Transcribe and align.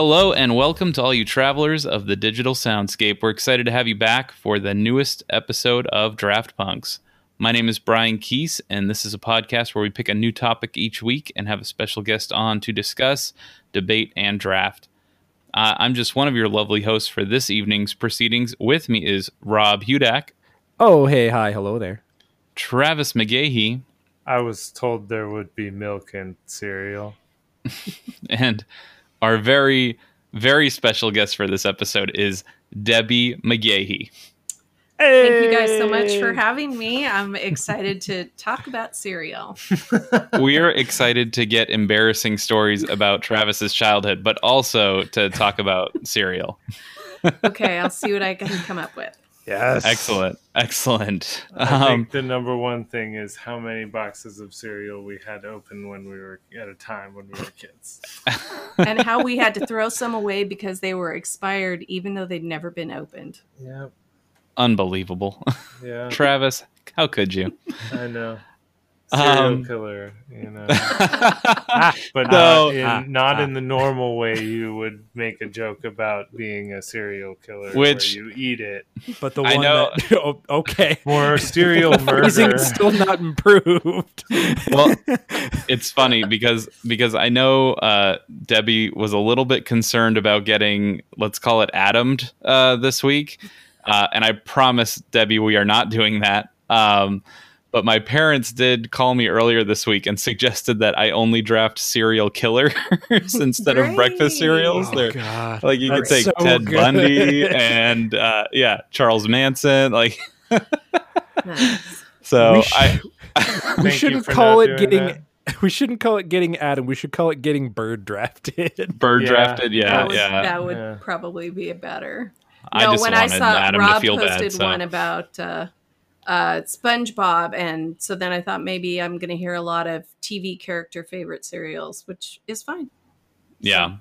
Hello 0.00 0.32
and 0.32 0.54
welcome 0.54 0.92
to 0.92 1.02
all 1.02 1.12
you 1.12 1.24
travelers 1.24 1.84
of 1.84 2.06
the 2.06 2.14
digital 2.14 2.54
soundscape. 2.54 3.20
We're 3.20 3.30
excited 3.30 3.66
to 3.66 3.72
have 3.72 3.88
you 3.88 3.96
back 3.96 4.30
for 4.30 4.60
the 4.60 4.72
newest 4.72 5.24
episode 5.28 5.88
of 5.88 6.14
Draft 6.14 6.56
Punks. 6.56 7.00
My 7.36 7.50
name 7.50 7.68
is 7.68 7.80
Brian 7.80 8.18
Keese, 8.18 8.60
and 8.70 8.88
this 8.88 9.04
is 9.04 9.12
a 9.12 9.18
podcast 9.18 9.74
where 9.74 9.82
we 9.82 9.90
pick 9.90 10.08
a 10.08 10.14
new 10.14 10.30
topic 10.30 10.76
each 10.76 11.02
week 11.02 11.32
and 11.34 11.48
have 11.48 11.60
a 11.60 11.64
special 11.64 12.02
guest 12.02 12.32
on 12.32 12.60
to 12.60 12.72
discuss, 12.72 13.32
debate, 13.72 14.12
and 14.14 14.38
draft. 14.38 14.86
Uh, 15.52 15.74
I'm 15.78 15.94
just 15.94 16.14
one 16.14 16.28
of 16.28 16.36
your 16.36 16.48
lovely 16.48 16.82
hosts 16.82 17.08
for 17.08 17.24
this 17.24 17.50
evening's 17.50 17.92
proceedings. 17.92 18.54
With 18.60 18.88
me 18.88 19.04
is 19.04 19.32
Rob 19.40 19.82
Hudak, 19.82 20.28
Oh, 20.78 21.06
hey, 21.06 21.28
hi, 21.30 21.50
hello 21.50 21.76
there. 21.76 22.04
Travis 22.54 23.14
McGahee, 23.14 23.80
I 24.24 24.42
was 24.42 24.70
told 24.70 25.08
there 25.08 25.28
would 25.28 25.56
be 25.56 25.72
milk 25.72 26.14
and 26.14 26.36
cereal. 26.46 27.16
and 28.30 28.64
our 29.22 29.38
very, 29.38 29.98
very 30.32 30.70
special 30.70 31.10
guest 31.10 31.36
for 31.36 31.46
this 31.46 31.64
episode 31.66 32.10
is 32.14 32.44
Debbie 32.82 33.36
McGahee. 33.36 34.10
Thank 34.98 35.44
you 35.44 35.56
guys 35.56 35.68
so 35.78 35.88
much 35.88 36.18
for 36.18 36.32
having 36.32 36.76
me. 36.76 37.06
I'm 37.06 37.36
excited 37.36 38.00
to 38.02 38.24
talk 38.36 38.66
about 38.66 38.96
cereal. 38.96 39.56
We're 40.32 40.70
excited 40.70 41.32
to 41.34 41.46
get 41.46 41.70
embarrassing 41.70 42.38
stories 42.38 42.82
about 42.82 43.22
Travis's 43.22 43.72
childhood, 43.72 44.24
but 44.24 44.38
also 44.42 45.04
to 45.04 45.30
talk 45.30 45.58
about 45.58 45.92
cereal. 46.04 46.58
Okay, 47.42 47.80
I'll 47.80 47.90
see 47.90 48.12
what 48.12 48.22
I 48.22 48.36
can 48.36 48.46
come 48.46 48.78
up 48.78 48.94
with. 48.94 49.18
Yes. 49.48 49.84
Excellent. 49.84 50.38
Excellent. 50.54 51.46
I 51.56 51.64
Um, 51.74 51.86
think 52.04 52.10
the 52.10 52.22
number 52.22 52.56
one 52.56 52.84
thing 52.84 53.14
is 53.14 53.34
how 53.36 53.58
many 53.58 53.84
boxes 53.86 54.40
of 54.40 54.52
cereal 54.52 55.02
we 55.04 55.18
had 55.26 55.44
open 55.44 55.88
when 55.88 56.04
we 56.08 56.18
were 56.18 56.40
at 56.60 56.68
a 56.68 56.74
time 56.74 57.14
when 57.14 57.26
we 57.32 57.38
were 57.40 57.50
kids. 57.52 58.00
And 58.78 59.02
how 59.02 59.22
we 59.22 59.36
had 59.36 59.54
to 59.54 59.66
throw 59.66 59.88
some 59.88 60.14
away 60.14 60.44
because 60.44 60.78
they 60.80 60.94
were 60.94 61.14
expired, 61.14 61.84
even 61.88 62.14
though 62.14 62.26
they'd 62.26 62.44
never 62.44 62.70
been 62.70 62.92
opened. 62.92 63.40
Yep. 63.60 63.90
unbelievable. 64.56 65.42
Yeah. 65.84 66.08
Travis, 66.10 66.64
how 66.96 67.06
could 67.06 67.32
you? 67.32 67.56
I 67.92 68.08
know. 68.08 68.38
Serial 69.14 69.38
Um, 69.38 69.64
killer, 69.64 70.12
you 70.30 70.50
know. 70.50 70.66
Ah, 70.70 71.94
But 72.12 72.30
No. 72.30 72.66
not, 72.66 72.74
in, 72.74 72.84
Ah, 72.86 73.04
not 73.06 73.36
ah. 73.36 73.42
in 73.42 73.54
the 73.54 73.60
normal 73.62 74.18
way 74.18 74.38
you 74.38 74.74
would 74.76 75.04
make 75.14 75.40
a 75.40 75.46
joke 75.46 75.84
about 75.84 76.34
being 76.36 76.72
a 76.74 76.82
serial 76.82 77.34
killer 77.36 77.70
Which- 77.72 78.14
where 78.16 78.24
you 78.24 78.32
eat 78.36 78.60
it. 78.60 78.86
But 79.20 79.34
the 79.34 79.42
I 79.44 79.54
one 79.54 79.62
know- 79.62 79.90
that 79.96 80.12
oh, 80.18 80.42
okay. 80.50 80.98
Or 81.06 81.38
serial 81.38 81.96
Phrasing 81.98 82.48
murder. 82.48 82.58
still 82.58 82.90
not 82.90 83.18
improved. 83.20 84.24
Well, 84.70 84.94
it's 85.68 85.90
funny 85.90 86.24
because 86.24 86.68
because 86.86 87.14
I 87.14 87.28
know 87.30 87.72
uh, 87.74 88.18
Debbie 88.44 88.90
was 88.90 89.12
a 89.12 89.18
little 89.18 89.44
bit 89.46 89.64
concerned 89.64 90.18
about 90.18 90.44
getting 90.44 91.00
let's 91.16 91.38
call 91.38 91.62
it 91.62 91.70
atomed 91.72 92.30
uh, 92.44 92.76
this 92.76 93.02
week, 93.02 93.38
uh, 93.86 94.08
and 94.12 94.24
I 94.24 94.32
promise 94.32 94.96
Debbie 95.12 95.38
we 95.38 95.56
are 95.56 95.64
not 95.64 95.88
doing 95.90 96.20
that. 96.20 96.50
Um, 96.68 97.22
but 97.70 97.84
my 97.84 97.98
parents 97.98 98.52
did 98.52 98.90
call 98.90 99.14
me 99.14 99.28
earlier 99.28 99.62
this 99.64 99.86
week 99.86 100.06
and 100.06 100.18
suggested 100.18 100.78
that 100.80 100.98
I 100.98 101.10
only 101.10 101.42
draft 101.42 101.78
serial 101.78 102.30
killers 102.30 102.72
instead 103.34 103.76
of 103.78 103.94
breakfast 103.94 104.38
cereals. 104.38 104.88
oh, 104.90 104.94
They're 104.96 105.12
God. 105.12 105.62
like 105.62 105.78
you 105.80 105.90
could 105.90 106.06
take 106.06 106.24
so 106.24 106.32
Ted 106.40 106.66
good. 106.66 106.74
Bundy 106.76 107.46
and 107.54 108.14
uh, 108.14 108.44
yeah 108.52 108.80
Charles 108.90 109.28
Manson. 109.28 109.92
Like 109.92 110.18
Nice. 111.44 112.04
so, 112.22 112.54
We 112.54 112.62
sh- 112.62 112.72
I 112.76 113.00
we 113.82 113.90
shouldn't 113.90 114.26
call 114.26 114.60
it 114.60 114.76
doing 114.76 114.90
getting. 114.90 115.24
We 115.62 115.70
shouldn't 115.70 116.00
call 116.00 116.18
it 116.18 116.28
getting 116.28 116.56
Adam. 116.58 116.84
We 116.86 116.94
should 116.94 117.12
call 117.12 117.30
it 117.30 117.40
getting 117.40 117.70
bird 117.70 118.04
drafted. 118.04 118.98
bird 118.98 119.22
Yeah. 119.22 119.28
drafted. 119.28 119.72
Yeah, 119.72 119.88
that 119.96 120.06
would, 120.08 120.16
yeah. 120.16 120.42
that 120.42 120.64
would 120.64 120.76
Yeah. 120.76 120.96
probably 121.00 121.48
be 121.50 121.70
a 121.70 121.74
better. 121.74 122.32
I 122.70 122.84
no, 122.84 122.92
just 122.92 123.02
when 123.02 123.14
I 123.14 123.20
wanted 123.22 123.38
saw 123.38 123.56
Adam 123.58 123.80
Rob 123.80 123.94
to 123.94 124.00
feel 124.00 124.18
posted 124.18 124.40
bad. 124.40 124.52
So. 124.52 124.64
one 124.66 124.80
about 124.82 125.38
uh, 125.38 125.66
uh, 126.28 126.60
SpongeBob, 126.60 127.54
and 127.54 127.96
so 127.98 128.14
then 128.14 128.32
I 128.32 128.42
thought 128.42 128.62
maybe 128.62 129.00
I'm 129.00 129.16
going 129.18 129.30
to 129.30 129.36
hear 129.36 129.54
a 129.54 129.62
lot 129.62 129.86
of 129.86 130.04
TV 130.22 130.60
character 130.60 131.02
favorite 131.02 131.44
cereals, 131.44 132.06
which 132.06 132.40
is 132.46 132.62
fine. 132.62 132.90
Yeah, 133.60 133.96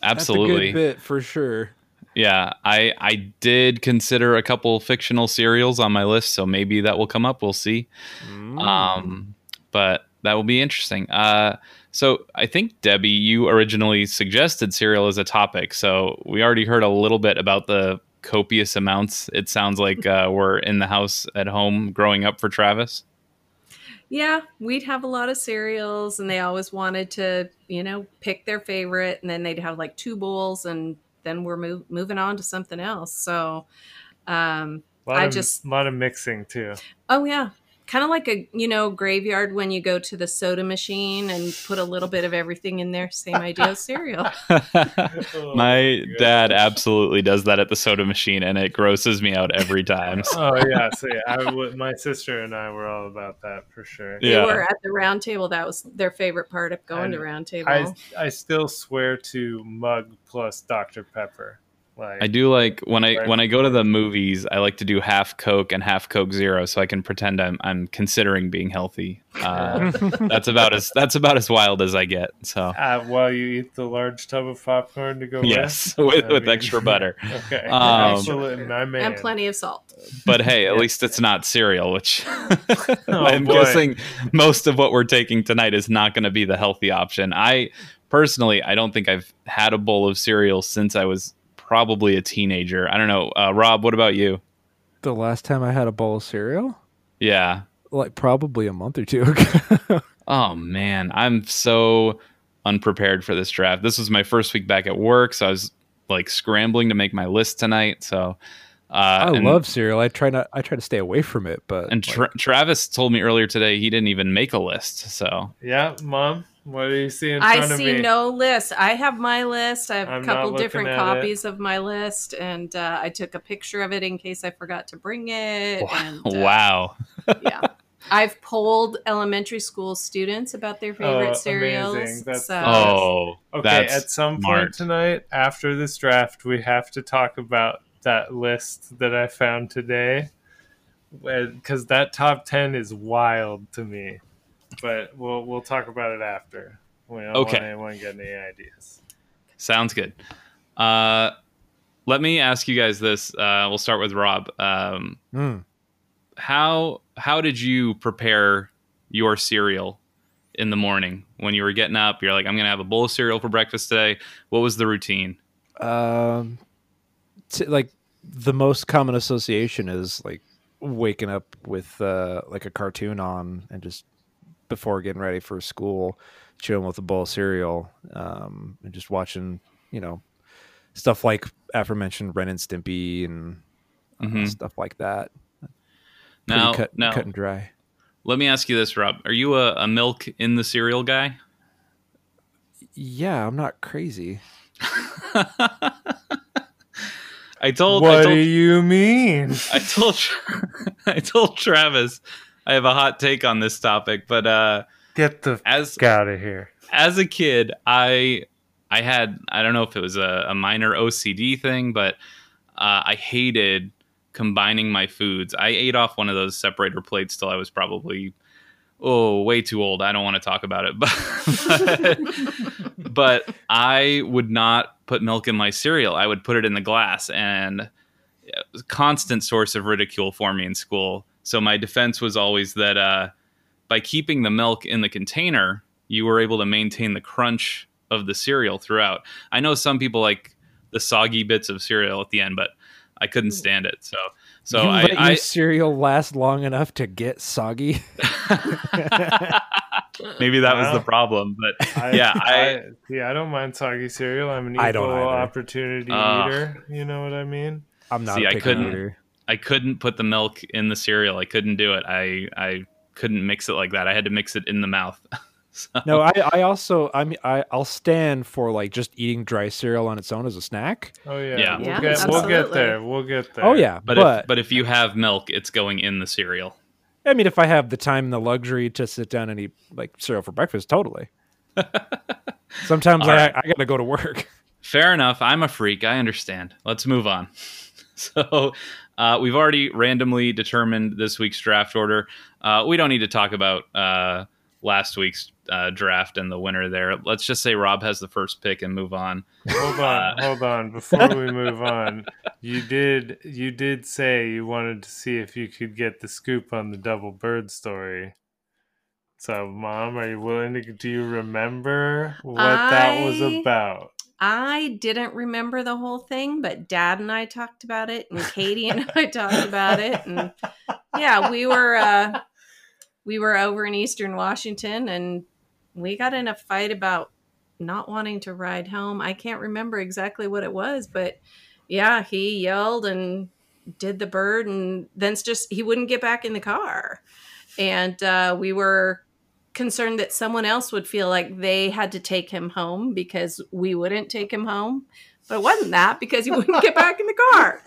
That's 0.00 0.20
absolutely. 0.20 0.68
a 0.68 0.72
good 0.72 0.78
bit 0.94 1.00
for 1.02 1.20
sure. 1.20 1.70
Yeah, 2.14 2.52
I 2.64 2.92
I 2.98 3.32
did 3.40 3.82
consider 3.82 4.36
a 4.36 4.42
couple 4.42 4.78
fictional 4.78 5.26
serials 5.26 5.80
on 5.80 5.90
my 5.90 6.04
list, 6.04 6.32
so 6.32 6.46
maybe 6.46 6.80
that 6.80 6.96
will 6.96 7.08
come 7.08 7.26
up. 7.26 7.42
We'll 7.42 7.52
see. 7.52 7.88
Mm. 8.30 8.62
Um, 8.62 9.34
but 9.72 10.06
that 10.22 10.34
will 10.34 10.44
be 10.44 10.62
interesting. 10.62 11.10
Uh, 11.10 11.56
so 11.90 12.24
I 12.36 12.46
think 12.46 12.80
Debbie, 12.82 13.08
you 13.08 13.48
originally 13.48 14.06
suggested 14.06 14.72
cereal 14.72 15.08
as 15.08 15.18
a 15.18 15.24
topic, 15.24 15.74
so 15.74 16.22
we 16.24 16.40
already 16.40 16.64
heard 16.64 16.84
a 16.84 16.88
little 16.88 17.18
bit 17.18 17.36
about 17.36 17.66
the 17.66 18.00
copious 18.24 18.74
amounts. 18.74 19.30
It 19.32 19.48
sounds 19.48 19.78
like 19.78 20.04
uh, 20.06 20.28
we're 20.32 20.58
in 20.58 20.80
the 20.80 20.86
house 20.88 21.26
at 21.36 21.46
home 21.46 21.92
growing 21.92 22.24
up 22.24 22.40
for 22.40 22.48
Travis. 22.48 23.04
Yeah, 24.08 24.40
we'd 24.60 24.82
have 24.84 25.02
a 25.04 25.06
lot 25.06 25.28
of 25.28 25.36
cereals, 25.36 26.20
and 26.20 26.28
they 26.28 26.40
always 26.40 26.72
wanted 26.72 27.10
to, 27.12 27.48
you 27.68 27.82
know, 27.82 28.06
pick 28.20 28.44
their 28.44 28.60
favorite, 28.60 29.18
and 29.22 29.30
then 29.30 29.42
they'd 29.42 29.58
have 29.58 29.78
like 29.78 29.96
two 29.96 30.16
bowls, 30.16 30.66
and 30.66 30.96
then 31.22 31.42
we're 31.44 31.56
move, 31.56 31.84
moving 31.88 32.18
on 32.18 32.36
to 32.36 32.42
something 32.42 32.80
else. 32.80 33.12
So, 33.12 33.66
um, 34.26 34.82
A 35.06 35.10
lot 35.10 35.18
I 35.20 35.24
of, 35.26 35.32
just- 35.32 35.64
a 35.64 35.68
lot 35.68 35.86
of 35.86 35.94
mixing 35.94 36.44
too. 36.44 36.74
oh 37.08 37.24
yeah, 37.24 37.50
kind 37.86 38.02
of 38.02 38.08
like 38.10 38.28
a 38.28 38.48
you 38.52 38.66
know 38.66 38.90
graveyard 38.90 39.54
when 39.54 39.70
you 39.70 39.80
go 39.80 39.98
to 39.98 40.16
the 40.16 40.26
soda 40.26 40.64
machine 40.64 41.28
and 41.30 41.54
put 41.66 41.78
a 41.78 41.84
little 41.84 42.08
bit 42.08 42.24
of 42.24 42.32
everything 42.34 42.78
in 42.78 42.92
there. 42.92 43.10
Same 43.10 43.34
idea 43.36 43.66
as 43.68 43.80
cereal. 43.80 44.26
Oh, 45.36 45.54
My 45.54 45.98
gosh. 46.06 46.18
dad 46.18 46.52
absolutely 46.52 47.22
does 47.22 47.44
that 47.44 47.58
at 47.58 47.68
the 47.68 47.76
soda 47.76 48.04
machine, 48.04 48.42
and 48.42 48.56
it 48.58 48.72
grosses 48.72 49.20
me 49.22 49.34
out 49.34 49.54
every 49.54 49.82
time. 49.84 50.22
Oh 50.36 50.56
yeah, 50.68 50.90
so 50.90 51.06
yeah, 51.08 51.20
I 51.26 51.50
my 51.76 51.92
sister 51.94 52.42
and 52.42 52.54
I 52.54 52.70
were 52.70 52.86
all 52.86 53.06
about 53.06 53.40
that 53.42 53.64
for 53.72 53.84
sure. 53.84 54.18
They 54.20 54.32
Yeah. 54.32 54.44
were 54.46 54.62
at 54.62 54.76
the 54.82 54.90
round 54.92 55.22
table. 55.22 55.48
That 55.48 55.66
was 55.66 55.82
their 55.94 56.10
favorite 56.10 56.50
part 56.50 56.72
of 56.72 56.84
going 56.86 57.10
to 57.12 57.18
I- 57.18 57.20
round 57.20 57.46
table. 57.46 57.70
I 57.70 57.92
I 58.18 58.28
still 58.28 58.68
swear 58.68 59.16
to 59.16 59.62
mug 59.64 60.16
plus 60.26 60.60
Dr 60.62 61.04
Pepper. 61.04 61.60
Like 61.96 62.22
I 62.22 62.26
do 62.26 62.50
like 62.52 62.80
when 62.80 63.04
I 63.04 63.24
when 63.28 63.38
I 63.38 63.46
go 63.46 63.62
to 63.62 63.70
the 63.70 63.84
movies, 63.84 64.44
I 64.50 64.58
like 64.58 64.78
to 64.78 64.84
do 64.84 65.00
half 65.00 65.36
Coke 65.36 65.70
and 65.70 65.80
half 65.80 66.08
Coke 66.08 66.32
Zero, 66.32 66.64
so 66.66 66.80
I 66.80 66.86
can 66.86 67.04
pretend 67.04 67.40
I'm 67.40 67.56
I'm 67.60 67.86
considering 67.86 68.50
being 68.50 68.68
healthy. 68.70 69.22
Uh, 69.40 69.90
that's 70.28 70.48
about 70.48 70.74
as 70.74 70.90
that's 70.96 71.14
about 71.14 71.36
as 71.36 71.48
wild 71.48 71.80
as 71.82 71.94
I 71.94 72.04
get. 72.04 72.30
So 72.42 72.62
uh, 72.62 73.04
while 73.04 73.30
you 73.32 73.46
eat 73.60 73.74
the 73.76 73.84
large 73.86 74.26
tub 74.26 74.44
of 74.44 74.64
popcorn 74.64 75.20
to 75.20 75.28
go 75.28 75.42
yes, 75.42 75.96
with, 75.98 76.06
with 76.24 76.28
with 76.32 76.42
mean- 76.42 76.50
extra 76.50 76.82
butter. 76.90 77.14
Okay, 77.46 77.64
Um, 77.66 78.14
excellent, 78.16 78.72
and 78.72 79.16
plenty 79.16 79.46
of 79.46 79.54
salt. 79.54 79.84
But 80.26 80.40
hey, 80.40 80.66
at 80.66 80.74
Yeah. 80.74 80.80
least 80.80 81.04
it's 81.04 81.20
not 81.20 81.44
cereal, 81.44 81.92
which 81.92 82.24
Oh, 82.26 82.96
I'm 83.08 83.44
boy. 83.44 83.52
guessing 83.52 83.96
most 84.32 84.66
of 84.66 84.78
what 84.78 84.90
we're 84.90 85.04
taking 85.04 85.44
tonight 85.44 85.74
is 85.74 85.88
not 85.88 86.12
going 86.14 86.24
to 86.24 86.30
be 86.32 86.44
the 86.44 86.56
healthy 86.56 86.90
option. 86.90 87.32
I 87.32 87.70
personally, 88.08 88.64
I 88.64 88.74
don't 88.74 88.92
think 88.92 89.08
I've 89.08 89.32
had 89.46 89.72
a 89.72 89.78
bowl 89.78 90.08
of 90.08 90.18
cereal 90.18 90.60
since 90.60 90.96
I 90.96 91.04
was 91.04 91.34
probably 91.66 92.16
a 92.16 92.22
teenager. 92.22 92.88
I 92.90 92.96
don't 92.98 93.08
know, 93.08 93.30
uh, 93.36 93.52
Rob. 93.54 93.84
What 93.84 93.94
about 93.94 94.14
you? 94.14 94.40
The 95.02 95.14
last 95.14 95.44
time 95.44 95.62
I 95.62 95.72
had 95.72 95.86
a 95.88 95.92
bowl 95.92 96.16
of 96.16 96.22
cereal, 96.22 96.76
Yeah. 97.20 97.62
like 97.90 98.14
probably 98.14 98.66
a 98.66 98.72
month 98.72 98.98
or 98.98 99.04
two 99.04 99.22
ago. 99.22 100.00
Oh 100.26 100.54
man, 100.54 101.10
I'm 101.14 101.44
so 101.44 102.18
unprepared 102.64 103.22
for 103.26 103.34
this 103.34 103.50
draft. 103.50 103.82
This 103.82 103.98
was 103.98 104.08
my 104.08 104.22
first 104.22 104.54
week 104.54 104.66
back 104.66 104.86
at 104.86 104.96
work, 104.96 105.34
so 105.34 105.46
I 105.46 105.50
was 105.50 105.70
like 106.08 106.30
scrambling 106.30 106.88
to 106.88 106.94
make 106.94 107.12
my 107.12 107.26
list 107.26 107.58
tonight. 107.58 108.02
So 108.02 108.38
uh, 108.88 108.94
I 108.94 109.36
and, 109.36 109.44
love 109.44 109.66
cereal. 109.66 110.00
I 110.00 110.08
try 110.08 110.30
not. 110.30 110.48
I 110.54 110.62
try 110.62 110.76
to 110.76 110.80
stay 110.80 110.96
away 110.96 111.20
from 111.20 111.46
it, 111.46 111.62
but 111.66 111.92
And 111.92 112.06
like, 112.16 112.30
Travis 112.38 112.88
told 112.88 113.12
me 113.12 113.20
earlier 113.20 113.46
today 113.46 113.78
he 113.78 113.90
didn't 113.90 114.08
even 114.08 114.32
make 114.32 114.54
a 114.54 114.58
list. 114.58 115.00
So 115.10 115.52
Yeah, 115.60 115.94
mom, 116.02 116.46
what 116.64 116.88
do 116.88 116.94
you 116.94 117.10
see 117.10 117.30
in 117.30 117.42
I 117.42 117.58
front 117.58 117.72
of 117.72 117.78
see 117.78 117.92
me? 117.94 118.00
no 118.00 118.30
list. 118.30 118.72
I 118.76 118.94
have 118.94 119.18
my 119.18 119.44
list. 119.44 119.90
I 119.90 119.96
have 119.96 120.08
I'm 120.08 120.22
a 120.22 120.24
couple 120.24 120.56
different 120.56 120.88
at 120.88 120.98
copies 120.98 121.44
of 121.44 121.58
my 121.58 121.78
list, 121.78 122.32
and 122.34 122.74
uh, 122.74 122.98
I 123.02 123.10
took 123.10 123.34
a 123.34 123.38
picture 123.38 123.82
of 123.82 123.92
it 123.92 124.02
in 124.02 124.16
case 124.16 124.44
I 124.44 124.50
forgot 124.50 124.88
to 124.88 124.96
bring 124.96 125.28
it. 125.28 125.82
And, 125.82 126.20
uh, 126.26 126.30
wow, 126.40 126.96
yeah. 127.42 127.60
I've 128.10 128.40
polled 128.42 128.98
elementary 129.06 129.60
school 129.60 129.94
students 129.94 130.54
about 130.54 130.80
their 130.80 130.94
favorite 130.94 131.30
Oh, 131.30 131.34
cereals. 131.34 132.22
That's 132.22 132.46
so, 132.46 132.62
oh, 132.64 133.34
Okay, 133.54 133.68
that's 133.68 133.94
at 133.94 134.10
some 134.10 134.40
smart. 134.40 134.62
point 134.62 134.74
tonight, 134.74 135.22
after 135.32 135.74
this 135.76 135.96
draft, 135.96 136.44
we 136.44 136.60
have 136.62 136.90
to 136.92 137.02
talk 137.02 137.38
about 137.38 137.80
that 138.02 138.34
list 138.34 138.98
that 138.98 139.14
I 139.14 139.26
found 139.26 139.70
today, 139.70 140.30
because 141.22 141.86
that 141.86 142.12
top 142.12 142.44
ten 142.46 142.74
is 142.74 142.92
wild 142.92 143.70
to 143.72 143.84
me. 143.84 144.20
But 144.84 145.16
we'll 145.16 145.46
we'll 145.46 145.62
talk 145.62 145.88
about 145.88 146.12
it 146.12 146.20
after. 146.20 146.78
We 147.08 147.22
don't 147.22 147.34
Okay. 147.36 147.52
want 147.56 147.64
anyone 147.64 147.98
getting 147.98 148.20
any 148.20 148.34
ideas. 148.34 149.00
sounds 149.56 149.94
good. 149.94 150.12
Uh, 150.76 151.30
let 152.04 152.20
me 152.20 152.38
ask 152.38 152.68
you 152.68 152.76
guys 152.76 153.00
this. 153.00 153.34
Uh, 153.34 153.64
we'll 153.70 153.78
start 153.78 153.98
with 153.98 154.12
Rob. 154.12 154.50
Um, 154.58 155.18
Mm. 155.32 155.64
how 156.36 157.00
how 157.16 157.40
did 157.40 157.58
you 157.58 157.94
prepare 157.94 158.70
your 159.08 159.38
cereal 159.38 159.98
in 160.54 160.68
the 160.68 160.76
morning 160.76 161.24
when 161.38 161.54
you 161.54 161.62
were 161.62 161.72
getting 161.72 161.96
up? 161.96 162.22
You're 162.22 162.34
like, 162.34 162.44
I'm 162.44 162.54
gonna 162.54 162.68
have 162.68 162.78
a 162.80 162.84
bowl 162.84 163.04
of 163.06 163.10
cereal 163.10 163.40
for 163.40 163.48
breakfast 163.48 163.88
today. 163.88 164.18
What 164.50 164.58
was 164.58 164.76
the 164.76 164.86
routine? 164.86 165.38
Um, 165.80 166.58
t- 167.48 167.64
like 167.64 167.88
the 168.22 168.52
most 168.52 168.86
common 168.86 169.14
association 169.14 169.88
is 169.88 170.22
like 170.26 170.42
waking 170.80 171.30
up 171.30 171.56
with 171.64 171.98
uh, 172.02 172.42
like 172.48 172.66
a 172.66 172.70
cartoon 172.70 173.18
on 173.18 173.62
and 173.70 173.82
just 173.82 174.04
before 174.68 175.02
getting 175.02 175.22
ready 175.22 175.40
for 175.40 175.60
school, 175.60 176.18
chilling 176.60 176.86
with 176.86 176.98
a 176.98 177.02
bowl 177.02 177.22
of 177.22 177.28
cereal, 177.28 177.90
um, 178.12 178.78
and 178.82 178.92
just 178.92 179.10
watching, 179.10 179.60
you 179.90 180.00
know, 180.00 180.22
stuff 180.94 181.24
like 181.24 181.46
aforementioned 181.74 182.34
Ren 182.36 182.48
and 182.48 182.58
Stimpy 182.58 183.24
and 183.24 183.62
Mhm. 184.22 184.48
stuff 184.48 184.78
like 184.78 184.96
that. 184.98 185.30
Now, 186.46 186.74
cut, 186.74 186.96
now, 186.96 187.12
cut 187.12 187.24
and 187.24 187.34
dry. 187.34 187.70
let 188.24 188.38
me 188.38 188.46
ask 188.46 188.68
you 188.68 188.76
this, 188.76 188.96
Rob: 188.96 189.16
Are 189.24 189.32
you 189.32 189.54
a, 189.56 189.74
a 189.74 189.86
milk 189.88 190.26
in 190.38 190.56
the 190.56 190.64
cereal 190.64 191.02
guy? 191.02 191.36
Yeah, 192.94 193.46
I'm 193.46 193.56
not 193.56 193.80
crazy. 193.80 194.40
I 197.60 197.70
told. 197.74 198.02
what 198.02 198.18
I 198.18 198.22
told 198.24 198.34
do 198.34 198.40
you 198.40 198.82
mean? 198.82 199.54
I 199.72 199.78
told 199.78 200.18
I 201.06 201.20
told 201.20 201.56
Travis 201.56 202.20
I 202.66 202.74
have 202.74 202.84
a 202.84 202.94
hot 202.94 203.20
take 203.20 203.44
on 203.44 203.60
this 203.60 203.78
topic, 203.78 204.26
but 204.26 204.46
uh, 204.46 204.84
Get 205.14 205.42
the 205.42 205.60
as 205.64 205.96
out 206.02 206.28
of 206.28 206.40
here. 206.40 206.70
as 206.90 207.18
a 207.18 207.26
kid, 207.26 207.72
I 207.86 208.44
I 208.90 209.02
had 209.02 209.38
I 209.48 209.62
don't 209.62 209.74
know 209.74 209.84
if 209.84 209.96
it 209.96 210.00
was 210.00 210.16
a, 210.16 210.46
a 210.48 210.54
minor 210.54 210.92
OCD 210.92 211.60
thing, 211.60 211.92
but 211.92 212.14
uh, 212.76 213.02
I 213.06 213.14
hated 213.16 213.92
combining 214.32 214.90
my 214.90 215.06
foods. 215.06 215.54
I 215.54 215.68
ate 215.68 215.94
off 215.94 216.16
one 216.16 216.28
of 216.28 216.34
those 216.34 216.56
separator 216.56 217.00
plates 217.00 217.36
till 217.36 217.48
I 217.48 217.56
was 217.56 217.70
probably 217.70 218.34
oh 219.00 219.42
way 219.42 219.62
too 219.62 219.82
old. 219.82 220.02
I 220.02 220.12
don't 220.12 220.24
want 220.24 220.34
to 220.34 220.40
talk 220.40 220.64
about 220.64 220.86
it, 220.86 220.98
but 222.98 223.12
but 223.12 223.54
I 223.68 224.22
would 224.24 224.50
not 224.50 224.96
put 225.06 225.22
milk 225.22 225.48
in 225.48 225.56
my 225.56 225.70
cereal. 225.70 226.16
I 226.16 226.26
would 226.26 226.42
put 226.42 226.56
it 226.56 226.64
in 226.64 226.74
the 226.74 226.80
glass, 226.80 227.30
and 227.30 227.82
it 228.42 228.64
was 228.72 228.82
a 228.82 228.86
constant 228.86 229.44
source 229.44 229.74
of 229.74 229.84
ridicule 229.84 230.32
for 230.32 230.52
me 230.52 230.64
in 230.64 230.74
school. 230.74 231.26
So 231.44 231.60
my 231.60 231.76
defense 231.76 232.20
was 232.20 232.36
always 232.36 232.74
that 232.74 232.96
uh, 232.96 233.28
by 233.88 234.00
keeping 234.00 234.42
the 234.42 234.50
milk 234.50 234.84
in 234.84 235.00
the 235.02 235.08
container, 235.08 235.84
you 236.08 236.24
were 236.26 236.40
able 236.40 236.58
to 236.58 236.66
maintain 236.66 237.14
the 237.14 237.20
crunch 237.20 237.88
of 238.10 238.26
the 238.26 238.34
cereal 238.34 238.78
throughout. 238.78 239.20
I 239.52 239.60
know 239.60 239.74
some 239.74 239.98
people 239.98 240.20
like 240.20 240.56
the 240.90 241.00
soggy 241.00 241.42
bits 241.44 241.68
of 241.68 241.80
cereal 241.82 242.20
at 242.20 242.30
the 242.30 242.40
end, 242.40 242.56
but 242.56 242.70
I 243.20 243.26
couldn't 243.28 243.52
stand 243.52 243.86
it. 243.86 243.96
So 244.00 244.16
so 244.64 244.82
you 244.82 244.88
I, 244.88 245.02
let 245.02 245.20
I 245.20 245.28
your 245.28 245.36
cereal 245.36 245.96
last 245.96 246.34
long 246.34 246.64
enough 246.64 246.92
to 246.94 247.06
get 247.06 247.40
soggy. 247.40 248.02
maybe 250.40 250.60
that 250.60 250.76
was 250.76 250.92
the 250.92 251.02
problem, 251.04 251.56
but 251.58 251.96
I, 252.02 252.12
Yeah, 252.12 252.32
I- 252.34 252.54
I, 252.54 252.82
yeah, 253.08 253.30
I 253.30 253.32
don't 253.32 253.50
mind 253.50 253.76
soggy 253.76 254.08
cereal. 254.08 254.50
I'm 254.50 254.66
an 254.68 254.78
I 254.78 254.90
equal 254.90 255.02
don't 255.08 255.18
opportunity 255.20 256.10
Uh, 256.12 256.46
eater. 256.48 256.84
You 256.88 257.04
know 257.04 257.22
what 257.22 257.32
I 257.32 257.44
mean? 257.44 257.82
I'm 258.10 258.24
not 258.24 258.36
See, 258.36 258.44
a 258.44 258.50
I 258.50 258.60
couldn't- 258.60 258.88
eater. 258.88 259.18
I 259.48 259.56
couldn't 259.56 260.00
put 260.00 260.16
the 260.16 260.22
milk 260.22 260.62
in 260.70 260.88
the 260.88 260.96
cereal. 260.96 261.38
I 261.38 261.44
couldn't 261.44 261.76
do 261.76 261.94
it. 261.94 262.04
I 262.06 262.48
I 262.56 262.84
couldn't 263.14 263.46
mix 263.46 263.68
it 263.68 263.74
like 263.74 263.92
that. 263.92 264.08
I 264.08 264.14
had 264.14 264.24
to 264.24 264.30
mix 264.30 264.56
it 264.56 264.64
in 264.66 264.80
the 264.80 264.86
mouth. 264.86 265.20
so, 265.70 265.88
No, 266.06 266.20
I, 266.20 266.32
I 266.52 266.62
also 266.62 267.10
I 267.12 267.24
mean 267.24 267.38
I 267.44 267.64
I'll 267.70 267.84
stand 267.84 268.46
for 268.46 268.72
like 268.72 268.90
just 268.90 269.10
eating 269.16 269.44
dry 269.44 269.68
cereal 269.68 270.08
on 270.08 270.18
its 270.18 270.32
own 270.32 270.46
as 270.46 270.56
a 270.56 270.62
snack. 270.62 271.12
Oh 271.26 271.38
yeah, 271.38 271.56
Yeah. 271.56 271.76
We'll, 271.78 271.86
Yeah, 271.86 272.00
get, 272.00 272.28
we'll 272.28 272.48
get 272.48 272.72
there. 272.72 273.02
We'll 273.02 273.22
get 273.22 273.54
there. 273.54 273.64
Oh 273.64 273.74
yeah, 273.74 274.00
but 274.04 274.16
but, 274.16 274.40
if, 274.40 274.46
but 274.46 274.58
if 274.58 274.72
you 274.72 274.84
have 274.84 275.16
milk, 275.16 275.50
it's 275.50 275.70
going 275.70 275.98
in 275.98 276.18
the 276.18 276.26
cereal. 276.26 276.76
I 277.26 277.34
mean 277.34 277.46
if 277.46 277.58
I 277.58 277.66
have 277.66 277.90
the 277.90 277.96
time 277.96 278.24
and 278.24 278.32
the 278.32 278.40
luxury 278.40 278.90
to 278.90 279.06
sit 279.06 279.30
down 279.30 279.50
and 279.50 279.60
eat 279.60 279.72
like 279.92 280.14
cereal 280.18 280.42
for 280.42 280.52
breakfast, 280.52 280.88
totally. 280.88 281.28
Sometimes 282.86 283.28
I 283.28 283.36
right. 283.36 283.52
I 283.56 283.66
gotta 283.66 283.86
go 283.86 283.96
to 283.96 284.04
work. 284.04 284.48
Fair 284.80 285.14
enough. 285.14 285.40
I'm 285.40 285.62
a 285.62 285.68
freak. 285.68 286.04
I 286.04 286.18
understand. 286.18 286.74
Let's 286.84 287.06
move 287.06 287.26
on. 287.26 287.48
So, 288.16 288.72
uh, 289.18 289.38
we've 289.40 289.54
already 289.54 289.90
randomly 289.90 290.52
determined 290.52 291.16
this 291.18 291.38
week's 291.38 291.60
draft 291.60 291.94
order. 291.96 292.26
Uh, 292.60 292.84
we 292.86 292.96
don't 292.96 293.08
need 293.10 293.18
to 293.18 293.28
talk 293.28 293.52
about 293.52 293.84
uh, 293.94 294.44
last 294.82 295.16
week's 295.16 295.50
uh, 295.70 295.90
draft 295.90 296.36
and 296.36 296.50
the 296.52 296.58
winner 296.58 296.88
there. 296.88 297.16
Let's 297.24 297.44
just 297.44 297.62
say 297.62 297.74
Rob 297.74 298.02
has 298.02 298.18
the 298.18 298.28
first 298.28 298.60
pick 298.62 298.82
and 298.82 298.94
move 298.94 299.12
on. 299.14 299.44
Hold 299.68 300.00
Uh, 300.00 300.02
on, 300.04 300.38
hold 300.38 300.62
on. 300.62 300.90
Before 300.90 301.28
we 301.28 301.50
move 301.52 301.80
on, 301.82 302.26
you 302.60 302.82
did 302.82 303.38
you 303.44 303.70
did 303.70 304.06
say 304.06 304.50
you 304.50 304.66
wanted 304.66 305.02
to 305.02 305.10
see 305.10 305.38
if 305.38 305.56
you 305.56 305.68
could 305.68 305.96
get 305.96 306.20
the 306.20 306.28
scoop 306.28 306.72
on 306.72 306.90
the 306.90 306.96
double 306.98 307.32
bird 307.32 307.70
story. 307.70 308.34
So, 309.36 309.66
mom, 309.66 310.16
are 310.16 310.28
you 310.28 310.40
willing 310.40 310.72
to? 310.74 310.80
Do 310.92 311.10
you 311.10 311.24
remember 311.24 312.36
what 312.42 312.56
that 312.56 313.24
was 313.24 313.40
about? 313.42 314.13
I 314.46 314.98
didn't 315.00 315.32
remember 315.32 315.82
the 315.82 315.96
whole 315.96 316.18
thing, 316.18 316.60
but 316.60 316.86
Dad 316.86 317.18
and 317.18 317.32
I 317.32 317.46
talked 317.46 317.82
about 317.82 318.10
it, 318.10 318.26
and 318.30 318.40
Katie 318.40 318.90
and 318.90 319.10
I 319.14 319.24
talked 319.32 319.66
about 319.66 320.00
it, 320.00 320.20
and 320.26 320.52
yeah, 321.16 321.50
we 321.50 321.66
were 321.66 321.96
uh, 321.96 322.40
we 323.24 323.38
were 323.38 323.56
over 323.56 323.86
in 323.86 323.94
Eastern 323.94 324.36
Washington, 324.36 325.08
and 325.08 325.44
we 325.94 326.18
got 326.18 326.34
in 326.34 326.46
a 326.46 326.54
fight 326.54 326.92
about 326.92 327.32
not 327.78 328.06
wanting 328.06 328.38
to 328.40 328.52
ride 328.52 328.88
home. 328.88 329.22
I 329.22 329.32
can't 329.32 329.62
remember 329.62 329.98
exactly 329.98 330.46
what 330.46 330.62
it 330.62 330.74
was, 330.74 331.06
but 331.06 331.40
yeah, 331.88 332.22
he 332.22 332.58
yelled 332.58 333.06
and 333.06 333.48
did 333.98 334.18
the 334.18 334.26
bird, 334.26 334.66
and 334.66 335.08
then 335.16 335.36
just 335.42 335.72
he 335.72 335.82
wouldn't 335.82 336.10
get 336.10 336.20
back 336.20 336.44
in 336.44 336.52
the 336.52 336.60
car, 336.60 337.22
and 337.78 338.22
uh, 338.22 338.54
we 338.60 338.74
were 338.74 339.22
concerned 339.74 340.18
that 340.20 340.32
someone 340.32 340.64
else 340.64 340.92
would 340.92 341.06
feel 341.06 341.28
like 341.28 341.58
they 341.58 341.90
had 341.90 342.12
to 342.12 342.20
take 342.20 342.48
him 342.50 342.70
home 342.70 343.12
because 343.12 343.60
we 343.72 343.94
wouldn't 343.94 344.30
take 344.30 344.52
him 344.52 344.64
home. 344.66 345.04
But 345.48 345.56
it 345.56 345.62
wasn't 345.62 345.90
that 345.90 346.20
because 346.20 346.46
he 346.46 346.50
wouldn't 346.50 346.80
get 346.80 346.94
back 346.94 347.20
in 347.20 347.26
the 347.26 347.34
car. 347.52 347.82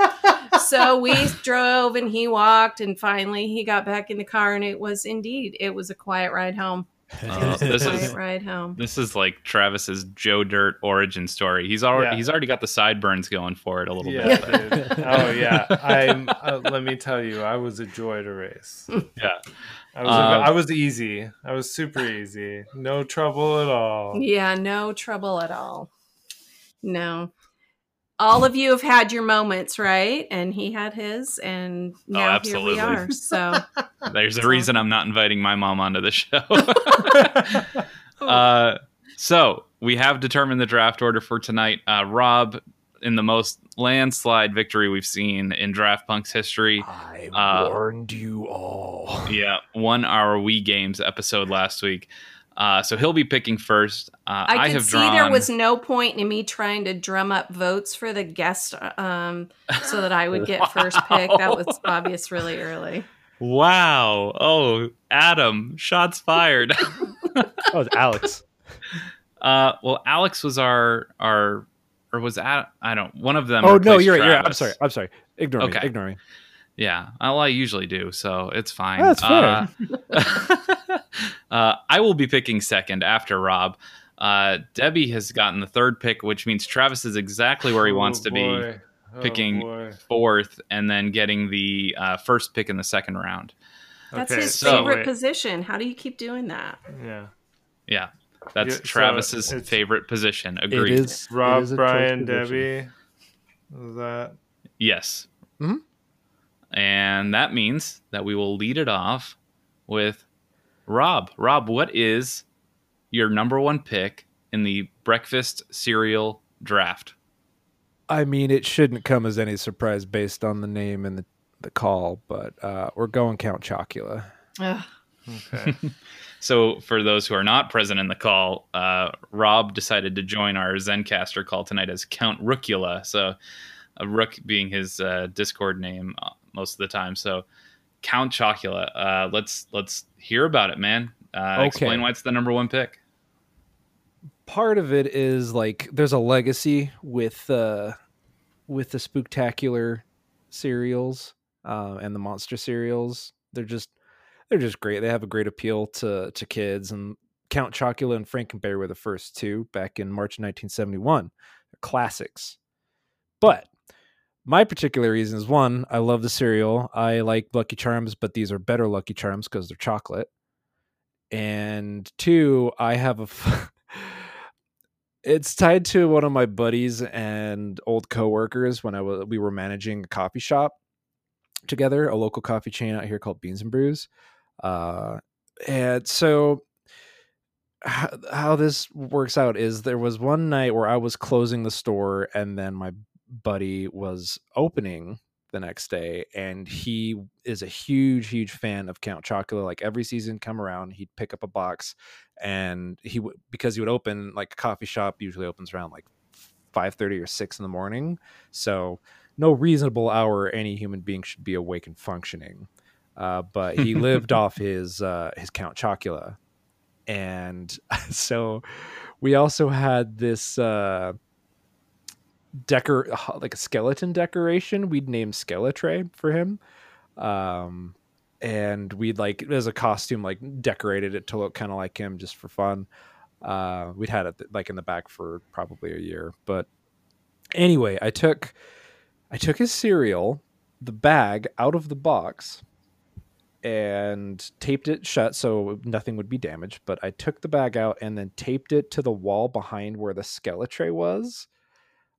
So 0.59 0.99
we 0.99 1.15
drove 1.43 1.95
and 1.95 2.09
he 2.09 2.27
walked 2.27 2.81
and 2.81 2.99
finally 2.99 3.47
he 3.47 3.63
got 3.63 3.83
back 3.85 4.11
in 4.11 4.17
the 4.19 4.23
car 4.23 4.53
and 4.53 4.63
it 4.63 4.79
was 4.79 5.05
indeed 5.05 5.57
it 5.59 5.73
was 5.73 5.89
a 5.89 5.95
quiet 5.95 6.31
ride 6.31 6.55
home. 6.55 6.85
Uh, 7.23 7.55
this 7.57 7.83
quiet 7.83 8.03
is 8.03 8.13
ride 8.13 8.43
home. 8.43 8.75
this 8.77 8.97
is 8.97 9.15
like 9.15 9.41
Travis's 9.43 10.03
Joe 10.13 10.43
Dirt 10.43 10.75
origin 10.83 11.27
story. 11.27 11.67
He's 11.67 11.83
already 11.83 12.11
Yeah. 12.11 12.15
he's 12.17 12.29
already 12.29 12.45
got 12.47 12.61
the 12.61 12.67
sideburns 12.67 13.27
going 13.29 13.55
for 13.55 13.81
it 13.81 13.87
a 13.87 13.93
little 13.93 14.11
Yeah, 14.11 14.37
bit. 14.45 14.99
Oh 14.99 15.31
yeah. 15.31 15.65
I'm. 15.81 16.27
Uh, 16.29 16.59
let 16.69 16.83
me 16.83 16.95
tell 16.95 17.23
you, 17.23 17.41
I 17.41 17.55
was 17.55 17.79
a 17.79 17.85
joy 17.87 18.21
to 18.23 18.31
race. 18.33 18.87
Yeah. 19.17 19.39
I 19.97 20.03
was. 20.03 20.11
Uh, 20.11 20.41
I 20.45 20.49
was 20.51 20.71
easy. 20.71 21.27
I 21.43 21.53
was 21.53 21.73
super 21.73 22.05
easy. 22.05 22.65
No 22.75 23.03
trouble 23.03 23.59
at 23.59 23.67
all. 23.67 24.21
Yeah, 24.21 24.53
no 24.53 24.93
trouble 24.93 25.41
at 25.41 25.49
all. 25.49 25.89
No. 26.83 27.31
All 28.19 28.45
of 28.45 28.55
you 28.55 28.71
have 28.71 28.81
had 28.81 29.11
your 29.11 29.23
moments, 29.23 29.79
right? 29.79 30.27
And 30.29 30.53
he 30.53 30.71
had 30.71 30.93
his, 30.93 31.39
and 31.39 31.95
now 32.07 32.19
here 32.19 32.29
absolutely. 32.29 32.73
we 32.73 32.79
are. 32.79 33.11
So 33.11 33.57
There's 34.13 34.37
a 34.37 34.47
reason 34.47 34.77
I'm 34.77 34.89
not 34.89 35.07
inviting 35.07 35.39
my 35.39 35.55
mom 35.55 35.79
onto 35.79 36.01
the 36.01 36.11
show. 36.11 36.43
uh, 38.25 38.77
so 39.15 39.65
we 39.79 39.95
have 39.97 40.19
determined 40.19 40.61
the 40.61 40.67
draft 40.67 41.01
order 41.01 41.21
for 41.21 41.39
tonight. 41.39 41.81
Uh, 41.87 42.05
Rob, 42.05 42.61
in 43.01 43.15
the 43.15 43.23
most 43.23 43.59
landslide 43.77 44.53
victory 44.53 44.89
we've 44.89 45.05
seen 45.05 45.51
in 45.51 45.71
Draft 45.71 46.07
Punk's 46.07 46.31
history, 46.31 46.83
I 46.85 47.29
Uh, 47.33 47.69
warned 47.69 48.11
you 48.11 48.47
all. 48.47 49.25
yeah, 49.29 49.57
won 49.75 50.05
our 50.05 50.37
Wii 50.37 50.63
Games 50.63 50.99
episode 50.99 51.49
last 51.49 51.81
week. 51.81 52.07
Uh, 52.55 52.81
so 52.81 52.97
he'll 52.97 53.13
be 53.13 53.23
picking 53.23 53.55
first. 53.55 54.09
Uh, 54.25 54.45
I, 54.47 54.57
I, 54.57 54.65
could 54.67 54.73
have 54.77 54.83
see 54.85 54.91
drawn. 54.97 55.13
there 55.13 55.29
was 55.29 55.47
no 55.47 55.77
point 55.77 56.17
in 56.17 56.27
me 56.27 56.43
trying 56.43 56.85
to 56.85 56.93
drum 56.95 57.31
up 57.31 57.53
votes 57.53 57.93
for 57.93 58.11
the 58.13 58.23
guest 58.23 58.73
um, 58.97 59.49
so 59.83 60.01
that 60.01 60.11
I 60.11 60.27
would 60.27 60.47
get 60.47 60.71
first 60.71 60.97
pick. 61.07 61.29
That 61.37 61.55
was 61.55 61.79
obvious 61.85 62.31
really 62.31 62.59
early. 62.59 63.03
Wow! 63.39 64.31
Oh, 64.41 64.89
Adam, 65.11 65.77
shots 65.77 66.19
fired. 66.19 66.73
That 67.35 67.53
was 67.75 67.87
Alex. 67.95 68.41
uh, 69.41 69.73
well, 69.83 70.01
Alex 70.07 70.43
was 70.43 70.57
our 70.57 71.07
our 71.19 71.67
or 72.17 72.21
was 72.21 72.37
at 72.37 72.71
I 72.81 72.95
don't 72.95 73.13
one 73.15 73.35
of 73.35 73.47
them. 73.47 73.63
oh 73.65 73.77
no, 73.77 73.97
you're 73.99 74.17
right. 74.17 74.25
You're 74.25 74.35
right. 74.35 74.45
I'm 74.45 74.53
sorry. 74.53 74.73
I'm 74.81 74.89
sorry. 74.89 75.09
Ignore 75.37 75.63
Okay. 75.63 75.79
me. 75.79 75.85
Ignore 75.85 76.07
me. 76.07 76.17
Yeah, 76.75 77.07
well, 77.19 77.39
I 77.39 77.47
usually 77.47 77.87
do, 77.87 78.11
so 78.11 78.49
it's 78.53 78.71
fine. 78.71 78.99
That's 79.01 79.21
fair. 79.21 79.67
Uh, 80.11 80.97
uh, 81.51 81.73
I 81.89 81.99
will 81.99 82.13
be 82.13 82.27
picking 82.27 82.61
second 82.61 83.03
after 83.03 83.39
Rob. 83.39 83.77
Uh, 84.19 84.59
Debbie 84.75 85.09
has 85.09 85.31
gotten 85.31 85.59
the 85.59 85.65
third 85.67 85.99
pick, 85.99 86.21
which 86.21 86.45
means 86.45 86.67
Travis 86.67 87.03
is 87.03 87.15
exactly 87.15 87.73
where 87.73 87.87
he 87.87 87.93
Oh, 87.93 87.97
wants 87.97 88.19
to 88.21 88.31
be, 88.31 88.43
boy. 88.43 88.79
Oh, 89.15 89.21
picking- 89.21 89.59
boy. 89.61 89.91
fourth, 90.07 90.59
and 90.69 90.87
then 90.89 91.09
getting 91.11 91.49
the 91.49 91.95
uh, 91.97 92.17
first 92.17 92.53
pick 92.53 92.69
in 92.69 92.77
the 92.77 92.83
second 92.83 93.17
round. 93.17 93.53
That's 94.11 94.31
Okay, 94.31 94.41
his 94.41 94.53
so- 94.53 94.77
favorite 94.77 94.97
wait. 94.97 95.05
position. 95.05 95.63
How 95.63 95.79
do 95.79 95.87
you 95.87 95.95
keep 95.95 96.17
doing 96.19 96.47
that? 96.49 96.77
Yeah. 97.03 97.27
Yeah, 97.87 98.09
that's 98.53 98.75
Yeah, 98.75 98.81
Travis's 98.83 99.51
it's- 99.51 99.69
favorite 99.69 100.07
position. 100.07 100.57
It 100.57 100.65
Agreed. 100.73 100.93
is 100.99 101.27
it 101.29 101.33
Rob, 101.35 101.63
is 101.63 101.71
a 101.71 101.75
choice 101.75 101.77
Brian. 101.77 102.25
Debbie. 102.25 102.87
Was 103.71 103.95
that? 103.95 104.33
Yes. 104.77 105.27
Mhm. 105.59 105.79
And 106.71 107.33
that 107.33 107.53
means 107.53 108.01
that 108.11 108.25
we 108.25 108.35
will 108.35 108.55
lead 108.57 108.77
it 108.77 108.87
off 108.87 109.37
with 109.87 110.25
Rob. 110.85 111.31
Rob, 111.37 111.69
what 111.69 111.93
is 111.95 112.43
your 113.11 113.29
number 113.29 113.59
one 113.59 113.79
pick 113.79 114.27
in 114.51 114.63
the 114.63 114.89
breakfast 115.03 115.63
cereal 115.71 116.41
draft? 116.61 117.13
I 118.09 118.23
mean, 118.25 118.51
it 118.51 118.65
shouldn't 118.65 119.03
come 119.03 119.25
as 119.25 119.37
any 119.37 119.57
surprise 119.57 120.05
based 120.05 120.43
on 120.43 120.61
the 120.61 120.67
name 120.67 121.05
and 121.05 121.17
the, 121.17 121.25
the 121.59 121.71
call, 121.71 122.21
but 122.27 122.53
uh, 122.63 122.89
we're 122.95 123.07
going 123.07 123.37
Count 123.37 123.61
Chocula. 123.61 124.23
Ugh. 124.59 124.83
Okay. 125.53 125.75
So, 126.39 126.79
for 126.81 127.01
those 127.03 127.25
who 127.27 127.33
are 127.33 127.43
not 127.43 127.69
present 127.69 127.99
in 127.99 128.07
the 128.07 128.15
call, 128.15 128.67
uh, 128.73 129.09
Rob 129.31 129.73
decided 129.73 130.15
to 130.15 130.23
join 130.23 130.55
our 130.55 130.73
Zencastr 130.75 131.45
call 131.45 131.63
tonight 131.63 131.89
as 131.89 132.05
Count 132.05 132.43
Rookula. 132.43 133.05
So, 133.05 133.33
a 133.97 134.07
Rook 134.07 134.37
being 134.45 134.69
his 134.69 134.99
uh, 134.99 135.27
Discord 135.33 135.79
name 135.79 136.13
uh, 136.21 136.29
most 136.53 136.73
of 136.73 136.77
the 136.77 136.87
time. 136.87 137.15
So, 137.15 137.45
Count 138.03 138.31
Chocula. 138.31 138.89
Uh, 138.95 139.29
let's 139.33 139.65
let's 139.71 140.05
hear 140.17 140.45
about 140.45 140.69
it, 140.69 140.77
man. 140.77 141.11
Uh, 141.33 141.55
Okay. 141.57 141.67
Explain 141.67 142.01
why 142.01 142.09
it's 142.11 142.21
the 142.21 142.31
number 142.31 142.51
one 142.51 142.67
pick. 142.67 142.99
part 144.45 144.77
of 144.77 144.93
it 144.93 145.07
is 145.07 145.53
like 145.53 145.89
there's 145.91 146.13
a 146.13 146.17
legacy 146.19 146.89
with 147.03 147.49
uh 147.49 147.91
with 148.67 148.91
the 148.91 148.97
spooktacular 148.97 150.01
cereals 150.49 151.33
uh, 151.65 151.97
and 152.01 152.15
the 152.15 152.19
monster 152.19 152.55
cereals 152.55 153.33
they're 153.53 153.65
just 153.65 153.89
they're 154.49 154.59
just 154.59 154.79
great 154.79 154.99
they 154.99 155.09
have 155.09 155.23
a 155.23 155.27
great 155.27 155.47
appeal 155.47 155.87
to 155.87 156.31
to 156.31 156.45
kids 156.45 156.91
and 156.91 157.15
count 157.49 157.73
chocula 157.73 158.15
and 158.15 158.27
frankenberry 158.27 158.77
were 158.77 158.87
the 158.87 158.95
first 158.95 159.35
two 159.35 159.67
back 159.73 159.99
in 159.99 160.11
march 160.11 160.39
1971 160.39 161.29
They're 161.71 161.79
classics 161.81 162.57
but 163.39 163.67
my 164.45 164.63
particular 164.63 165.11
reason 165.11 165.37
is 165.37 165.47
one 165.47 165.85
i 165.89 165.97
love 165.97 166.21
the 166.21 166.29
cereal 166.29 166.89
i 166.93 167.21
like 167.21 167.47
lucky 167.53 167.75
charms 167.75 168.15
but 168.15 168.33
these 168.33 168.51
are 168.51 168.59
better 168.59 168.87
lucky 168.87 169.13
charms 169.13 169.47
because 169.47 169.67
they're 169.67 169.77
chocolate 169.77 170.27
and 171.31 172.11
two 172.17 172.71
i 172.79 172.95
have 172.95 173.19
a 173.19 173.23
f- 173.23 173.71
it's 175.27 175.55
tied 175.55 175.83
to 175.83 176.07
one 176.07 176.23
of 176.23 176.31
my 176.31 176.45
buddies 176.45 177.01
and 177.01 177.79
old 177.85 178.09
coworkers 178.09 178.81
when 178.81 178.95
I 178.95 179.01
was 179.01 179.25
we 179.25 179.37
were 179.37 179.51
managing 179.51 180.05
a 180.05 180.07
coffee 180.07 180.39
shop 180.39 180.73
together, 181.67 182.07
a 182.07 182.15
local 182.15 182.41
coffee 182.41 182.71
chain 182.71 182.95
out 182.95 183.05
here 183.05 183.19
called 183.19 183.41
Beans 183.41 183.61
and 183.61 183.69
Brews. 183.69 184.07
Uh, 184.63 185.19
and 185.67 186.07
so 186.07 186.63
how, 187.83 188.09
how 188.31 188.55
this 188.55 188.89
works 188.91 189.37
out 189.37 189.57
is 189.57 189.83
there 189.83 189.97
was 189.97 190.19
one 190.19 190.49
night 190.49 190.73
where 190.73 190.87
I 190.87 190.97
was 190.97 191.15
closing 191.15 191.63
the 191.63 191.71
store 191.71 192.29
and 192.33 192.57
then 192.57 192.73
my 192.73 192.91
buddy 193.43 193.87
was 193.87 194.39
opening 194.55 195.19
the 195.51 195.59
next 195.59 195.89
day 195.89 196.25
and 196.35 196.67
he 196.67 197.15
is 197.45 197.61
a 197.61 197.67
huge 197.67 198.27
huge 198.27 198.51
fan 198.51 198.89
of 198.89 198.99
count 198.99 199.23
chocula 199.23 199.63
like 199.63 199.81
every 199.81 200.03
season 200.03 200.39
come 200.39 200.59
around 200.59 200.91
he'd 200.91 201.09
pick 201.15 201.33
up 201.33 201.41
a 201.41 201.47
box 201.47 201.95
and 202.43 202.99
he 203.01 203.19
would 203.19 203.35
because 203.49 203.75
he 203.75 203.81
would 203.81 203.89
open 203.89 204.33
like 204.35 204.53
a 204.53 204.55
coffee 204.55 204.85
shop 204.85 205.21
usually 205.21 205.45
opens 205.45 205.73
around 205.73 205.91
like 205.91 206.05
5.30 206.73 207.23
or 207.23 207.27
6 207.27 207.59
in 207.59 207.63
the 207.63 207.69
morning 207.69 208.19
so 208.51 208.99
no 209.37 209.51
reasonable 209.51 210.09
hour 210.09 210.49
any 210.49 210.75
human 210.75 210.99
being 210.99 211.23
should 211.23 211.43
be 211.43 211.53
awake 211.53 211.87
and 211.87 211.97
functioning 211.97 212.67
uh, 213.17 213.41
but 213.41 213.79
he 213.79 213.95
lived 214.09 214.31
off 214.31 214.55
his 214.57 215.01
uh, 215.01 215.31
his 215.35 215.49
count 215.49 215.75
chocula. 215.75 216.37
And 217.07 217.77
so 218.09 218.63
we 219.19 219.35
also 219.35 219.69
had 219.69 220.17
this 220.17 220.57
uh 220.59 221.13
decor 222.65 223.07
like 223.41 223.53
a 223.53 223.57
skeleton 223.57 224.13
decoration. 224.13 224.89
We'd 224.89 225.09
named 225.09 225.33
Skeletre 225.33 226.09
for 226.13 226.31
him. 226.31 226.59
Um 227.17 227.95
and 228.39 228.93
we'd 228.93 229.17
like 229.17 229.43
as 229.49 229.65
a 229.65 229.73
costume 229.73 230.21
like 230.21 230.37
decorated 230.61 231.15
it 231.15 231.25
to 231.27 231.39
look 231.39 231.55
kind 231.55 231.71
of 231.71 231.77
like 231.77 231.97
him 231.97 232.19
just 232.19 232.35
for 232.35 232.47
fun. 232.47 232.85
Uh 233.41 233.91
we'd 233.95 234.09
had 234.09 234.27
it 234.27 234.41
like 234.53 234.69
in 234.69 234.75
the 234.75 234.81
back 234.81 235.09
for 235.09 235.41
probably 235.51 235.93
a 235.93 235.99
year. 235.99 236.33
But 236.45 236.67
anyway 237.55 237.97
i 238.01 238.09
took 238.09 238.53
i 239.31 239.37
took 239.37 239.57
his 239.57 239.71
cereal 239.71 240.41
the 240.81 240.91
bag 240.91 241.47
out 241.57 241.75
of 241.75 241.87
the 241.87 241.95
box 241.95 242.61
and 243.63 244.51
taped 244.59 244.87
it 244.87 245.05
shut 245.05 245.35
so 245.35 245.79
nothing 245.83 246.15
would 246.15 246.29
be 246.29 246.37
damaged 246.37 246.79
but 246.85 246.99
i 247.03 247.09
took 247.11 247.41
the 247.41 247.47
bag 247.47 247.75
out 247.75 247.97
and 248.01 248.17
then 248.17 248.31
taped 248.35 248.71
it 248.71 248.91
to 248.91 249.01
the 249.01 249.11
wall 249.11 249.47
behind 249.47 249.97
where 249.97 250.13
the 250.13 250.21
Skeletre 250.21 250.93
was 250.93 251.47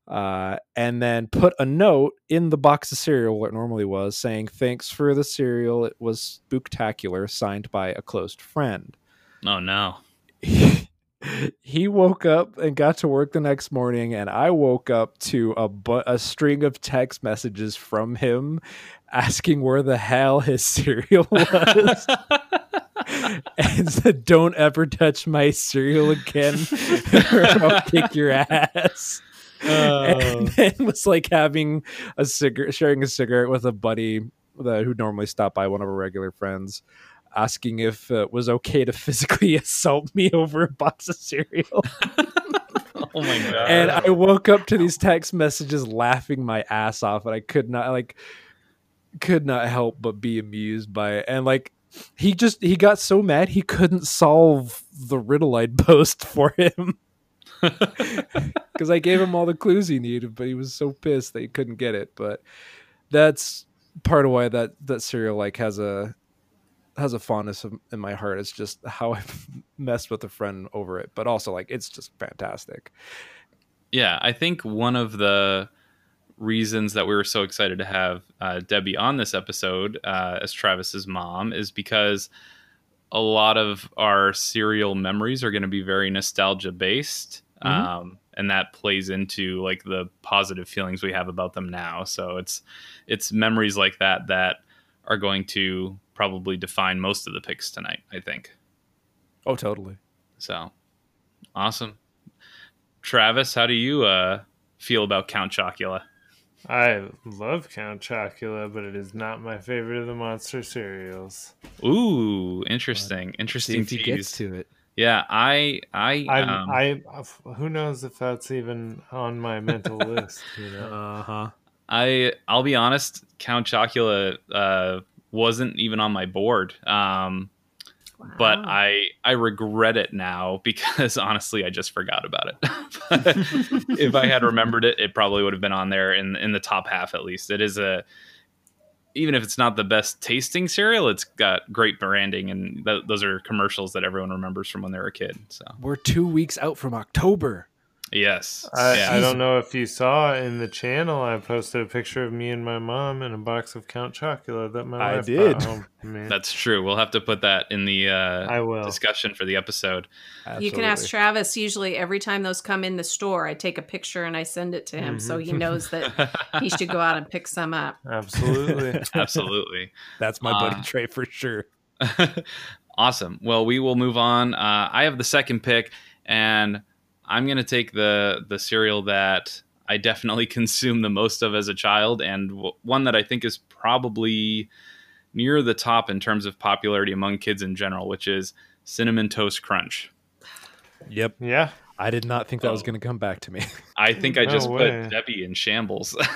uh, 0.09 0.57
and 0.75 1.03
then 1.03 1.27
put 1.27 1.53
a 1.59 1.67
note 1.67 2.15
in 2.31 2.49
the 2.49 2.57
box 2.57 2.91
of 2.91 2.97
cereal 2.99 3.39
where 3.39 3.51
it 3.51 3.55
normally 3.55 3.85
was 3.85 4.17
saying 4.17 4.47
thanks 4.47 4.91
for 4.91 5.15
the 5.15 5.25
cereal 5.25 5.85
it 5.85 5.95
was 5.99 6.41
spooktacular 6.51 7.29
signed 7.29 7.71
by 7.71 7.89
a 7.89 8.03
close 8.03 8.35
friend 8.35 8.97
Oh 9.47 9.61
no. 9.61 9.99
he 11.61 11.89
woke 11.89 12.25
up 12.25 12.59
and 12.59 12.77
got 12.77 12.97
to 12.99 13.09
work 13.09 13.33
the 13.33 13.41
next 13.41 13.73
morning 13.73 14.15
and 14.15 14.31
i 14.31 14.51
woke 14.51 14.89
up 14.89 15.19
to 15.19 15.53
a, 15.53 15.69
bu- 15.69 16.03
a 16.07 16.19
string 16.19 16.63
of 16.63 16.81
text 16.81 17.23
messages 17.23 17.75
from 17.75 18.15
him 18.15 18.61
asking 19.13 19.63
where 19.63 19.83
the 19.83 19.97
hell 19.97 20.41
his 20.41 20.65
cereal 20.65 21.27
was 21.31 22.07
and 23.57 23.93
said 23.93 24.25
don't 24.25 24.55
ever 24.57 24.87
touch 24.87 25.27
my 25.27 25.51
cereal 25.51 26.11
again 26.11 26.55
or 27.33 27.45
i'll 27.45 27.81
kick 27.83 28.15
your 28.15 28.31
ass 28.31 29.23
and 29.63 30.23
oh. 30.23 30.53
then 30.57 30.75
was 30.81 31.07
like 31.07 31.29
having 31.31 31.83
a 32.17 32.25
cigarette, 32.25 32.75
sharing 32.75 33.03
a 33.03 33.07
cigarette 33.07 33.49
with 33.49 33.65
a 33.65 33.73
buddy 33.73 34.21
that 34.61 34.85
who 34.85 34.95
normally 34.95 35.27
stopped 35.27 35.55
by, 35.55 35.69
one 35.69 35.81
of 35.81 35.89
our 35.89 35.95
regular 35.95 36.31
friends, 36.31 36.83
asking 37.35 37.79
if 37.81 38.11
it 38.11 38.33
was 38.33 38.49
okay 38.49 38.85
to 38.85 38.93
physically 38.93 39.57
assault 39.57 40.15
me 40.15 40.31
over 40.33 40.63
a 40.63 40.73
box 40.73 41.09
of 41.09 41.17
cereal. 41.17 41.85
Oh 43.15 43.23
my 43.23 43.39
god. 43.51 43.71
and 43.71 43.91
I 43.91 44.11
woke 44.11 44.49
up 44.49 44.67
to 44.67 44.79
these 44.79 44.97
text 44.97 45.33
messages 45.33 45.87
laughing 45.87 46.45
my 46.45 46.65
ass 46.69 47.03
off, 47.03 47.27
and 47.27 47.35
I 47.35 47.41
could 47.41 47.71
not 47.71 47.91
like 47.91 48.17
could 49.21 49.47
not 49.47 49.69
help 49.69 49.97
but 50.01 50.21
be 50.21 50.39
amused 50.39 50.93
by 50.93 51.15
it. 51.15 51.25
And 51.29 51.45
like 51.45 51.73
he 52.17 52.35
just 52.35 52.63
he 52.63 52.77
got 52.77 52.99
so 52.99 53.23
mad 53.23 53.51
he 53.51 53.63
couldn't 53.63 54.07
solve 54.07 54.83
the 54.93 55.19
riddle 55.19 55.57
I'd 55.57 55.79
post 55.87 56.25
for 56.25 56.55
him. 56.57 56.99
because 57.61 58.91
I 58.91 59.01
gave 59.01 59.21
him 59.21 59.35
all 59.35 59.47
the 59.47 59.55
clues 59.55 59.89
he 59.89 59.99
needed, 59.99 60.37
but 60.37 60.47
he 60.47 60.55
was 60.55 60.73
so 60.73 60.93
pissed 60.93 61.33
that 61.33 61.41
he 61.41 61.49
couldn't 61.49 61.77
get 61.77 61.95
it. 61.95 62.13
But 62.15 62.43
that's 63.11 63.67
part 64.05 64.27
of 64.27 64.31
why 64.31 64.49
that 64.49 64.73
that 64.87 65.03
cereal 65.03 65.37
like 65.37 65.57
has 65.57 65.79
a 65.79 66.15
has 66.97 67.13
a 67.13 67.19
fondness 67.19 67.65
of, 67.65 67.75
in 67.93 68.01
my 68.01 68.15
heart. 68.15 68.39
It's 68.39 68.53
just 68.53 68.85
how 68.87 69.13
I've 69.13 69.49
messed 69.79 70.11
with 70.11 70.25
a 70.25 70.29
friend 70.29 70.69
over 70.73 70.99
it, 70.99 71.11
but 71.15 71.27
also 71.27 71.53
like 71.53 71.67
it's 71.71 71.89
just 71.89 72.13
fantastic. 72.19 72.93
Yeah, 73.91 74.19
I 74.21 74.33
think 74.33 74.65
one 74.65 74.97
of 74.97 75.17
the 75.17 75.69
reasons 76.39 76.93
that 76.95 77.07
we 77.07 77.15
were 77.15 77.25
so 77.25 77.43
excited 77.43 77.79
to 77.79 77.85
have 77.85 78.23
uh, 78.41 78.61
Debbie 78.61 78.97
on 78.97 79.17
this 79.17 79.35
episode 79.35 79.99
uh, 80.05 80.39
as 80.41 80.53
Travis's 80.53 81.07
mom 81.07 81.53
is 81.53 81.71
because 81.71 82.31
a 83.13 83.21
lot 83.21 83.57
of 83.57 83.89
our 83.97 84.33
serial 84.33 84.95
memories 84.95 85.43
are 85.43 85.51
going 85.51 85.63
to 85.63 85.69
be 85.69 85.83
very 85.83 86.11
nostalgia 86.11 86.73
based. 86.73 87.43
Mhm. 87.65 87.71
Um, 87.71 88.19
and 88.35 88.51
that 88.51 88.73
plays 88.73 89.11
into 89.11 89.61
like 89.63 89.83
the 89.83 90.09
positive 90.23 90.69
feelings 90.69 91.03
we 91.03 91.13
have 91.13 91.27
about 91.29 91.55
them 91.55 91.69
now. 91.69 92.05
So 92.05 92.37
it's 92.37 92.63
it's 93.09 93.33
memories 93.33 93.77
like 93.77 93.99
that 93.99 94.29
that 94.29 94.59
are 95.07 95.17
going 95.17 95.45
to 95.47 95.99
probably 96.15 96.57
define 96.57 97.01
most 97.01 97.27
of 97.27 97.35
the 97.35 97.41
picks 97.41 97.71
tonight. 97.71 98.01
I 98.13 98.21
think. 98.21 98.55
Oh, 99.45 99.57
totally. 99.57 99.97
So 100.39 100.71
awesome. 101.55 101.99
Travis, 103.03 103.55
how 103.55 103.67
do 103.67 103.73
you 103.73 104.05
uh, 104.05 104.43
feel 104.79 105.03
about 105.03 105.27
Count 105.27 105.51
Chocula? 105.51 106.03
I 106.67 107.09
love 107.25 107.69
Count 107.71 108.01
Chocula, 108.01 108.73
but 108.73 108.85
it 108.85 108.97
is 108.97 109.15
not 109.15 109.41
my 109.41 109.59
favorite 109.59 109.99
of 110.01 110.07
the 110.07 110.15
monster 110.15 110.63
cereals. 110.63 111.55
Ooh, 111.85 112.65
interesting. 112.69 113.29
See 113.29 113.39
Interesting 113.39 113.81
if 113.83 113.91
he 113.91 113.99
tease. 113.99 114.05
gets 114.17 114.37
to 114.39 114.55
it. 114.55 114.67
Yeah, 114.97 115.25
I 115.29 115.81
I 115.95 116.27
I'm, 116.29 116.49
um, 116.49 116.69
I 116.71 117.03
who 117.55 117.69
knows 117.69 118.03
if 118.03 118.19
that's 118.19 118.51
even 118.51 119.03
on 119.13 119.39
my 119.39 119.61
mental 119.61 119.99
list. 120.07 120.43
You 120.57 120.71
know, 120.71 120.93
Uh 120.93 121.23
huh. 121.23 121.51
I 121.89 122.33
I'll 122.49 122.63
be 122.65 122.75
honest, 122.75 123.25
Count 123.39 123.67
Chocula 123.67 124.39
uh 124.53 125.01
wasn't 125.31 125.77
even 125.79 126.01
on 126.01 126.13
my 126.13 126.27
board. 126.27 126.75
Um 126.87 127.51
but 128.37 128.59
I 128.59 129.09
I 129.25 129.33
regret 129.33 129.97
it 129.97 130.13
now 130.13 130.61
because 130.65 131.17
honestly 131.17 131.65
I 131.65 131.71
just 131.71 131.93
forgot 131.93 132.25
about 132.25 132.49
it. 132.49 132.57
If 133.99 134.15
I 134.15 134.27
had 134.27 134.43
remembered 134.43 134.85
it, 134.85 134.99
it 134.99 135.15
probably 135.15 135.43
would 135.43 135.53
have 135.53 135.61
been 135.61 135.73
on 135.73 135.91
there 135.91 136.13
in 136.13 136.37
in 136.37 136.53
the 136.53 136.61
top 136.61 136.89
half 136.89 137.15
at 137.15 137.25
least. 137.25 137.51
It 137.51 137.61
is 137.61 137.79
a 137.79 138.05
even 139.15 139.35
if 139.35 139.43
it's 139.43 139.59
not 139.59 139.77
the 139.77 139.85
best 139.85 140.21
tasting 140.21 140.69
cereal, 140.69 141.09
it's 141.09 141.25
got 141.25 141.73
great 141.73 141.99
branding, 141.99 142.51
and 142.51 142.85
th- 142.85 143.05
those 143.09 143.25
are 143.25 143.41
commercials 143.41 143.93
that 143.95 144.05
everyone 144.05 144.31
remembers 144.31 144.69
from 144.69 144.83
when 144.83 144.93
they 144.93 144.99
were 144.99 145.09
a 145.09 145.13
kid. 145.13 145.37
So 145.49 145.65
We're 145.81 145.97
two 145.97 146.27
weeks 146.27 146.57
out 146.59 146.79
from 146.79 146.95
October. 146.95 147.69
Yes. 148.13 148.69
I, 148.75 148.97
yeah. 148.97 149.13
I 149.13 149.21
don't 149.21 149.37
know 149.39 149.59
if 149.59 149.75
you 149.75 149.85
saw 149.87 150.35
in 150.35 150.59
the 150.59 150.69
channel. 150.69 151.23
I 151.23 151.37
posted 151.39 151.83
a 151.83 151.87
picture 151.87 152.25
of 152.25 152.33
me 152.33 152.51
and 152.51 152.65
my 152.65 152.79
mom 152.79 153.23
and 153.23 153.35
a 153.35 153.39
box 153.39 153.75
of 153.75 153.87
Count 153.87 154.15
Chocula 154.15 154.73
that 154.73 154.85
my 154.85 154.99
I 154.99 155.17
wife 155.17 155.27
did. 155.27 155.59
brought 155.59 155.63
home 155.65 155.87
for 156.01 156.07
me. 156.07 156.27
That's 156.29 156.53
true. 156.53 156.83
We'll 156.83 156.97
have 156.97 157.11
to 157.13 157.21
put 157.21 157.43
that 157.43 157.67
in 157.71 157.85
the 157.85 158.09
uh, 158.09 158.15
I 158.49 158.61
will. 158.61 158.85
discussion 158.85 159.35
for 159.35 159.45
the 159.45 159.57
episode. 159.57 160.09
You 160.61 160.71
can 160.73 160.85
ask 160.85 161.09
Travis. 161.09 161.57
Usually, 161.57 161.97
every 161.97 162.19
time 162.19 162.43
those 162.43 162.61
come 162.61 162.83
in 162.85 162.97
the 162.97 163.05
store, 163.05 163.47
I 163.47 163.55
take 163.55 163.77
a 163.79 163.83
picture 163.83 164.25
and 164.25 164.37
I 164.37 164.43
send 164.45 164.75
it 164.75 164.87
to 164.87 164.97
him, 164.99 165.21
so 165.21 165.37
he 165.39 165.53
knows 165.53 165.91
that 165.91 166.31
he 166.61 166.69
should 166.79 166.89
go 166.89 167.01
out 167.01 167.17
and 167.19 167.29
pick 167.29 167.47
some 167.47 167.75
up. 167.75 167.99
Absolutely. 168.11 169.03
Absolutely. 169.15 169.93
That's 170.19 170.41
my 170.41 170.53
buddy 170.53 170.77
Uh, 170.77 170.83
Trey 170.83 171.07
for 171.07 171.25
sure. 171.27 171.67
awesome. 172.97 173.39
Well, 173.43 173.67
we 173.67 173.79
will 173.79 173.97
move 173.97 174.17
on. 174.17 174.55
Uh, 174.55 174.89
I 174.93 175.05
have 175.05 175.19
the 175.19 175.25
second 175.25 175.61
pick, 175.63 175.93
and 176.25 176.83
I'm 177.29 177.45
going 177.47 177.59
to 177.59 177.65
take 177.65 177.93
the 177.93 178.45
the 178.49 178.59
cereal 178.59 179.03
that 179.03 179.63
I 179.89 179.97
definitely 179.99 180.47
consumed 180.59 181.05
the 181.05 181.11
most 181.11 181.43
of 181.43 181.55
as 181.55 181.69
a 181.69 181.75
child, 181.75 182.21
and 182.23 182.49
w- 182.51 182.73
one 182.83 183.05
that 183.05 183.15
I 183.15 183.23
think 183.23 183.45
is 183.45 183.59
probably 183.59 184.69
near 185.35 185.63
the 185.63 185.75
top 185.75 186.09
in 186.11 186.21
terms 186.21 186.47
of 186.47 186.59
popularity 186.59 187.13
among 187.13 187.39
kids 187.39 187.63
in 187.63 187.77
general, 187.77 188.09
which 188.09 188.27
is 188.27 188.55
cinnamon 188.85 189.29
toast 189.29 189.63
crunch. 189.63 190.11
Yep. 191.09 191.37
yeah. 191.41 191.71
I 191.99 192.11
did 192.11 192.25
not 192.25 192.49
think 192.49 192.63
that 192.63 192.71
was 192.71 192.83
Oh. 192.83 192.87
going 192.87 193.01
to 193.01 193.07
come 193.07 193.19
back 193.19 193.41
to 193.41 193.53
me. 193.53 193.65
I 193.97 194.13
think 194.13 194.39
I 194.39 194.45
No 194.45 194.51
just 194.53 194.71
way. 194.71 195.03
put 195.03 195.11
Debbie 195.11 195.45
in 195.45 195.55
shambles. 195.55 196.17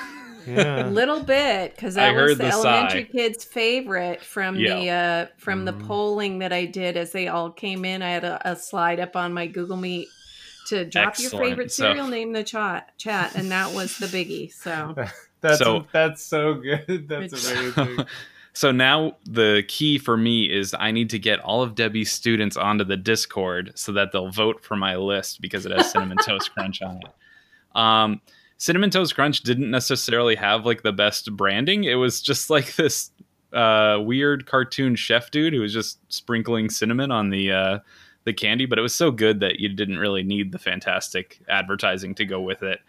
Yeah. 0.45 0.89
A 0.89 0.91
little 0.91 1.23
bit 1.23 1.73
because 1.77 1.97
I 1.97 2.07
that 2.07 2.15
was 2.15 2.21
heard 2.21 2.39
the, 2.39 2.43
the 2.47 2.51
elementary 2.51 3.05
sigh. 3.05 3.11
kids' 3.13 3.45
favorite 3.45 4.21
from 4.25 4.57
the 4.57 4.89
uh, 4.91 5.27
from 5.39 5.65
the 5.67 5.73
Mm. 5.73 5.87
polling 5.87 6.39
that 6.41 6.53
I 6.53 6.65
did 6.65 6.97
as 6.97 7.13
they 7.13 7.29
all 7.29 7.53
came 7.53 7.85
in. 7.85 8.03
I 8.03 8.11
had 8.11 8.25
a, 8.25 8.51
a 8.51 8.57
slide 8.57 8.99
up 8.99 9.15
on 9.15 9.33
my 9.33 9.47
Google 9.47 9.77
Meet 9.77 10.09
to 10.73 10.85
drop 10.85 11.09
Excellent. 11.09 11.33
your 11.33 11.43
favorite 11.51 11.73
So- 11.73 11.85
cereal 11.85 12.09
name 12.09 12.29
in 12.29 12.33
the 12.35 12.45
chat 12.45 12.97
chat, 12.99 13.35
and 13.35 13.51
that 13.51 13.73
was 13.73 13.99
the 13.99 14.07
biggie. 14.07 14.53
So 14.53 14.95
That's 15.41 15.59
So- 15.59 15.87
that's 15.93 16.23
so 16.25 16.55
good. 16.55 16.87
That's 17.09 17.49
Good 17.53 17.77
amazing. 17.77 18.07
So 18.55 18.71
now 18.71 19.17
the 19.25 19.65
key 19.67 19.97
for 19.97 20.15
me 20.15 20.45
is 20.45 20.75
I 20.79 20.91
need 20.91 21.09
to 21.11 21.19
get 21.19 21.39
all 21.41 21.63
of 21.63 21.75
Debbie's 21.75 22.13
students 22.13 22.55
onto 22.55 22.85
the 22.85 22.99
Discord 22.99 23.73
so 23.75 23.93
that 23.93 24.13
they'll 24.13 24.31
vote 24.31 24.63
for 24.63 24.77
my 24.77 24.95
list 24.97 25.41
because 25.41 25.65
it 25.65 25.73
has 25.73 25.91
cinnamon 25.91 26.19
toast 26.19 26.53
crunch 26.53 26.83
on 26.83 26.99
it. 26.99 27.09
Um, 27.75 28.21
cinnamon 28.59 28.91
toast 28.91 29.15
crunch 29.15 29.41
didn't 29.41 29.71
necessarily 29.71 30.35
have 30.35 30.67
like 30.67 30.83
the 30.83 30.93
best 30.93 31.35
branding. 31.35 31.85
It 31.85 31.95
was 31.95 32.21
just 32.21 32.51
like 32.51 32.75
this 32.77 33.11
uh, 33.55 33.97
weird 34.03 34.45
cartoon 34.45 34.97
chef 34.97 35.31
dude 35.31 35.55
who 35.55 35.61
was 35.63 35.73
just 35.73 35.99
sprinkling 36.13 36.69
cinnamon 36.69 37.11
on 37.11 37.31
the 37.31 37.53
uh, 37.53 37.79
the 38.25 38.33
candy, 38.33 38.67
but 38.67 38.79
it 38.79 38.83
was 38.83 38.95
so 38.95 39.11
good 39.11 39.41
that 39.41 39.61
you 39.61 39.69
didn't 39.69 39.99
really 39.99 40.23
need 40.23 40.53
the 40.53 40.59
fantastic 40.59 41.41
advertising 41.49 42.15
to 42.17 42.25
go 42.25 42.41
with 42.41 42.63
it. 42.63 42.81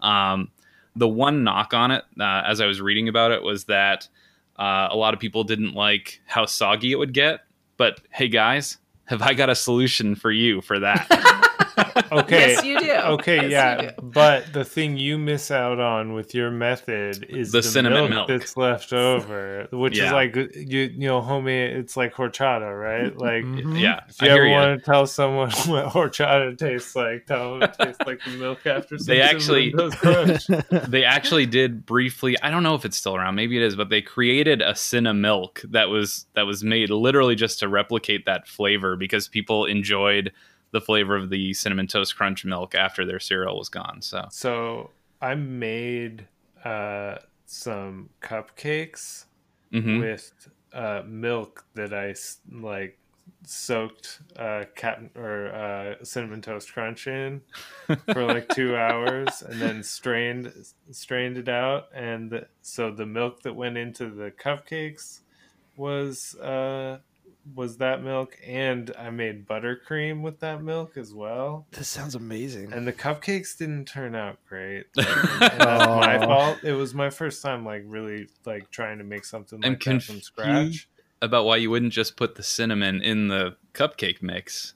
Um, 0.00 0.50
the 0.96 1.08
one 1.08 1.44
knock 1.44 1.74
on 1.74 1.90
it, 1.90 2.04
uh, 2.20 2.42
as 2.46 2.60
I 2.60 2.66
was 2.66 2.80
reading 2.80 3.08
about 3.08 3.32
it, 3.32 3.42
was 3.42 3.64
that 3.64 4.08
uh, 4.56 4.88
a 4.90 4.96
lot 4.96 5.14
of 5.14 5.20
people 5.20 5.44
didn't 5.44 5.74
like 5.74 6.20
how 6.26 6.46
soggy 6.46 6.92
it 6.92 6.98
would 6.98 7.12
get. 7.12 7.40
But 7.76 8.00
hey, 8.10 8.28
guys, 8.28 8.78
have 9.06 9.22
I 9.22 9.34
got 9.34 9.50
a 9.50 9.54
solution 9.54 10.14
for 10.14 10.30
you 10.30 10.60
for 10.60 10.78
that? 10.78 11.08
Okay. 12.12 12.52
yes, 12.52 12.64
you 12.64 12.78
do. 12.78 12.92
Okay, 12.92 13.48
Yes, 13.48 13.50
yeah, 13.50 13.80
do. 13.90 13.90
but 14.02 14.52
the 14.52 14.64
thing 14.64 14.96
you 14.96 15.18
miss 15.18 15.50
out 15.50 15.80
on 15.80 16.12
with 16.12 16.34
your 16.34 16.50
method 16.50 17.26
is 17.28 17.50
The 17.50 17.62
cinnamon 17.62 18.10
milk. 18.10 18.28
that's 18.28 18.56
left 18.56 18.92
over, 18.92 19.66
which 19.72 19.98
is 19.98 20.12
like 20.12 20.36
you 20.36 20.52
you 20.54 21.08
know, 21.08 21.20
homie, 21.20 21.68
it's 21.74 21.96
like 21.96 22.14
horchata, 22.14 22.70
right? 22.78 23.16
Like 23.16 23.42
Mhm. 23.44 23.80
yeah, 23.80 24.00
if 24.08 24.20
you 24.22 24.28
hear 24.30 24.44
ever 24.44 24.50
want 24.50 24.78
to 24.80 24.84
tell 24.84 25.06
someone 25.06 25.50
what 25.66 25.86
horchata 25.86 26.56
tastes 26.56 26.94
like, 26.94 27.26
tell 27.26 27.54
them 27.58 27.62
it 27.64 27.74
tastes 27.80 28.06
like 28.06 28.22
the 28.24 28.30
milk 28.32 28.64
after 28.66 28.96
some 28.98 29.06
They 29.06 29.20
actually- 29.20 29.70
Cinnamon 29.70 29.90
Toast 29.90 30.46
Crunch. 30.48 30.88
they 30.88 31.04
actually 31.04 31.46
did 31.46 31.84
briefly 31.86 32.36
i 32.42 32.50
don't 32.50 32.62
know 32.62 32.74
if 32.74 32.84
it's 32.84 32.96
still 32.96 33.16
around 33.16 33.34
maybe 33.34 33.56
it 33.56 33.62
is 33.62 33.74
but 33.76 33.88
they 33.88 34.00
created 34.02 34.62
a 34.62 34.74
cinna 34.74 35.12
milk 35.14 35.62
that 35.70 35.88
was 35.88 36.26
that 36.34 36.42
was 36.42 36.62
made 36.62 36.90
literally 36.90 37.34
just 37.34 37.58
to 37.60 37.68
replicate 37.68 38.26
that 38.26 38.46
flavor 38.46 38.96
because 38.96 39.26
people 39.28 39.64
enjoyed 39.64 40.32
the 40.74 40.80
flavor 40.80 41.14
of 41.14 41.30
the 41.30 41.54
cinnamon 41.54 41.86
toast 41.86 42.16
crunch 42.16 42.44
milk 42.44 42.74
after 42.74 43.06
their 43.06 43.20
cereal 43.20 43.56
was 43.56 43.68
gone 43.68 44.02
so 44.02 44.26
So 44.30 44.90
I 45.22 45.36
made 45.36 46.26
uh, 46.64 47.18
some 47.46 48.10
cupcakes 48.20 49.26
mhm. 49.72 50.00
with 50.00 50.32
uh, 50.72 51.02
milk 51.06 51.64
that 51.74 51.94
I 51.94 52.16
like 52.50 52.98
soaked 53.46 54.18
uh, 54.36 54.64
cat 54.74 55.00
or 55.14 55.54
uh, 55.54 56.04
cinnamon 56.04 56.42
toast 56.42 56.72
crunch 56.72 57.06
in 57.06 57.40
for 58.12 58.24
like 58.24 58.48
two 58.48 58.76
hours, 58.76 59.42
and 59.42 59.62
then 59.62 59.84
strained 59.84 60.52
strained 60.90 61.38
it 61.38 61.48
out, 61.48 61.86
and 61.94 62.30
the, 62.30 62.48
so 62.62 62.90
the 62.90 63.06
milk 63.06 63.42
that 63.44 63.54
went 63.54 63.76
into 63.76 64.10
the 64.10 64.32
cupcakes 64.32 65.20
was 65.76 66.34
uh, 66.36 66.98
was 67.54 67.78
that 67.78 68.02
milk, 68.02 68.38
and 68.46 68.92
I 68.98 69.10
made 69.10 69.46
buttercream 69.46 70.22
with 70.22 70.40
that 70.40 70.62
milk 70.62 70.96
as 70.96 71.12
well. 71.12 71.66
This 71.72 71.88
sounds 71.88 72.14
amazing. 72.14 72.72
And 72.72 72.86
the 72.86 72.92
cupcakes 72.92 73.56
didn't 73.56 73.86
turn 73.86 74.14
out 74.14 74.38
great. 74.48 74.86
Like, 74.96 75.52
and 75.52 75.60
that's 75.60 75.86
my 75.86 76.16
oh. 76.18 76.26
fault. 76.26 76.58
It 76.62 76.72
was 76.72 76.94
my 76.94 77.10
first 77.10 77.42
time, 77.42 77.64
like 77.64 77.82
really, 77.86 78.28
like 78.44 78.70
trying 78.70 78.98
to 78.98 79.04
make 79.04 79.24
something 79.24 79.60
I'm 79.64 79.78
that 79.84 80.02
from 80.02 80.20
scratch. 80.20 80.88
about 81.20 81.44
why 81.44 81.56
you 81.56 81.70
wouldn't 81.70 81.92
just 81.92 82.16
put 82.16 82.36
the 82.36 82.42
cinnamon 82.42 83.02
in 83.02 83.28
the 83.28 83.56
cupcake 83.74 84.22
mix 84.22 84.74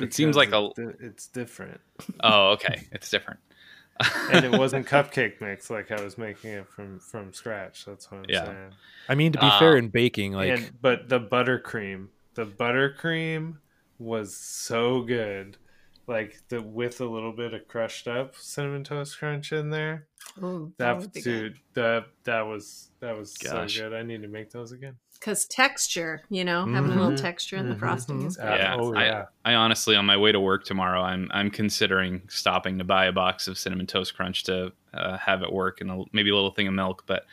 it 0.00 0.14
seems 0.14 0.36
like 0.36 0.52
a 0.52 0.70
it's 1.00 1.28
different, 1.28 1.80
oh 2.22 2.50
okay 2.52 2.86
it's 2.92 3.10
different 3.10 3.40
and 4.30 4.44
it 4.44 4.52
wasn't 4.58 4.86
cupcake 4.88 5.40
mix 5.40 5.70
like 5.70 5.90
I 5.90 6.02
was 6.02 6.18
making 6.18 6.50
it 6.52 6.68
from 6.68 6.98
from 6.98 7.32
scratch. 7.32 7.84
That's 7.84 8.10
what 8.10 8.18
I'm 8.18 8.24
Yeah. 8.28 8.44
saying. 8.44 8.72
I 9.08 9.14
mean, 9.14 9.32
to 9.32 9.38
be 9.38 9.46
Uh, 9.46 9.58
fair, 9.58 9.76
in 9.76 9.88
baking, 9.88 10.32
like 10.32 10.50
and 10.50 10.70
but 10.80 11.08
the 11.08 11.20
buttercream, 11.20 12.08
the 12.34 12.46
buttercream 12.46 13.58
was 13.98 14.36
so 14.36 15.02
good. 15.02 15.56
Like 16.08 16.36
the 16.50 16.62
with 16.62 17.00
a 17.00 17.04
little 17.06 17.32
bit 17.32 17.52
of 17.52 17.66
crushed 17.66 18.06
up 18.06 18.36
cinnamon 18.36 18.84
toast 18.84 19.18
crunch 19.18 19.52
in 19.52 19.70
there. 19.70 20.06
Ooh, 20.42 20.72
That, 20.78 20.98
would 20.98 21.12
be 21.12 21.20
good. 21.20 21.54
dude, 21.54 21.58
that 21.74 22.06
that 22.24 22.42
was 22.42 22.90
that 23.00 23.16
was 23.16 23.36
Gosh. 23.36 23.74
so 23.76 23.82
good. 23.90 23.96
I 23.98 24.02
need 24.02 24.22
to 24.22 24.28
make 24.28 24.50
those 24.50 24.70
again. 24.72 24.96
Because 25.18 25.46
texture, 25.46 26.22
you 26.30 26.44
know, 26.44 26.66
having 26.66 26.92
a 26.92 26.94
little 26.96 27.12
Mhm. 27.12 27.20
texture 27.20 27.56
in 27.56 27.68
the 27.68 27.74
Mhm. 27.74 27.78
frosting 27.80 28.22
is 28.22 28.36
good. 28.36 28.44
Yeah, 28.58 28.76
oh 28.78 28.94
I- 28.94 29.04
yeah. 29.04 29.24
I 29.44 29.54
honestly, 29.54 29.96
on 29.96 30.06
my 30.06 30.16
way 30.16 30.32
to 30.32 30.40
work 30.40 30.64
tomorrow, 30.64 31.00
I'm 31.02 31.30
I'm 31.32 31.50
considering 31.50 32.22
stopping 32.28 32.78
to 32.78 32.84
buy 32.84 33.06
a 33.06 33.12
box 33.12 33.48
of 33.48 33.58
cinnamon 33.58 33.86
toast 33.86 34.14
crunch 34.16 34.44
to 34.44 34.72
uh, 34.94 35.18
have 35.18 35.42
at 35.42 35.52
work 35.52 35.80
and 35.80 35.90
a, 35.90 36.04
maybe 36.12 36.30
a 36.30 36.34
little 36.34 36.50
thing 36.52 36.68
of 36.68 36.74
milk. 36.74 37.04
But 37.06 37.26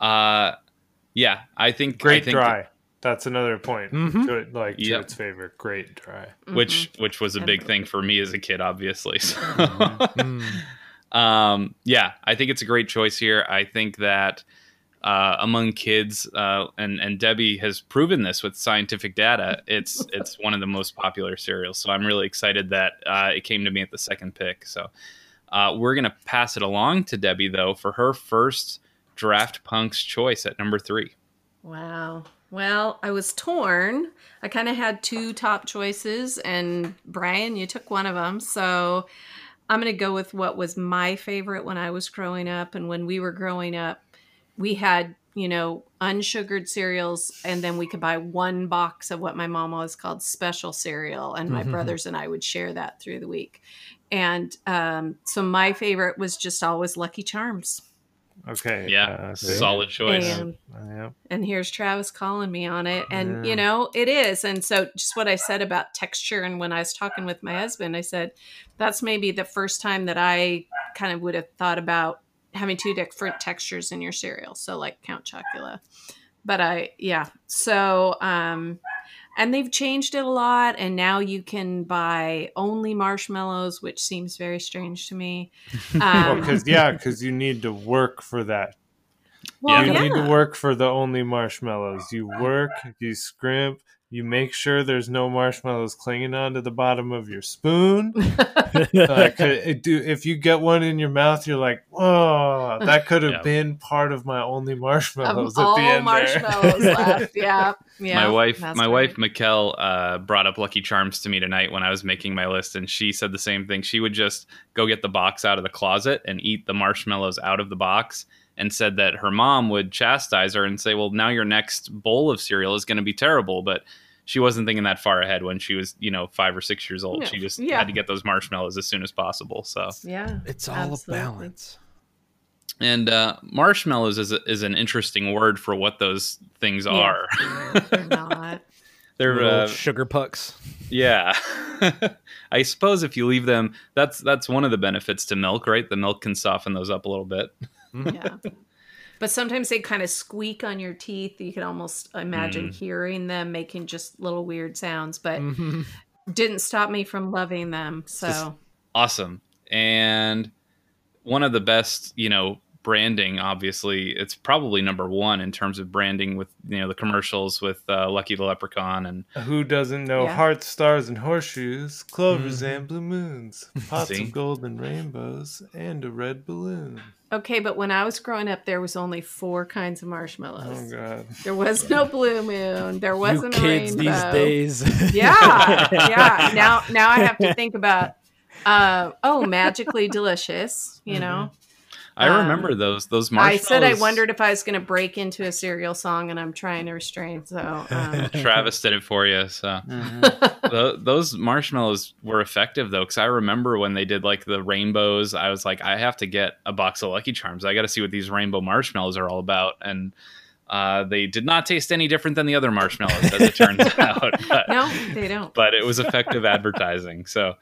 uh, 0.00 0.56
yeah, 1.14 1.40
I 1.56 1.72
think 1.72 1.98
Great 2.00 2.22
I 2.22 2.24
think 2.24 2.34
dry. 2.36 2.66
That's 3.02 3.24
another 3.26 3.56
point. 3.58 3.92
Mhm. 3.92 4.26
To 4.26 4.34
it, 4.38 4.52
like 4.52 4.76
to 4.76 4.82
Yep. 4.84 5.00
its 5.02 5.14
favor. 5.14 5.54
Great 5.56 5.94
dry. 5.94 6.28
which 6.52 6.90
which 6.98 7.20
was 7.20 7.34
a 7.36 7.40
big 7.40 7.64
thing 7.64 7.84
for 7.84 8.02
me 8.02 8.20
as 8.20 8.32
a 8.34 8.38
kid, 8.38 8.60
obviously. 8.60 9.18
So, 9.20 9.36
mm, 9.40 10.42
um, 11.12 11.74
yeah, 11.84 12.12
I 12.24 12.34
think 12.34 12.50
it's 12.50 12.62
a 12.62 12.66
great 12.66 12.88
choice 12.88 13.16
here. 13.16 13.46
I 13.48 13.64
think 13.64 13.96
that 13.98 14.44
uh, 15.02 15.36
among 15.40 15.72
kids, 15.72 16.28
uh, 16.34 16.66
and 16.76 17.00
and 17.00 17.18
Debbie 17.18 17.56
has 17.58 17.80
proven 17.80 18.22
this 18.22 18.42
with 18.42 18.56
scientific 18.56 19.14
data. 19.14 19.62
It's 19.66 20.04
it's 20.12 20.38
one 20.38 20.54
of 20.54 20.60
the 20.60 20.66
most 20.66 20.96
popular 20.96 21.36
cereals. 21.36 21.78
So 21.78 21.90
I'm 21.90 22.04
really 22.04 22.26
excited 22.26 22.70
that 22.70 22.94
uh, 23.06 23.30
it 23.34 23.44
came 23.44 23.64
to 23.64 23.70
me 23.70 23.82
at 23.82 23.90
the 23.90 23.98
second 23.98 24.34
pick. 24.34 24.66
So 24.66 24.88
uh, 25.50 25.74
we're 25.78 25.94
gonna 25.94 26.14
pass 26.24 26.56
it 26.56 26.62
along 26.62 27.04
to 27.04 27.16
Debbie 27.16 27.48
though 27.48 27.74
for 27.74 27.92
her 27.92 28.12
first 28.12 28.80
draft 29.16 29.64
punks 29.64 30.02
choice 30.02 30.46
at 30.46 30.58
number 30.58 30.78
three. 30.78 31.14
Wow. 31.62 32.24
Well, 32.50 32.98
I 33.02 33.12
was 33.12 33.32
torn. 33.32 34.10
I 34.42 34.48
kind 34.48 34.68
of 34.68 34.74
had 34.74 35.02
two 35.04 35.32
top 35.32 35.66
choices, 35.66 36.38
and 36.38 36.94
Brian, 37.04 37.54
you 37.54 37.66
took 37.66 37.90
one 37.90 38.06
of 38.06 38.16
them. 38.16 38.40
So 38.40 39.06
I'm 39.68 39.80
going 39.80 39.92
to 39.92 39.96
go 39.96 40.12
with 40.12 40.34
what 40.34 40.56
was 40.56 40.76
my 40.76 41.14
favorite 41.14 41.64
when 41.64 41.78
I 41.78 41.92
was 41.92 42.08
growing 42.08 42.48
up. 42.48 42.74
And 42.74 42.88
when 42.88 43.06
we 43.06 43.20
were 43.20 43.30
growing 43.30 43.76
up, 43.76 44.02
we 44.60 44.74
had, 44.74 45.16
you 45.34 45.48
know, 45.48 45.84
unsugared 46.00 46.68
cereals, 46.68 47.32
and 47.44 47.64
then 47.64 47.78
we 47.78 47.88
could 47.88 48.00
buy 48.00 48.18
one 48.18 48.68
box 48.68 49.10
of 49.10 49.18
what 49.18 49.36
my 49.36 49.46
mom 49.46 49.74
always 49.74 49.96
called 49.96 50.22
special 50.22 50.72
cereal. 50.72 51.34
And 51.34 51.50
my 51.50 51.64
Mhm. 51.64 51.70
brothers 51.72 52.06
and 52.06 52.16
I 52.16 52.28
would 52.28 52.44
share 52.44 52.72
that 52.74 53.00
through 53.00 53.20
the 53.20 53.28
week. 53.28 53.62
And 54.12 54.54
um, 54.66 55.16
so 55.24 55.42
my 55.42 55.72
favorite 55.72 56.18
was 56.18 56.36
just 56.36 56.62
always 56.62 56.96
Lucky 56.96 57.22
Charms. 57.22 57.80
Okay. 58.48 58.88
Yeah, 58.88 59.06
uh, 59.06 59.34
solid 59.34 59.88
choice. 59.90 60.24
And 60.38 60.54
Uh, 60.74 60.94
yeah. 60.94 61.10
and 61.30 61.44
here's 61.44 61.70
Travis 61.70 62.10
calling 62.10 62.50
me 62.50 62.66
on 62.66 62.86
it. 62.86 63.06
And, 63.10 63.44
Yeah. 63.44 63.50
you 63.50 63.56
know, 63.56 63.90
it 63.94 64.08
is. 64.08 64.44
And 64.44 64.64
so, 64.64 64.88
just 64.96 65.14
what 65.16 65.28
I 65.28 65.36
said 65.36 65.62
about 65.62 65.94
texture, 65.94 66.42
and 66.42 66.58
when 66.58 66.72
I 66.72 66.78
was 66.78 66.92
talking 66.92 67.24
with 67.24 67.42
my 67.42 67.58
husband, 67.58 67.96
I 67.96 68.00
said, 68.00 68.32
that's 68.78 69.02
maybe 69.02 69.30
the 69.30 69.44
first 69.44 69.80
time 69.82 70.06
that 70.06 70.16
I 70.18 70.66
kind 70.96 71.12
of 71.12 71.20
would 71.20 71.34
have 71.34 71.48
thought 71.58 71.78
about 71.78 72.20
having 72.54 72.76
two 72.76 72.94
different 72.94 73.40
textures 73.40 73.92
in 73.92 74.00
your 74.00 74.12
cereal. 74.12 74.54
So, 74.54 74.78
like 74.78 75.02
Count 75.02 75.24
Chocula. 75.24 75.80
But 76.44 76.60
I, 76.60 76.90
yeah. 76.98 77.26
So, 77.46 78.16
um, 78.20 78.78
and 79.36 79.54
they've 79.54 79.70
changed 79.70 80.14
it 80.14 80.24
a 80.24 80.28
lot 80.28 80.74
and 80.78 80.96
now 80.96 81.18
you 81.18 81.42
can 81.42 81.84
buy 81.84 82.50
only 82.56 82.94
marshmallows 82.94 83.80
which 83.80 84.00
seems 84.00 84.36
very 84.36 84.60
strange 84.60 85.08
to 85.08 85.14
me 85.14 85.50
Well, 85.94 86.32
um, 86.32 86.40
because 86.40 86.66
yeah, 86.66 86.92
because 86.92 87.22
you 87.22 87.32
need 87.32 87.62
to 87.62 87.72
work 87.72 88.22
for 88.22 88.44
that. 88.44 88.76
well, 89.60 89.84
you 89.84 89.92
yeah. 89.92 90.02
need 90.02 90.14
to 90.14 90.28
work 90.28 90.54
for 90.54 90.74
the 90.74 90.86
only 90.86 91.22
marshmallows. 91.22 92.12
You 92.12 92.28
work, 92.40 92.70
you 92.98 93.14
scrimp, 93.14 93.80
you 94.12 94.24
make 94.24 94.52
sure 94.52 94.82
there's 94.82 95.08
no 95.08 95.30
marshmallows 95.30 95.94
clinging 95.94 96.34
onto 96.34 96.60
the 96.60 96.70
bottom 96.70 97.12
of 97.12 97.28
your 97.28 97.42
spoon. 97.42 98.12
Like, 98.72 99.40
it 99.40 99.82
do 99.82 99.96
if 99.98 100.24
you 100.24 100.36
get 100.36 100.60
one 100.60 100.84
in 100.84 101.00
your 101.00 101.08
mouth, 101.08 101.44
you're 101.44 101.56
like, 101.58 101.82
"Oh, 101.92 102.78
that 102.80 103.04
could 103.06 103.24
have 103.24 103.32
Yeah. 103.32 103.42
been 103.42 103.76
part 103.78 104.12
of 104.12 104.24
my 104.24 104.40
only 104.40 104.76
marshmallows 104.76 105.56
of 105.56 105.62
at 105.62 105.66
all 105.66 105.76
the 105.76 105.82
end." 105.82 106.04
marshmallows 106.04 106.80
there. 106.80 106.94
left 106.94 107.36
yeah 107.36 107.72
yeah 107.98 108.14
my 108.14 108.28
wife, 108.28 108.60
that's 108.60 108.76
my 108.76 108.84
right. 108.84 109.08
wife, 109.08 109.16
Mikkel, 109.16 109.74
uh, 109.76 110.18
brought 110.18 110.46
up 110.46 110.56
Lucky 110.56 110.80
Charms 110.80 111.20
to 111.22 111.28
me 111.28 111.40
tonight 111.40 111.72
when 111.72 111.82
I 111.82 111.90
was 111.90 112.04
making 112.04 112.34
my 112.36 112.46
list, 112.46 112.76
and 112.76 112.88
she 112.88 113.12
said 113.12 113.32
the 113.32 113.38
same 113.40 113.66
thing. 113.66 113.82
She 113.82 113.98
would 113.98 114.12
just 114.12 114.46
go 114.74 114.86
get 114.86 115.02
the 115.02 115.08
box 115.08 115.44
out 115.44 115.58
of 115.58 115.64
the 115.64 115.70
closet 115.70 116.22
and 116.24 116.40
eat 116.40 116.66
the 116.66 116.74
marshmallows 116.74 117.40
out 117.42 117.58
of 117.58 117.70
the 117.70 117.76
box, 117.76 118.26
and 118.60 118.72
said 118.72 118.96
that 118.96 119.14
her 119.16 119.30
mom 119.32 119.68
would 119.70 119.90
chastise 119.90 120.54
her 120.54 120.64
and 120.64 120.80
say, 120.80 120.94
"Well, 120.94 121.10
now 121.10 121.28
your 121.28 121.44
next 121.44 121.88
bowl 121.92 122.30
of 122.30 122.40
cereal 122.40 122.76
is 122.76 122.84
going 122.84 122.98
to 122.98 123.02
be 123.02 123.14
terrible," 123.14 123.62
but. 123.62 123.82
She 124.26 124.38
wasn't 124.38 124.68
thinking 124.68 124.84
that 124.84 125.00
far 125.00 125.20
ahead 125.20 125.42
when 125.42 125.58
she 125.58 125.74
was, 125.74 125.96
you 125.98 126.08
know, 126.12 126.28
five 126.28 126.56
or 126.56 126.60
six 126.60 126.88
years 126.88 127.02
old. 127.02 127.22
Yeah. 127.22 127.28
She 127.28 127.38
just 127.38 127.58
Yeah. 127.58 127.78
had 127.78 127.88
to 127.88 127.92
get 127.92 128.06
those 128.06 128.24
marshmallows 128.24 128.76
as 128.78 128.86
soon 128.86 129.02
as 129.02 129.10
possible. 129.10 129.64
So, 129.64 129.88
yeah 130.04 130.38
it's 130.46 130.68
all 130.68 130.76
Absolutely. 130.76 131.18
a 131.18 131.24
balance. 131.24 131.78
and 132.78 133.08
uh, 133.10 133.36
marshmallows 133.42 134.18
is, 134.18 134.30
a, 134.30 134.38
is 134.46 134.62
an 134.62 134.76
interesting 134.76 135.32
word 135.32 135.58
for 135.58 135.74
what 135.74 135.98
those 135.98 136.38
things 136.60 136.86
Yeah. 136.86 136.92
are. 136.92 137.28
they're 137.90 138.04
not 138.04 138.62
They're 139.16 139.42
uh, 139.42 139.66
sugar 139.66 140.04
pucks. 140.04 140.54
Yeah. 140.90 141.34
I 142.52 142.62
suppose 142.62 143.02
if 143.02 143.16
you 143.16 143.26
leave 143.26 143.46
them 143.46 143.74
that's 143.96 144.18
that's 144.20 144.48
one 144.48 144.62
of 144.64 144.70
the 144.70 144.78
benefits 144.78 145.24
to 145.26 145.34
milk, 145.36 145.66
right? 145.66 145.88
The 145.88 145.96
milk 145.96 146.20
can 146.20 146.36
soften 146.36 146.72
those 146.74 146.90
up 146.90 147.04
a 147.04 147.08
little 147.08 147.24
bit. 147.24 147.50
Yeah 147.94 148.36
but 149.18 149.30
sometimes 149.30 149.68
they 149.68 149.78
kind 149.80 150.02
of 150.02 150.08
squeak 150.10 150.64
on 150.64 150.80
your 150.80 150.94
teeth 150.94 151.40
you 151.40 151.52
can 151.52 151.62
almost 151.62 152.08
imagine 152.14 152.68
Mm. 152.68 152.74
hearing 152.74 153.26
them 153.26 153.52
making 153.52 153.86
just 153.86 154.18
little 154.20 154.44
weird 154.44 154.76
sounds 154.76 155.18
but 155.18 155.40
Mhm. 155.40 155.84
didn't 156.32 156.60
stop 156.60 156.90
me 156.90 157.04
from 157.04 157.30
loving 157.30 157.70
them 157.70 158.02
so 158.06 158.26
Just- 158.28 158.50
Awesome. 158.94 159.40
And 159.70 160.50
one 161.22 161.44
of 161.44 161.52
the 161.52 161.60
best, 161.60 162.12
you 162.16 162.28
know, 162.28 162.60
branding 162.82 163.38
obviously 163.38 164.10
it's 164.16 164.34
probably 164.34 164.80
number 164.82 165.08
1 165.08 165.40
in 165.40 165.52
terms 165.52 165.78
of 165.78 165.92
branding 165.92 166.36
with, 166.36 166.48
you 166.68 166.78
know, 166.80 166.88
the 166.88 166.94
commercials 166.94 167.60
with 167.60 167.82
uh, 167.88 168.10
Lucky 168.10 168.34
the 168.34 168.42
Leprechaun 168.42 169.06
and 169.06 169.24
Who 169.44 169.62
doesn't 169.62 170.04
know 170.06 170.24
Yeah. 170.24 170.34
hearts, 170.34 170.66
stars, 170.66 171.08
and 171.08 171.18
horseshoes, 171.18 172.02
clovers 172.02 172.62
Mhm. 172.62 172.76
and 172.78 172.88
blue 172.88 173.00
moons, 173.00 173.70
pots 173.88 174.08
See? 174.08 174.24
of 174.24 174.32
golden 174.32 174.78
rainbows, 174.78 175.62
and 175.74 176.04
a 176.04 176.10
red 176.10 176.44
balloon? 176.46 177.00
Okay 177.32 177.60
but 177.60 177.76
when 177.76 177.90
i 177.90 178.04
was 178.04 178.18
growing 178.20 178.48
up 178.48 178.64
there 178.64 178.80
was 178.80 178.96
only 178.96 179.20
four 179.20 179.64
kinds 179.64 180.02
of 180.02 180.08
marshmallows. 180.08 180.92
Oh 180.92 180.96
god! 180.96 181.26
there 181.44 181.54
was 181.54 181.88
no 181.90 182.04
blue 182.04 182.42
moon 182.42 182.98
there 183.00 183.16
wasn't 183.16 183.54
kids 183.54 183.94
a 183.94 183.96
these 183.96 184.06
rainbow. 184.08 184.32
days. 184.32 185.12
yeah 185.14 185.88
yeah 185.92 186.50
now 186.54 186.82
now 186.90 187.08
i 187.10 187.20
have 187.20 187.38
to 187.38 187.54
think 187.54 187.74
about 187.74 188.14
uh 188.66 189.12
oh 189.22 189.44
magically 189.46 190.08
delicious 190.08 191.00
you 191.04 191.18
know 191.20 191.50
I 192.20 192.28
Um, 192.28 192.42
remember 192.42 192.74
those 192.74 193.06
those 193.06 193.30
marshmallows. 193.30 193.60
i 193.60 193.64
said 193.64 193.82
i 193.82 193.94
wondered 193.94 194.28
if 194.30 194.40
i 194.40 194.50
was 194.50 194.62
going 194.62 194.74
to 194.78 194.84
break 194.84 195.16
into 195.16 195.42
a 195.44 195.50
cereal 195.52 195.94
song 195.94 196.30
and 196.30 196.38
i'm 196.38 196.52
trying 196.52 196.86
to 196.86 196.92
restrain 196.92 197.46
so 197.46 197.86
um, 197.90 198.28
Travis 198.42 198.80
did 198.82 198.92
it 198.92 199.02
for 199.02 199.26
you, 199.26 199.48
so. 199.48 199.80
Tho- 200.70 200.96
those 200.96 201.34
marshmallows 201.36 202.14
were 202.22 202.40
effective 202.40 202.90
though 202.90 203.00
because 203.02 203.18
i 203.18 203.24
remember 203.24 203.78
when 203.78 203.94
they 203.94 204.04
did 204.04 204.22
like 204.22 204.44
the 204.44 204.62
rainbows 204.62 205.34
i 205.34 205.48
was 205.50 205.64
like 205.64 205.80
i 205.82 205.96
have 205.96 206.16
to 206.18 206.26
get 206.26 206.58
a 206.66 206.72
box 206.72 207.02
of 207.02 207.10
lucky 207.10 207.32
charms. 207.32 207.64
I 207.64 207.74
got 207.74 207.82
to 207.82 207.88
see 207.88 208.00
what 208.00 208.10
these 208.10 208.30
rainbow 208.30 208.60
marshmallows 208.60 209.16
are 209.16 209.28
all 209.28 209.38
about. 209.38 209.74
And 209.80 210.12
uh, 210.68 211.02
they 211.02 211.26
did 211.26 211.44
not 211.44 211.66
taste 211.66 211.90
any 211.90 212.06
different 212.06 212.36
than 212.36 212.46
the 212.46 212.54
other 212.54 212.70
marshmallows 212.70 213.32
as 213.32 213.40
it 213.40 213.56
turns 213.56 213.80
out 213.98 214.20
but, 214.48 214.68
no 214.68 214.88
they 215.14 215.26
don't. 215.26 215.52
but 215.52 215.74
it 215.74 215.84
was 215.84 215.98
effective 215.98 216.44
advertising 216.44 217.26
so 217.26 217.54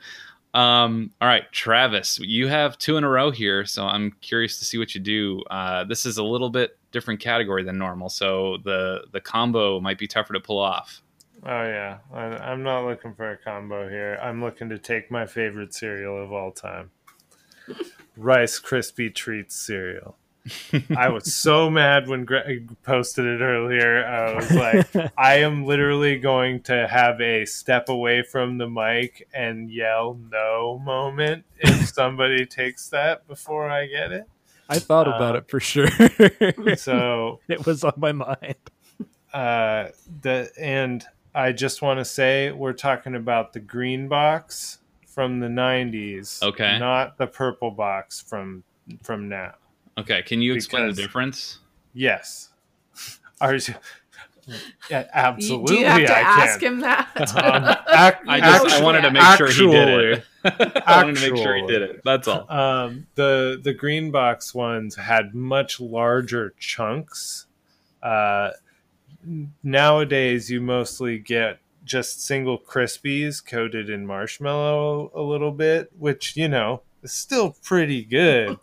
um, 0.54 1.10
all 1.20 1.28
right 1.28 1.50
travis 1.52 2.18
you 2.20 2.48
have 2.48 2.78
two 2.78 2.96
in 2.96 3.04
a 3.04 3.08
row 3.08 3.30
here 3.30 3.64
so 3.64 3.84
i'm 3.84 4.12
curious 4.20 4.58
to 4.58 4.64
see 4.64 4.78
what 4.78 4.94
you 4.94 5.00
do 5.00 5.42
uh, 5.50 5.84
this 5.84 6.06
is 6.06 6.18
a 6.18 6.24
little 6.24 6.50
bit 6.50 6.78
different 6.90 7.20
category 7.20 7.62
than 7.62 7.78
normal 7.78 8.08
so 8.08 8.56
the 8.64 9.02
the 9.12 9.20
combo 9.20 9.78
might 9.80 9.98
be 9.98 10.06
tougher 10.06 10.32
to 10.32 10.40
pull 10.40 10.58
off 10.58 11.02
Oh 11.44 11.62
yeah, 11.62 11.98
I, 12.12 12.24
I'm 12.24 12.64
not 12.64 12.84
looking 12.84 13.14
for 13.14 13.30
a 13.30 13.36
combo 13.36 13.88
here. 13.88 14.18
I'm 14.20 14.42
looking 14.42 14.68
to 14.70 14.78
take 14.78 15.10
my 15.10 15.24
favorite 15.24 15.72
cereal 15.72 16.20
of 16.20 16.32
all 16.32 16.50
time, 16.50 16.90
Rice 18.16 18.58
Krispie 18.58 19.14
Treats 19.14 19.54
cereal. 19.54 20.17
I 20.96 21.08
was 21.08 21.34
so 21.34 21.70
mad 21.70 22.08
when 22.08 22.24
Greg 22.24 22.70
posted 22.82 23.24
it 23.26 23.42
earlier. 23.42 24.04
I 24.04 24.34
was 24.36 24.50
like, 24.50 25.12
I 25.18 25.36
am 25.40 25.64
literally 25.64 26.18
going 26.18 26.62
to 26.64 26.86
have 26.88 27.20
a 27.20 27.44
step 27.44 27.88
away 27.88 28.22
from 28.22 28.58
the 28.58 28.68
mic 28.68 29.28
and 29.32 29.70
yell 29.70 30.18
no 30.30 30.78
moment 30.84 31.44
if 31.58 31.88
somebody 31.94 32.46
takes 32.46 32.88
that 32.90 33.26
before 33.26 33.68
I 33.68 33.86
get 33.86 34.12
it. 34.12 34.24
I 34.68 34.78
thought 34.78 35.08
about 35.08 35.34
Uh, 35.34 35.38
it 35.38 35.50
for 35.50 35.60
sure. 35.60 35.88
So 36.76 37.40
it 37.48 37.64
was 37.66 37.84
on 37.84 37.94
my 37.96 38.12
mind. 38.12 38.56
uh 39.32 39.88
the 40.22 40.50
and 40.58 41.04
i 41.34 41.52
just 41.52 41.82
want 41.82 41.98
to 41.98 42.04
say 42.04 42.50
we're 42.50 42.72
talking 42.72 43.14
about 43.14 43.52
the 43.52 43.60
green 43.60 44.08
box 44.08 44.78
from 45.06 45.40
the 45.40 45.46
90s 45.46 46.42
Okay. 46.42 46.78
not 46.78 47.18
the 47.18 47.26
purple 47.26 47.70
box 47.70 48.20
from 48.22 48.62
from 49.02 49.28
now 49.28 49.54
Okay, 49.98 50.22
can 50.22 50.40
you 50.40 50.54
explain 50.54 50.86
the 50.86 50.92
difference? 50.94 51.58
yes 51.94 52.50
are 53.40 53.54
you 53.54 53.60
yeah, 54.90 55.00
You- 55.00 55.06
absolutely 55.12 55.74
do 55.76 55.80
you 55.80 55.86
have 55.86 56.06
to 56.06 56.16
i 56.16 56.20
ask 56.20 56.60
can 56.60 56.74
him 56.74 56.80
that 56.80 57.08
um, 57.36 57.64
ac- 57.88 58.24
I 58.28 58.40
just 58.40 58.80
I 58.80 58.82
wanted 58.82 59.02
to 59.02 59.10
make 59.10 59.22
sure 59.36 59.50
he 59.50 59.66
did 59.66 59.88
it. 59.88 60.24
I 60.86 60.96
wanted 61.02 61.16
to 61.16 61.30
make 61.30 61.42
sure 61.42 61.56
he 61.56 61.66
did 61.66 61.82
it. 61.82 62.00
That's 62.04 62.26
all. 62.28 62.50
um, 62.50 63.06
the 63.16 63.60
the 63.62 63.74
green 63.74 64.10
box 64.10 64.54
ones 64.54 64.96
had 64.96 65.34
much 65.34 65.80
larger 65.80 66.54
chunks. 66.58 67.46
Uh, 68.02 68.50
nowadays, 69.62 70.50
you 70.50 70.60
mostly 70.60 71.18
get 71.18 71.58
just 71.84 72.24
single 72.24 72.58
Krispies 72.58 73.44
coated 73.44 73.90
in 73.90 74.06
marshmallow 74.06 75.10
a 75.14 75.22
little 75.22 75.52
bit, 75.52 75.90
which 75.98 76.36
you 76.36 76.48
know 76.48 76.82
is 77.02 77.12
still 77.12 77.56
pretty 77.62 78.04
good, 78.04 78.58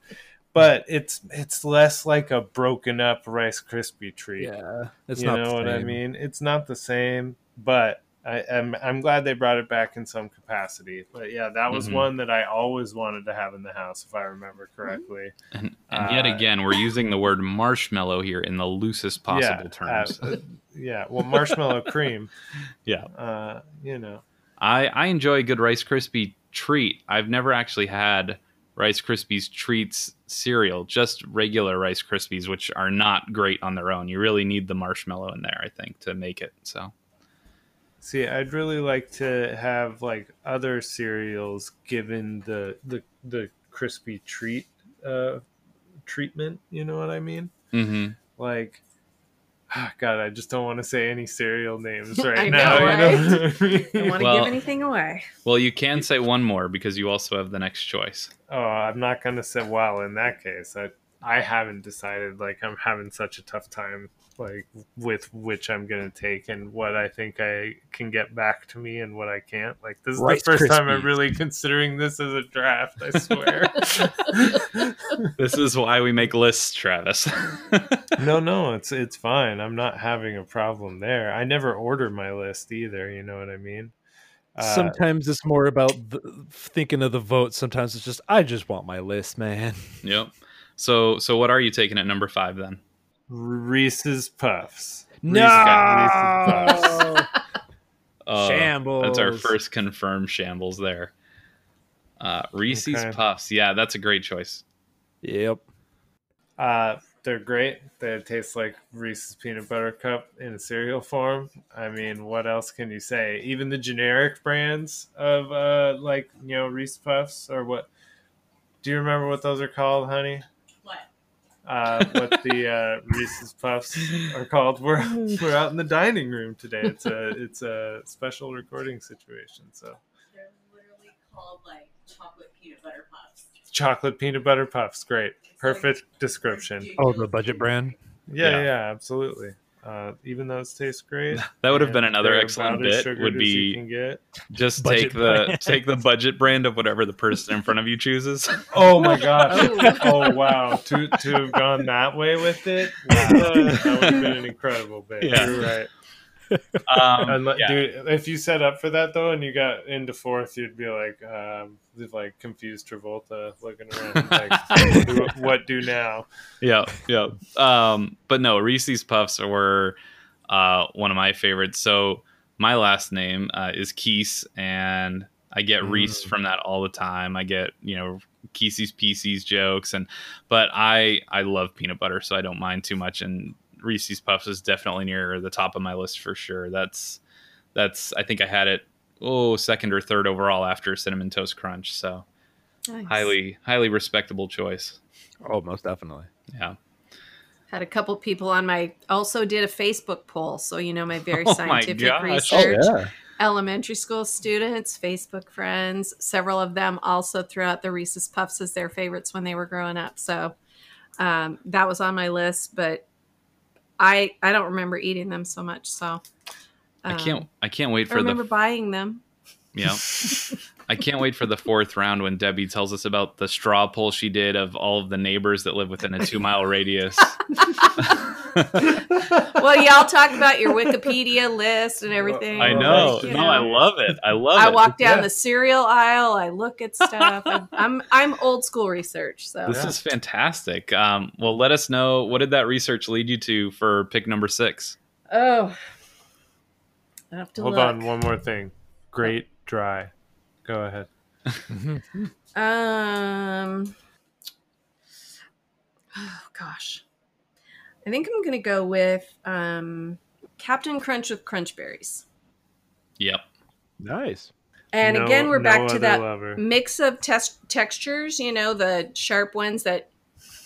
but 0.56 0.86
it's 0.88 1.22
it's 1.32 1.63
less 1.65 2.06
like 2.06 2.32
a 2.32 2.41
broken 2.41 3.00
up 3.02 3.24
Rice 3.28 3.62
Krispie 3.62 4.15
treat 4.15 4.46
Yeah, 4.48 4.86
it's 5.08 5.20
you 5.22 5.28
not. 5.28 5.36
know 5.36 5.50
the 5.50 5.54
what 5.56 5.68
I 5.68 5.84
mean? 5.84 6.15
It's 6.15 6.41
not 6.41 6.65
the 6.65 6.76
same, 6.78 7.36
but 7.58 8.02
I, 8.26 8.44
I'm 8.52 8.74
I'm 8.82 9.02
glad 9.02 9.24
they 9.26 9.34
brought 9.34 9.58
it 9.58 9.68
back 9.70 9.98
in 9.98 10.06
some 10.06 10.30
capacity. 10.30 11.04
But 11.13 11.32
yeah, 11.32 11.50
that 11.54 11.72
was 11.72 11.89
Mhm. 11.89 11.94
one 11.94 12.18
that 12.18 12.30
I 12.32 12.46
always 12.46 12.96
wanted 12.96 13.26
to 13.26 13.36
have 13.36 13.54
in 13.54 13.62
the 13.63 13.74
house, 13.74 14.04
if 14.08 14.15
I 14.15 14.22
remember 14.22 14.70
correctly. 14.76 15.32
And, 15.52 15.76
and 15.91 16.12
yet 16.12 16.26
Uh, 16.26 16.34
again, 16.36 16.63
we're 16.63 16.74
using 16.74 17.10
the 17.12 17.18
word 17.20 17.39
marshmallow 17.41 18.22
here 18.22 18.39
in 18.39 18.58
the 18.58 18.65
loosest 18.65 19.24
possible 19.24 19.65
yeah, 19.65 19.70
terms. 19.70 20.20
uh, 20.22 20.38
yeah, 20.74 21.06
well, 21.10 21.24
marshmallow 21.26 21.82
cream. 21.88 22.30
Yeah. 22.86 23.04
uh, 23.18 23.62
you 23.84 24.00
know. 24.00 24.22
I, 24.58 24.88
I 24.88 25.06
enjoy 25.08 25.36
a 25.36 25.44
good 25.44 25.60
Rice 25.60 25.84
Krispie 25.84 26.34
treat. 26.54 27.04
I've 27.10 27.28
never 27.28 27.52
actually 27.52 27.88
had 27.88 28.38
Rice 28.75 29.01
Krispies 29.01 29.51
treats 29.51 30.15
cereal, 30.27 30.83
just 30.83 31.23
regular 31.25 31.79
Rice 31.79 32.03
Krispies, 32.03 32.47
which 32.47 32.69
are 32.75 32.91
not 32.91 33.31
great 33.31 33.61
on 33.63 33.75
their 33.75 33.91
own. 33.91 34.09
You 34.09 34.19
really 34.19 34.43
need 34.43 34.67
the 34.67 34.75
marshmallow 34.75 35.31
in 35.33 35.41
there, 35.41 35.61
I 35.63 35.69
think, 35.69 35.99
to 36.01 36.13
make 36.13 36.41
it. 36.41 36.53
So 36.63 36.91
See, 38.05 38.27
I'd 38.27 38.53
really 38.53 38.77
like 38.77 39.09
to 39.13 39.57
have 39.59 40.03
like 40.03 40.29
other 40.45 40.79
cereals 40.79 41.71
given 41.88 42.41
the 42.41 42.77
the 42.85 43.01
the 43.23 43.49
crispy 43.71 44.19
treat 44.19 44.67
uh, 45.03 45.39
treatment. 46.05 46.59
You 46.69 46.85
know 46.85 46.99
what 46.99 47.09
I 47.09 47.19
mean? 47.19 47.49
Mm-hmm. 47.73 48.09
like 48.38 48.83
God, 49.99 50.19
I 50.19 50.30
just 50.30 50.49
don't 50.49 50.63
want 50.65 50.78
to 50.78 50.84
say 50.84 51.10
any 51.10 51.25
cereal 51.25 51.80
names 51.80 52.17
right 52.23 52.39
I 52.39 52.49
now. 52.49 52.80
know, 52.80 52.88
you 52.89 53.17
know? 53.28 53.49
don't 53.93 54.10
want 54.10 54.19
to 54.19 54.23
Well- 54.23 54.38
give 54.38 54.47
anything 54.47 54.84
away 54.84 55.23
Well, 55.43 55.58
you 55.58 55.71
can 55.71 56.01
say 56.01 56.19
one 56.19 56.43
more 56.43 56.67
because 56.67 56.97
you 56.97 57.10
also 57.10 57.38
have 57.38 57.51
the 57.51 57.60
next 57.60 57.84
choice. 57.84 58.30
oh, 58.49 58.58
I'm 58.60 58.99
not 58.99 59.23
gonna 59.23 59.43
say. 59.43 59.67
Well, 59.67 60.01
in 60.01 60.13
that 60.15 60.43
case, 60.43 60.75
I 60.78 60.89
I 61.21 61.41
haven't 61.41 61.82
decided. 61.82 62.39
Like 62.39 62.60
I'm 62.63 62.78
having 62.84 63.10
such 63.12 63.39
a 63.39 63.41
tough 63.43 63.69
time 63.69 64.10
like 64.39 64.67
with 64.98 65.34
which 65.34 65.69
I'm 65.69 65.88
gonna 65.88 66.10
take 66.10 66.50
and 66.50 66.71
what 66.74 66.95
I 66.95 67.08
think 67.08 67.39
I 67.39 67.76
can 67.91 68.12
get 68.12 68.36
back 68.36 68.67
to 68.67 68.80
me 68.80 69.00
and 69.00 69.15
what 69.15 69.28
I 69.28 69.39
can't. 69.39 69.78
Like 69.84 69.98
this 70.06 70.15
is 70.15 70.21
Rice 70.21 70.43
the 70.43 70.58
first 70.58 70.71
time 70.71 70.88
I'm 70.88 71.04
really 71.04 71.34
considering 71.34 71.98
this 71.98 72.19
as 72.19 72.34
a 72.34 72.43
draft. 72.43 73.02
I 73.02 73.17
swear. 73.17 73.71
This 75.38 75.58
is 75.58 75.78
why 75.78 76.02
we 76.02 76.12
make 76.12 76.34
lists, 76.34 76.74
Travis. 76.74 77.28
no, 78.19 78.39
no, 78.39 78.74
it's 78.74 78.91
it's 78.91 79.15
fine. 79.15 79.60
I'm 79.60 79.76
not 79.76 80.00
having 80.00 80.38
a 80.38 80.43
problem 80.43 81.00
there. 81.00 81.34
I 81.34 81.43
never 81.43 81.74
order 81.74 82.10
my 82.10 82.32
list 82.32 82.71
either. 82.71 83.10
You 83.10 83.24
know 83.24 83.38
what 83.38 83.50
I 83.50 83.58
mean? 83.58 83.91
Uh, 84.56 84.76
Sometimes 84.76 85.28
it's 85.28 85.45
more 85.45 85.65
about 85.65 85.91
the, 86.10 86.45
thinking 86.50 87.02
of 87.02 87.12
the 87.12 87.19
vote. 87.19 87.54
Sometimes 87.54 87.95
it's 87.95 88.06
just 88.06 88.21
I 88.28 88.43
just 88.43 88.69
want 88.69 88.86
my 88.86 89.00
list, 89.00 89.38
man. 89.38 89.74
yep. 90.04 90.30
So 90.76 91.19
so 91.19 91.38
what 91.38 91.50
are 91.50 91.60
you 91.60 91.71
taking 91.71 91.98
at 91.98 92.08
number 92.08 92.28
five 92.28 92.56
then? 92.56 92.80
Reese's 93.29 94.29
Puffs. 94.29 95.05
No, 95.21 95.41
Reese's 95.41 96.81
Puffs. 97.15 97.21
Uh, 98.27 98.47
shambles. 98.47 99.03
That's 99.03 99.19
our 99.19 99.33
first 99.33 99.71
confirmed 99.71 100.31
shambles 100.31 100.79
there. 100.79 101.13
Uh, 102.19 102.41
Reese's 102.53 102.95
Okay. 102.95 103.11
Puffs. 103.11 103.51
Yeah, 103.51 103.73
that's 103.73 103.93
a 103.93 103.99
great 103.99 104.23
choice. 104.23 104.63
Yep. 105.21 105.59
Uh, 106.57 106.95
they're 107.21 107.38
great. 107.38 107.81
They 107.99 108.19
taste 108.21 108.55
like 108.55 108.77
Reese's 108.93 109.35
peanut 109.35 109.69
butter 109.69 109.91
cup 109.91 110.29
in 110.39 110.55
a 110.55 110.59
cereal 110.59 111.01
form. 111.01 111.51
I 111.75 111.89
mean, 111.89 112.25
what 112.25 112.47
else 112.47 112.71
can 112.71 112.89
you 112.89 112.99
say? 112.99 113.41
Even 113.43 113.69
the 113.69 113.77
generic 113.77 114.41
brands 114.43 115.09
of 115.15 115.51
uh, 115.51 115.97
like 115.99 116.27
you 116.43 116.55
know 116.55 116.65
Reese 116.65 116.97
Puffs 116.97 117.49
or 117.51 117.63
what? 117.63 117.89
Do 118.81 118.89
you 118.89 118.97
remember 118.97 119.27
what 119.27 119.43
those 119.43 119.61
are 119.61 119.67
called, 119.67 120.09
honey? 120.09 120.41
What? 121.65 121.71
Uh, 121.73 122.06
what 122.13 122.43
the 122.43 122.67
uh, 123.01 123.01
Reese's 123.17 123.54
Puffs 123.54 123.97
are 124.36 124.45
called? 124.45 124.80
We're 124.82 125.04
we're 125.41 125.56
out 125.56 125.71
in 125.71 125.78
the 125.78 125.84
dining 125.84 126.30
room 126.30 126.56
today. 126.56 126.82
It's 126.84 127.06
a 127.06 127.30
it's 127.30 127.62
a 127.62 128.01
special 128.06 128.54
recording 128.54 128.99
situation. 128.99 129.65
So 129.71 129.95
They're 130.34 130.49
literally 130.73 131.12
called 131.34 131.60
like 131.65 131.89
chocolate 132.08 132.51
peanut 132.62 132.82
butter 132.84 133.06
puffs. 133.12 133.45
chocolate 133.71 134.19
peanut 134.19 134.43
butter 134.43 134.65
puffs, 134.65 135.04
great, 135.04 135.34
perfect 135.60 136.04
description. 136.19 136.88
Oh, 136.99 137.13
the 137.13 137.28
budget 137.28 137.58
brand. 137.58 137.95
Yeah, 138.32 138.49
Yeah. 138.51 138.63
yeah, 138.63 138.91
absolutely. 138.91 139.51
Uh, 139.86 140.13
even 140.24 140.48
those 140.48 140.74
taste 140.74 141.08
great. 141.08 141.39
That 141.62 141.69
would 141.69 141.82
have 141.82 141.93
been 141.93 142.04
another 142.04 142.34
excellent 142.36 142.82
bit. 142.82 143.06
Would 143.06 143.36
as 143.36 143.41
you 143.41 143.74
be 143.74 143.74
can 143.76 143.88
get. 143.88 144.21
just 144.52 144.84
Budget 144.84 145.02
take 145.02 145.13
the 145.13 145.45
brand. 145.45 145.62
take 145.62 145.86
the 145.86 145.95
budget 145.95 146.39
brand 146.39 146.65
of 146.65 146.76
whatever 146.76 147.06
the 147.06 147.13
person 147.13 147.56
in 147.56 147.62
front 147.62 147.80
of 147.80 147.88
you 147.88 147.98
chooses. 147.98 148.50
Oh 148.78 149.00
my 149.00 149.17
gosh! 149.17 149.69
oh 150.04 150.30
wow! 150.32 150.76
To 150.76 151.08
to 151.08 151.32
have 151.32 151.52
gone 151.54 151.86
that 151.86 152.17
way 152.17 152.36
with 152.36 152.67
it, 152.67 152.91
wow, 153.10 153.30
that 153.32 153.82
would 153.86 154.04
have 154.04 154.21
been 154.21 154.38
an 154.38 154.45
incredible 154.45 155.02
bit. 155.02 155.24
Yeah. 155.24 155.45
You're 155.45 155.62
right. 155.62 155.88
Um, 156.51 157.49
yeah. 157.58 157.67
Dude, 157.67 158.08
if 158.08 158.27
you 158.27 158.38
set 158.38 158.62
up 158.62 158.79
for 158.79 158.89
that 158.89 159.13
though, 159.13 159.31
and 159.31 159.43
you 159.43 159.53
got 159.53 159.88
into 159.88 160.13
fourth, 160.13 160.58
you'd 160.58 160.77
be 160.77 160.88
like, 160.88 161.19
um, 161.23 161.77
like 162.12 162.38
confused 162.39 162.88
Travolta 162.89 163.53
looking 163.62 163.88
around, 163.93 164.29
like, 164.31 164.51
what, 164.69 165.08
do, 165.08 165.27
what 165.41 165.67
do 165.67 165.81
now? 165.81 166.25
yeah, 166.62 166.86
yeah. 167.08 167.27
Um, 167.58 168.17
but 168.27 168.41
no, 168.41 168.58
Reese's 168.58 169.03
Puffs 169.03 169.39
were 169.39 169.95
uh, 170.49 170.88
one 170.93 171.12
of 171.12 171.15
my 171.15 171.34
favorites. 171.34 171.79
So 171.79 172.23
my 172.58 172.75
last 172.75 173.12
name 173.12 173.49
uh, 173.53 173.71
is 173.73 173.91
Keese, 173.91 174.45
and 174.55 175.25
I 175.51 175.62
get 175.62 175.84
Reese 175.84 176.23
Mm. 176.23 176.29
from 176.29 176.43
that 176.43 176.60
all 176.60 176.81
the 176.84 176.89
time. 176.89 177.36
I 177.36 177.43
get 177.43 177.71
you 177.81 177.95
know 177.95 178.19
Keese's 178.53 178.91
Pieces 178.91 179.43
jokes, 179.43 179.93
and 179.93 180.08
but 180.49 180.69
I 180.73 181.21
I 181.29 181.41
love 181.41 181.73
peanut 181.75 181.97
butter, 181.99 182.21
so 182.21 182.36
I 182.36 182.41
don't 182.41 182.60
mind 182.60 182.84
too 182.84 182.95
much. 182.95 183.21
And 183.21 183.55
Reese's 183.86 184.19
Puffs 184.19 184.48
is 184.48 184.62
definitely 184.62 185.06
near 185.06 185.39
the 185.39 185.50
top 185.50 185.76
of 185.76 185.82
my 185.82 185.93
list 185.93 186.19
for 186.19 186.36
sure. 186.36 186.69
That's 186.69 187.19
that's 187.74 188.12
I 188.13 188.24
think 188.24 188.41
I 188.41 188.45
had 188.48 188.67
it 188.67 188.82
oh 189.21 189.56
second 189.56 189.93
or 189.93 190.02
third 190.02 190.28
overall 190.28 190.65
after 190.65 190.95
cinnamon 190.95 191.30
toast 191.30 191.56
crunch. 191.58 191.93
So 191.93 192.26
Nice. 192.88 193.06
highly 193.08 193.58
highly 193.63 193.89
respectable 193.89 194.48
choice. 194.48 195.00
Oh, 195.50 195.62
most 195.62 195.84
definitely. 195.84 196.26
Yeah. 196.54 196.76
Had 197.71 197.82
a 197.82 197.86
couple 197.88 198.15
people 198.15 198.50
on 198.50 198.65
my 198.67 198.93
also 199.10 199.43
did 199.43 199.63
a 199.63 199.67
Facebook 199.67 200.28
poll, 200.28 200.58
so 200.60 200.78
you 200.78 200.93
know 200.93 201.06
my 201.06 201.19
very 201.32 201.43
Oh 201.45 201.50
my 201.50 201.82
scientific 201.82 202.08
gosh. 202.08 202.24
research. 202.24 202.78
Oh 202.84 202.98
yeah. 202.98 203.08
Elementary 203.39 203.95
school 203.95 204.24
students, 204.24 204.98
Facebook 204.98 205.50
friends, 205.50 206.13
several 206.19 206.58
of 206.60 206.74
them 206.74 207.00
also 207.04 207.43
threw 207.43 207.63
out 207.65 207.82
the 207.82 207.91
Reese's 207.91 208.30
Puffs 208.30 208.62
as 208.62 208.74
their 208.74 208.88
favorites 208.88 209.34
when 209.34 209.43
they 209.43 209.56
were 209.56 209.65
growing 209.65 209.98
up. 209.98 210.17
So 210.17 210.56
um, 211.19 211.60
that 211.65 211.86
was 211.86 212.00
on 212.00 212.15
my 212.15 212.30
list, 212.30 212.76
but 212.76 213.08
I 213.99 214.31
I 214.41 214.51
don't 214.51 214.71
remember 214.71 214.97
eating 214.97 215.29
them 215.29 215.45
so 215.45 215.63
much. 215.63 215.89
So 215.89 216.21
I 217.03 217.12
um, 217.12 217.17
can't 217.17 217.47
I 217.62 217.69
can't 217.69 217.91
wait 217.91 218.08
for 218.08 218.15
I 218.15 218.17
remember 218.17 218.43
the 218.43 218.49
buying 218.49 218.91
them. 218.91 219.21
yeah. 219.73 219.95
I 220.88 220.95
can't 220.95 221.19
wait 221.19 221.36
for 221.36 221.45
the 221.45 221.58
fourth 221.58 221.98
round 221.98 222.21
when 222.21 222.38
Debbie 222.38 222.67
tells 222.67 222.93
us 222.93 223.06
about 223.06 223.38
the 223.38 223.48
straw 223.48 223.88
poll 223.88 224.12
she 224.12 224.30
did 224.30 224.56
of 224.56 224.76
all 224.76 225.00
of 225.02 225.10
the 225.10 225.17
neighbors 225.17 225.63
that 225.63 225.76
live 225.76 225.89
within 225.89 226.13
a 226.13 226.26
two 226.26 226.39
mile 226.39 226.63
radius. 226.65 227.17
well, 228.56 229.76
y'all 229.84 230.06
talk 230.06 230.32
about 230.32 230.60
your 230.60 230.74
Wikipedia 230.74 231.54
list 231.56 232.04
and 232.04 232.13
everything. 232.13 232.62
I 232.62 232.74
know. 232.74 233.19
thank 233.19 233.34
you. 233.34 233.34
No, 233.38 233.48
I 233.48 233.58
love 233.60 234.00
it. 234.00 234.17
I 234.24 234.32
love 234.32 234.60
I 234.60 234.67
it. 234.67 234.74
walk 234.74 234.98
down 234.98 235.17
Yeah. 235.17 235.21
the 235.24 235.30
cereal 235.30 235.84
aisle. 235.86 236.34
I 236.34 236.50
look 236.50 236.82
at 236.82 236.95
stuff. 236.95 237.43
I, 237.45 237.62
I'm 237.71 238.02
I'm 238.12 238.36
old 238.41 238.63
school 238.63 238.89
research. 238.89 239.50
So 239.50 239.65
This 239.67 239.78
Yeah. 239.84 239.89
is 239.89 240.00
fantastic. 240.00 240.93
Um, 240.93 241.32
well, 241.39 241.58
let 241.58 241.71
us 241.71 241.89
know 241.89 242.24
what 242.26 242.39
did 242.39 242.52
that 242.52 242.67
research 242.67 243.08
lead 243.10 243.30
you 243.30 243.38
to 243.39 243.71
for 243.71 244.06
pick 244.06 244.28
number 244.28 244.48
six? 244.48 244.98
oh, 245.32 245.76
I 247.32 247.36
have 247.38 247.52
to 247.54 247.63
Hold 247.63 247.76
look. 247.76 247.84
on, 247.84 248.06
one 248.06 248.19
more 248.19 248.38
thing. 248.38 248.71
Great 249.12 249.48
dry. 249.65 250.12
Go 250.67 250.82
ahead. 250.86 251.08
Um. 252.56 253.95
Oh 256.17 256.39
gosh, 256.58 257.04
I 258.08 258.10
think 258.10 258.28
I'm 258.34 258.41
gonna 258.43 258.58
go 258.58 258.86
with 258.86 259.32
um, 259.43 260.17
Captain 260.58 260.99
Crunch 260.99 261.30
with 261.30 261.43
Crunch 261.45 261.75
Berries. 261.75 262.25
Yep. 263.17 263.41
Nice. 263.99 264.51
And 264.93 265.17
No- 265.17 265.25
again, 265.25 265.49
we're 265.49 265.60
no 265.60 265.63
back 265.63 265.88
to 265.89 265.99
that 265.99 266.21
lover. 266.21 266.56
mix 266.58 266.99
of 266.99 267.19
tes- 267.19 267.58
textures. 267.67 268.39
You 268.39 268.54
know, 268.54 268.73
the 268.73 269.12
sharp 269.13 269.54
ones 269.56 269.84
that 269.84 270.10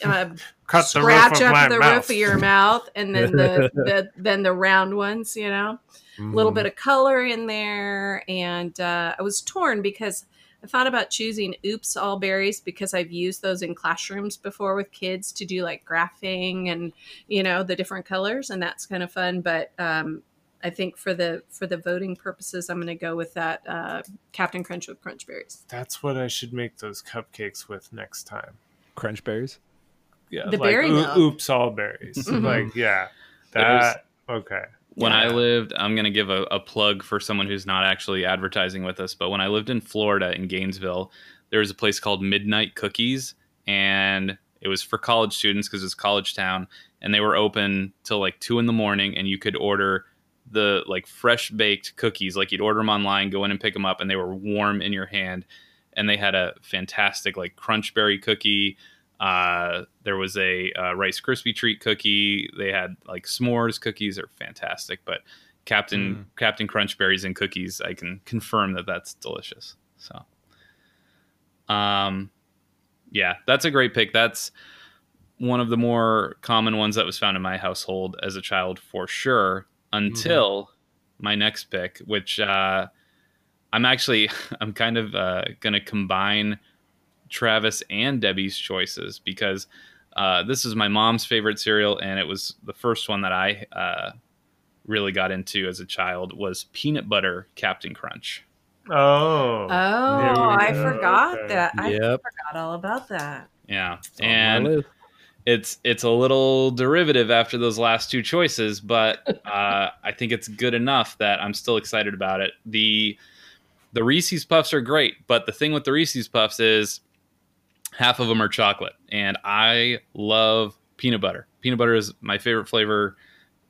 uh, 0.05 0.29
Cut 0.67 0.83
scratch 0.83 1.41
of 1.41 1.47
up 1.51 1.69
the 1.71 1.79
mouth. 1.79 1.95
roof 1.95 2.09
of 2.12 2.15
your 2.15 2.38
mouth, 2.38 2.88
and 2.95 3.15
then 3.15 3.31
the, 3.31 3.71
the 3.73 4.09
then 4.15 4.43
the 4.43 4.53
round 4.53 4.95
ones. 4.95 5.35
You 5.35 5.49
know. 5.49 5.79
A 6.19 6.21
Mm-hmm. 6.21 6.36
little 6.36 6.51
bit 6.51 6.65
of 6.65 6.75
color 6.75 7.23
in 7.25 7.47
there 7.47 8.23
and 8.29 8.77
uh, 8.79 9.15
i 9.17 9.21
was 9.21 9.39
torn 9.41 9.82
because 9.82 10.25
i 10.63 10.67
thought 10.67 10.86
about 10.88 11.10
choosing 11.10 11.55
oops 11.65 11.95
all 11.95 12.17
berries 12.19 12.60
because 12.60 12.93
i've 12.93 13.12
used 13.12 13.41
those 13.41 13.62
in 13.62 13.73
classrooms 13.73 14.36
before 14.36 14.75
with 14.75 14.91
kids 14.91 15.32
to 15.32 15.45
do 15.45 15.63
like 15.63 15.86
graphing 15.86 16.69
and 16.71 16.91
you 17.27 17.41
know 17.41 17.63
the 17.63 17.75
different 17.75 18.05
colors 18.05 18.49
and 18.49 18.62
that's 18.62 18.86
kind 18.86 19.01
of 19.01 19.12
fun 19.12 19.39
but 19.39 19.71
um, 19.79 20.21
i 20.63 20.69
think 20.69 20.97
for 20.97 21.13
the 21.13 21.41
for 21.49 21.65
the 21.67 21.77
voting 21.77 22.15
purposes 22.17 22.69
i'm 22.69 22.77
going 22.77 22.88
to 22.88 22.95
go 22.95 23.15
with 23.15 23.34
that 23.34 23.62
uh, 23.67 24.01
captain 24.34 24.62
crunch 24.63 24.88
with 24.89 24.99
crunch 25.01 25.25
berries 25.25 25.63
That's 25.69 26.03
what 26.03 26.17
I 26.17 26.27
should 26.27 26.51
make 26.53 26.77
those 26.79 27.01
cupcakes 27.01 27.69
with 27.69 27.91
next 27.93 28.23
time. 28.23 28.58
Crunch 28.95 29.23
berries. 29.23 29.60
Yeah, 30.29 30.49
The 30.49 30.58
like, 30.58 30.71
berry 30.71 30.89
oo- 30.89 30.93
milk. 30.95 31.17
oops, 31.17 31.49
all 31.49 31.71
berries. 31.71 32.17
Mhm. 32.27 32.43
Like, 32.43 32.75
yeah, 32.75 33.08
There's- 33.53 33.95
that. 33.95 34.05
Okay. 34.34 34.65
When 34.99 35.13
I 35.13 35.27
lived, 35.29 35.73
I'm 35.75 35.95
going 35.95 36.05
to 36.05 36.12
give 36.12 36.29
a, 36.29 36.43
a 36.43 36.59
plug 36.59 37.03
for 37.03 37.19
someone 37.19 37.47
who's 37.47 37.65
not 37.65 37.85
actually 37.85 38.25
advertising 38.25 38.83
with 38.83 38.99
us, 38.99 39.13
but 39.13 39.29
when 39.29 39.41
I 39.41 39.47
lived 39.47 39.69
in 39.69 39.81
Florida 39.81 40.33
in 40.35 40.47
Gainesville, 40.47 41.12
there 41.49 41.59
was 41.59 41.71
a 41.71 41.75
place 41.75 41.99
called 41.99 42.21
Midnight 42.21 42.75
Cookies, 42.75 43.35
and 43.65 44.38
it 44.62 44.67
was 44.67 44.81
for 44.81 44.97
college 44.97 45.33
students 45.33 45.67
because 45.67 45.83
it's 45.83 45.93
college 45.93 46.35
town, 46.35 46.67
and 47.01 47.13
they 47.13 47.19
were 47.19 47.35
open 47.35 47.93
till 48.03 48.19
like 48.19 48.39
two 48.39 48.59
in 48.59 48.65
the 48.65 48.73
morning, 48.73 49.17
and 49.17 49.27
you 49.27 49.38
could 49.38 49.55
order 49.55 50.05
the 50.51 50.83
like 50.88 51.07
fresh 51.07 51.49
baked 51.51 51.95
cookies, 51.95 52.35
like 52.35 52.51
you'd 52.51 52.62
order 52.62 52.79
them 52.79 52.89
online, 52.89 53.29
go 53.29 53.45
in 53.45 53.51
and 53.51 53.59
pick 53.59 53.73
them 53.73 53.85
up, 53.85 54.01
and 54.01 54.09
they 54.09 54.15
were 54.15 54.33
warm 54.33 54.81
in 54.81 54.93
your 54.93 55.05
hand, 55.05 55.45
and 55.93 56.09
they 56.09 56.17
had 56.17 56.35
a 56.35 56.53
fantastic 56.62 57.38
like 57.38 57.55
crunchberry 57.55 58.21
cookie. 58.21 58.77
Uh, 59.19 59.84
there 60.03 60.15
was 60.15 60.38
a 60.38 60.71
uh, 60.73 60.93
Rice 60.93 61.19
Krispie 61.19 61.55
treat 61.55 61.82
cookie. 61.82 62.49
They 62.58 62.71
had 62.71 62.95
like 63.05 63.25
s'mores 63.25 63.79
cookies 63.79 64.17
are 64.17 64.29
fantastic, 64.38 65.01
but 65.05 65.21
Captain 65.65 66.25
Captain 66.38 66.67
Crunch 66.67 66.97
berries 66.97 67.25
and 67.25 67.36
cookies, 67.36 67.82
I 67.82 67.93
can 67.93 68.21
confirm 68.25 68.73
that 68.73 68.86
that's 68.86 69.13
delicious. 69.15 69.75
So, 69.97 70.25
um, 71.73 72.32
yeah, 73.12 73.36
that's 73.45 73.65
a 73.65 73.71
great 73.71 73.93
pick. 73.93 74.13
That's 74.13 74.51
one 75.38 75.60
of 75.60 75.69
the 75.69 75.77
more 75.77 76.38
common 76.41 76.77
ones 76.77 76.95
that 76.95 77.05
was 77.05 77.17
found 77.17 77.36
in 77.38 77.43
my 77.43 77.58
household 77.58 78.17
as 78.23 78.36
a 78.36 78.41
child 78.41 78.79
for 78.79 79.08
sure. 79.08 79.67
Until 79.91 80.69
my 81.19 81.36
next 81.36 81.65
pick, 81.65 81.99
which 82.05 82.39
uh, 82.39 82.88
I'm 83.73 83.86
actually 83.86 84.29
I'm 84.62 84.73
kind 84.73 84.97
of 84.97 85.13
uh, 85.13 85.43
going 85.60 85.73
to 85.73 85.82
combine 85.82 86.60
Travis 87.29 87.83
and 87.89 88.21
Debbie's 88.21 88.57
choices 88.57 89.19
because 89.19 89.67
Uh, 90.15 90.41
this 90.43 90.65
is 90.65 90.75
my 90.75 90.87
mom's 90.87 91.23
favorite 91.23 91.59
cereal, 91.59 91.97
and 91.99 92.19
it 92.19 92.27
was 92.27 92.55
the 92.63 92.73
first 92.73 93.07
one 93.07 93.21
that 93.21 93.31
I 93.31 93.65
uh, 93.71 94.11
really 94.87 95.11
got 95.11 95.31
into 95.31 95.67
as 95.67 95.79
a 95.79 95.85
child. 95.85 96.35
Was 96.35 96.65
peanut 96.73 97.07
butter 97.07 97.47
Captain 97.55 97.93
Crunch. 97.93 98.43
Oh. 98.89 99.67
Oh, 99.69 100.57
I 100.59 100.73
forgot 100.73 101.37
Okay. 101.37 101.47
that. 101.49 101.73
I 101.77 101.91
Yep. 101.91 102.21
forgot 102.21 102.59
all 102.61 102.73
about 102.73 103.07
that. 103.09 103.49
Yeah, 103.67 103.97
It's 103.99 104.19
and 104.19 104.83
it's 105.45 105.77
it's 105.83 106.03
a 106.03 106.09
little 106.09 106.71
derivative 106.71 107.29
after 107.29 107.57
those 107.59 107.77
last 107.77 108.09
two 108.09 108.23
choices, 108.23 108.81
but 108.81 109.19
uh, 109.45 109.89
I 110.03 110.11
think 110.11 110.31
it's 110.31 110.47
good 110.47 110.73
enough 110.73 111.17
that 111.19 111.39
I'm 111.41 111.53
still 111.53 111.77
excited 111.77 112.15
about 112.15 112.41
it. 112.41 112.53
the 112.65 113.15
The 113.93 114.03
Reese's 114.03 114.43
Puffs 114.43 114.73
are 114.73 114.81
great, 114.81 115.15
but 115.27 115.45
the 115.45 115.51
thing 115.53 115.71
with 115.71 115.83
the 115.83 115.91
Reese's 115.91 116.27
Puffs 116.27 116.59
is 116.59 117.01
half 117.99 118.21
of 118.21 118.29
them 118.29 118.41
are 118.41 118.47
chocolate, 118.47 118.93
and 119.09 119.38
I 119.43 119.99
love 120.13 120.79
peanut 120.95 121.19
butter. 121.19 121.47
Peanut 121.59 121.77
butter 121.77 121.95
is 121.95 122.13
my 122.21 122.38
favorite 122.38 122.69
flavor 122.69 123.17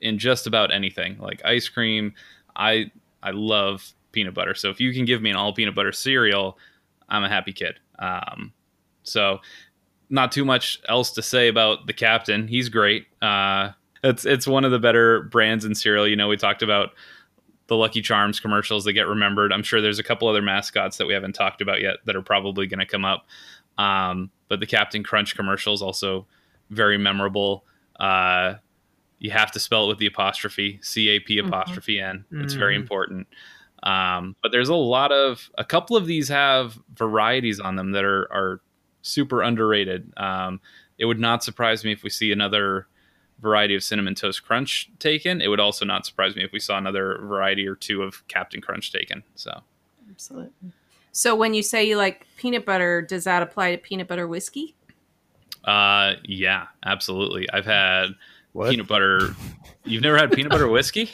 in 0.01 0.19
just 0.19 0.45
about 0.45 0.71
anything, 0.71 1.17
like 1.17 1.43
ice 1.43 1.67
cream. 1.67 2.13
I 2.55 2.91
I 3.23 3.31
love 3.31 3.91
peanut 4.11 4.35
butter, 4.35 4.53
so 4.53 4.69
if 4.69 4.79
you 4.79 4.93
can 4.93 5.05
give 5.05 5.23
me 5.23 5.31
an 5.31 5.35
all 5.35 5.51
peanut 5.51 5.73
butter 5.73 5.91
cereal, 5.91 6.59
I'm 7.09 7.23
a 7.23 7.29
happy 7.29 7.51
kid. 7.51 7.79
Um, 7.97 8.53
so 9.01 9.39
not 10.11 10.31
too 10.31 10.45
much 10.45 10.79
else 10.87 11.09
to 11.13 11.23
say 11.23 11.47
about 11.47 11.87
the 11.87 11.93
captain. 11.93 12.47
He's 12.47 12.69
great. 12.69 13.07
Uh, 13.23 13.71
it's 14.03 14.25
it's 14.25 14.45
one 14.45 14.63
of 14.63 14.69
the 14.69 14.79
better 14.79 15.23
brands 15.23 15.65
in 15.65 15.73
cereal. 15.73 16.07
You 16.07 16.15
know, 16.15 16.27
we 16.27 16.37
talked 16.37 16.61
about 16.61 16.91
the 17.65 17.75
Lucky 17.75 18.01
Charms 18.03 18.39
commercials 18.39 18.83
that 18.83 18.93
get 18.93 19.07
remembered. 19.07 19.51
I'm 19.51 19.63
sure 19.63 19.81
there's 19.81 19.99
a 19.99 20.03
couple 20.03 20.27
other 20.27 20.41
mascots 20.41 20.97
that 20.97 21.07
we 21.07 21.15
haven't 21.15 21.33
talked 21.33 21.61
about 21.61 21.81
yet 21.81 21.97
that 22.05 22.15
are 22.15 22.21
probably 22.21 22.67
going 22.67 22.79
to 22.79 22.85
come 22.85 23.05
up. 23.05 23.25
Um, 23.79 24.29
but 24.49 24.59
the 24.59 24.65
Cap'n 24.67 25.03
Crunch 25.03 25.35
commercial 25.35 25.73
is 25.73 25.81
also 25.81 26.27
very 26.69 26.97
memorable. 26.97 27.63
Uh, 27.99 28.55
you 29.19 29.31
have 29.31 29.51
to 29.53 29.59
spell 29.59 29.85
it 29.85 29.87
with 29.87 29.97
the 29.97 30.05
apostrophe 30.05 30.79
C 30.81 31.09
A 31.09 31.19
P 31.19 31.39
apostrophe 31.39 31.99
N. 31.99 32.25
It's 32.31 32.53
very 32.53 32.73
Mhm. 32.75 32.81
important. 32.81 33.27
Um, 33.83 34.35
but 34.43 34.51
there's 34.51 34.69
a 34.69 34.75
lot 34.75 35.11
of 35.11 35.49
a 35.57 35.63
couple 35.63 35.95
of 35.95 36.05
these 36.05 36.27
have 36.27 36.77
varieties 36.93 37.59
on 37.59 37.75
them 37.77 37.91
that 37.93 38.03
are 38.03 38.27
are 38.31 38.61
super 39.01 39.41
underrated. 39.41 40.11
Um, 40.17 40.59
it 40.97 41.05
would 41.05 41.19
not 41.19 41.43
surprise 41.43 41.85
me 41.85 41.91
if 41.93 42.03
we 42.03 42.09
see 42.09 42.31
another 42.31 42.87
variety 43.41 43.75
of 43.75 43.83
cinnamon 43.83 44.15
toast 44.15 44.43
crunch 44.43 44.89
taken. 44.99 45.39
It 45.41 45.47
would 45.47 45.61
also 45.61 45.85
not 45.85 46.05
surprise 46.05 46.35
me 46.35 46.43
if 46.43 46.51
we 46.51 46.59
saw 46.59 46.77
another 46.77 47.17
variety 47.21 47.65
or 47.65 47.75
two 47.75 48.03
of 48.03 48.27
Cap'n 48.27 48.59
Crunch 48.61 48.91
taken. 48.91 49.23
So 49.35 49.63
Absolutely. 50.09 50.73
So 51.19 51.35
when 51.35 51.53
you 51.53 51.63
say 51.63 51.83
you 51.85 51.97
like 51.97 52.25
peanut 52.37 52.65
butter, 52.65 53.01
does 53.01 53.25
that 53.25 53.43
apply 53.43 53.71
to 53.75 53.77
peanut 53.77 54.07
butter 54.07 54.25
whiskey? 54.25 54.73
uh, 55.65 56.13
yeah, 56.23 56.67
absolutely. 56.85 57.49
I've 57.51 57.65
had 57.65 58.15
What? 58.53 58.69
peanut 58.71 58.87
butter. 58.87 59.35
You've 59.83 60.01
never 60.01 60.17
had 60.17 60.31
peanut 60.31 60.49
butter 60.51 60.67
whiskey? 60.77 61.11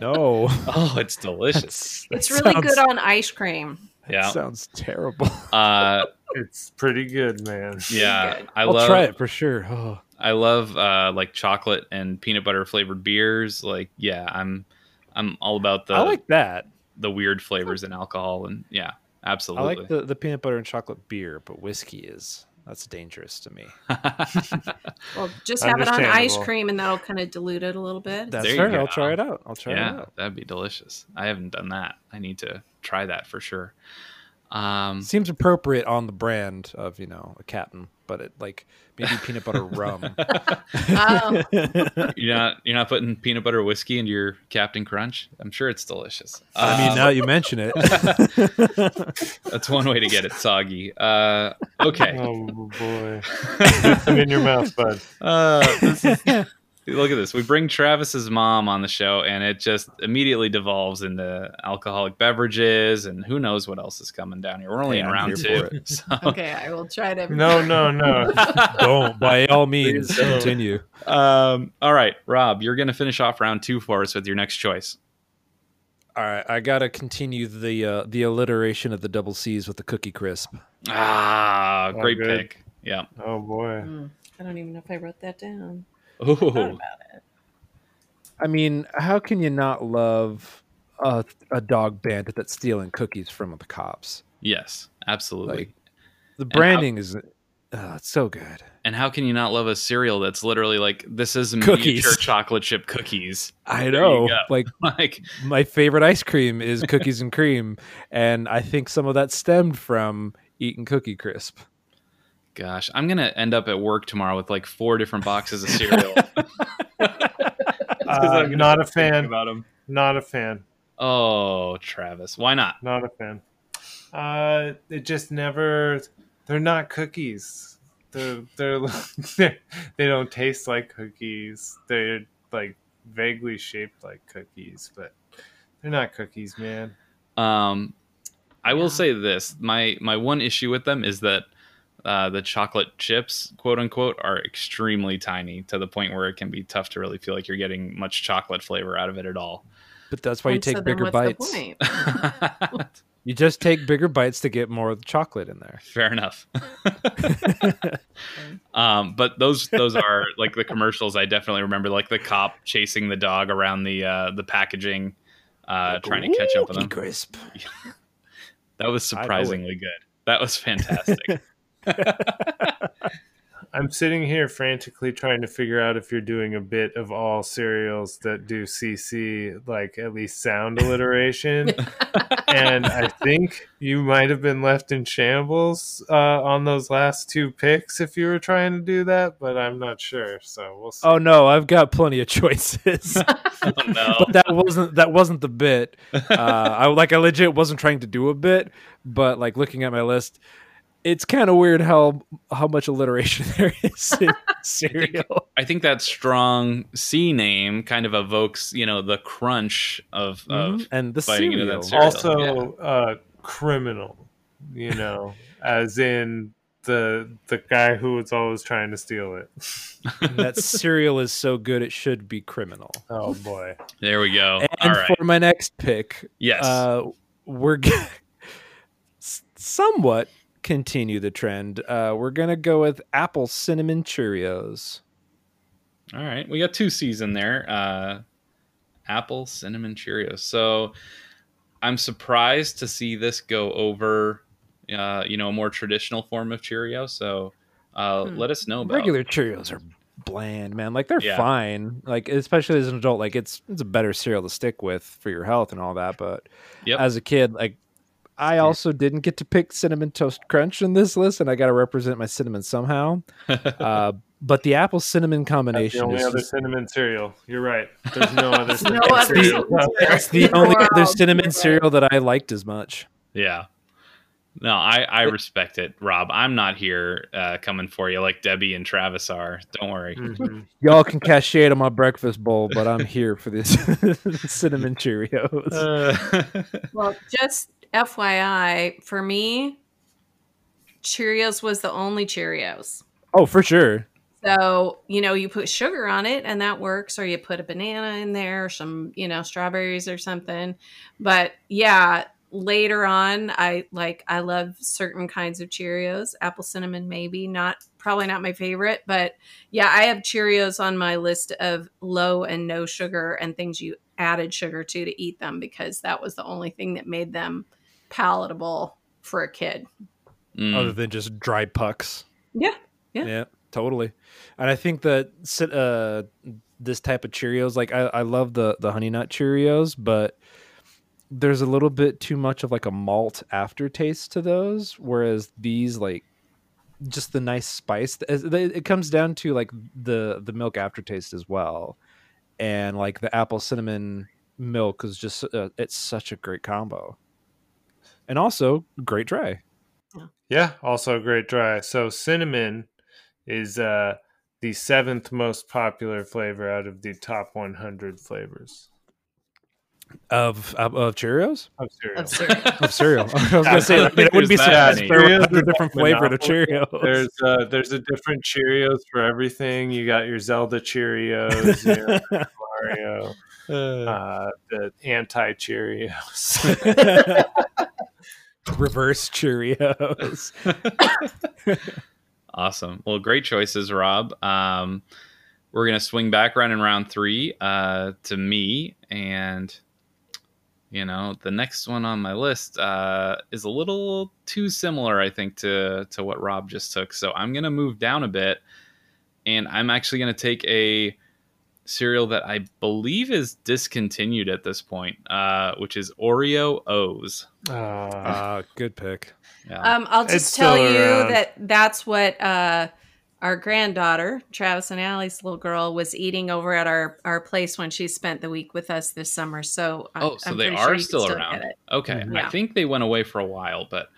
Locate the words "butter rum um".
39.44-41.42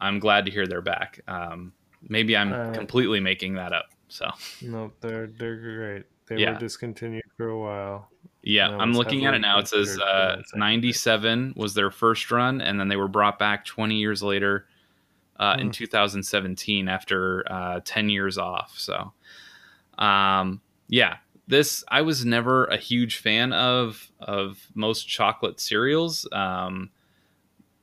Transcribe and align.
I'm 0.00 0.18
glad 0.18 0.46
to 0.46 0.50
hear 0.50 0.66
they're 0.66 0.80
back. 0.80 1.20
Um, 1.28 1.72
maybe 2.08 2.36
I'm 2.36 2.52
Uh, 2.52 2.72
completely 2.72 3.20
making 3.20 3.54
that 3.54 3.72
up. 3.72 3.86
So 4.08 4.30
no, 4.62 4.92
they're 5.02 5.26
they're 5.26 5.56
great. 5.56 6.04
They 6.28 6.36
Yeah. 6.36 6.52
were 6.52 6.58
discontinued 6.58 7.24
for 7.36 7.48
a 7.48 7.58
while. 7.58 8.10
yeah, 8.42 8.68
I'm 8.70 8.92
looking 8.92 9.26
at 9.26 9.34
it 9.34 9.40
now. 9.40 9.58
It 9.58 9.68
says 9.68 9.98
uh, 9.98 10.42
97 10.54 11.54
was 11.56 11.74
their 11.74 11.90
first 11.90 12.30
run, 12.30 12.60
and 12.60 12.78
then 12.78 12.88
they 12.88 12.96
were 12.96 13.08
brought 13.08 13.38
back 13.38 13.64
20 13.64 13.96
years 13.96 14.22
later 14.22 14.66
uh, 15.38 15.56
in 15.58 15.66
Hmm. 15.66 15.72
2017 15.72 16.88
after 16.88 17.44
uh, 17.50 17.80
10 17.84 18.08
years 18.10 18.38
off. 18.38 18.74
So, 18.78 19.12
um, 19.98 20.60
yeah, 20.88 21.16
this 21.46 21.84
I 21.88 22.02
was 22.02 22.24
never 22.24 22.64
a 22.66 22.76
huge 22.76 23.18
fan 23.18 23.52
of 23.52 24.10
of 24.20 24.66
most 24.74 25.08
chocolate 25.08 25.60
cereals. 25.60 26.26
Um, 26.32 26.90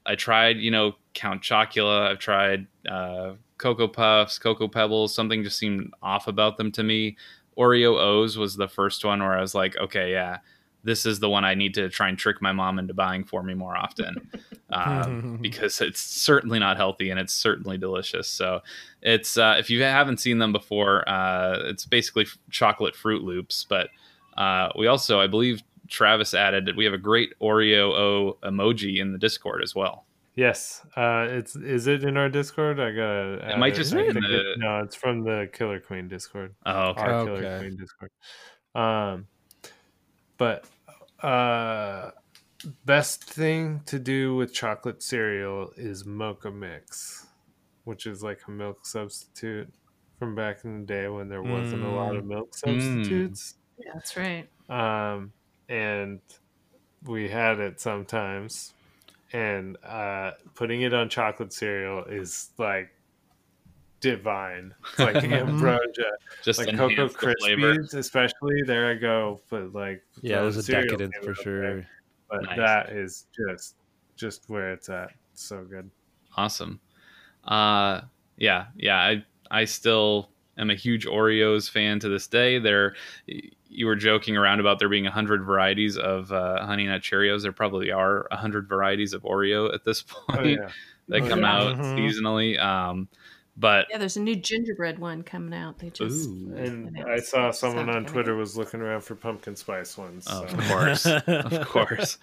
I 0.05 0.15
tried, 0.15 0.57
you 0.57 0.69
know, 0.71 0.95
Count 1.13 1.41
Chocula. 1.41 2.09
I've 2.11 2.19
tried 2.19 2.67
uh, 2.87 3.33
Cocoa 3.57 3.87
Puffs, 3.87 4.37
Cocoa 4.37 4.67
Pebbles. 4.67 5.13
Something 5.15 5.43
just 5.43 5.57
seemed 5.57 5.91
off 6.03 6.27
about 6.27 6.57
them 6.57 6.71
to 6.73 6.83
me. 6.83 7.17
Oreo 7.57 7.99
O's 7.99 8.37
was 8.37 8.55
the 8.55 8.67
first 8.67 9.03
one 9.05 9.21
where 9.21 9.37
I 9.37 9.41
was 9.41 9.55
like, 9.55 9.77
okay, 9.77 10.11
yeah, 10.11 10.39
this 10.83 11.05
is 11.05 11.19
the 11.19 11.29
one 11.29 11.43
I 11.43 11.55
need 11.55 11.73
to 11.73 11.89
try 11.89 12.09
and 12.09 12.17
trick 12.17 12.41
my 12.41 12.51
mom 12.51 12.79
into 12.79 12.93
buying 12.93 13.23
for 13.23 13.41
me 13.43 13.55
more 13.55 13.75
often, 13.75 14.29
um, 14.69 15.37
because 15.41 15.81
it's 15.81 15.99
certainly 15.99 16.59
not 16.59 16.77
healthy 16.77 17.09
and 17.09 17.19
it's 17.19 17.33
certainly 17.33 17.77
delicious. 17.77 18.27
So 18.27 18.61
it's 19.01 19.37
uh, 19.37 19.55
if 19.57 19.69
you 19.69 19.81
haven't 19.83 20.19
seen 20.19 20.37
them 20.37 20.53
before, 20.53 21.07
uh, 21.09 21.59
it's 21.65 21.85
basically 21.85 22.27
chocolate 22.51 22.93
Froot 22.93 23.23
Loops. 23.23 23.65
But 23.67 23.89
uh, 24.37 24.69
we 24.77 24.87
also, 24.87 25.19
I 25.19 25.27
believe, 25.27 25.63
Travis 25.87 26.33
added 26.33 26.65
that 26.65 26.75
we 26.75 26.85
have 26.85 26.93
a 26.93 26.99
great 26.99 27.33
Oreo 27.41 27.93
O 27.93 28.37
emoji 28.43 28.99
in 28.99 29.11
the 29.11 29.17
Discord 29.17 29.63
as 29.63 29.75
well. 29.75 30.05
Yes, 30.35 30.85
uh, 30.97 31.27
it's 31.29 31.55
is 31.55 31.87
it 31.87 32.03
in 32.03 32.17
our 32.17 32.27
Discord? 32.27 32.77
I 32.79 32.91
gotta. 32.91 33.39
add 33.41 33.59
might 33.59 33.73
just 33.75 33.93
be 33.93 34.05
in 34.05 34.13
the- 34.15 34.51
it- 34.53 34.59
no, 34.59 34.79
it's 34.83 34.95
from 34.95 35.23
the 35.23 35.49
Killer 35.53 35.79
Queen 35.79 36.07
Discord. 36.09 36.53
Oh, 36.65 36.89
okay. 36.89 37.01
Our 37.03 37.25
Killer 37.25 37.59
Queen 37.59 37.77
Discord. 37.77 38.11
Um, 38.75 39.27
but 40.37 40.65
uh, 41.23 42.11
best 42.83 43.23
thing 43.23 43.81
to 43.85 43.97
do 43.97 44.35
with 44.35 44.53
chocolate 44.53 45.01
cereal 45.01 45.71
is 45.77 46.05
mocha 46.05 46.51
mix. 46.51 47.27
which 47.85 48.07
is 48.07 48.23
like 48.23 48.39
a 48.47 48.51
milk 48.51 48.83
substitute 48.83 49.71
from 50.17 50.33
back 50.33 50.65
in 50.65 50.79
the 50.79 50.85
day 50.87 51.07
when 51.07 51.29
there 51.29 51.43
wasn't 51.43 51.83
a 51.83 51.87
lot 51.87 52.15
of 52.15 52.23
Mm. 52.23 52.29
milk 52.29 52.55
substitutes. 52.57 53.53
Yeah, 53.77 53.91
that's 53.93 54.17
right. 54.17 54.49
Um, 54.67 55.31
and 55.69 56.19
we 57.03 57.29
had 57.29 57.59
it 57.59 57.79
sometimes. 57.79 58.73
And 59.35 59.77
uh, 59.83 60.31
putting 60.53 60.81
it 60.83 60.93
on 60.93 61.09
chocolate 61.09 61.51
cereal 61.51 62.05
is 62.05 62.51
like 62.57 62.89
divine. 63.99 64.73
It's 64.91 64.99
like 64.99 65.15
ambrosia. 65.23 66.11
Just 66.43 66.59
like 66.59 66.69
Cocoa 66.69 66.89
enhance 66.89 67.13
the 67.13 67.35
flavor. 67.39 67.75
Krispies, 67.75 67.93
especially. 67.95 68.61
There 68.65 68.89
I 68.91 68.93
go. 68.95 69.41
But 69.49 69.73
like, 69.73 70.03
Yeah, 70.21 70.35
throw 70.37 70.49
there's 70.51 70.65
the 70.67 70.77
a 70.77 70.81
decadence 70.83 71.15
for 71.21 71.31
up 71.31 71.35
there. 71.35 71.43
sure. 71.43 71.87
But 72.29 72.43
Nice. 72.43 72.57
that 72.57 72.89
is 72.91 73.25
just 73.35 73.75
just 74.15 74.49
where 74.49 74.71
it's 74.71 74.89
at. 74.89 75.11
So 75.33 75.63
good. 75.65 75.89
Awesome. 76.37 76.79
Uh, 77.43 78.01
yeah, 78.37 78.67
yeah. 78.77 78.97
I 78.97 79.25
I 79.51 79.65
still 79.65 80.29
am 80.57 80.69
a 80.69 80.75
huge 80.75 81.05
Oreos 81.05 81.69
fan 81.69 81.99
to 81.99 82.09
this 82.09 82.27
day. 82.27 82.57
There, 82.57 82.95
you 83.77 83.85
were 83.85 83.95
joking 83.95 84.37
around 84.37 84.59
about 84.59 84.79
there 84.79 84.89
being 84.89 85.05
a 85.07 85.11
hundred 85.11 85.43
varieties 85.43 85.97
of 85.97 86.31
uh, 86.31 86.65
Honey 86.65 86.85
Nut 86.87 87.01
Cheerios. 87.01 87.41
There 87.43 87.51
probably 87.51 87.91
are 87.91 88.27
a 88.31 88.37
hundred 88.37 88.67
varieties 88.67 89.13
of 89.13 89.23
Oreo 89.23 89.73
at 89.73 89.83
this 89.83 90.01
point 90.07 90.39
Oh 90.39 90.43
yeah. 90.43 90.69
that 91.09 91.21
Oh, 91.23 91.27
come 91.29 91.41
yeah. 91.41 91.53
out 91.57 91.75
Mhm. 91.77 91.97
seasonally. 91.97 92.59
Um, 92.59 93.07
but 93.57 93.87
Yeah, 93.89 93.97
there's 93.99 94.17
a 94.17 94.21
new 94.21 94.35
gingerbread 94.35 94.99
one 94.99 95.23
coming 95.23 95.53
out. 95.57 95.79
They 95.79 95.89
just 95.89 96.27
Ooh. 96.27 96.53
And 96.57 96.97
I 97.07 97.19
saw 97.19 97.51
someone 97.51 97.87
on 97.89 98.03
gonna 98.03 98.07
Twitter 98.09 98.35
was 98.35 98.57
looking 98.57 98.81
around 98.81 99.01
for 99.01 99.15
pumpkin 99.15 99.55
spice 99.55 99.97
ones. 99.97 100.27
Oh, 100.29 100.45
So. 100.45 100.57
of 100.57 100.63
course, 100.67 101.05
of 101.27 101.67
course. 101.67 102.17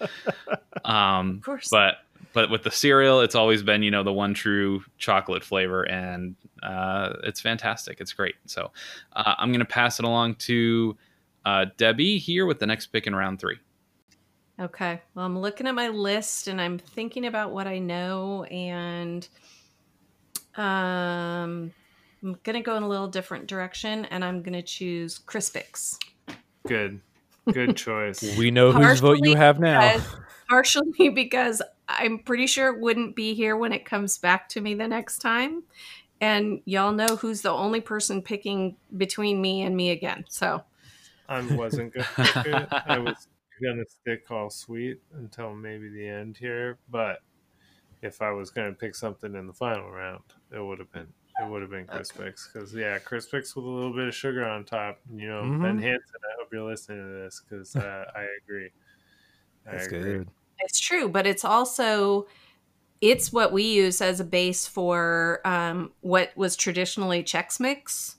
Um, 0.85 1.37
of 1.37 1.41
course. 1.43 1.67
but 1.71 1.95
but 2.33 2.49
with 2.49 2.63
the 2.63 2.71
cereal 2.71 3.21
it's 3.21 3.35
always 3.35 3.61
been 3.63 3.83
you 3.83 3.91
know 3.91 4.01
the 4.03 4.11
one 4.13 4.33
true 4.33 4.83
chocolate 4.97 5.43
flavor 5.43 5.83
and 5.83 6.35
uh, 6.63 7.13
it's 7.23 7.39
fantastic 7.41 7.99
it's 8.01 8.11
great 8.13 8.35
so 8.45 8.71
uh, 9.15 9.35
i'm 9.37 9.49
going 9.49 9.59
to 9.59 9.65
pass 9.65 9.99
it 9.99 10.05
along 10.05 10.33
to 10.35 10.97
uh, 11.45 11.65
debbie 11.77 12.17
here 12.17 12.45
with 12.45 12.59
the 12.59 12.65
next 12.65 12.87
pick 12.87 13.07
in 13.07 13.15
round 13.15 13.39
three 13.39 13.57
Okay. 14.59 15.01
Well, 15.15 15.25
I'm 15.25 15.39
looking 15.39 15.65
at 15.65 15.73
my 15.73 15.87
list 15.89 16.47
and 16.47 16.61
I'm 16.61 16.77
thinking 16.77 17.25
about 17.25 17.51
what 17.51 17.65
I 17.65 17.79
know 17.79 18.43
and 18.43 19.27
um 20.55 21.73
I'm 22.23 22.37
going 22.43 22.55
to 22.55 22.61
go 22.61 22.77
in 22.77 22.83
a 22.83 22.87
little 22.87 23.07
different 23.07 23.47
direction 23.47 24.05
and 24.05 24.23
I'm 24.23 24.41
going 24.43 24.53
to 24.53 24.61
choose 24.61 25.19
Crispix. 25.19 25.97
Good. 26.65 27.01
Good 27.51 27.75
choice. 27.77 28.37
We 28.37 28.49
know 28.49 28.71
whose 28.71 29.01
vote 29.01 29.19
you 29.23 29.35
have 29.35 29.59
now. 29.59 29.93
because- 29.93 30.15
partially 30.47 31.09
because 31.09 31.61
I'm 31.89 32.19
pretty 32.19 32.47
sure 32.47 32.73
it 32.73 32.79
wouldn't 32.79 33.15
be 33.15 33.33
here 33.33 33.57
when 33.57 33.73
it 33.73 33.85
comes 33.85 34.17
back 34.17 34.47
to 34.49 34.61
me 34.61 34.73
the 34.75 34.87
next 34.87 35.17
time. 35.17 35.63
And 36.21 36.61
y'all 36.65 36.93
know 36.93 37.15
who's 37.17 37.41
the 37.41 37.51
only 37.51 37.81
person 37.81 38.21
picking 38.21 38.77
between 38.95 39.41
me 39.41 39.63
and 39.63 39.75
me 39.75 39.89
again. 39.89 40.23
So, 40.29 40.63
I 41.27 41.41
wasn't 41.41 41.93
gonna 41.93 42.05
pick 42.21 42.37
it. 42.45 42.69
I 42.85 42.99
was 42.99 43.27
gonna 43.63 43.85
stick 43.87 44.29
all 44.31 44.49
sweet 44.49 45.01
until 45.13 45.53
maybe 45.55 45.89
the 45.89 46.07
end 46.07 46.37
here, 46.37 46.79
but 46.89 47.19
if 48.01 48.21
I 48.21 48.31
was 48.31 48.51
gonna 48.51 48.73
pick 48.73 48.95
something 48.95 49.35
in 49.35 49.47
the 49.47 49.53
final 49.53 49.91
round, 49.91 50.23
it 50.51 50.59
would 50.61 50.79
have 50.79 50.91
been 50.91 51.13
it 51.39 51.45
would 51.45 51.61
have 51.63 51.71
been 51.71 51.87
Crispix 51.87 52.51
because 52.51 52.73
yeah, 52.75 52.99
Crispix 52.99 53.55
with 53.55 53.65
a 53.65 53.69
little 53.69 53.93
bit 53.93 54.07
of 54.07 54.15
sugar 54.15 54.45
on 54.45 54.65
top. 54.65 55.01
You 55.11 55.27
know, 55.29 55.55
Ben 55.61 55.77
Mhm. 55.77 55.79
Hansen. 55.79 56.21
I 56.31 56.35
hope 56.39 56.49
you're 56.53 56.69
listening 56.69 56.99
to 57.07 57.13
this 57.23 57.41
because 57.41 57.77
uh, 57.77 58.05
I 58.15 58.27
agree. 58.43 58.71
I 59.69 59.71
That's 59.71 59.87
agree. 59.87 60.15
good. 60.15 60.29
It's 60.59 60.79
true, 60.79 61.09
but 61.09 61.25
it's 61.27 61.45
also 61.45 62.27
it's 63.01 63.33
what 63.33 63.53
we 63.53 63.63
use 63.63 64.01
as 64.01 64.19
a 64.19 64.25
base 64.25 64.67
for 64.67 65.41
um, 65.45 65.93
what 66.01 66.35
was 66.37 66.55
traditionally 66.55 67.23
Chex 67.23 67.59
Mix. 67.59 68.17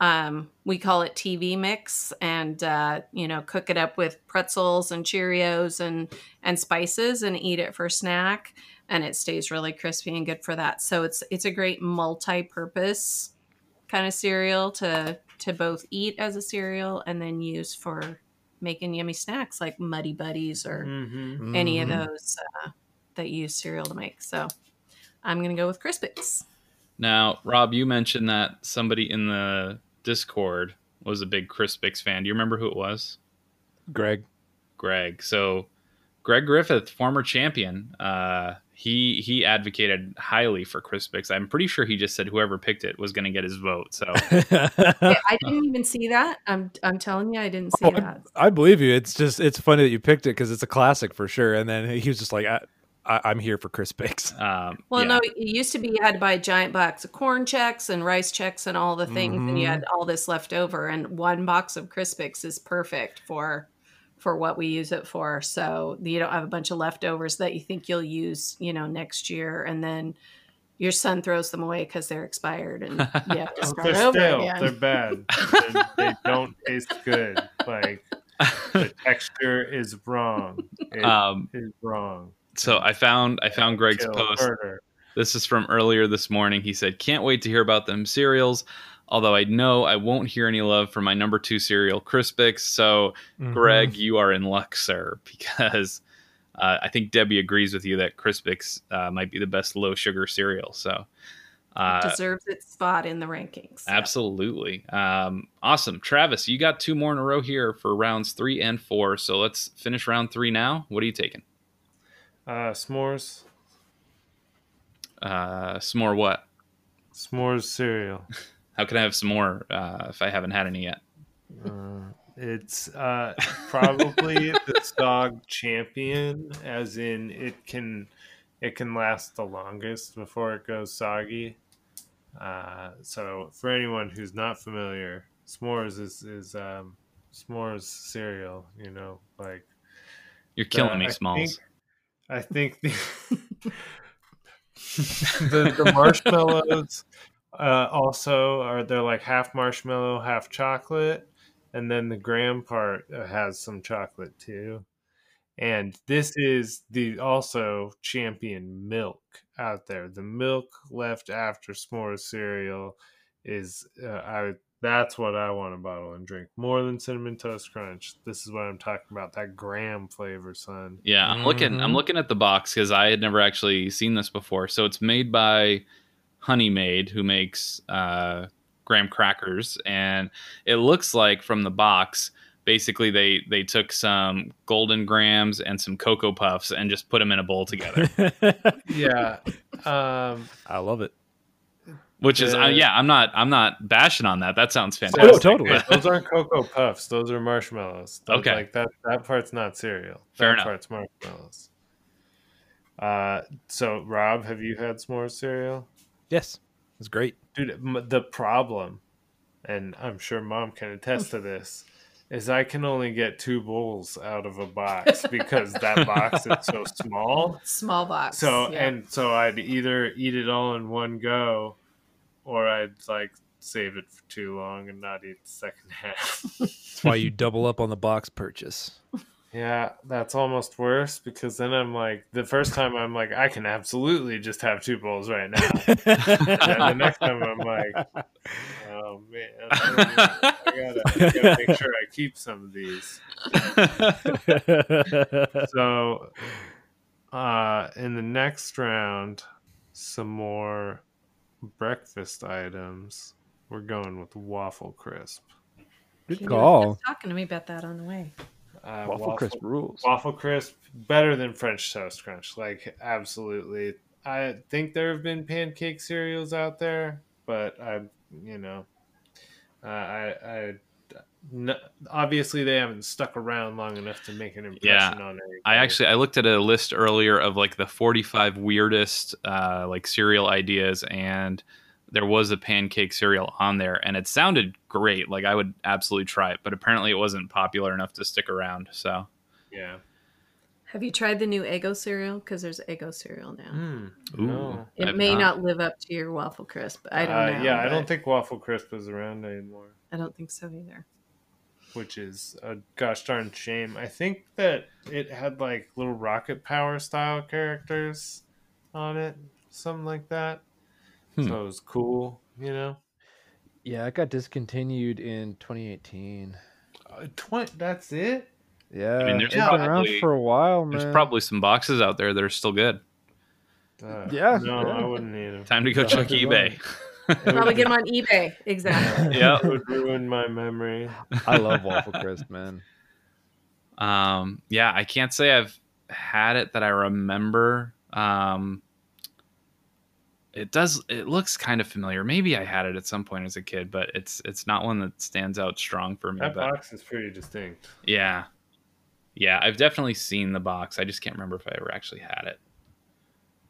Um, 0.00 0.50
we 0.64 0.78
call 0.78 1.02
it 1.02 1.14
TV 1.16 1.56
mix, 1.56 2.12
and 2.20 2.62
uh, 2.62 3.00
you 3.12 3.26
know, 3.28 3.40
cook 3.42 3.70
it 3.70 3.78
up 3.78 3.96
with 3.96 4.18
pretzels 4.26 4.92
and 4.92 5.04
Cheerios 5.04 5.80
and 5.80 6.12
and 6.42 6.58
spices, 6.58 7.22
and 7.22 7.40
eat 7.40 7.58
it 7.58 7.74
for 7.74 7.88
snack, 7.88 8.54
and 8.88 9.02
it 9.04 9.16
stays 9.16 9.50
really 9.50 9.72
crispy 9.72 10.14
and 10.16 10.26
good 10.26 10.44
for 10.44 10.54
that. 10.56 10.82
So 10.82 11.02
it's 11.04 11.22
it's 11.30 11.46
a 11.46 11.50
great 11.50 11.80
multi-purpose 11.80 13.30
kind 13.88 14.06
of 14.06 14.12
cereal 14.14 14.70
to 14.72 15.18
to 15.38 15.52
both 15.52 15.84
eat 15.90 16.16
as 16.18 16.36
a 16.36 16.42
cereal 16.42 17.02
and 17.06 17.20
then 17.22 17.40
use 17.40 17.74
for 17.74 18.20
making 18.60 18.94
yummy 18.94 19.12
snacks 19.12 19.60
like 19.60 19.78
Muddy 19.80 20.12
Buddies 20.12 20.66
or 20.66 20.84
Mm-hmm. 20.84 21.54
any 21.54 21.80
of 21.80 21.88
Mhm. 21.88 22.06
those 22.06 22.36
uh, 22.64 22.70
that 23.16 23.30
use 23.30 23.54
cereal 23.54 23.86
to 23.86 23.94
make. 23.94 24.22
So 24.22 24.48
I'm 25.24 25.38
going 25.38 25.54
to 25.56 25.60
go 25.60 25.66
with 25.66 25.80
Crispix. 25.80 26.44
now 26.98 27.38
rob 27.44 27.72
you 27.74 27.84
mentioned 27.86 28.28
that 28.28 28.64
somebody 28.64 29.10
in 29.10 29.26
the 29.28 29.80
discord 30.06 30.74
was 31.04 31.20
a 31.20 31.26
big 31.26 31.48
Crispix 31.48 32.02
fan 32.02 32.22
do 32.22 32.28
you 32.28 32.32
remember 32.32 32.56
who 32.56 32.66
it 32.68 32.76
was 32.76 33.18
Greg. 33.92 34.24
greg 34.78 35.22
so 35.22 35.66
greg 36.22 36.46
griffith 36.46 36.88
former 36.88 37.22
champion 37.22 37.94
uh, 38.00 38.54
he 38.72 39.20
he 39.24 39.44
advocated 39.44 40.14
highly 40.18 40.64
for 40.64 40.80
Crispix. 40.80 41.30
i'm 41.30 41.48
pretty 41.48 41.66
sure 41.66 41.84
he 41.84 41.96
just 41.96 42.14
said 42.14 42.28
whoever 42.28 42.56
picked 42.58 42.84
it 42.84 42.98
was 42.98 43.12
going 43.12 43.24
to 43.24 43.30
get 43.30 43.44
his 43.44 43.56
vote 43.56 43.92
so 43.94 44.06
I 45.28 45.36
didn't 45.42 45.64
even 45.64 45.84
see 45.84 46.08
that. 46.08 46.38
I'm 46.46 46.70
I'm 46.82 46.98
telling 46.98 47.34
you, 47.34 47.40
I 47.40 47.48
didn't 47.48 47.72
see 47.78 47.84
Oh, 47.84 47.88
I, 47.88 48.00
that. 48.00 48.20
I 48.36 48.50
believe 48.50 48.80
you. 48.80 48.92
It's 48.94 49.14
just 49.14 49.40
it's 49.40 49.58
funny 49.58 49.82
that 49.84 49.88
you 49.88 49.98
picked 49.98 50.26
it 50.26 50.30
because 50.30 50.50
it's 50.50 50.62
a 50.62 50.66
classic 50.66 51.14
for 51.14 51.26
sure. 51.28 51.54
And 51.54 51.68
then 51.68 51.88
he 51.98 52.08
was 52.08 52.18
just 52.18 52.32
like, 52.32 52.46
I, 53.06 53.16
I, 53.16 53.20
"I'm 53.24 53.38
here 53.38 53.58
for 53.58 53.68
Crispix." 53.68 54.38
um, 54.40 54.78
Well, 54.90 55.02
yeah. 55.02 55.08
no, 55.08 55.20
it 55.22 55.36
used 55.36 55.72
to 55.72 55.78
be 55.78 55.88
you 55.88 55.98
had 56.00 56.12
to 56.12 56.18
buy 56.18 56.32
a 56.32 56.38
giant 56.38 56.72
box 56.72 57.04
of 57.04 57.12
Corn 57.12 57.44
Chex 57.44 57.90
and 57.90 58.04
Rice 58.04 58.32
Chex 58.32 58.66
and 58.66 58.76
all 58.76 58.96
the 58.96 59.06
things, 59.06 59.36
and 59.36 59.58
you 59.58 59.66
had 59.66 59.84
all 59.92 60.04
this 60.04 60.28
left 60.28 60.52
over. 60.52 60.88
And 60.88 61.18
one 61.18 61.44
box 61.44 61.76
of 61.76 61.88
Crispix 61.88 62.44
is 62.44 62.58
perfect 62.58 63.22
for 63.26 63.68
for 64.18 64.36
what 64.36 64.56
we 64.58 64.66
use 64.66 64.92
it 64.92 65.06
for. 65.06 65.40
So 65.42 65.98
you 66.00 66.18
don't 66.18 66.32
have 66.32 66.44
a 66.44 66.48
bunch 66.48 66.70
of 66.70 66.78
leftovers 66.78 67.36
that 67.36 67.54
you 67.54 67.60
think 67.60 67.88
you'll 67.88 68.02
use, 68.02 68.56
you 68.58 68.72
know, 68.72 68.86
next 68.86 69.30
year, 69.30 69.62
and 69.64 69.84
then 69.84 70.14
your 70.78 70.92
son 70.92 71.22
throws 71.22 71.50
them 71.50 71.62
away 71.62 71.84
because 71.84 72.08
they're 72.08 72.24
expired, 72.24 72.82
and 72.82 72.98
you 73.30 73.38
have 73.38 73.54
to 73.54 73.66
start 73.66 73.84
they're 73.84 74.06
over 74.06 74.18
stale. 74.18 74.40
again. 74.42 74.60
They're 74.60 74.72
bad. 74.72 75.24
They're, 75.72 75.88
they 75.96 76.14
don't 76.24 76.54
taste 76.66 76.92
good. 77.04 77.40
Like 77.66 78.04
the 78.72 78.92
texture 79.04 79.62
is 79.62 79.96
wrong. 80.06 80.60
It 80.78 80.98
is 80.98 81.04
um, 81.04 81.48
wrong. 81.82 82.32
So 82.58 82.78
I 82.78 82.92
found 82.92 83.38
I 83.42 83.50
found 83.50 83.78
Greg's 83.78 84.04
Kill, 84.04 84.14
post. 84.14 84.42
murder. 84.42 84.82
This 85.14 85.34
is 85.34 85.46
from 85.46 85.66
earlier 85.68 86.06
this 86.06 86.28
morning. 86.30 86.60
He 86.60 86.72
said, 86.74 86.98
"Can't 86.98 87.22
wait 87.22 87.42
to 87.42 87.48
hear 87.48 87.60
about 87.62 87.86
them 87.86 88.04
cereals." 88.06 88.64
Although 89.08 89.36
I 89.36 89.44
know 89.44 89.84
I 89.84 89.94
won't 89.96 90.28
hear 90.28 90.48
any 90.48 90.62
love 90.62 90.90
for 90.90 91.00
my 91.00 91.14
number 91.14 91.38
two 91.38 91.58
cereal, 91.60 92.00
Crispix. 92.00 92.60
So, 92.60 93.14
Mm-hmm. 93.40 93.52
Greg, 93.52 93.94
you 93.94 94.16
are 94.18 94.32
in 94.32 94.42
luck, 94.42 94.74
sir, 94.74 95.20
because 95.24 96.00
uh, 96.56 96.78
I 96.82 96.88
think 96.88 97.12
Debbie 97.12 97.38
agrees 97.38 97.72
with 97.72 97.84
you 97.84 97.96
that 97.98 98.16
Crispix 98.16 98.80
uh, 98.90 99.10
might 99.12 99.30
be 99.30 99.38
the 99.38 99.46
best 99.46 99.76
low 99.76 99.94
sugar 99.94 100.26
cereal. 100.26 100.72
So, 100.72 101.06
uh, 101.76 102.08
deserves 102.08 102.46
its 102.46 102.72
spot 102.72 103.04
in 103.06 103.20
the 103.20 103.26
rankings. 103.26 103.80
So. 103.80 103.92
Absolutely. 103.92 104.84
Um, 104.88 105.48
awesome. 105.62 106.00
Travis, 106.00 106.48
you 106.48 106.58
got 106.58 106.80
two 106.80 106.94
more 106.94 107.12
in 107.12 107.18
a 107.18 107.22
row 107.22 107.42
here 107.42 107.74
for 107.74 107.94
rounds 107.94 108.32
three 108.32 108.62
and 108.62 108.80
four. 108.80 109.18
So 109.18 109.38
let's 109.38 109.68
finish 109.76 110.06
round 110.06 110.30
three 110.30 110.50
now. 110.50 110.86
What 110.88 111.02
are 111.02 111.06
you 111.06 111.12
taking? 111.12 111.42
Uh, 112.46 112.70
s'mores. 112.72 113.42
Uh, 115.22 115.78
some 115.80 115.98
more 116.00 116.14
what? 116.14 116.44
S'mores 117.12 117.64
cereal. 117.64 118.24
How 118.74 118.84
can 118.84 118.98
I 118.98 119.02
have 119.02 119.14
some 119.14 119.30
more 119.30 119.66
uh, 119.70 120.06
if 120.10 120.20
I 120.20 120.28
haven't 120.30 120.50
had 120.50 120.66
any 120.66 120.84
yet? 120.84 121.00
Uh, 121.64 122.00
it's 122.36 122.88
uh, 122.94 123.34
probably 123.68 124.50
the 124.50 124.74
Stog 124.82 125.40
champion, 125.46 126.50
as 126.62 126.98
in 126.98 127.30
it 127.30 127.66
can 127.66 128.06
it 128.60 128.76
can 128.76 128.94
last 128.94 129.36
the 129.36 129.44
longest 129.44 130.14
before 130.14 130.54
it 130.54 130.66
goes 130.66 130.92
soggy. 130.92 131.56
Uh, 132.38 132.90
so 133.00 133.50
for 133.54 133.70
anyone 133.70 134.10
who's 134.10 134.34
not 134.34 134.58
familiar, 134.58 135.24
s'mores 135.46 135.98
is 135.98 136.22
is 136.22 136.54
um, 136.54 136.94
s'mores 137.32 137.84
cereal. 137.84 138.66
You 138.78 138.90
know, 138.90 139.20
like 139.38 139.66
You're 140.54 140.66
killing 140.66 140.92
Uh, 140.92 140.98
me, 140.98 141.08
Smalls. 141.10 141.58
I 142.28 142.40
think 142.40 142.80
the 142.80 142.90
the, 145.50 145.74
the 145.76 145.92
marshmallows 145.94 147.04
uh, 147.58 147.88
also 147.90 148.60
are 148.60 148.82
they're 148.82 149.02
like 149.02 149.22
half 149.22 149.54
marshmallow, 149.54 150.20
half 150.20 150.48
chocolate, 150.48 151.28
and 151.72 151.90
then 151.90 152.08
the 152.08 152.16
graham 152.16 152.62
part 152.62 153.04
uh, 153.14 153.26
has 153.26 153.60
some 153.60 153.82
chocolate 153.82 154.38
too. 154.38 154.84
And 155.58 155.96
this 156.06 156.36
is 156.36 156.82
the 156.90 157.18
also 157.18 157.92
champion 158.02 158.88
milk 158.88 159.22
out 159.58 159.86
there. 159.86 160.08
The 160.08 160.22
milk 160.22 160.66
left 160.90 161.30
after 161.30 161.72
s'mores 161.72 162.20
cereal 162.20 162.96
is 163.44 163.86
uh, 164.02 164.08
I 164.08 164.52
that's 164.82 165.16
what 165.18 165.34
I 165.34 165.50
want 165.50 165.74
to 165.74 165.78
bottle 165.78 166.14
and 166.14 166.26
drink 166.26 166.48
more 166.56 166.82
than 166.82 167.00
cinnamon 167.00 167.36
toast 167.36 167.72
crunch. 167.72 168.14
This 168.24 168.42
is 168.46 168.52
what 168.52 168.62
I'm 168.62 168.78
talking 168.78 169.06
about. 169.10 169.32
That 169.34 169.56
graham 169.56 170.08
flavor, 170.08 170.54
son. 170.54 170.98
Yeah, 171.02 171.28
I'm 171.30 171.44
looking. 171.44 171.80
I'm 171.80 171.92
Mhm. 171.92 171.94
looking 171.94 172.16
at 172.16 172.28
the 172.28 172.36
box 172.36 172.74
because 172.74 172.90
I 172.90 173.06
had 173.10 173.20
never 173.20 173.40
actually 173.40 173.90
seen 173.90 174.14
this 174.14 174.28
before. 174.30 174.68
So 174.68 174.84
it's 174.84 175.00
made 175.00 175.32
by 175.32 175.84
Honey 176.40 176.70
Maid, 176.70 177.08
who 177.08 177.22
makes 177.22 177.80
uh, 177.88 178.46
graham 178.84 179.08
crackers, 179.08 179.78
and 179.86 180.30
it 180.64 180.76
looks 180.76 181.12
like 181.14 181.42
from 181.42 181.62
the 181.62 181.70
box, 181.70 182.30
basically 182.64 183.10
they 183.10 183.42
they 183.48 183.62
took 183.64 183.90
some 183.92 184.52
Golden 184.66 185.04
Grahams 185.06 185.60
and 185.60 185.80
some 185.80 185.96
cocoa 185.96 186.32
puffs 186.32 186.70
and 186.70 186.88
just 186.90 187.08
put 187.08 187.18
them 187.20 187.32
in 187.32 187.38
a 187.38 187.42
bowl 187.42 187.64
together. 187.66 188.08
Yeah. 188.88 189.38
Um, 189.84 190.48
I 190.66 190.78
love 190.78 191.00
it. 191.00 191.12
Which 192.20 192.40
is, 192.40 192.54
uh, 192.54 192.68
The- 192.68 192.72
yeah, 192.72 192.96
I'm 192.96 193.06
not 193.06 193.30
I'm 193.34 193.50
not 193.50 193.86
bashing 193.88 194.24
on 194.26 194.40
that. 194.40 194.56
That 194.56 194.72
sounds 194.72 194.96
fantastic. 194.96 195.22
Oh, 195.22 195.38
fantastic. 195.38 195.58
totally. 195.58 195.80
Those 195.90 196.06
aren't 196.06 196.26
cocoa 196.30 196.62
puffs. 196.62 197.08
Those 197.08 197.30
are 197.30 197.40
marshmallows. 197.40 198.22
Those- 198.26 198.38
Okay. 198.38 198.54
like 198.54 198.72
that. 198.72 198.88
That 199.04 199.24
part's 199.24 199.52
not 199.52 199.76
cereal. 199.76 200.22
Fair 200.34 200.48
that 200.48 200.52
enough. 200.54 200.64
part's 200.64 200.90
marshmallows. 200.90 201.70
Uh, 202.98 203.42
so 203.68 204.00
Rob, 204.02 204.44
have 204.46 204.62
you 204.62 204.76
had 204.76 204.96
s'more 204.96 205.30
cereal, 205.30 205.86
Yes, 206.30 206.58
it's 206.98 207.08
great. 207.08 207.36
dude? 207.54 207.78
The 208.08 208.22
problem, 208.22 209.00
and 209.66 209.94
I'm 210.00 210.18
sure 210.18 210.40
Mom 210.40 210.72
can 210.72 210.88
attest 210.92 211.30
to 211.32 211.40
this, 211.40 211.84
is 212.30 212.50
I 212.50 212.64
can 212.64 212.84
only 212.84 213.12
get 213.12 213.38
two 213.38 213.60
bowls 213.60 214.18
out 214.18 214.46
of 214.46 214.58
a 214.58 214.66
box 214.66 215.24
because 215.30 215.72
that 215.74 216.06
box 216.06 216.46
is 216.46 216.66
so 216.66 216.84
small. 217.02 217.60
Small 217.64 218.06
box. 218.06 218.38
So 218.38 218.70
yeah. 218.70 218.86
and 218.86 219.08
so 219.08 219.32
I'd 219.32 219.58
either 219.58 220.12
eat 220.16 220.34
it 220.34 220.48
all 220.48 220.74
in 220.74 220.88
one 220.88 221.18
go, 221.18 221.76
or 222.44 222.68
I'd 222.68 222.94
like 223.08 223.30
save 223.60 223.96
it 223.96 224.10
for 224.10 224.22
too 224.28 224.56
long 224.56 224.88
and 224.88 225.00
not 225.00 225.24
eat 225.24 225.36
the 225.44 225.50
second 225.50 225.90
half. 225.90 226.44
That's 226.58 227.04
why 227.04 227.14
you 227.16 227.30
double 227.30 227.66
up 227.66 227.80
on 227.80 227.90
the 227.90 227.96
box 227.96 228.28
purchase. 228.28 228.98
Yeah, 229.52 229.92
that's 230.04 230.34
almost 230.34 230.78
worse 230.78 231.18
because 231.18 231.56
then 231.56 231.72
I'm 231.72 231.94
like, 231.94 232.26
the 232.32 232.44
first 232.44 232.74
time 232.74 232.94
I'm 232.94 233.14
like, 233.14 233.32
I 233.32 233.48
can 233.48 233.64
absolutely 233.64 234.38
just 234.38 234.60
have 234.60 234.82
two 234.82 234.98
bowls 234.98 235.30
right 235.30 235.48
now. 235.48 235.70
and 235.86 235.98
the 235.98 236.92
next 236.94 237.18
time 237.18 237.42
I'm 237.42 237.58
like, 237.58 238.06
oh 238.90 239.22
man, 239.30 239.48
I, 239.70 240.55
gotta, 240.76 241.02
I 241.06 241.18
gotta 241.18 241.56
make 241.66 241.76
sure 241.78 241.88
I 241.88 242.06
keep 242.12 242.36
some 242.36 242.64
of 242.64 242.72
these. 242.72 243.20
So, 245.70 246.30
uh, 247.32 247.88
in 247.96 248.14
the 248.14 248.22
next 248.22 248.76
round, 248.78 249.42
some 249.92 250.28
more 250.28 251.02
breakfast 251.78 252.44
items. 252.44 253.34
We're 253.68 253.80
going 253.80 254.20
with 254.20 254.36
waffle 254.36 254.92
crisp. 254.92 255.42
Good 256.28 256.46
call. 256.46 256.98
talking 257.06 257.30
to 257.30 257.34
me 257.34 257.42
about 257.42 257.66
that 257.66 257.84
on 257.84 257.98
the 257.98 258.04
way. 258.04 258.32
Uh, 258.82 259.06
Waffle 259.08 259.36
crisp 259.36 259.56
rules. 259.62 260.02
Waffle 260.04 260.32
crisp 260.32 260.74
better 260.94 261.34
than 261.34 261.52
French 261.52 261.92
toast 261.92 262.22
crunch. 262.22 262.56
Like 262.56 262.96
absolutely. 263.00 263.94
I 264.24 264.56
think 264.70 264.94
there 264.94 265.12
have 265.12 265.22
been 265.22 265.44
pancake 265.44 266.00
cereals 266.00 266.52
out 266.52 266.78
there, 266.78 267.22
but 267.46 267.80
I, 267.80 268.02
you 268.44 268.58
know, 268.58 268.86
uh, 269.86 269.88
I, 269.88 270.34
I, 270.44 270.72
n- 271.52 271.76
obviously 272.10 272.64
they 272.64 272.76
haven't 272.76 273.04
stuck 273.04 273.36
around 273.36 273.76
long 273.76 273.96
enough 273.96 274.22
to 274.24 274.32
make 274.32 274.56
an 274.56 274.66
impression 274.66 275.20
on 275.20 275.38
anybody. 275.38 275.60
I 275.64 275.76
actually 275.76 276.08
I 276.08 276.14
looked 276.14 276.36
at 276.36 276.46
a 276.46 276.60
list 276.60 276.92
earlier 276.94 277.38
of 277.38 277.56
like 277.56 277.76
the 277.76 277.86
45 277.86 278.58
weirdest 278.58 279.34
uh, 279.44 279.86
like 279.88 280.06
cereal 280.06 280.48
ideas, 280.48 281.04
and 281.04 281.62
there 282.10 282.26
was 282.26 282.50
a 282.50 282.56
pancake 282.56 283.12
cereal 283.12 283.54
on 283.58 283.78
there, 283.78 284.00
and 284.06 284.16
it 284.16 284.26
sounded 284.26 284.76
great. 284.88 285.28
Like 285.28 285.44
I 285.44 285.54
would 285.54 285.72
absolutely 285.84 286.26
try 286.26 286.52
it, 286.52 286.60
but 286.62 286.72
apparently 286.72 287.10
it 287.10 287.18
wasn't 287.18 287.50
popular 287.50 287.94
enough 287.94 288.12
to 288.14 288.24
stick 288.24 288.48
around. 288.48 288.88
So 288.90 289.26
yeah. 289.70 289.98
Have 290.90 291.02
you 291.02 291.10
tried 291.10 291.38
the 291.40 291.46
new 291.46 291.62
Eggo 291.62 291.96
cereal? 291.96 292.38
Because 292.38 292.62
there's 292.62 292.80
Eggo 292.88 293.12
cereal 293.12 293.52
now. 293.56 293.72
Mm, 293.72 294.10
Ooh. 294.38 294.42
no. 294.46 294.86
It 294.96 295.08
I've 295.08 295.16
may 295.16 295.32
not. 295.34 295.56
not. 295.58 295.62
live 295.62 295.80
up 295.80 295.98
to 296.00 296.14
your 296.14 296.32
waffle 296.32 296.64
crisp. 296.64 297.06
I 297.10 297.26
don't 297.26 297.34
Uh, 297.36 297.50
know. 297.58 297.62
Yeah, 297.64 297.80
I 297.80 297.88
don't 297.88 298.06
think 298.06 298.24
waffle 298.26 298.58
crisp 298.58 298.92
is 298.94 299.08
around 299.08 299.44
anymore. 299.44 299.88
I 300.12 300.16
don't 300.16 300.34
think 300.36 300.50
so 300.50 300.68
either. 300.68 301.04
which 301.92 302.18
is 302.18 302.56
a 302.62 302.76
gosh 302.96 303.24
darn 303.24 303.50
shame. 303.52 303.96
I 303.96 304.06
think 304.06 304.44
that 304.56 304.84
it 305.10 305.30
had 305.32 305.60
like 305.60 305.88
little 305.96 306.12
rocket 306.12 306.62
power 306.62 306.98
style 306.98 307.40
characters 307.42 308.42
on 308.92 309.16
it, 309.16 309.34
something 309.70 310.04
like 310.04 310.28
that. 310.28 310.60
Hmm. 311.36 311.48
So 311.48 311.60
it 311.62 311.64
was 311.64 311.80
cool, 311.80 312.40
you 312.60 312.72
know. 312.72 312.96
Yeah, 313.82 314.04
it 314.06 314.14
got 314.14 314.28
discontinued 314.28 315.18
in 315.20 315.56
2018. 315.56 316.56
Uh, 317.08 317.26
twen- 317.34 317.68
that's 317.78 318.12
it. 318.12 318.48
Yeah, 318.92 319.18
I 319.18 319.24
mean, 319.24 319.38
there's 319.38 319.52
it's 319.52 319.68
been 319.68 319.80
around 319.80 320.08
for 320.20 320.32
a 320.32 320.40
while, 320.40 320.84
man. 320.84 320.98
there's 320.98 321.12
probably 321.12 321.40
some 321.40 321.60
boxes 321.60 322.00
out 322.00 322.18
there 322.18 322.32
that 322.32 322.42
are 322.42 322.50
still 322.50 322.72
good. 322.72 323.00
Uh, 324.02 324.26
Yeah, 324.30 324.58
no, 324.62 324.86
yeah. 324.86 324.92
I 324.92 325.04
wouldn't 325.04 325.32
need 325.32 325.50
them. 325.50 325.64
Time 325.64 325.84
to 325.84 325.92
go 325.92 326.02
Yeah, 326.02 326.06
check 326.06 326.28
eBay. 326.28 326.78
Probably 327.26 327.74
get 327.74 327.84
them 327.84 327.92
on 327.92 328.04
eBay. 328.06 328.54
Exactly. 328.66 329.38
yeah. 329.38 329.58
It 329.58 329.64
would 329.64 329.88
ruin 329.88 330.28
my 330.28 330.46
memory. 330.46 331.10
I 331.46 331.56
love 331.56 331.82
waffle 331.82 332.12
crisp, 332.12 332.48
man. 332.50 332.82
Um, 333.98 334.62
yeah, 334.68 334.92
I 334.94 335.04
can't 335.04 335.32
say 335.32 335.52
I've 335.52 335.78
had 336.08 336.56
it 336.56 336.72
that 336.74 336.82
I 336.82 336.88
remember. 336.88 337.94
Um, 338.12 338.82
it 340.52 340.70
does. 340.70 341.02
It 341.08 341.26
looks 341.26 341.56
kind 341.56 341.80
of 341.80 341.86
familiar. 341.86 342.24
Maybe 342.24 342.56
I 342.56 342.64
had 342.64 342.86
it 342.86 342.96
at 342.96 343.06
some 343.06 343.24
point 343.24 343.44
as 343.44 343.56
a 343.56 343.62
kid, 343.62 343.90
but 343.90 344.10
it's 344.14 344.40
it's 344.44 344.66
not 344.66 344.84
one 344.84 345.00
that 345.00 345.20
stands 345.20 345.58
out 345.58 345.78
strong 345.78 346.16
for 346.16 346.32
me. 346.32 346.40
That 346.40 346.54
but 346.54 346.70
box 346.70 346.92
is 346.92 347.02
pretty 347.02 347.30
distinct. 347.30 347.88
yeah, 348.04 348.44
yeah, 349.36 349.60
I've 349.62 349.76
definitely 349.76 350.14
seen 350.14 350.52
the 350.52 350.58
box. 350.60 350.98
I 350.98 351.04
just 351.04 351.20
can't 351.22 351.36
remember 351.36 351.54
if 351.56 351.66
I 351.68 351.74
ever 351.76 351.92
actually 351.94 352.22
had 352.22 352.44
it. 352.46 352.58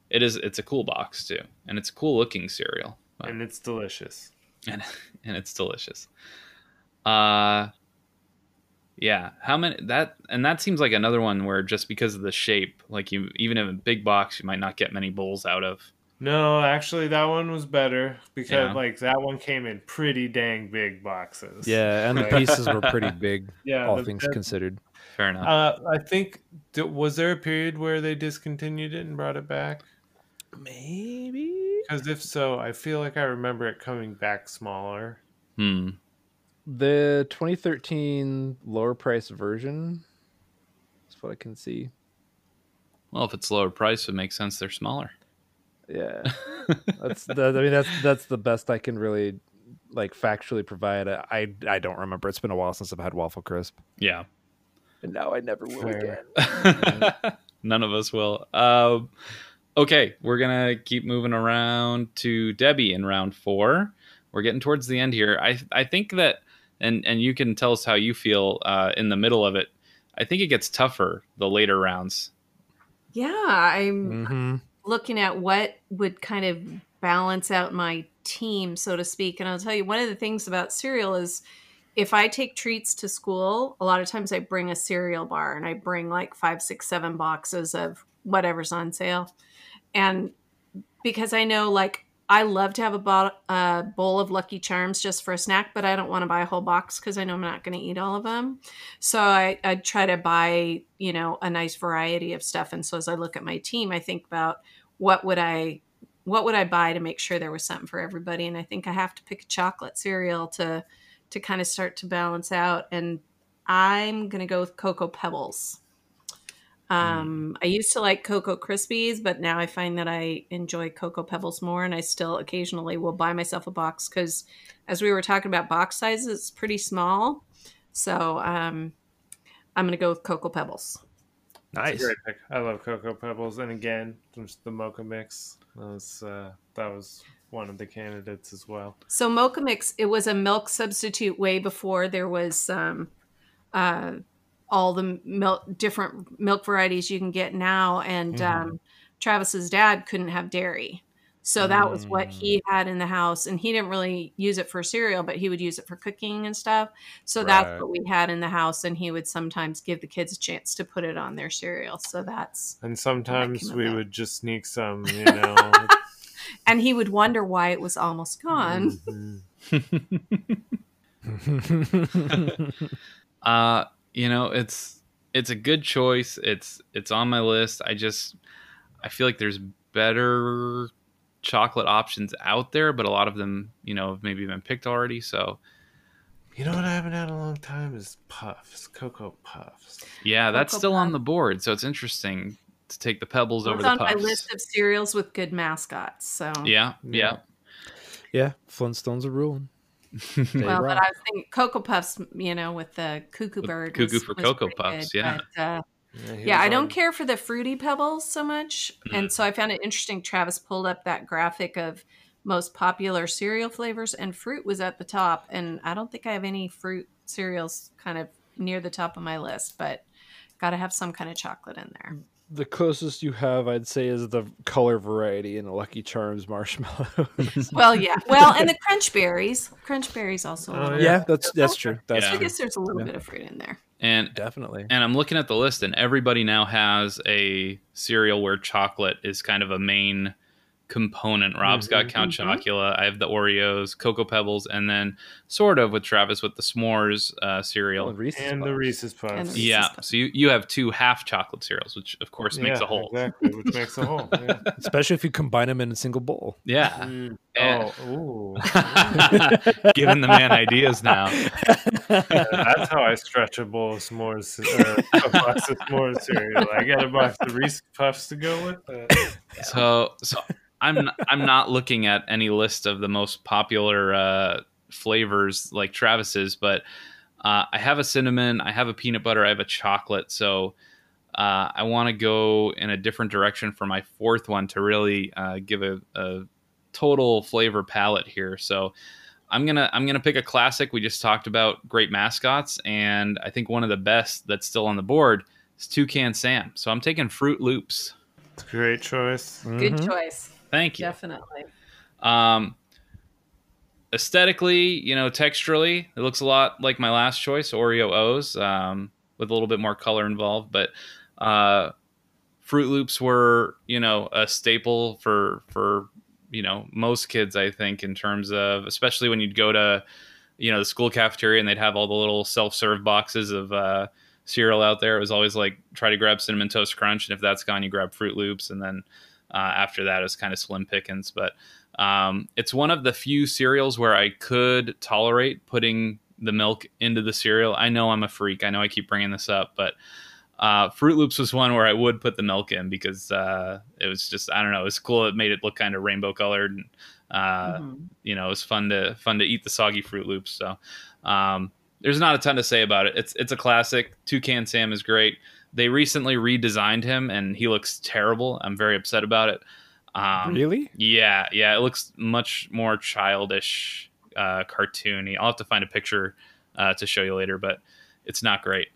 It 0.08 0.22
is. 0.22 0.36
It's 0.36 0.58
a 0.58 0.62
cool 0.62 0.84
box 0.84 1.26
too, 1.26 1.40
and 1.68 1.76
it's 1.76 1.90
a 1.90 1.92
cool 1.92 2.16
looking 2.16 2.48
cereal, 2.48 2.96
Wow. 3.20 3.28
And 3.30 3.42
it's 3.42 3.58
delicious. 3.58 4.30
and 4.68 4.82
and 5.24 5.36
it's 5.36 5.52
delicious. 5.52 6.08
Uh 7.04 7.68
yeah, 8.98 9.30
how 9.42 9.56
many 9.58 9.76
that 9.82 10.16
and 10.30 10.44
that 10.46 10.60
seems 10.62 10.80
like 10.80 10.92
another 10.92 11.20
one 11.20 11.44
where 11.44 11.62
just 11.62 11.86
because 11.88 12.14
of 12.14 12.22
the 12.22 12.32
shape, 12.32 12.82
like 12.88 13.12
you 13.12 13.28
even 13.36 13.58
in 13.58 13.68
a 13.68 13.72
big 13.72 14.04
box, 14.04 14.40
you 14.40 14.46
might 14.46 14.58
not 14.58 14.76
get 14.76 14.92
many 14.92 15.10
bowls 15.10 15.44
out 15.44 15.64
of. 15.64 15.80
No, 16.18 16.62
actually, 16.62 17.08
that 17.08 17.24
one 17.24 17.50
was 17.50 17.66
better 17.66 18.16
because 18.34 18.50
Yeah. 18.52 18.72
like 18.72 18.98
that 19.00 19.20
one 19.20 19.38
came 19.38 19.66
in 19.66 19.82
pretty 19.86 20.28
dang 20.28 20.68
big 20.68 21.02
boxes. 21.02 21.68
Yeah, 21.68 22.08
and 22.08 22.16
the 22.16 22.24
pieces 22.24 22.66
were 22.66 22.80
pretty 22.80 23.10
big, 23.10 23.50
yeah. 23.64 23.86
all 23.86 23.96
the- 23.96 24.04
things 24.04 24.22
the- 24.22 24.30
considered. 24.32 24.78
Fair 25.16 25.30
enough. 25.30 25.46
Uh, 25.46 25.78
I 25.88 25.98
think 25.98 26.42
was 26.76 27.16
there 27.16 27.32
a 27.32 27.36
period 27.36 27.78
where 27.78 28.02
they 28.02 28.14
discontinued 28.14 28.92
it 28.92 29.06
and 29.06 29.16
brought 29.16 29.38
it 29.38 29.48
back? 29.48 29.82
Maybe 30.58 31.80
Because 31.88 32.06
if 32.06 32.22
so, 32.22 32.58
I 32.58 32.72
feel 32.72 33.00
like 33.00 33.16
I 33.16 33.22
remember 33.22 33.66
it 33.66 33.78
coming 33.78 34.12
back 34.14 34.48
smaller. 34.48 35.20
hmm. 35.56 35.90
the 36.66 37.26
2013 37.30 38.58
lower 38.66 38.94
price 38.94 39.28
version. 39.30 40.04
That's 41.04 41.22
what 41.22 41.32
I 41.32 41.36
can 41.36 41.56
see. 41.56 41.88
Well, 43.10 43.24
if 43.24 43.32
it's 43.32 43.50
lower 43.50 43.70
price, 43.70 44.08
it 44.08 44.14
makes 44.14 44.36
sense 44.36 44.58
they're 44.58 44.68
smaller. 44.68 45.10
Yeah, 45.88 46.24
that's 47.00 47.24
the, 47.24 47.46
I 47.56 47.62
mean 47.62 47.70
that's 47.70 47.88
that's 48.02 48.26
the 48.26 48.36
best 48.36 48.68
I 48.70 48.78
can 48.78 48.98
really 48.98 49.38
like 49.92 50.14
factually 50.14 50.66
provide. 50.66 51.08
I 51.08 51.54
I 51.66 51.78
don't 51.78 51.98
remember. 51.98 52.28
It's 52.28 52.40
been 52.40 52.50
a 52.50 52.56
while 52.56 52.74
since 52.74 52.92
I've 52.92 52.98
had 52.98 53.14
waffle 53.14 53.40
crisp, 53.42 53.78
Yeah. 53.98 54.24
And 55.06 55.14
now 55.14 55.32
I 55.32 55.40
never 55.40 55.66
will 55.66 55.82
Fair. 55.82 56.18
again. 56.36 57.12
None 57.62 57.82
of 57.82 57.92
us 57.92 58.12
will. 58.12 58.46
Um, 58.52 59.08
okay, 59.76 60.14
we're 60.20 60.38
gonna 60.38 60.76
keep 60.76 61.04
moving 61.04 61.32
around 61.32 62.14
to 62.16 62.52
Debbie 62.52 62.92
in 62.92 63.06
round 63.06 63.34
four. 63.34 63.92
We're 64.32 64.42
getting 64.42 64.60
towards 64.60 64.86
the 64.86 64.98
end 65.00 65.14
here. 65.14 65.38
I 65.40 65.58
I 65.72 65.84
think 65.84 66.12
that, 66.12 66.36
and 66.80 67.04
and 67.06 67.22
you 67.22 67.34
can 67.34 67.54
tell 67.54 67.72
us 67.72 67.84
how 67.84 67.94
you 67.94 68.12
feel 68.14 68.58
uh, 68.64 68.92
in 68.96 69.08
the 69.08 69.16
middle 69.16 69.46
of 69.46 69.54
it. 69.56 69.68
I 70.18 70.24
think 70.24 70.42
it 70.42 70.48
gets 70.48 70.68
tougher 70.68 71.22
the 71.38 71.48
later 71.48 71.78
rounds. 71.78 72.30
Yeah, 73.12 73.32
I'm 73.46 74.26
Mm-hmm. 74.26 74.56
looking 74.84 75.18
at 75.18 75.38
what 75.38 75.76
would 75.90 76.20
kind 76.20 76.44
of 76.44 76.62
balance 77.00 77.50
out 77.50 77.72
my 77.72 78.04
team, 78.24 78.76
so 78.76 78.96
to 78.96 79.04
speak. 79.04 79.40
And 79.40 79.48
I'll 79.48 79.58
tell 79.58 79.74
you, 79.74 79.84
one 79.84 79.98
of 80.00 80.08
the 80.08 80.14
things 80.14 80.46
about 80.46 80.72
cereal 80.72 81.14
is 81.14 81.42
if 81.96 82.12
I 82.12 82.28
take 82.28 82.54
treats 82.54 82.94
to 82.96 83.08
school, 83.08 83.76
a 83.80 83.84
lot 83.84 84.02
of 84.02 84.06
times 84.06 84.30
I 84.30 84.38
bring 84.38 84.70
a 84.70 84.76
cereal 84.76 85.24
bar 85.24 85.56
and 85.56 85.66
I 85.66 85.72
bring 85.72 86.10
like 86.10 86.34
five, 86.34 86.60
six, 86.60 86.86
seven 86.86 87.16
boxes 87.16 87.74
of 87.74 88.04
whatever's 88.22 88.70
on 88.70 88.92
sale. 88.92 89.34
And 89.94 90.32
because 91.02 91.32
I 91.32 91.44
know, 91.44 91.72
like, 91.72 92.04
I 92.28 92.42
love 92.42 92.74
to 92.74 92.82
have 92.82 92.92
a 92.92 92.98
bo- 92.98 93.30
uh, 93.48 93.82
bowl 93.82 94.20
of 94.20 94.30
Lucky 94.30 94.58
Charms 94.58 95.00
just 95.00 95.22
for 95.22 95.32
a 95.32 95.38
snack, 95.38 95.70
but 95.72 95.84
I 95.84 95.94
don't 95.96 96.10
want 96.10 96.22
to 96.22 96.26
buy 96.26 96.42
a 96.42 96.46
whole 96.46 96.60
box 96.60 96.98
because 96.98 97.16
I 97.16 97.24
know 97.24 97.34
I'm 97.34 97.40
not 97.40 97.62
going 97.62 97.78
to 97.78 97.84
eat 97.84 97.98
all 97.98 98.16
of 98.16 98.24
them. 98.24 98.58
So 98.98 99.20
I, 99.20 99.58
I 99.62 99.76
try 99.76 100.06
to 100.06 100.16
buy, 100.16 100.82
you 100.98 101.12
know, 101.12 101.38
a 101.40 101.48
nice 101.48 101.76
variety 101.76 102.32
of 102.32 102.42
stuff. 102.42 102.72
And 102.72 102.84
so 102.84 102.96
as 102.98 103.08
I 103.08 103.14
look 103.14 103.36
at 103.36 103.44
my 103.44 103.58
team, 103.58 103.92
I 103.92 104.00
think 104.00 104.26
about 104.26 104.58
what 104.98 105.24
would 105.24 105.38
I 105.38 105.80
what 106.24 106.44
would 106.44 106.56
I 106.56 106.64
buy 106.64 106.92
to 106.92 106.98
make 106.98 107.20
sure 107.20 107.38
there 107.38 107.52
was 107.52 107.62
something 107.62 107.86
for 107.86 108.00
everybody. 108.00 108.48
And 108.48 108.58
I 108.58 108.64
think 108.64 108.88
I 108.88 108.92
have 108.92 109.14
to 109.14 109.22
pick 109.22 109.42
a 109.42 109.46
chocolate 109.46 109.96
cereal 109.96 110.48
to 110.48 110.84
to 111.36 111.40
kind 111.40 111.60
of 111.60 111.66
start 111.66 111.96
to 111.98 112.06
balance 112.06 112.50
out. 112.50 112.86
And 112.90 113.20
I'm 113.66 114.28
gonna 114.28 114.46
go 114.46 114.60
with 114.60 114.76
Cocoa 114.76 115.08
Pebbles. 115.08 115.80
Um, 116.88 117.56
I 117.62 117.66
used 117.66 117.92
to 117.94 118.00
like 118.00 118.22
Cocoa 118.22 118.56
Krispies, 118.56 119.20
but 119.20 119.40
now 119.40 119.58
I 119.58 119.66
find 119.66 119.98
that 119.98 120.06
I 120.06 120.44
enjoy 120.50 120.90
Cocoa 120.90 121.24
Pebbles 121.24 121.60
more, 121.60 121.84
and 121.84 121.94
I 121.94 122.00
still 122.00 122.38
occasionally 122.38 122.96
will 122.96 123.12
buy 123.12 123.32
myself 123.32 123.66
a 123.66 123.72
box 123.72 124.08
because, 124.08 124.44
as 124.86 125.02
we 125.02 125.10
were 125.10 125.22
talking 125.22 125.50
about 125.50 125.68
box 125.68 125.96
sizes, 125.96 126.28
it's 126.28 126.50
pretty 126.50 126.78
small. 126.78 127.44
So 127.92 128.38
um, 128.38 128.92
I'm 129.74 129.84
going 129.84 129.92
to 129.92 129.96
go 129.96 130.10
with 130.10 130.22
Cocoa 130.22 130.48
Pebbles. 130.48 131.04
Nice. 131.72 131.98
Great 131.98 132.16
pick. 132.24 132.36
I 132.50 132.60
love 132.60 132.82
Cocoa 132.84 133.14
Pebbles, 133.14 133.58
and 133.58 133.72
again, 133.72 134.14
just 134.32 134.62
the 134.62 134.70
mocha 134.70 135.02
mix. 135.02 135.58
That 135.74 135.86
was 135.86 136.22
uh, 136.22 136.52
that 136.74 136.86
was 136.86 137.24
one 137.50 137.70
of 137.70 137.78
the 137.78 137.86
candidates 137.86 138.52
as 138.52 138.66
well. 138.68 138.96
So 139.08 139.28
Mocha 139.28 139.60
Mix, 139.60 139.94
it 139.98 140.06
was 140.06 140.26
a 140.26 140.34
milk 140.34 140.68
substitute 140.68 141.38
way 141.38 141.58
before 141.58 142.08
there 142.08 142.28
was 142.28 142.68
um, 142.68 143.10
uh, 143.72 144.14
all 144.70 144.94
the 144.94 145.20
milk, 145.24 145.64
different 145.76 146.40
milk 146.40 146.64
varieties 146.64 147.10
you 147.10 147.18
can 147.18 147.30
get 147.30 147.54
now. 147.54 148.00
And 148.00 148.36
Mhm. 148.36 148.42
um, 148.42 148.80
Travis's 149.20 149.70
dad 149.70 150.06
couldn't 150.06 150.28
have 150.28 150.50
dairy, 150.50 151.04
so 151.42 151.68
that 151.68 151.90
was 151.90 152.04
what 152.08 152.28
he 152.30 152.60
had 152.68 152.88
in 152.88 152.98
the 152.98 153.06
house. 153.06 153.46
And 153.46 153.60
he 153.60 153.72
didn't 153.72 153.90
really 153.90 154.34
use 154.36 154.58
it 154.58 154.68
for 154.70 154.82
cereal, 154.82 155.22
but 155.22 155.36
he 155.36 155.48
would 155.48 155.60
use 155.60 155.78
it 155.78 155.86
for 155.86 155.96
cooking 155.96 156.46
and 156.46 156.56
stuff. 156.56 156.90
So 157.24 157.44
Right. 157.44 157.46
that's 157.46 157.72
what 157.78 157.90
we 157.90 158.02
had 158.08 158.30
in 158.30 158.40
the 158.40 158.48
house. 158.48 158.84
And 158.84 158.96
he 158.98 159.10
would 159.12 159.28
sometimes 159.28 159.80
give 159.80 160.00
the 160.00 160.08
kids 160.08 160.32
a 160.32 160.38
chance 160.38 160.74
to 160.76 160.84
put 160.84 161.04
it 161.04 161.16
on 161.16 161.36
their 161.36 161.50
cereal. 161.50 161.98
So 161.98 162.22
that's 162.24 162.78
And 162.82 162.98
sometimes 162.98 163.72
we 163.72 163.90
would 163.90 164.10
just 164.10 164.36
sneak 164.36 164.66
some, 164.66 165.04
you 165.04 165.32
know. 165.32 165.88
and 166.66 166.80
he 166.80 166.92
would 166.94 167.08
wonder 167.08 167.44
why 167.44 167.70
it 167.70 167.80
was 167.80 167.96
almost 167.96 168.42
gone. 168.42 168.98
Mhm. 169.06 169.42
Uh, 173.42 173.84
you 174.12 174.28
know, 174.28 174.46
it's 174.46 175.02
it's 175.32 175.50
a 175.50 175.54
good 175.54 175.82
choice. 175.82 176.36
It's 176.42 176.80
it's 176.94 177.10
on 177.12 177.28
my 177.28 177.40
list. 177.40 177.80
I 177.84 177.94
just 177.94 178.34
I 179.04 179.08
feel 179.08 179.26
like 179.26 179.38
there's 179.38 179.58
better 179.92 180.88
chocolate 181.42 181.86
options 181.86 182.34
out 182.40 182.72
there, 182.72 182.92
but 182.92 183.06
a 183.06 183.10
lot 183.10 183.28
of 183.28 183.36
them, 183.36 183.70
you 183.84 183.94
know, 183.94 184.10
have 184.10 184.22
maybe 184.24 184.44
been 184.46 184.62
picked 184.62 184.84
already. 184.86 185.20
So 185.20 185.58
You 186.56 186.64
know 186.64 186.74
what 186.74 186.84
I 186.84 186.90
haven't 186.94 187.12
had 187.12 187.28
in 187.28 187.34
a 187.34 187.38
long 187.38 187.56
time 187.58 187.94
is 187.94 188.16
puffs, 188.28 188.88
cocoa 188.88 189.36
puffs. 189.44 190.04
yeah, 190.24 190.50
that's 190.50 190.72
Cocoa 190.72 190.78
still 190.80 190.94
on 190.94 191.12
the 191.12 191.20
board. 191.20 191.62
So 191.62 191.72
it's 191.72 191.84
interesting 191.84 192.58
to 192.88 192.98
take 192.98 193.20
the 193.20 193.26
pebbles 193.26 193.66
over 193.66 193.78
the 193.78 193.82
floor. 193.82 193.92
It's 193.94 193.98
the 193.98 194.04
on 194.06 194.22
my 194.22 194.28
list 194.28 194.52
of 194.52 194.60
cereals 194.60 195.14
with 195.14 195.32
good 195.32 195.52
mascots. 195.52 196.28
So 196.28 196.52
Yeah, 196.64 196.94
yeah. 197.02 197.38
yeah, 198.32 198.52
Flintstones 198.70 199.24
are 199.24 199.30
ruling. 199.30 199.68
They 200.36 200.64
Well, 200.64 200.82
but. 200.82 200.96
I 200.96 201.00
was 201.08 201.16
thinking 201.24 201.44
Cocoa 201.50 201.80
Puffs, 201.80 202.18
you 202.34 202.54
know, 202.54 202.72
with 202.72 202.94
the 202.94 203.22
cuckoo 203.32 203.60
With 203.60 203.68
bird. 203.68 203.94
Cuckoo 203.94 204.14
was- 204.14 204.22
for 204.24 204.34
was 204.34 204.44
Cocoa 204.44 204.68
Puffs, 204.76 205.10
good, 205.12 205.18
yeah. 205.18 205.38
But, 205.56 205.62
uh, 205.62 205.82
he 206.36 206.44
yeah, 206.44 206.58
was 206.58 206.66
I 206.66 206.68
don't 206.70 206.88
care 206.88 207.12
for 207.12 207.24
the 207.26 207.36
fruity 207.36 207.76
pebbles 207.76 208.30
so 208.30 208.42
much, 208.42 208.92
Mm. 209.08 209.18
and 209.18 209.32
so 209.32 209.44
I 209.44 209.50
found 209.52 209.72
it 209.72 209.80
interesting. 209.82 210.22
Travis 210.22 210.58
pulled 210.58 210.86
up 210.86 211.04
that 211.04 211.26
graphic 211.26 211.76
of 211.76 212.04
most 212.44 212.72
popular 212.72 213.26
cereal 213.26 213.68
flavors, 213.68 214.14
and 214.14 214.34
fruit 214.34 214.64
was 214.64 214.80
at 214.80 214.96
the 214.98 215.04
top. 215.04 215.46
And 215.50 215.80
I 215.84 215.92
don't 215.94 216.10
think 216.10 216.24
I 216.26 216.32
have 216.32 216.44
any 216.44 216.68
fruit 216.68 217.08
cereals 217.26 217.90
kind 217.98 218.16
of 218.16 218.28
near 218.56 218.80
the 218.80 218.88
top 218.88 219.16
of 219.18 219.22
my 219.24 219.36
list, 219.36 219.76
but 219.76 220.04
got 220.58 220.70
to 220.70 220.76
have 220.78 220.92
some 220.92 221.12
kind 221.12 221.28
of 221.28 221.36
chocolate 221.36 221.76
in 221.76 221.92
there. 222.00 222.16
The 222.50 222.64
closest 222.64 223.22
you 223.22 223.32
have, 223.32 223.66
I'd 223.68 223.86
say, 223.88 224.06
is 224.08 224.28
the 224.28 224.44
color 224.64 224.98
variety 224.98 225.58
in 225.58 225.64
the 225.64 225.72
Lucky 225.72 226.02
Charms 226.02 226.48
marshmallows. 226.48 227.70
Well, 227.72 227.94
yeah, 227.96 228.16
well, 228.28 228.54
and 228.54 228.68
the 228.68 228.76
crunch 228.86 229.12
berries, 229.12 229.70
crunch 229.84 230.12
berries 230.14 230.44
also. 230.44 230.72
a 230.72 230.92
Oh, 230.92 230.96
yeah, 230.96 231.24
that's 231.26 231.50
that's 231.52 231.74
true. 231.76 231.98
That's 232.06 232.24
Yeah. 232.24 232.32
I 232.32 232.36
guess 232.36 232.56
there's 232.58 232.76
a 232.76 232.80
little 232.80 233.00
Yeah. 233.00 233.06
bit 233.06 233.16
of 233.16 233.24
fruit 233.24 233.42
in 233.42 233.58
there. 233.58 233.78
And 234.00 234.32
Definitely. 234.34 234.86
and 234.90 235.02
I'm 235.02 235.14
looking 235.14 235.38
at 235.38 235.48
the 235.48 235.56
list, 235.56 235.82
and 235.82 235.94
everybody 235.94 236.44
now 236.44 236.64
has 236.66 237.18
a 237.26 237.80
cereal 237.94 238.42
where 238.42 238.58
chocolate 238.58 239.16
is 239.24 239.40
kind 239.42 239.62
of 239.62 239.70
a 239.70 239.78
main 239.78 240.34
component. 240.88 241.56
Rob's 241.58 241.88
got 241.88 242.06
Mhm, 242.06 242.10
Count 242.10 242.30
mhm. 242.32 242.62
Chocula. 242.62 242.98
I 242.98 243.04
have 243.04 243.18
the 243.18 243.26
Oreos, 243.26 243.96
Cocoa 243.98 244.24
Pebbles, 244.24 244.66
and 244.66 244.88
then 244.88 245.16
sort 245.48 245.78
of 245.78 245.90
with 245.90 246.02
Travis 246.02 246.42
with 246.42 246.54
the 246.56 246.62
S'mores 246.62 247.32
uh, 247.42 247.62
cereal. 247.62 248.06
Oh, 248.06 248.10
and 248.10 248.18
Reese's 248.18 248.40
and 248.52 248.62
the 248.62 248.74
Reese's 248.74 249.12
Puffs. 249.14 249.32
And 249.32 249.40
the 249.48 249.52
Reese's 249.52 249.64
yeah, 249.64 249.88
Puffs. 249.94 250.08
so 250.08 250.16
you, 250.16 250.30
you 250.32 250.48
have 250.50 250.66
two 250.68 250.90
half 250.90 251.24
chocolate 251.24 251.64
cereals, 251.64 251.96
which 251.96 252.16
of 252.20 252.30
course 252.30 252.58
makes 252.58 252.80
a 252.80 252.86
whole. 252.86 253.08
Exactly, 253.12 253.50
which 253.54 253.74
makes 253.74 253.98
a 253.98 254.06
whole. 254.06 254.28
Yeah. 254.32 254.58
especially 254.78 255.14
if 255.14 255.24
you 255.24 255.30
combine 255.30 255.68
them 255.68 255.80
in 255.80 255.90
a 255.90 255.96
single 255.96 256.20
bowl. 256.20 256.58
Yeah, 256.64 256.90
Mm. 256.90 257.38
And- 257.58 257.92
Oh, 258.02 258.56
giving 259.94 260.20
the 260.20 260.28
man 260.28 260.52
ideas 260.52 261.02
now. 261.02 261.28
Yeah, 261.30 262.44
that's 262.50 262.90
how 262.90 263.02
I 263.02 263.14
stretch 263.14 263.58
a 263.58 263.64
bowl 263.64 263.94
of 263.94 263.98
s'mores 264.00 264.58
or 264.58 265.02
a 265.24 265.28
box 265.30 265.68
of 265.68 265.78
s'mores 265.78 266.20
cereal. 266.22 266.66
I 266.72 266.84
got 266.84 267.04
a 267.04 267.08
box 267.08 267.36
of 267.40 267.54
Reese's 267.54 267.82
Puffs 267.96 268.28
to 268.28 268.36
go 268.36 268.64
with 268.66 268.78
it. 268.88 269.36
So 269.64 270.12
so 270.22 270.38
I'm 270.80 271.10
I'm 271.28 271.44
not 271.44 271.70
looking 271.70 272.06
at 272.06 272.24
any 272.28 272.50
list 272.50 272.86
of 272.86 273.00
the 273.00 273.08
most 273.08 273.44
popular 273.44 274.14
uh, 274.14 274.60
flavors 274.90 275.70
like 275.72 275.92
Travis's, 275.92 276.56
but 276.56 276.82
uh, 277.44 277.64
I 277.72 277.78
have 277.78 277.98
a 277.98 278.04
cinnamon, 278.04 278.60
I 278.60 278.72
have 278.72 278.88
a 278.88 278.94
peanut 278.94 279.22
butter, 279.22 279.44
I 279.44 279.48
have 279.50 279.60
a 279.60 279.64
chocolate. 279.64 280.30
So 280.32 280.74
uh, 281.34 281.70
I 281.74 281.82
want 281.82 282.08
to 282.08 282.12
go 282.12 282.72
in 282.76 282.90
a 282.90 282.96
different 282.96 283.30
direction 283.30 283.72
for 283.72 283.86
my 283.86 284.02
fourth 284.02 284.48
one 284.48 284.68
to 284.68 284.80
really 284.80 285.32
uh, 285.36 285.58
give 285.64 285.82
a, 285.82 286.00
a 286.14 286.42
total 286.96 287.42
flavor 287.42 287.82
palette 287.82 288.26
here. 288.26 288.56
So 288.56 288.94
I'm 289.50 289.66
gonna 289.66 289.90
I'm 289.92 290.06
gonna 290.06 290.18
pick 290.18 290.36
a 290.36 290.42
classic. 290.42 290.92
We 290.92 291.00
just 291.00 291.20
talked 291.20 291.46
about 291.46 291.86
great 291.88 292.10
mascots, 292.10 292.80
and 292.84 293.38
I 293.42 293.50
think 293.50 293.68
one 293.68 293.82
of 293.82 293.90
the 293.90 293.96
best 293.96 294.46
that's 294.46 294.66
still 294.66 294.86
on 294.86 294.96
the 294.96 295.02
board 295.02 295.44
is 295.78 295.86
Toucan 295.86 296.32
Sam. 296.34 296.72
So 296.74 296.90
I'm 296.90 297.00
taking 297.00 297.28
Froot 297.28 297.60
Loops. 297.60 298.14
It's 298.54 298.64
a 298.64 298.66
great 298.70 299.02
choice. 299.02 299.62
Good 299.62 299.92
Mhm. 299.92 300.06
choice, 300.06 300.50
Thank 300.70 300.98
you. 300.98 301.04
definitely. 301.04 301.64
Um, 302.20 302.74
aesthetically, 304.12 305.00
you 305.00 305.14
know, 305.14 305.30
texturally, 305.30 306.06
it 306.16 306.20
looks 306.20 306.40
a 306.40 306.46
lot 306.46 306.80
like 306.80 306.98
my 306.98 307.10
last 307.10 307.40
choice, 307.40 307.72
Oreo 307.72 308.12
O's, 308.12 308.56
um, 308.56 309.10
with 309.38 309.50
a 309.50 309.52
little 309.52 309.68
bit 309.68 309.80
more 309.80 309.94
color 309.94 310.26
involved. 310.26 310.72
But 310.72 310.90
uh, 311.38 311.90
Froot 312.66 312.88
Loops 312.88 313.20
were, 313.20 313.76
you 313.86 314.00
know, 314.00 314.28
a 314.32 314.48
staple 314.48 315.16
for 315.18 315.62
for 315.68 316.08
you 316.50 316.62
know 316.62 316.86
most 316.92 317.28
kids. 317.28 317.56
I 317.56 317.70
think 317.70 318.02
in 318.02 318.14
terms 318.14 318.52
of, 318.52 318.86
especially 318.86 319.28
when 319.28 319.40
you'd 319.40 319.56
go 319.56 319.72
to, 319.72 320.04
you 320.58 320.70
know, 320.70 320.78
the 320.78 320.84
school 320.84 321.10
cafeteria 321.10 321.60
and 321.60 321.68
they'd 321.68 321.78
have 321.78 321.96
all 321.96 322.06
the 322.06 322.14
little 322.14 322.44
self 322.44 322.74
serve 322.74 323.04
boxes 323.04 323.50
of. 323.50 323.72
Uh, 323.72 324.08
cereal 324.48 324.80
out 324.80 325.00
there 325.00 325.16
it 325.16 325.18
was 325.18 325.32
always 325.32 325.56
like 325.56 325.76
try 325.92 326.08
to 326.08 326.16
grab 326.16 326.40
cinnamon 326.40 326.68
toast 326.68 326.96
crunch 326.96 327.28
and 327.28 327.34
if 327.34 327.40
that's 327.40 327.64
gone 327.64 327.82
you 327.82 327.90
grab 327.90 328.12
froot 328.12 328.36
loops 328.36 328.70
and 328.70 328.80
then 328.80 329.02
uh, 329.52 329.56
after 329.56 330.04
that 330.04 330.20
it 330.20 330.22
was 330.22 330.36
kind 330.36 330.52
of 330.52 330.58
slim 330.60 330.86
pickings 330.86 331.32
but 331.32 331.54
um, 331.98 332.48
it's 332.56 332.74
one 332.74 332.90
of 332.90 333.04
the 333.04 333.12
few 333.12 333.46
cereals 333.46 333.98
where 333.98 334.14
I 334.14 334.30
could 334.30 334.94
tolerate 335.00 335.66
putting 335.66 336.18
the 336.38 336.52
milk 336.52 336.86
into 337.00 337.22
the 337.22 337.32
cereal. 337.32 337.74
I 337.74 337.88
know 337.88 338.10
I'm 338.10 338.22
a 338.22 338.28
freak. 338.28 338.62
I 338.62 338.70
know 338.70 338.82
I 338.82 338.88
keep 338.88 339.08
bringing 339.08 339.30
this 339.30 339.48
up, 339.48 339.72
but 339.76 339.94
uh, 340.58 340.88
Froot 340.90 341.16
Loops 341.16 341.38
was 341.38 341.52
one 341.52 341.74
where 341.74 341.86
I 341.86 341.92
would 341.92 342.20
put 342.20 342.36
the 342.36 342.42
milk 342.42 342.72
in 342.72 342.88
because 342.88 343.30
uh, 343.30 343.80
it 344.00 344.06
was 344.06 344.28
just 344.28 344.50
I 344.52 344.62
don't 344.62 344.72
know. 344.72 344.80
It 344.80 344.84
was 344.84 344.98
cool. 344.98 345.26
It 345.26 345.34
made 345.34 345.52
it 345.52 345.60
look 345.62 345.76
kind 345.76 345.94
of 345.94 346.02
rainbow 346.02 346.32
colored, 346.32 346.72
and 346.72 346.84
uh, 347.30 347.78
Mhm. 347.78 348.06
you 348.22 348.34
know 348.34 348.46
it 348.46 348.50
was 348.50 348.62
fun 348.62 348.88
to 348.90 349.14
fun 349.16 349.38
to 349.38 349.44
eat 349.44 349.64
the 349.64 349.70
soggy 349.70 350.02
Froot 350.02 350.26
Loops. 350.26 350.50
So 350.52 350.78
um, 351.24 351.70
there's 352.00 352.20
not 352.20 352.34
a 352.34 352.38
ton 352.38 352.56
to 352.56 352.62
say 352.62 352.82
about 352.82 353.06
it. 353.06 353.16
It's 353.16 353.34
it's 353.36 353.52
a 353.52 353.56
classic. 353.56 354.12
Toucan 354.24 354.66
Sam 354.66 354.92
is 354.92 355.02
great. 355.02 355.38
They 355.72 355.88
recently 355.88 356.36
redesigned 356.36 357.04
him, 357.04 357.28
and 357.30 357.54
he 357.56 357.68
looks 357.68 358.00
terrible. 358.02 358.58
I'm 358.64 358.76
very 358.76 358.96
upset 358.96 359.24
about 359.24 359.48
it. 359.50 359.60
Um, 360.14 360.54
really? 360.54 360.90
yeah, 360.96 361.46
yeah, 361.52 361.76
it 361.76 361.80
looks 361.80 362.12
much 362.16 362.68
more 362.70 362.96
childish, 362.96 364.10
uh, 364.34 364.64
cartoony. 364.64 365.36
I'll 365.38 365.48
have 365.48 365.56
to 365.56 365.64
find 365.64 365.84
a 365.84 365.86
picture 365.86 366.34
uh, 366.76 366.94
to 366.94 367.06
show 367.06 367.22
you 367.22 367.34
later, 367.34 367.58
but 367.58 367.80
it's 368.26 368.42
not 368.42 368.62
great. 368.62 368.88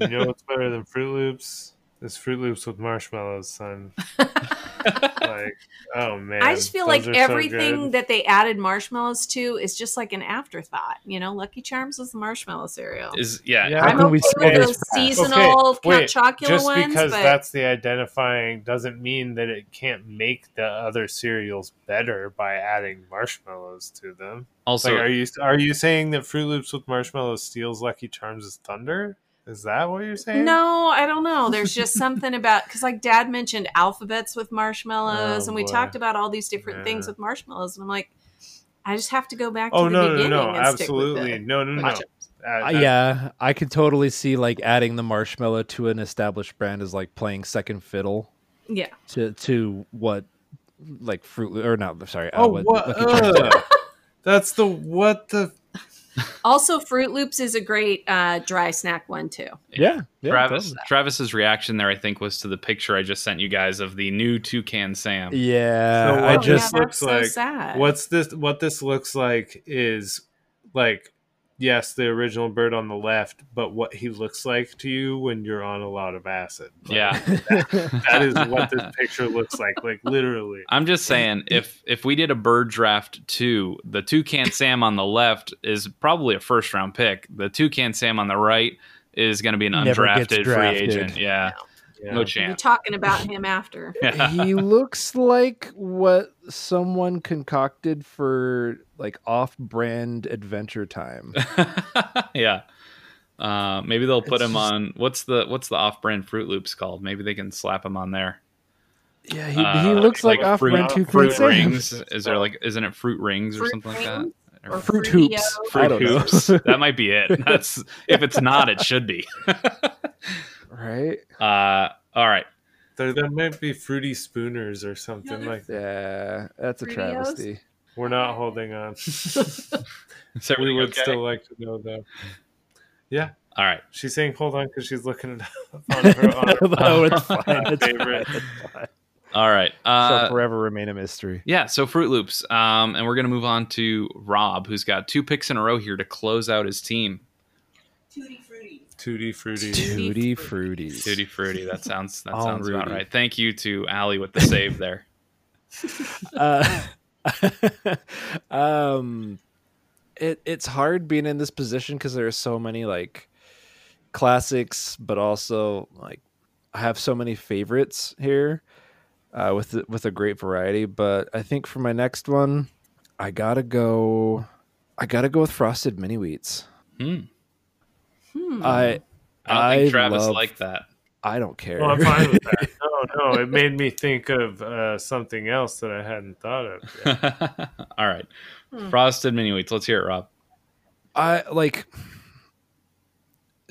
You 0.00 0.08
know 0.08 0.26
what's 0.26 0.42
better 0.48 0.70
than 0.70 0.84
Froot 0.84 1.12
Loops? 1.12 1.74
It's 2.02 2.18
Froot 2.18 2.40
Loops 2.40 2.66
with 2.66 2.78
marshmallows, 2.78 3.48
son. 3.48 3.92
like, 5.20 5.56
oh 5.94 6.18
man. 6.18 6.42
I 6.42 6.54
just 6.54 6.72
feel 6.72 6.86
those 6.86 7.06
like 7.06 7.08
are 7.08 7.14
so 7.14 7.20
everything 7.20 7.90
that 7.92 8.08
they 8.08 8.24
added 8.24 8.58
marshmallows 8.58 9.26
to 9.28 9.56
is 9.56 9.76
just 9.76 9.96
like 9.96 10.12
an 10.12 10.22
afterthought. 10.22 10.98
You 11.04 11.20
know, 11.20 11.32
Lucky 11.34 11.62
Charms 11.62 11.98
was 11.98 12.12
the 12.12 12.18
marshmallow 12.18 12.68
cereal. 12.68 13.12
Is 13.16 13.42
yeah, 13.44 13.68
Yeah. 13.68 13.84
I'm 13.84 13.98
can 13.98 14.10
we 14.10 14.18
okay 14.18 14.28
say 14.38 14.58
with 14.58 14.66
those 14.66 14.76
fast? 14.76 14.94
seasonal 14.94 15.68
Okay, 15.68 15.88
wait, 15.88 16.12
Count 16.12 16.38
Chocula 16.38 16.48
just 16.48 16.64
ones, 16.64 16.86
because 16.88 17.10
but 17.10 17.22
that's 17.22 17.50
the 17.50 17.64
identifying 17.64 18.62
doesn't 18.62 19.00
mean 19.00 19.34
that 19.34 19.48
it 19.48 19.70
can't 19.72 20.06
make 20.06 20.54
the 20.54 20.64
other 20.66 21.08
cereals 21.08 21.72
better 21.86 22.30
by 22.30 22.54
adding 22.54 23.04
marshmallows 23.10 23.90
to 23.90 24.14
them. 24.14 24.46
Also, 24.66 24.92
like, 24.92 25.02
are 25.02 25.08
you 25.08 25.26
are 25.40 25.58
you 25.58 25.74
saying 25.74 26.10
that 26.10 26.22
Froot 26.22 26.46
Loops 26.46 26.72
with 26.72 26.86
marshmallows 26.88 27.42
steals 27.42 27.82
Lucky 27.82 28.08
Charms' 28.08 28.58
thunder? 28.64 29.16
Is 29.46 29.62
that 29.62 29.88
what 29.88 30.02
you're 30.04 30.16
saying? 30.16 30.44
no, 30.44 30.88
I 30.88 31.06
don't 31.06 31.22
know. 31.22 31.50
There's 31.50 31.72
just 31.74 31.94
something 31.98 32.34
about 32.34 32.64
because 32.64 32.82
like 32.82 33.00
Dad 33.00 33.30
mentioned 33.30 33.68
alphabets 33.74 34.34
with 34.34 34.50
marshmallows, 34.50 35.44
Oh, 35.44 35.50
and 35.50 35.54
we 35.54 35.62
boy. 35.64 35.70
talked 35.72 35.94
about 35.94 36.16
all 36.16 36.30
these 36.30 36.48
different 36.48 36.84
things 36.84 37.06
with 37.06 37.18
marshmallows, 37.18 37.76
and 37.76 37.82
I'm 37.84 37.88
like, 37.88 38.10
I 38.84 38.96
just 38.96 39.10
have 39.10 39.28
to 39.28 39.36
go 39.36 39.50
back 39.50 39.72
to 39.72 39.78
Oh 39.78 39.84
the 39.84 39.90
no, 39.90 40.02
no, 40.02 40.12
beginning 40.14 40.30
no, 40.30 40.50
and 40.50 40.56
stick 40.56 40.88
with 40.90 41.00
absolutely, 41.06 41.32
the 41.32 41.38
no, 41.40 41.64
no, 41.64 41.72
no, 41.74 41.82
Lucky 41.82 42.04
Uh, 42.46 42.68
yeah, 42.70 43.30
I 43.40 43.52
could 43.52 43.70
totally 43.70 44.10
see 44.10 44.36
like 44.36 44.60
adding 44.62 44.96
the 44.96 45.02
marshmallow 45.02 45.62
to 45.64 45.88
an 45.88 45.98
established 45.98 46.56
brand 46.58 46.82
is 46.82 46.92
like 46.92 47.14
playing 47.14 47.44
second 47.44 47.82
fiddle 47.84 48.32
Yeah. 48.68 48.88
to 49.08 49.32
to 49.32 49.86
what 49.92 50.24
like 51.00 51.24
fruit 51.24 51.64
or 51.64 51.76
not 51.76 52.08
sorry 52.08 52.32
uh, 52.32 52.42
Oh, 52.44 52.48
what, 52.48 52.64
what? 52.66 52.88
Lucky 52.88 53.04
Charms. 53.40 53.54
That's 54.22 54.52
the 54.52 54.66
what 54.66 55.28
the 55.28 55.52
Also, 56.46 56.78
Froot 56.80 57.12
Loops 57.12 57.40
is 57.40 57.54
a 57.54 57.60
great 57.60 58.02
uh, 58.08 58.38
dry 58.38 58.70
snack 58.70 59.06
one 59.06 59.28
too. 59.28 59.48
yeah, 59.70 60.00
yeah 60.22 60.30
Travis 60.30 60.64
totally. 60.68 60.80
Travis's 60.86 61.34
reaction 61.34 61.76
there, 61.76 61.90
I 61.90 61.94
think, 61.94 62.22
was 62.22 62.38
to 62.40 62.48
the 62.48 62.56
picture 62.56 62.96
I 62.96 63.02
just 63.02 63.22
sent 63.22 63.38
you 63.38 63.48
guys 63.48 63.80
of 63.80 63.96
the 63.96 64.10
new 64.10 64.38
Toucan 64.38 64.94
Sam. 64.94 65.30
yeah 65.34 66.14
So 66.16 66.24
I 66.24 66.36
just 66.38 66.72
yeah, 66.72 66.80
looks 66.80 66.98
so 67.00 67.06
like- 67.06 67.26
sad. 67.26 67.78
what's 67.78 68.06
this 68.06 68.32
what 68.32 68.60
this 68.60 68.80
looks 68.80 69.14
like 69.14 69.62
is 69.66 70.22
like 70.72 71.12
yes 71.58 71.94
the 71.94 72.04
original 72.04 72.48
bird 72.48 72.74
on 72.74 72.88
the 72.88 72.94
left 72.94 73.42
but 73.54 73.72
what 73.72 73.94
he 73.94 74.08
looks 74.08 74.44
like 74.44 74.76
to 74.78 74.88
you 74.88 75.18
when 75.18 75.44
you're 75.44 75.62
on 75.62 75.80
a 75.80 75.88
lot 75.88 76.14
of 76.14 76.26
acid 76.26 76.70
Like, 76.84 76.96
Yeah, 76.96 77.18
that 77.18 78.18
is 78.22 78.34
what 78.48 78.70
this 78.70 78.82
picture 78.96 79.28
looks 79.28 79.58
like 79.58 79.82
like 79.82 80.00
literally 80.04 80.62
I'm 80.68 80.86
just 80.86 81.06
saying, 81.06 81.44
if 81.48 81.82
if 81.86 82.04
we 82.04 82.14
did 82.14 82.30
a 82.30 82.34
bird 82.34 82.70
draft 82.70 83.26
two, 83.26 83.78
the 83.84 84.02
Toucan 84.02 84.50
Sam 84.52 84.82
on 84.82 84.96
the 84.96 85.04
left 85.04 85.54
is 85.62 85.88
probably 85.88 86.34
a 86.34 86.40
first 86.40 86.72
round 86.74 86.94
pick. 86.94 87.26
The 87.34 87.48
Toucan 87.48 87.92
Sam 87.92 88.18
on 88.18 88.28
the 88.28 88.36
right 88.36 88.76
is 89.12 89.42
going 89.42 89.54
to 89.54 89.58
be 89.58 89.66
an 89.66 89.72
Never 89.72 90.06
undrafted 90.06 90.44
free 90.44 90.66
agent. 90.68 91.16
Yeah, 91.16 91.48
Yeah. 91.48 91.52
No 92.12 92.20
We're 92.20 92.24
chance. 92.24 92.62
talking 92.62 92.94
about 92.94 93.20
him 93.20 93.44
after. 93.44 93.94
he 94.30 94.54
looks 94.54 95.14
like 95.14 95.70
what 95.74 96.32
someone 96.48 97.20
concocted 97.20 98.04
for 98.06 98.78
like 98.98 99.18
off-brand 99.26 100.26
adventure 100.26 100.86
time 100.86 101.34
yeah. 102.34 102.62
Uh, 103.38 103.82
maybe 103.84 104.06
they'll 104.06 104.22
put 104.22 104.40
It's 104.40 104.44
him 104.44 104.52
just- 104.54 104.72
on 104.72 104.92
what's 104.96 105.24
the 105.24 105.44
what's 105.48 105.68
the 105.68 105.74
off-brand 105.76 106.26
Froot 106.26 106.48
Loops 106.48 106.74
called? 106.74 107.02
Maybe 107.02 107.22
they 107.22 107.34
can 107.34 107.50
slap 107.52 107.84
him 107.84 107.96
on 107.96 108.10
there. 108.10 108.40
yeah 109.24 109.48
he, 109.50 109.62
Uh, 109.64 109.82
he 109.82 109.90
looks 110.00 110.24
like, 110.24 110.38
like 110.38 110.46
off-brand 110.46 110.90
fruit- 110.90 111.06
two 111.06 111.10
Fruit 111.10 111.32
Fruit 111.34 111.46
rings. 111.48 111.92
Is 112.10 112.24
there 112.24 112.38
like 112.38 112.56
isn't 112.62 112.82
it 112.84 112.94
fruit 112.94 113.20
rings 113.20 113.56
or 113.56 113.60
Fruit 113.60 113.70
something 113.70 113.92
like 113.92 114.04
that? 114.04 114.20
Or 114.64 114.76
or 114.76 114.80
Fruit 114.80 115.06
Hoops. 115.06 115.58
Fruit 115.70 115.92
hoops. 116.02 116.46
that 116.48 116.78
might 116.80 116.96
be 116.96 117.10
it. 117.12 117.30
That's 117.46 117.82
if 118.08 118.22
it's 118.22 118.40
not, 118.40 118.68
it 118.68 118.80
should 118.80 119.06
be. 119.06 119.24
Right 120.78 121.18
uh, 121.40 121.88
all 122.14 122.28
right. 122.28 122.44
there, 122.96 123.12
there 123.12 123.30
might 123.30 123.58
be 123.60 123.72
fruity 123.72 124.12
spooners 124.14 124.84
or 124.84 124.94
something 124.94 125.40
they're- 125.40 125.48
like 125.48 125.64
yeah 125.68 126.48
that's 126.58 126.82
a 126.82 126.86
Fruitios? 126.86 126.94
travesty 126.94 127.60
we're 127.96 128.08
not 128.08 128.34
holding 128.34 128.72
on 128.74 128.94
so 128.96 130.54
we 130.58 130.74
would 130.74 130.90
okay? 130.90 131.02
still 131.02 131.22
like 131.22 131.42
to 131.44 131.54
know 131.58 131.78
though 131.78 132.04
yeah 133.10 133.30
All 133.56 133.64
right. 133.64 133.80
she's 133.90 134.14
saying 134.14 134.34
hold 134.34 134.54
on 134.54 134.66
because 134.66 134.86
she's 134.86 135.04
looking 135.04 135.30
it 135.40 135.42
up 135.42 135.82
on 135.96 136.04
her, 136.12 136.36
on 136.36 136.48
her 136.48 136.56
oh 136.80 137.04
it's 137.04 137.22
fine 137.22 137.42
it's 137.72 137.84
favorite. 137.86 138.26
fine, 138.26 138.36
it's 138.36 138.72
fine. 138.72 138.86
All 139.34 139.50
right. 139.50 139.72
Uh, 139.84 140.08
Shall 140.08 140.28
forever 140.30 140.58
remain 140.58 140.88
a 140.88 140.94
mystery 140.94 141.42
Yeah, 141.44 141.66
so 141.66 141.86
Froot 141.86 142.08
Loops. 142.08 142.42
Um, 142.48 142.94
and 142.94 143.04
we're 143.06 143.16
going 143.16 143.24
to 143.26 143.30
move 143.30 143.44
on 143.44 143.66
to 143.70 144.08
Rob, 144.14 144.66
who's 144.66 144.82
got 144.82 145.08
two 145.08 145.22
picks 145.22 145.50
in 145.50 145.58
a 145.58 145.62
row 145.62 145.76
here 145.76 145.94
to 145.96 146.04
close 146.06 146.48
out 146.48 146.64
his 146.64 146.80
team. 146.80 147.20
tutti 148.14 148.40
frutti 148.96 149.32
Tutti 149.32 149.72
Tutti 150.08 150.36
fruities. 150.36 151.04
Tutti 151.04 151.24
Fruity. 151.24 151.64
That 151.64 151.84
sounds 151.84 152.22
that 152.22 152.34
On 152.34 152.42
sounds 152.42 152.68
about 152.68 152.86
Rudy. 152.86 152.96
right. 152.98 153.10
Thank 153.10 153.38
you 153.38 153.52
to 153.54 153.86
Allie 153.88 154.18
with 154.18 154.32
the 154.32 154.40
save 154.40 154.78
there. 154.78 155.06
Uh, 156.34 156.82
um, 158.50 159.38
it 160.16 160.40
it's 160.46 160.66
hard 160.66 161.06
being 161.08 161.26
in 161.26 161.38
this 161.38 161.50
position 161.50 161.96
because 161.96 162.14
there 162.14 162.26
are 162.26 162.32
so 162.32 162.58
many 162.58 162.86
like 162.86 163.28
classics, 164.12 164.96
but 164.96 165.18
also 165.18 165.88
like 165.96 166.20
I 166.72 166.78
have 166.80 166.98
so 166.98 167.14
many 167.14 167.34
favorites 167.34 168.14
here 168.18 168.62
uh, 169.34 169.52
with 169.54 169.74
with 169.88 170.04
a 170.06 170.10
great 170.10 170.38
variety. 170.38 170.86
But 170.86 171.28
I 171.34 171.42
think 171.42 171.66
for 171.66 171.80
my 171.80 171.92
next 171.92 172.28
one, 172.28 172.68
I 173.18 173.30
gotta 173.30 173.62
go. 173.62 174.46
I 174.96 175.04
gotta 175.04 175.28
go 175.28 175.40
with 175.42 175.50
frosted 175.50 175.98
mini 175.98 176.16
wheats. 176.16 176.64
Hmm. 176.98 177.20
Hmm. 178.36 178.62
I 178.64 179.00
I 179.46 179.70
don't 179.70 179.78
think 179.78 179.88
I 179.88 179.90
Travis 179.90 180.22
love- 180.24 180.34
liked 180.34 180.58
that. 180.58 180.82
I 181.24 181.40
don't 181.40 181.58
care. 181.58 181.80
well 181.80 181.90
i'm 181.90 182.00
fine 182.00 182.30
with 182.30 182.42
that 182.44 182.68
no 183.18 183.32
no 183.34 183.40
it 183.40 183.48
made 183.48 183.76
me 183.76 183.90
think 183.90 184.28
of 184.28 184.62
uh, 184.62 184.96
something 184.96 185.48
else 185.48 185.80
that 185.80 185.90
i 185.90 186.00
hadn't 186.00 186.38
thought 186.40 186.66
of 186.66 187.00
yet. 187.04 187.70
All 187.98 188.06
right. 188.06 188.26
Hmm. 188.72 188.90
Frosted 188.90 189.34
mini 189.34 189.50
wheats. 189.50 189.72
Let's 189.72 189.86
hear 189.86 190.00
it, 190.02 190.06
Rob. 190.06 190.28
I 191.16 191.42
like 191.50 191.86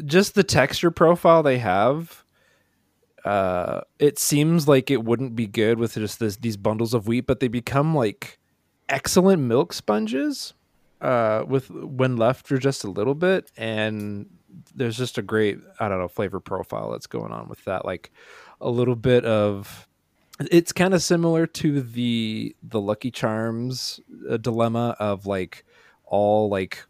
just 0.03 0.35
the 0.35 0.43
texture 0.43 0.91
profile 0.91 1.43
they 1.43 1.59
have. 1.59 2.23
Uh, 3.23 3.81
it 3.99 4.19
seems 4.19 4.67
like 4.67 4.91
it 4.91 5.03
wouldn't 5.03 5.35
be 5.35 5.47
good 5.47 5.79
with 5.79 5.93
just 5.93 6.19
this, 6.19 6.35
these 6.37 6.57
bundles 6.57 6.93
of 6.93 7.07
wheat, 7.07 7.25
but 7.25 7.39
they 7.39 7.47
become 7.47 7.95
like 7.95 8.37
excellent 8.89 9.41
milk 9.41 9.73
sponges. 9.73 10.53
Uh, 11.01 11.43
with 11.47 11.69
when 11.69 12.17
left 12.17 12.47
for 12.47 12.57
just 12.57 12.83
a 12.83 12.89
little 12.89 13.15
bit, 13.15 13.51
and 13.57 14.27
there's 14.75 14.97
just 14.97 15.17
a 15.17 15.21
great 15.21 15.59
I 15.79 15.89
don't 15.89 15.99
know 15.99 16.07
flavor 16.07 16.39
profile 16.39 16.91
that's 16.91 17.07
going 17.07 17.31
on 17.31 17.47
with 17.47 17.63
that. 17.65 17.85
Like 17.85 18.11
a 18.61 18.69
little 18.69 18.95
bit 18.95 19.25
of 19.25 19.87
it's 20.39 20.71
kind 20.71 20.93
of 20.93 21.01
similar 21.01 21.47
to 21.47 21.81
the 21.81 22.55
the 22.63 22.81
Lucky 22.81 23.11
Charms 23.11 23.99
uh, 24.29 24.37
dilemma 24.37 24.95
of 24.99 25.25
like 25.25 25.65
all 26.05 26.49
like 26.49 26.85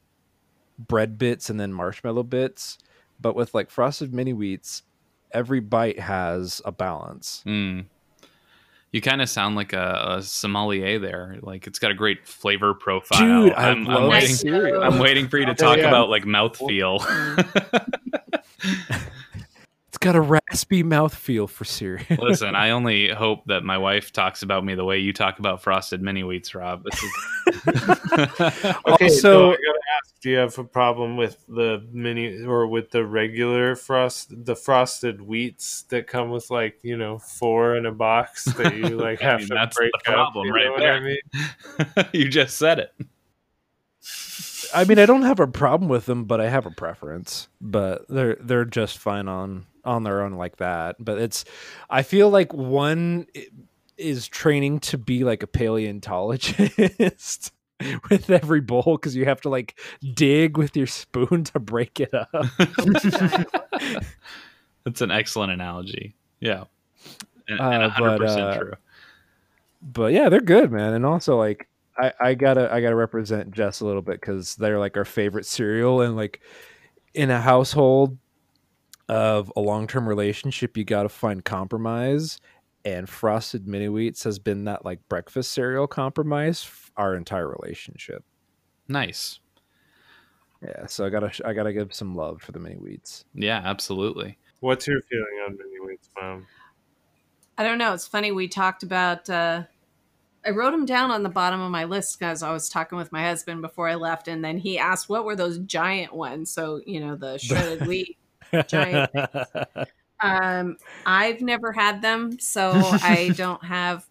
bread 0.78 1.18
bits 1.18 1.50
and 1.50 1.60
then 1.60 1.72
marshmallow 1.72 2.24
bits, 2.24 2.78
but 3.20 3.36
with 3.36 3.54
like 3.54 3.70
frosted 3.70 4.14
mini 4.14 4.34
wheats, 4.34 4.84
every 5.32 5.60
bite 5.60 6.00
has 6.00 6.62
a 6.66 6.72
balance. 6.72 7.42
Hmm. 7.44 7.82
You 8.96 9.02
kind 9.02 9.22
of 9.22 9.28
sound 9.28 9.58
like 9.58 9.74
a, 9.74 10.20
a 10.20 10.24
sommelier 10.24 11.00
there. 11.00 11.36
Like 11.42 11.68
it's 11.68 11.80
got 11.80 11.92
a 11.92 11.94
great 11.94 12.26
flavor 12.26 12.74
profile. 12.74 13.20
Dude, 13.20 13.52
I'm, 13.52 13.86
I'm 13.90 14.08
waiting. 14.08 14.54
I'm 14.74 15.00
waiting 15.00 15.28
for 15.28 15.38
you 15.38 15.46
to 15.48 15.52
Oh, 15.52 15.56
talk 15.56 15.80
yeah. 15.80 15.90
about 15.90 16.10
like 16.10 16.24
mouthfeel. 16.24 17.02
It's 19.96 20.04
got 20.04 20.18
a 20.18 20.20
raspy 20.22 20.84
mouth 20.84 21.16
feel 21.16 21.48
for 21.48 21.64
cereal. 21.64 22.06
Listen, 22.20 22.54
I 22.54 22.72
only 22.72 23.08
hope 23.08 23.46
that 23.46 23.64
my 23.64 23.78
wife 23.78 24.12
talks 24.12 24.44
about 24.44 24.66
me 24.66 24.76
the 24.76 24.84
way 24.84 25.00
you 25.00 25.14
talk 25.14 25.40
about 25.40 25.62
frosted 25.62 26.02
mini 26.02 26.22
wheats, 26.22 26.54
Rob. 26.54 26.84
This 26.84 27.02
is 27.02 27.12
Okay, 28.86 29.06
Also- 29.06 29.08
so 29.08 29.52
I 29.52 29.54
gotta 29.54 29.80
ask: 30.04 30.20
Do 30.22 30.30
you 30.32 30.36
have 30.36 30.60
a 30.60 30.66
problem 30.66 31.16
with 31.16 31.42
the 31.48 31.82
mini 31.94 32.42
or 32.44 32.68
with 32.68 32.92
the 32.92 33.06
regular 33.06 33.78
frost, 33.78 34.34
the 34.46 34.54
frosted 34.58 35.22
wheats 35.22 35.84
that 35.84 36.08
come 36.08 36.30
with 36.30 36.52
like 36.52 36.80
you 36.84 36.98
know 36.98 37.18
four 37.18 37.78
in 37.78 37.86
a 37.86 37.94
box 37.94 38.44
that 38.44 38.76
you 38.76 38.90
like 39.00 39.22
I 39.24 39.28
have 39.32 39.40
mean, 39.40 39.48
to 39.48 39.54
that's 39.56 39.78
break 39.78 39.92
the 39.94 40.00
up? 40.00 40.04
problem 40.14 40.48
you 40.48 40.54
right 40.54 40.78
there. 40.78 40.94
I 40.96 41.00
mean? 41.00 42.06
you 42.12 42.28
just 42.28 42.58
said 42.58 42.80
it. 42.80 42.94
I 44.74 44.84
mean, 44.84 45.00
I 45.00 45.06
don't 45.06 45.22
have 45.22 45.40
a 45.40 45.48
problem 45.48 45.88
with 45.90 46.06
them, 46.06 46.26
but 46.26 46.42
I 46.42 46.50
have 46.50 46.66
a 46.66 46.72
preference. 46.72 47.48
But 47.62 48.10
they're 48.10 48.36
they're 48.42 48.66
just 48.66 48.98
fine 48.98 49.30
on 49.30 49.68
on 49.86 50.04
their 50.04 50.22
own 50.22 50.34
like 50.34 50.58
that. 50.58 50.98
But 51.00 51.20
it's 51.20 51.46
I 51.90 52.04
feel 52.04 52.30
like 52.30 52.54
one 52.54 53.28
is 53.98 54.28
training 54.28 54.80
to 54.82 54.98
be 54.98 55.24
like 55.24 55.44
a 55.44 55.48
paleontologist 55.48 57.52
with 58.10 58.30
every 58.30 58.62
bowl 58.62 58.98
because 59.00 59.16
you 59.16 59.26
have 59.26 59.42
to 59.42 59.50
like 59.50 59.80
dig 60.14 60.58
with 60.58 60.76
your 60.76 60.88
spoon 60.88 61.44
to 61.46 61.60
break 61.60 62.00
it 62.00 62.14
up. 62.14 62.30
That's 64.84 65.02
an 65.02 65.12
excellent 65.12 65.52
analogy. 65.52 66.16
Yeah. 66.40 66.66
And, 67.48 67.60
Uh, 67.60 67.70
and 67.70 67.92
100% 67.94 68.38
uh, 68.38 68.58
true. 68.58 68.74
but 69.82 70.14
yeah, 70.14 70.30
they're 70.30 70.42
good, 70.42 70.72
man. 70.72 70.94
And 70.94 71.06
also 71.06 71.38
like 71.38 71.68
I, 71.98 72.12
I 72.20 72.34
gotta 72.34 72.72
I 72.74 72.82
gotta 72.82 72.96
represent 72.96 73.52
Jess 73.52 73.80
a 73.80 73.86
little 73.86 74.02
bit 74.02 74.20
because 74.20 74.56
they're 74.56 74.80
like 74.80 74.98
our 74.98 75.06
favorite 75.06 75.46
cereal 75.46 76.02
and 76.02 76.16
like 76.16 76.42
in 77.14 77.32
a 77.32 77.40
household 77.40 78.18
of 79.08 79.52
a 79.56 79.62
long 79.62 79.88
term 79.88 80.08
relationship, 80.08 80.78
you 80.78 80.84
gotta 80.84 81.10
find 81.10 81.44
compromise. 81.44 82.40
And 82.84 83.10
frosted 83.10 83.68
mini 83.68 83.88
wheats 83.88 84.24
has 84.26 84.38
been 84.38 84.66
that 84.66 84.86
like 84.86 85.00
breakfast 85.10 85.52
cereal 85.52 85.88
compromise 85.88 86.64
f- 86.64 86.92
our 86.96 87.16
entire 87.16 87.48
relationship. 87.48 88.24
Nice. 88.88 89.40
Yeah, 90.62 90.86
so 90.86 91.06
I 91.06 91.10
gotta 91.10 91.32
I 91.48 91.54
gotta 91.54 91.74
give 91.74 91.94
some 91.94 92.16
love 92.16 92.42
for 92.42 92.52
the 92.52 92.60
mini 92.60 92.76
wheats. 92.76 93.26
Yeah, 93.34 93.62
absolutely. 93.64 94.38
What's 94.60 94.88
your 94.88 95.02
feeling 95.02 95.44
on 95.46 95.58
mini 95.58 95.78
wheats, 95.80 96.10
mom? 96.16 96.46
I 97.58 97.64
don't 97.64 97.78
know. 97.78 97.94
It's 97.94 98.08
funny. 98.08 98.32
We 98.32 98.48
talked 98.48 98.84
about. 98.84 99.30
Uh, 99.30 99.64
I 100.46 100.52
wrote 100.52 100.72
them 100.72 100.86
down 100.86 101.10
on 101.10 101.24
the 101.24 101.30
bottom 101.30 101.60
of 101.60 101.72
my 101.72 101.86
list 101.86 102.20
because 102.20 102.44
I 102.44 102.52
was 102.52 102.70
talking 102.70 103.00
with 103.00 103.12
my 103.12 103.24
husband 103.24 103.62
before 103.62 103.88
I 103.88 103.96
left, 103.96 104.28
and 104.28 104.46
then 104.46 104.58
he 104.60 104.78
asked, 104.78 105.10
"What 105.10 105.26
were 105.26 105.36
those 105.36 105.60
giant 105.60 106.14
ones?" 106.14 106.52
So 106.52 106.82
you 106.86 107.00
know, 107.00 107.16
the 107.16 107.38
shredded 107.40 107.88
wheat. 107.88 108.18
Giant 108.68 109.12
Um, 110.22 110.78
I've 111.06 111.42
never 111.42 111.72
had 111.72 112.02
them, 112.02 112.40
so 112.40 112.72
I 112.74 113.34
don't 113.36 113.64
have. 113.64 114.06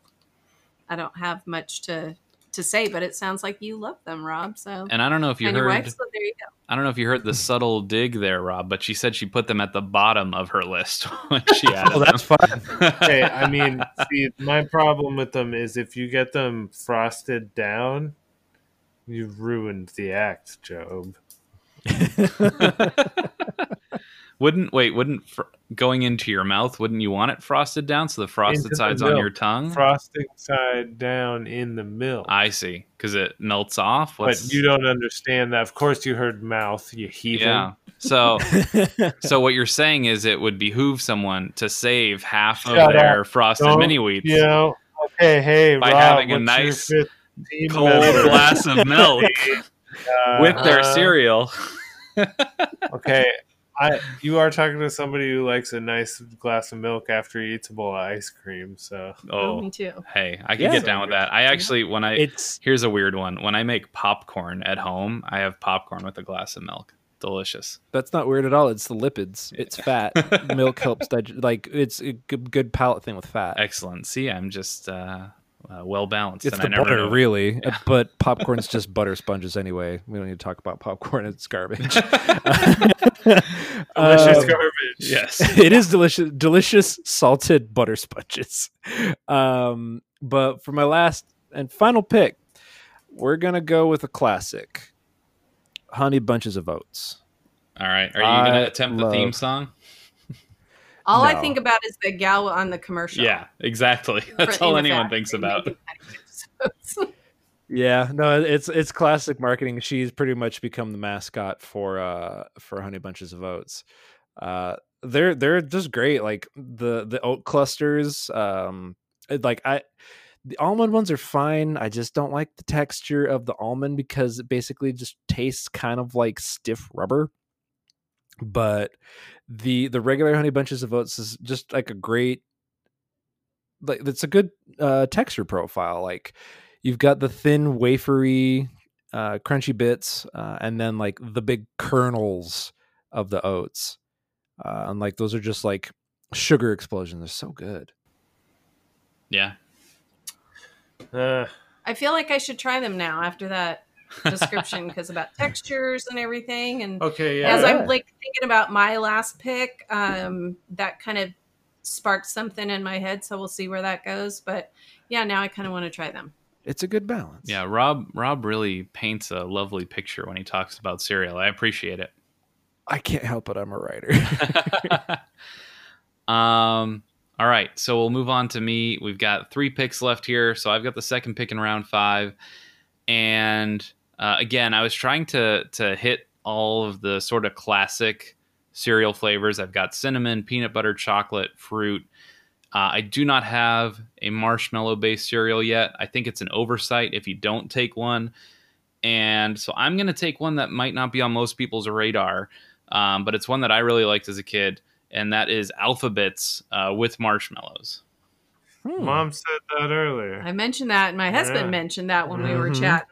I 0.89 0.97
don't 0.97 1.16
have 1.16 1.47
much 1.47 1.82
to 1.82 2.14
to 2.53 2.62
say, 2.62 2.89
but 2.89 3.03
it 3.03 3.14
sounds 3.16 3.43
like 3.43 3.61
you 3.61 3.76
love 3.76 3.97
them, 4.05 4.24
Rob. 4.24 4.59
So 4.59 4.87
And 4.91 5.03
I 5.03 5.09
don't 5.09 5.20
know 5.20 5.30
if 5.30 5.41
you 5.41 5.49
and 5.49 5.57
your 5.57 5.64
heard 5.66 5.85
wife, 5.85 5.89
so 5.89 6.05
there 6.12 6.22
you 6.22 6.32
go. 6.41 6.47
I 6.68 6.74
don't 6.74 6.85
know 6.85 6.91
if 6.91 6.99
you 6.99 7.07
heard 7.07 7.24
the 7.24 7.35
subtle 7.35 7.80
dig 7.82 8.20
there, 8.20 8.41
Rob, 8.41 8.68
but 8.68 8.82
she 8.82 8.95
said 8.95 9.16
she 9.16 9.26
put 9.26 9.49
them 9.49 9.61
at 9.61 9.72
the 9.72 9.82
bottom 9.82 10.35
of 10.35 10.51
her 10.51 10.62
list 10.62 11.05
when 11.28 11.43
she 11.55 11.66
added 11.74 11.93
Oh, 11.95 11.99
that's 12.05 12.22
fine. 12.22 12.39
them. 12.49 12.93
Okay, 13.03 13.22
I 13.22 13.51
mean, 13.51 13.82
see, 14.11 14.28
my 14.39 14.62
problem 14.64 15.16
with 15.16 15.32
them 15.32 15.53
is 15.53 15.76
if 15.76 15.97
you 15.97 16.09
get 16.09 16.32
them 16.32 16.68
frosted 16.68 17.55
down, 17.55 18.14
you've 19.07 19.41
ruined 19.41 19.93
the 19.97 20.12
act, 20.12 20.62
Job. 20.62 21.16
Wouldn't 24.39 24.72
wait? 24.72 24.95
Wouldn't 24.95 25.28
fr- 25.28 25.43
going 25.74 26.03
into 26.03 26.30
your 26.30 26.45
mouth? 26.45 26.78
Wouldn't 26.78 27.01
you 27.01 27.11
want 27.11 27.30
it 27.32 27.43
frosted 27.43 27.87
down 27.87 28.09
so 28.09 28.20
the 28.22 28.28
frosted 28.28 28.59
Into 28.66 28.68
the 28.70 28.76
side's 28.76 29.03
on 29.03 29.16
your 29.16 29.30
tongue? 29.30 29.70
Frosting 29.70 30.26
side 30.37 30.99
down 30.99 31.47
in 31.47 31.74
the 31.76 31.85
milk. 31.85 32.26
I 32.28 32.51
see, 32.51 32.87
because 32.97 33.14
it 33.14 33.35
melts 33.39 33.78
off. 33.78 34.16
but 34.18 34.53
you 34.53 34.62
don't 34.62 34.87
understand 34.87 35.53
that. 35.53 35.62
Of 35.62 35.74
course, 35.74 36.05
you 36.07 36.14
heard 36.14 36.43
mouth, 36.43 36.93
you 36.95 37.09
heathen. 37.09 37.49
yeah. 37.49 37.72
So, 37.99 38.39
so 39.20 39.41
what 39.41 39.55
you're 39.55 39.64
saying 39.66 40.05
is 40.07 40.24
it 40.26 40.41
would 40.41 40.59
behoove 40.59 41.01
someone 41.01 41.53
to 41.57 41.68
save 41.70 42.22
half 42.22 42.66
of 42.66 42.74
Shut 42.76 42.93
their 42.93 43.24
frosted 43.24 43.66
Don't, 43.66 43.78
mini 43.78 43.97
wheats 43.97 44.24
You 44.24 44.43
know, 44.43 44.74
okay, 45.07 45.41
hey, 45.41 45.76
By 45.78 45.93
Rob, 45.93 46.01
having 46.01 46.32
a 46.32 46.39
nice 46.39 46.91
your 46.91 47.07
cold 47.70 47.89
member? 47.91 48.24
glass 48.24 48.66
of 48.66 48.87
milk 48.87 49.22
with 50.41 50.62
their 50.64 50.80
Uh, 50.80 50.95
cereal. 50.95 51.53
Okay, 52.93 53.24
I 53.79 54.01
you 54.20 54.39
are 54.39 54.51
talking 54.51 54.79
to 54.81 54.91
somebody 54.91 55.31
who 55.33 55.45
likes 55.47 55.72
a 55.72 55.81
nice 55.81 56.20
glass 56.20 56.72
of 56.72 56.79
milk 56.79 57.11
after 57.11 57.41
he 57.43 57.55
eats 57.55 57.70
a 57.70 57.72
bowl 57.72 57.91
of 57.91 57.97
ice 57.97 58.31
cream. 58.31 58.77
So 58.79 59.14
Oh, 59.31 59.61
me 59.61 59.70
too. 59.70 59.93
hey, 60.14 60.41
I 60.47 60.55
can 60.57 60.66
Yeah. 60.66 60.72
get 60.72 60.85
down 60.85 61.01
with 61.01 61.11
that. 61.11 61.33
I 61.33 61.43
actually, 61.43 61.85
when 61.85 62.05
I 62.05 62.14
it's 62.14 62.61
here's 62.62 62.83
a 62.85 62.91
weird 62.91 63.14
one. 63.14 63.43
When 63.43 63.55
I 63.55 63.62
make 63.64 63.93
popcorn 63.93 64.62
at 64.62 64.79
home, 64.79 65.25
I 65.29 65.39
have 65.41 65.59
popcorn 65.61 66.05
with 66.05 66.16
a 66.18 66.22
glass 66.22 66.57
of 66.57 66.62
milk. 66.62 66.95
Delicious. 67.20 67.79
that's 67.91 68.12
not 68.12 68.29
weird 68.29 68.45
at 68.45 68.53
all. 68.53 68.68
It's 68.68 68.87
the 68.87 68.95
lipids. 68.95 69.51
It's 69.55 69.77
fat. 69.77 70.12
Milk 70.55 70.79
helps 70.79 71.09
dig- 71.09 71.43
like 71.43 71.68
it's 71.72 72.01
a 72.03 72.12
good, 72.12 72.51
good 72.51 72.70
palate 72.70 73.03
thing 73.03 73.16
with 73.16 73.25
fat. 73.25 73.55
Excellent. 73.59 74.07
See, 74.07 74.29
I'm 74.31 74.51
just 74.51 74.91
uh, 74.91 75.29
uh, 75.71 75.83
well 75.85 76.07
balanced. 76.07 76.45
It's 76.47 76.55
and 76.55 76.62
the 76.62 76.67
I 76.67 76.71
never 76.71 76.85
butter, 76.85 76.97
know. 76.97 77.11
really. 77.11 77.62
Uh, 77.65 77.73
But 77.87 78.19
popcorn's 78.19 78.67
just 78.69 78.93
butter 78.93 79.17
sponges 79.17 79.57
anyway. 79.57 80.01
We 80.07 80.19
don't 80.19 80.27
need 80.29 80.39
to 80.39 80.45
talk 80.45 80.59
about 80.59 80.81
popcorn. 80.81 81.27
It's 81.27 81.47
garbage. 81.47 81.95
delicious 83.25 83.39
Um, 83.97 84.47
garbage. 84.47 84.71
Yes. 84.99 85.41
it 85.59 85.73
is 85.73 85.89
delicious, 85.91 86.31
delicious 86.37 86.99
salted 87.05 87.73
butter 87.75 87.97
sponges. 87.97 88.71
Um, 89.29 90.03
but 90.23 90.62
for 90.65 90.73
my 90.73 90.85
last 90.85 91.25
and 91.53 91.71
final 91.71 92.03
pick, 92.03 92.37
we're 93.11 93.37
gonna 93.37 93.61
go 93.61 93.87
with 93.87 94.03
a 94.05 94.09
classic, 94.09 94.93
"Honey 95.91 96.19
Bunches 96.19 96.57
of 96.57 96.69
Oats." 96.69 97.19
All 97.79 97.87
right. 97.89 98.11
Are 98.15 98.21
you 98.21 98.27
I 98.27 98.51
to 98.61 98.67
attempt 98.67 98.99
the 98.99 99.11
theme 99.11 99.33
song? 99.33 99.69
All 101.07 101.22
I 101.22 101.34
think 101.40 101.59
about 101.59 101.80
is 101.84 101.96
the 102.02 102.12
gal 102.12 102.48
on 102.48 102.70
the 102.70 102.78
commercial. 102.78 103.24
Yeah, 103.24 103.46
exactly. 103.61 104.22
That's 104.38 104.61
all 104.62 104.76
anyone 104.76 105.02
factory 105.02 105.18
thinks 105.18 105.32
about. 105.34 105.68
Yeah, 107.68 108.11
no, 108.12 108.42
it's 108.42 108.68
it's 108.68 108.92
classic 108.92 109.40
marketing. 109.40 109.80
She's 109.80 110.12
pretty 110.12 110.34
much 110.34 110.61
become 110.61 110.92
the 110.92 110.98
mascot 110.98 111.62
for 111.62 111.98
uh 111.98 112.44
for 112.59 112.80
Honey 112.82 112.98
Bunches 112.98 113.32
of 113.32 113.42
Oats. 113.42 113.84
Uh, 114.40 114.76
they're 115.02 115.34
they're 115.34 115.62
just 115.62 115.90
great. 115.90 116.22
Like 116.22 116.46
the 116.55 117.07
the 117.07 117.20
oat 117.22 117.44
clusters. 117.44 118.30
Um, 118.30 118.96
like 119.28 119.61
I. 119.64 119.82
The 120.46 120.59
almond 120.59 120.92
ones 120.92 121.11
are 121.11 121.16
fine. 121.16 121.78
I 121.78 121.88
just 121.88 122.12
don't 122.12 122.30
like 122.30 122.50
the 122.59 122.64
texture 122.64 123.24
of 123.24 123.46
the 123.46 123.55
almond 123.59 123.96
because 123.96 124.38
it 124.38 124.46
basically 124.46 124.92
just 124.92 125.16
tastes 125.26 125.70
kind 125.70 125.98
of 125.98 126.14
like 126.14 126.38
stiff 126.38 126.90
rubber. 126.92 127.30
But 128.41 128.93
the 129.49 129.89
the 129.89 130.01
regular 130.01 130.35
honey 130.35 130.51
bunches 130.51 130.82
of 130.82 130.93
oats 130.95 131.18
is 131.18 131.37
just 131.43 131.72
like 131.72 131.91
a 131.91 131.95
great 131.95 132.43
like 133.82 134.07
it's 134.07 134.24
a 134.24 134.28
good 134.28 134.51
uh 134.78 135.07
texture 135.07 135.45
profile. 135.45 136.03
Like 136.03 136.35
you've 136.82 136.99
got 136.99 137.20
the 137.20 137.28
thin 137.28 137.78
wafery 137.78 138.68
uh 139.12 139.39
crunchy 139.45 139.76
bits 139.76 140.26
uh, 140.35 140.59
and 140.61 140.80
then 140.80 140.99
like 140.99 141.18
the 141.20 141.43
big 141.43 141.66
kernels 141.78 142.72
of 143.12 143.30
the 143.30 143.45
oats. 143.45 143.99
Uh 144.64 144.87
and 144.89 145.01
like 145.01 145.16
those 145.16 145.35
are 145.35 145.41
just 145.41 145.64
like 145.64 145.91
sugar 146.32 146.72
explosions. 146.72 147.20
They're 147.20 147.28
so 147.28 147.51
good. 147.51 147.93
Yeah. 149.28 149.53
Uh, 151.12 151.47
I 151.85 151.95
feel 151.95 152.12
like 152.12 152.30
I 152.30 152.39
should 152.39 152.59
try 152.59 152.80
them 152.80 152.97
now 152.97 153.22
after 153.22 153.49
that 153.49 153.85
description 154.23 154.89
because 154.89 155.11
about 155.11 155.35
textures 155.35 156.07
and 156.09 156.19
everything. 156.19 156.83
And 156.83 157.03
okay, 157.03 157.41
yeah. 157.41 157.55
as 157.55 157.62
Yeah. 157.62 157.69
I'm 157.69 157.87
like 157.87 158.07
thinking 158.23 158.45
about 158.45 158.73
my 158.73 158.97
last 158.97 159.39
pick, 159.39 159.87
um, 159.91 160.57
that 160.71 161.01
kind 161.01 161.19
of 161.19 161.31
sparked 161.83 162.27
something 162.27 162.71
in 162.71 162.83
my 162.83 162.99
head. 162.99 163.25
So 163.25 163.37
we'll 163.39 163.49
see 163.49 163.69
where 163.69 163.83
that 163.83 164.05
goes. 164.05 164.41
But 164.41 164.73
yeah, 165.09 165.25
now 165.25 165.43
I 165.43 165.49
kind 165.49 165.67
of 165.67 165.73
want 165.73 165.85
to 165.85 165.91
try 165.91 166.11
them. 166.11 166.33
It's 166.65 166.83
a 166.83 166.87
good 166.87 167.07
balance. 167.07 167.49
Yeah, 167.49 167.65
Rob 167.65 168.07
Rob 168.15 168.45
really 168.45 168.85
paints 168.85 169.31
a 169.31 169.45
lovely 169.45 169.85
picture 169.85 170.25
when 170.27 170.37
he 170.37 170.45
talks 170.45 170.79
about 170.79 171.03
cereal. 171.03 171.37
I 171.37 171.49
appreciate 171.49 172.01
it. 172.01 172.11
I 172.87 172.99
can't 172.99 173.25
help 173.25 173.49
it. 173.51 173.57
I'm 173.57 173.73
a 173.73 173.79
writer. 173.79 174.12
um 176.33 177.03
all 177.39 177.49
right, 177.49 177.77
so 177.77 177.99
we'll 177.99 178.11
move 178.11 178.29
on 178.29 178.49
to 178.49 178.61
me. 178.61 178.99
We've 179.03 179.19
got 179.19 179.51
three 179.51 179.69
picks 179.69 180.01
left 180.01 180.25
here. 180.25 180.55
So 180.55 180.71
I've 180.71 180.85
got 180.85 180.95
the 180.95 181.03
second 181.03 181.35
pick 181.35 181.51
in 181.51 181.59
round 181.59 181.89
five. 181.89 182.35
And 183.09 183.85
uh, 184.19 184.37
again, 184.39 184.75
I 184.75 184.83
was 184.83 184.95
trying 184.95 185.27
to 185.27 185.65
to 185.73 185.97
hit 185.97 186.29
all 186.45 186.85
of 186.87 187.01
the 187.01 187.21
sort 187.21 187.45
of 187.45 187.55
classic 187.55 188.37
cereal 188.73 189.12
flavors. 189.12 189.59
I've 189.59 189.73
got 189.73 189.95
cinnamon, 189.95 190.43
peanut 190.43 190.73
butter, 190.73 190.95
chocolate, 190.95 191.51
fruit. 191.57 192.05
Uh, 192.75 192.91
I 192.93 193.01
do 193.03 193.25
not 193.25 193.45
have 193.45 194.01
a 194.21 194.31
marshmallow 194.31 194.97
based 194.97 195.29
cereal 195.29 195.62
yet. 195.62 195.95
I 195.99 196.07
think 196.07 196.27
it's 196.27 196.41
an 196.41 196.49
oversight 196.51 197.15
if 197.15 197.29
you 197.29 197.35
don't 197.35 197.71
take 197.71 197.97
one. 197.97 198.33
And 199.05 199.59
so 199.59 199.73
I'm 199.77 199.97
going 199.97 200.07
to 200.09 200.12
take 200.12 200.41
one 200.41 200.57
that 200.57 200.71
might 200.71 200.95
not 200.95 201.12
be 201.12 201.21
on 201.21 201.31
most 201.31 201.55
people's 201.55 201.87
radar, 201.87 202.49
um, 202.91 203.25
but 203.25 203.35
it's 203.35 203.47
one 203.47 203.61
that 203.61 203.71
I 203.71 203.79
really 203.79 204.05
liked 204.05 204.29
as 204.29 204.39
a 204.39 204.43
kid, 204.43 204.81
and 205.11 205.33
that 205.33 205.51
is 205.51 205.71
Alphabets 205.79 206.62
uh, 206.73 206.93
with 206.97 207.21
marshmallows. 207.21 208.03
Hmm. 208.83 209.05
Mom 209.05 209.31
said 209.31 209.59
that 209.79 209.91
earlier. 209.91 210.43
I 210.43 210.53
mentioned 210.53 210.91
that, 210.91 211.11
and 211.11 211.19
my 211.19 211.31
husband 211.31 211.67
Yeah. 211.67 211.71
mentioned 211.71 212.11
that 212.11 212.29
when 212.29 212.43
we 212.43 212.55
were 212.55 212.71
Mhm. 212.71 212.81
chatting 212.81 213.09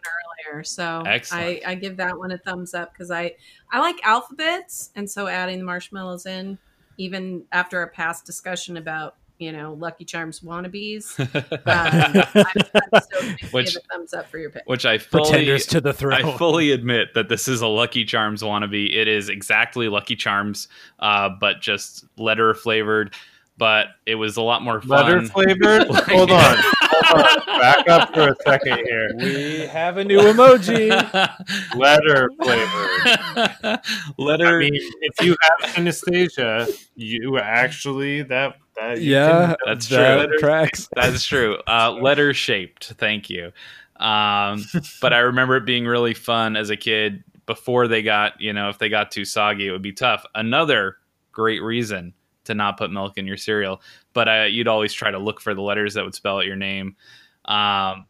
earlier. 0.53 0.65
So 0.65 1.03
I, 1.07 1.61
I 1.67 1.75
give 1.75 1.97
that 1.99 2.19
one 2.19 2.31
a 2.33 2.39
thumbs 2.39 2.75
up 2.75 2.93
because 2.93 3.11
I 3.11 3.35
I 3.71 3.81
like 3.81 3.97
alphabets, 4.05 4.91
and 4.95 5.11
so 5.11 5.27
adding 5.27 5.59
the 5.59 5.65
marshmallows 5.65 6.27
in, 6.27 6.59
even 6.99 7.45
after 7.53 7.83
a 7.83 7.89
past 7.89 8.25
discussion 8.25 8.77
about 8.77 9.17
you 9.39 9.53
know 9.53 9.75
Lucky 9.75 10.05
Charms 10.05 10.41
wannabes, 10.41 11.19
um, 11.67 12.23
I'm, 12.35 12.83
I'm 12.93 13.03
still 13.03 13.21
going 13.23 13.37
to 13.37 13.47
Which- 13.49 13.75
give 13.75 13.83
a 13.83 13.95
thumbs 13.95 14.15
up 14.15 14.29
for 14.29 14.39
your 14.39 14.51
pick. 14.51 14.63
Which 14.67 14.85
I 14.87 14.99
fully, 14.99 15.31
Pretenders 15.31 15.67
to 15.67 15.81
the 15.81 15.93
throne. 15.93 16.13
I 16.13 16.37
fully 16.37 16.73
admit 16.73 17.15
that 17.15 17.29
this 17.29 17.49
is 17.49 17.61
a 17.61 17.69
Lucky 17.69 18.05
Charms 18.05 18.43
wannabe. 18.43 18.95
It 18.95 19.09
is 19.09 19.29
exactly 19.29 19.89
Lucky 19.89 20.17
Charms, 20.17 20.69
uh, 20.99 21.31
but 21.41 21.61
just 21.61 22.05
letter 22.17 22.55
flavored. 22.55 23.15
But 23.59 23.89
it 24.07 24.15
was 24.17 24.37
a 24.39 24.43
lot 24.43 24.63
more 24.63 24.81
fun. 24.81 24.89
Letter 25.07 25.23
flavored? 25.29 25.87
Hold 26.09 26.31
on. 26.33 26.57
Hold 26.59 27.23
on. 27.49 27.61
Back 27.61 27.89
up 27.89 28.15
for 28.15 28.29
a 28.31 28.35
second 28.45 28.79
here. 28.87 29.11
we 29.19 29.67
have 29.67 29.99
a 29.99 30.05
new 30.05 30.19
emoji. 30.19 30.89
Letter 31.77 32.31
flavored. 32.43 33.81
letter. 34.19 34.57
I 34.57 34.59
mean, 34.59 34.75
if 35.03 35.25
you 35.25 35.37
have 35.41 35.71
synesthesia, 35.75 36.69
you 36.97 37.39
actually 37.39 38.23
that 38.23 38.57
that 38.77 39.01
you 39.01 39.13
yeah, 39.13 39.49
can- 39.49 39.57
That's 39.67 39.89
that 39.89 40.27
true. 40.29 40.39
Tracks. 40.39 40.89
That's 40.97 41.25
true. 41.25 41.59
Uh, 41.69 41.93
letter 41.93 42.33
shaped. 42.35 42.95
Thank 42.99 43.29
you. 43.31 43.53
Um, 43.97 44.65
but 45.01 45.13
I 45.13 45.19
remember 45.19 45.57
it 45.57 45.67
being 45.67 45.85
really 45.87 46.15
fun 46.15 46.57
as 46.57 46.71
a 46.71 46.77
kid. 46.77 47.23
Before 47.45 47.87
they 47.89 48.03
got, 48.03 48.41
you 48.41 48.53
know, 48.53 48.69
if 48.71 48.79
they 48.79 48.89
got 48.89 49.11
too 49.11 49.25
soggy, 49.25 49.67
it 49.69 49.73
would 49.73 49.83
be 49.83 49.93
tough. 49.93 50.25
Another 50.35 50.97
great 51.33 51.61
reason 51.61 52.15
to 52.45 52.55
not 52.55 52.76
put 52.76 52.90
milk 52.90 53.18
in 53.18 53.26
your 53.26 53.36
cereal. 53.36 53.82
But 54.12 54.28
uh, 54.28 54.47
you'd 54.51 54.68
always 54.68 54.93
try 54.93 55.11
to 55.11 55.18
look 55.18 55.40
for 55.40 55.55
the 55.55 55.62
letters 55.62 55.95
that 55.95 56.05
would 56.05 56.14
spell 56.14 56.38
out 56.38 56.47
your 56.47 56.57
name. 56.57 56.97
Um, 57.45 58.07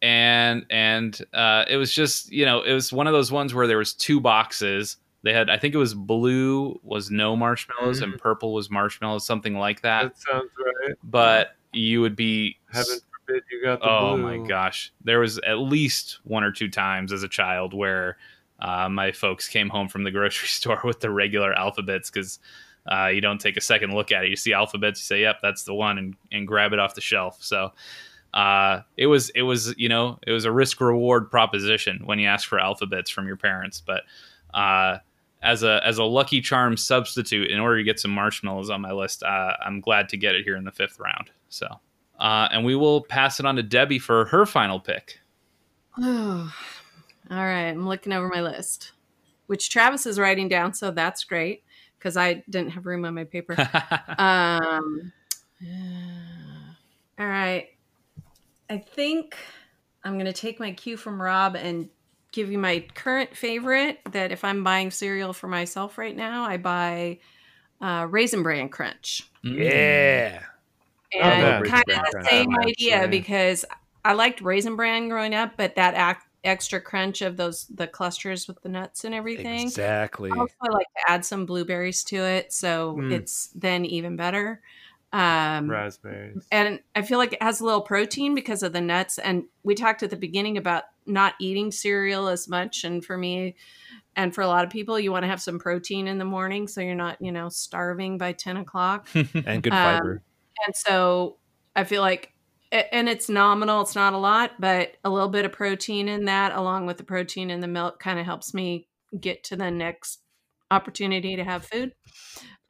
and 0.00 0.66
and 0.70 1.18
uh, 1.32 1.64
it 1.68 1.76
was 1.76 1.92
just, 1.92 2.32
you 2.32 2.44
know, 2.44 2.62
it 2.62 2.72
was 2.72 2.92
one 2.92 3.06
of 3.06 3.12
those 3.12 3.30
ones 3.30 3.54
where 3.54 3.66
there 3.66 3.78
was 3.78 3.94
two 3.94 4.20
boxes. 4.20 4.96
They 5.22 5.32
had, 5.32 5.48
I 5.48 5.56
think 5.56 5.74
it 5.74 5.78
was 5.78 5.94
blue 5.94 6.80
was 6.82 7.10
no 7.10 7.36
marshmallows 7.36 8.00
and 8.00 8.18
purple 8.18 8.52
was 8.52 8.70
marshmallows, 8.70 9.24
something 9.24 9.54
like 9.54 9.82
that. 9.82 10.02
That 10.02 10.18
sounds 10.18 10.50
right. 10.58 10.96
But 11.04 11.56
you 11.72 12.00
would 12.00 12.16
be 12.16 12.58
Heaven 12.72 12.98
forbid 13.26 13.42
you 13.50 13.62
got 13.62 13.80
the 13.80 13.88
oh 13.88 14.16
blue. 14.16 14.38
my 14.40 14.48
gosh 14.48 14.92
there 15.04 15.20
was 15.20 15.38
at 15.46 15.58
least 15.58 16.18
one 16.24 16.44
or 16.44 16.52
two 16.52 16.68
times 16.68 17.12
as 17.12 17.22
a 17.22 17.28
child 17.28 17.74
where 17.74 18.16
uh, 18.60 18.88
my 18.88 19.10
folks 19.10 19.48
came 19.48 19.68
home 19.68 19.88
from 19.88 20.04
the 20.04 20.10
grocery 20.10 20.48
store 20.48 20.80
with 20.84 21.00
the 21.00 21.10
regular 21.10 21.52
alphabets 21.52 22.10
because 22.10 22.38
uh, 22.90 23.06
you 23.06 23.20
don't 23.20 23.40
take 23.40 23.56
a 23.56 23.60
second 23.60 23.94
look 23.94 24.10
at 24.12 24.24
it 24.24 24.30
you 24.30 24.36
see 24.36 24.52
alphabets 24.52 25.00
you 25.00 25.04
say 25.04 25.20
yep 25.20 25.36
that's 25.42 25.64
the 25.64 25.74
one 25.74 25.98
and, 25.98 26.14
and 26.32 26.46
grab 26.46 26.72
it 26.72 26.78
off 26.78 26.94
the 26.94 27.00
shelf 27.00 27.38
so 27.40 27.72
uh, 28.34 28.80
it 28.96 29.06
was 29.06 29.30
it 29.30 29.42
was 29.42 29.74
you 29.76 29.88
know 29.88 30.18
it 30.26 30.32
was 30.32 30.44
a 30.44 30.52
risk 30.52 30.80
reward 30.80 31.30
proposition 31.30 32.00
when 32.04 32.18
you 32.18 32.26
ask 32.26 32.48
for 32.48 32.58
alphabets 32.58 33.10
from 33.10 33.26
your 33.26 33.36
parents. 33.36 33.82
But 33.84 34.02
uh, 34.54 34.98
as 35.42 35.62
a 35.62 35.84
as 35.84 35.98
a 35.98 36.04
Lucky 36.04 36.40
Charm 36.40 36.76
substitute, 36.76 37.50
in 37.50 37.58
order 37.58 37.76
to 37.76 37.84
get 37.84 38.00
some 38.00 38.10
marshmallows 38.10 38.70
on 38.70 38.80
my 38.80 38.92
list, 38.92 39.22
uh, 39.22 39.54
I'm 39.64 39.80
glad 39.80 40.08
to 40.10 40.16
get 40.16 40.34
it 40.34 40.44
here 40.44 40.56
in 40.56 40.64
the 40.64 40.72
fifth 40.72 40.98
round. 40.98 41.30
So, 41.50 41.66
uh, 42.18 42.48
and 42.50 42.64
we 42.64 42.74
will 42.74 43.02
pass 43.02 43.38
it 43.38 43.44
on 43.44 43.56
to 43.56 43.62
Debbie 43.62 43.98
for 43.98 44.24
her 44.26 44.46
final 44.46 44.80
pick. 44.80 45.18
All 46.02 46.48
right. 47.30 47.68
I'm 47.68 47.86
looking 47.86 48.14
over 48.14 48.28
my 48.28 48.40
list, 48.40 48.92
which 49.46 49.68
Travis 49.68 50.06
is 50.06 50.18
writing 50.18 50.48
down, 50.48 50.72
so 50.72 50.90
that's 50.90 51.24
great 51.24 51.64
because 52.02 52.16
I 52.16 52.42
didn't 52.50 52.70
have 52.70 52.84
room 52.84 53.04
on 53.04 53.14
my 53.14 53.22
paper. 53.22 53.54
um, 54.18 55.12
all 57.16 57.26
right. 57.26 57.68
I 58.68 58.78
think 58.78 59.36
I'm 60.02 60.14
going 60.14 60.26
to 60.26 60.32
take 60.32 60.58
my 60.58 60.72
cue 60.72 60.96
from 60.96 61.22
Rob 61.22 61.54
and 61.54 61.88
give 62.32 62.50
you 62.50 62.58
my 62.58 62.84
current 62.94 63.36
favorite. 63.36 64.00
That 64.10 64.32
if 64.32 64.42
I'm 64.42 64.64
buying 64.64 64.90
cereal 64.90 65.32
for 65.32 65.46
myself 65.46 65.96
right 65.96 66.16
now, 66.16 66.42
I 66.44 66.56
buy 66.56 67.20
uh, 67.80 68.08
Raisin 68.10 68.42
Bran 68.42 68.68
Crunch. 68.68 69.30
Mm. 69.44 69.58
Yeah. 69.58 70.42
And 71.14 71.42
that. 71.44 71.64
kind 71.64 71.84
of 71.88 72.04
the 72.12 72.26
same 72.28 72.58
idea 72.58 73.02
yeah. 73.02 73.06
because 73.06 73.64
I 74.04 74.14
liked 74.14 74.40
Raisin 74.40 74.74
Bran 74.74 75.08
growing 75.08 75.34
up, 75.34 75.52
but 75.56 75.76
that 75.76 75.94
ac- 75.94 76.26
extra 76.44 76.80
crunch 76.80 77.22
of 77.22 77.36
those 77.36 77.66
the 77.68 77.86
clusters 77.86 78.48
with 78.48 78.60
the 78.62 78.68
nuts 78.68 79.04
and 79.04 79.14
everything. 79.14 79.60
Exactly. 79.60 80.30
Also, 80.30 80.54
I 80.60 80.68
like 80.70 80.86
to 80.96 81.10
add 81.12 81.24
some 81.24 81.46
blueberries 81.46 82.02
to 82.04 82.16
it, 82.16 82.52
so 82.52 82.96
Mm. 82.96 83.12
it's 83.12 83.50
then 83.54 83.84
even 83.84 84.16
better. 84.16 84.60
Um, 85.14 85.70
Raspberries. 85.70 86.46
and 86.50 86.80
I 86.96 87.02
feel 87.02 87.18
like 87.18 87.34
it 87.34 87.42
has 87.42 87.60
a 87.60 87.64
little 87.66 87.82
protein 87.82 88.34
because 88.34 88.62
of 88.62 88.72
the 88.72 88.80
nuts. 88.80 89.18
And 89.18 89.44
we 89.62 89.74
talked 89.74 90.02
at 90.02 90.08
the 90.10 90.16
beginning 90.16 90.56
about 90.56 90.84
not 91.04 91.34
eating 91.38 91.70
cereal 91.70 92.28
as 92.28 92.48
much. 92.48 92.82
And 92.84 93.04
for 93.04 93.18
me, 93.18 93.54
and 94.16 94.34
for 94.34 94.40
a 94.40 94.46
lot 94.46 94.64
of 94.64 94.70
people, 94.70 94.98
you 94.98 95.12
want 95.12 95.24
to 95.24 95.28
have 95.28 95.42
some 95.42 95.58
protein 95.58 96.06
in 96.08 96.16
the 96.16 96.24
morning 96.24 96.66
so 96.66 96.80
you're 96.80 96.94
not, 96.94 97.20
you 97.20 97.30
know, 97.30 97.50
starving 97.50 98.16
by 98.16 98.32
10 98.32 98.56
o'clock. 98.56 99.06
And 99.14 99.62
good 99.62 99.72
Um, 99.74 99.78
fiber. 99.98 100.22
and 100.66 100.74
so 100.74 101.36
I 101.76 101.84
feel 101.84 102.00
like, 102.00 102.31
and 102.72 103.08
it's 103.08 103.28
nominal, 103.28 103.82
it's 103.82 103.94
not 103.94 104.14
a 104.14 104.18
lot, 104.18 104.52
but 104.58 104.96
a 105.04 105.10
little 105.10 105.28
bit 105.28 105.44
of 105.44 105.52
protein 105.52 106.08
in 106.08 106.24
that, 106.24 106.54
along 106.54 106.86
with 106.86 106.96
the 106.96 107.04
protein 107.04 107.50
in 107.50 107.60
the 107.60 107.68
milk, 107.68 108.00
kind 108.00 108.18
of 108.18 108.24
helps 108.24 108.54
me 108.54 108.88
get 109.18 109.44
to 109.44 109.56
the 109.56 109.70
next 109.70 110.20
opportunity 110.70 111.36
to 111.36 111.44
have 111.44 111.66
food. 111.66 111.92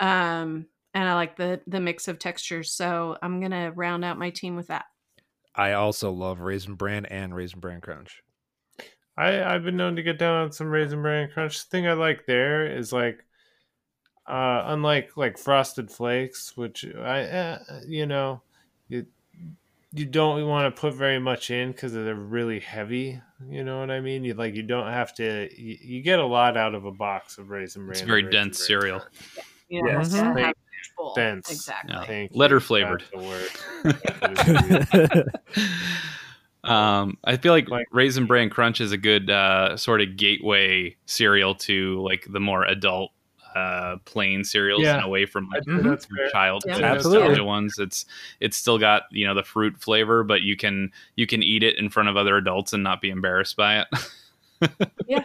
Um, 0.01 0.67
and 0.95 1.09
I 1.09 1.15
like 1.15 1.37
the 1.37 1.61
the 1.67 1.81
mix 1.81 2.09
of 2.09 2.19
textures, 2.19 2.73
so 2.73 3.17
I'm 3.23 3.41
gonna 3.41 3.73
round 3.73 4.05
out 4.05 4.19
my 4.19 4.31
team 4.31 4.57
with 4.57 4.67
that. 4.67 4.85
I 5.55 5.73
also 5.73 6.11
love 6.11 6.41
Raisin 6.41 6.75
Bran 6.75 7.07
and 7.07 7.35
Raisin 7.35 7.61
Bran 7.61 7.81
Crunch. 7.81 8.23
I 9.17 9.43
I've 9.43 9.65
been 9.65 9.77
known 9.77 9.97
to 9.97 10.03
get 10.03 10.19
down 10.19 10.43
on 10.43 10.53
some 10.53 10.69
raisin 10.69 11.03
bran 11.03 11.31
crunch. 11.31 11.63
The 11.63 11.71
thing 11.71 11.87
I 11.87 11.93
like 11.93 12.27
there 12.27 12.67
is 12.67 12.93
like, 12.93 13.25
uh, 14.27 14.63
unlike 14.67 15.17
like 15.17 15.39
frosted 15.39 15.91
flakes, 15.91 16.57
which 16.57 16.85
I 16.85 17.23
uh, 17.23 17.59
you 17.87 18.07
know, 18.07 18.43
you 18.89 19.07
you 19.95 20.07
don't 20.07 20.47
want 20.47 20.75
to 20.75 20.81
put 20.81 20.95
very 20.95 21.19
much 21.19 21.51
in 21.51 21.73
because 21.73 21.93
they're 21.93 22.15
really 22.15 22.61
heavy. 22.61 23.21
You 23.47 23.63
know 23.65 23.81
what 23.81 23.91
I 23.91 24.01
mean? 24.01 24.25
You 24.25 24.35
like 24.35 24.55
you 24.55 24.63
don't 24.63 24.87
have 24.87 25.15
to. 25.17 25.49
You, 25.57 25.77
you 25.81 26.03
get 26.03 26.19
a 26.19 26.25
lot 26.27 26.57
out 26.57 26.75
of 26.75 26.85
a 26.85 26.93
box 26.93 27.39
of 27.39 27.51
raisin 27.51 27.83
bran. 27.87 27.93
It's 27.93 28.01
very 28.01 28.23
dense 28.23 28.59
Bran 28.59 28.67
cereal. 28.67 29.01
Crunch. 29.01 29.15
You 29.69 29.83
know, 29.83 29.91
Yes. 29.99 30.11
so 30.13 30.19
I 30.19 30.21
Thank- 30.35 30.39
have 30.39 30.49
a 30.51 30.75
huge 30.75 30.93
bowl. 30.97 31.15
dense. 31.15 31.51
Exactly. 31.51 31.95
Yeah. 31.95 32.05
Thank 32.05 32.31
Letter 32.35 32.61
flavored. 32.61 33.05
That's 33.83 34.45
the 34.45 35.25
word. 35.25 35.31
um, 36.65 37.19
I 37.25 37.37
feel 37.37 37.53
like, 37.53 37.69
Like- 37.69 37.87
Raisin 37.93 38.27
Bran 38.27 38.51
Crunch 38.51 38.81
is 38.81 38.93
a 38.93 38.97
good 38.99 39.31
uh, 39.31 39.77
sort 39.77 40.01
of 40.01 40.17
gateway 40.17 40.97
cereal 41.07 41.55
to 41.57 42.01
like 42.03 42.27
the 42.31 42.41
more 42.41 42.65
adult 42.65 43.11
uh, 43.55 43.97
plain 44.05 44.45
cereals 44.45 44.83
Yeah. 44.83 44.97
and 44.97 45.05
away 45.05 45.27
from 45.27 45.49
like 45.49 45.59
I'd 45.59 45.65
say 45.65 45.73
the 45.83 45.89
that's 45.91 46.07
fair. 46.07 46.29
child 46.31 46.65
Yeah. 46.67 46.79
Nostalgia 46.79 47.45
ones. 47.45 47.75
It's 47.79 48.05
it's 48.41 48.57
still 48.57 48.79
got 48.79 49.03
you 49.11 49.27
know 49.27 49.35
the 49.35 49.43
fruit 49.45 49.77
flavor, 49.81 50.25
but 50.25 50.43
you 50.43 50.57
can 50.57 50.91
you 51.17 51.27
can 51.27 51.43
eat 51.43 51.63
it 51.63 51.79
in 51.79 51.89
front 51.91 52.09
of 52.09 52.17
other 52.17 52.37
adults 52.37 52.73
and 52.73 52.83
not 52.83 53.01
be 53.01 53.11
embarrassed 53.11 53.57
by 53.57 53.81
it. 53.81 53.89
Yeah, 55.09 55.25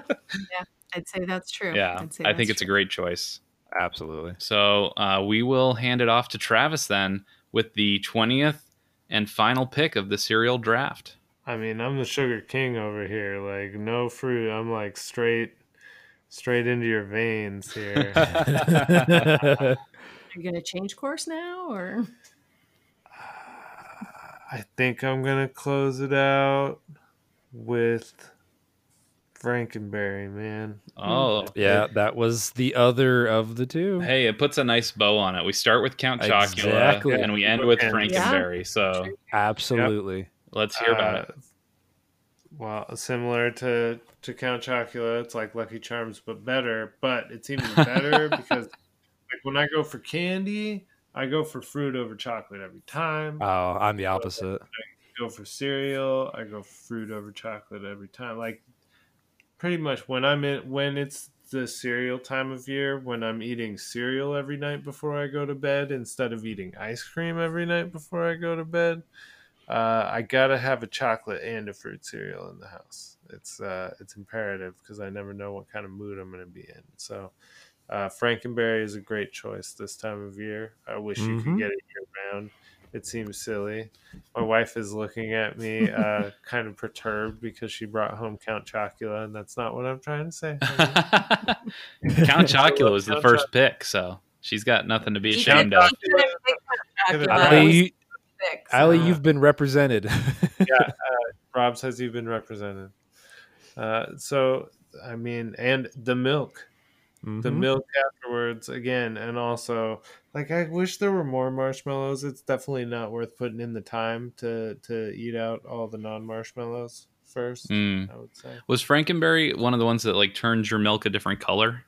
yeah. 0.52 0.64
I'd 0.96 1.08
say 1.08 1.24
that's 1.26 1.52
true. 1.52 1.74
yeah, 1.76 1.98
I'd 2.00 2.12
say 2.14 2.24
I 2.26 2.30
think 2.34 2.48
that's 2.48 2.52
it's 2.58 2.62
a 2.64 2.66
great 2.66 2.90
choice. 2.90 3.40
Absolutely. 3.80 4.34
So 4.40 4.88
uh, 4.98 5.24
we 5.28 5.44
will 5.44 5.76
hand 5.76 6.02
it 6.02 6.10
off 6.10 6.30
to 6.30 6.38
Travis 6.40 6.88
then 6.88 7.24
with 7.52 7.74
the 7.76 8.00
twentieth 8.00 8.64
and 9.10 9.30
final 9.30 9.68
pick 9.68 9.96
of 9.96 10.10
the 10.10 10.18
cereal 10.18 10.58
draft. 10.58 11.18
I 11.46 11.56
mean, 11.56 11.80
I'm 11.80 11.98
the 11.98 12.04
sugar 12.04 12.42
king 12.42 12.78
over 12.78 13.06
here. 13.08 13.40
Like 13.40 13.80
no 13.80 14.10
fruit. 14.10 14.50
I'm 14.52 14.72
like 14.72 14.98
straight, 14.98 15.54
straight 16.30 16.68
into 16.68 16.86
your 16.86 17.04
veins 17.04 17.74
here. 17.74 18.14
Are 18.16 19.78
you 20.36 20.44
gonna 20.44 20.62
change 20.62 20.96
course 20.96 21.28
now, 21.28 21.72
or 21.72 22.06
I 24.52 24.64
think 24.76 25.04
I'm 25.04 25.24
gonna 25.24 25.48
close 25.48 26.00
it 26.00 26.14
out 26.14 26.80
with 27.54 28.32
Frankenberry, 29.40 30.32
man. 30.32 30.80
Oh, 30.98 31.42
hmm. 31.42 31.48
yeah, 31.56 31.88
that 31.94 32.16
was 32.16 32.52
the 32.52 32.76
other 32.76 33.28
of 33.28 33.56
the 33.56 33.66
two. 33.66 34.00
Hey, 34.00 34.26
it 34.26 34.40
puts 34.40 34.58
a 34.58 34.64
nice 34.64 34.92
bow 34.92 35.18
on 35.18 35.36
it. 35.36 35.46
We 35.46 35.54
start 35.54 35.84
with 35.84 35.98
Count 35.98 36.22
Chocula 36.22 36.46
Exactly. 36.46 37.22
and 37.22 37.34
we 37.34 37.46
end 37.46 37.64
with 37.66 37.82
Yeah. 37.82 37.92
Frankenberry. 37.92 38.66
So 38.66 39.06
Absolutely. 39.32 40.28
let's 40.52 40.78
hear 40.78 40.94
about 40.94 41.16
uh, 41.16 41.20
it. 41.20 41.36
Well, 42.56 42.95
similar 42.95 43.52
to 43.52 44.00
to 44.22 44.34
Count 44.34 44.64
Chocula, 44.64 45.22
it's 45.22 45.36
like 45.36 45.56
Lucky 45.56 45.80
Charms, 45.80 46.22
but 46.24 46.45
better. 46.45 46.95
But 47.02 47.26
it's 47.32 47.50
even 47.50 47.70
better 47.76 48.30
because, 48.30 48.66
like, 48.66 49.43
when 49.43 49.58
I 49.58 49.68
go 49.68 49.84
for 49.84 50.00
candy, 50.00 50.88
I 51.14 51.26
go 51.26 51.43
for 51.43 51.62
fruit 51.62 51.95
over 51.95 52.16
chocolate 52.16 52.62
every 52.62 52.82
time. 52.86 53.39
Oh, 53.41 53.78
I'm 53.80 53.98
the 53.98 54.06
opposite. 54.06 54.62
I 54.62 55.20
go 55.20 55.30
for 55.30 55.45
cereal. 55.45 56.32
I 56.34 56.43
go 56.43 56.62
fruit 56.62 57.12
over 57.12 57.32
chocolate 57.32 57.84
every 57.84 58.08
time. 58.08 58.38
Like 58.38 58.62
pretty 59.58 59.78
much 59.78 60.08
when 60.08 60.24
I'm 60.24 60.43
in 60.43 60.70
when 60.70 60.98
it's 60.98 61.32
the 61.50 61.68
cereal 61.68 62.20
time 62.20 62.52
of 62.52 62.68
year, 62.68 63.00
when 63.00 63.24
I'm 63.24 63.41
eating 63.41 63.78
cereal 63.78 64.36
every 64.36 64.58
night 64.58 64.84
before 64.84 65.18
I 65.18 65.28
go 65.28 65.45
to 65.45 65.56
bed 65.56 65.91
instead 65.91 66.34
of 66.34 66.45
eating 66.45 66.74
ice 66.78 67.04
cream 67.04 67.39
every 67.39 67.66
night 67.66 67.91
before 67.91 68.30
I 68.30 68.36
go 68.36 68.56
to 68.56 68.66
bed, 68.66 69.04
uh, 69.68 70.09
I 70.11 70.22
gotta 70.22 70.57
have 70.57 70.84
a 70.84 70.88
chocolate 70.88 71.43
and 71.43 71.70
a 71.70 71.74
fruit 71.74 72.05
cereal 72.05 72.49
in 72.49 72.59
the 72.59 72.68
house. 72.68 73.18
It's 73.30 73.59
uh, 73.59 73.93
it's 73.99 74.15
imperative 74.15 74.76
because 74.82 74.99
I 74.99 75.09
never 75.09 75.34
know 75.34 75.53
what 75.53 75.70
kind 75.72 75.86
of 75.86 75.91
mood 75.91 76.20
I'm 76.20 76.32
gonna 76.32 76.45
be 76.45 76.61
in. 76.61 76.84
So. 76.97 77.32
Uh, 77.89 78.09
Frankenberry 78.09 78.84
is 78.84 78.95
a 78.95 78.99
great 78.99 79.32
choice 79.32 79.72
this 79.72 79.95
time 79.95 80.22
of 80.22 80.38
year. 80.38 80.74
I 80.86 80.97
wish 80.97 81.20
you 81.20 81.38
could 81.38 81.45
Mhm. 81.53 81.57
get 81.57 81.72
it 81.72 81.80
year 81.95 82.34
round. 82.34 82.49
It 82.91 83.05
seems 83.05 83.38
silly. 83.38 83.91
My 84.36 84.41
wife 84.41 84.76
is 84.76 84.91
looking 84.91 85.34
at 85.34 85.57
me, 85.57 85.89
uh, 85.89 86.32
kind 86.43 86.68
of 86.68 86.76
perturbed 86.76 87.39
because 87.39 87.72
she 87.72 87.86
brought 87.86 88.15
home 88.15 88.38
Count 88.45 88.65
Chocula, 88.65 89.24
and 89.24 89.34
that's 89.34 89.55
not 89.55 89.74
what 89.74 89.86
I'm 89.86 90.01
trying 90.01 90.26
to 90.26 90.32
say. 90.34 90.57
Count 92.26 92.49
Chocula 92.49 92.91
was 92.91 93.05
the 93.05 93.13
Count 93.13 93.24
first 93.24 93.53
pick, 93.53 93.86
so 93.86 94.20
she's 94.41 94.65
got 94.65 94.86
nothing 94.86 95.13
to 95.13 95.22
be 95.22 95.30
ashamed 95.30 95.73
of. 95.73 95.89
You 98.41 98.49
could've 98.49 98.51
picked 98.51 98.69
Could've- 98.69 98.77
Chocula. 98.77 98.84
Ali, 98.84 98.97
you, 98.97 99.03
six, 99.03 99.03
Ali, 99.03 99.03
so- 99.03 99.05
you've 99.07 99.23
been 99.23 99.39
represented. 99.39 100.03
yeah, 100.59 100.76
uh, 100.80 101.31
Rob 101.55 101.77
says 101.77 101.99
you've 101.99 102.14
been 102.14 102.27
represented. 102.30 102.91
Uh, 103.76 104.05
so, 104.18 104.69
I 105.05 105.15
mean, 105.15 105.55
and 105.57 105.88
the 105.95 106.15
milk, 106.15 106.68
the 107.23 107.49
Mhm. 107.49 107.57
milk 107.57 107.85
afterwards 108.05 108.69
again, 108.69 109.18
and 109.18 109.38
also 109.38 110.01
like 110.34 110.51
I 110.51 110.64
wish 110.69 110.97
there 110.97 111.11
were 111.11 111.23
more 111.23 111.49
marshmallows. 111.51 112.23
It's 112.23 112.41
definitely 112.41 112.85
not 112.85 113.11
worth 113.11 113.35
putting 113.38 113.59
in 113.59 113.73
the 113.73 113.81
time 113.81 114.34
to 114.38 114.76
to 114.84 115.11
eat 115.14 115.35
out 115.35 115.65
all 115.65 115.88
the 115.88 115.97
non 115.97 116.26
marshmallows 116.26 117.07
first. 117.26 117.69
Mm. 117.69 118.09
I 118.14 118.18
would 118.18 118.35
say. 118.35 118.49
Was 118.68 118.84
Frankenberry 118.84 119.57
one 119.57 119.73
of 119.73 119.80
the 119.80 119.85
ones 119.85 120.03
that 120.03 120.15
like 120.15 120.35
turns 120.35 120.69
your 120.72 120.80
milk 120.80 121.05
a 121.05 121.09
different 121.09 121.39
color? 121.39 121.84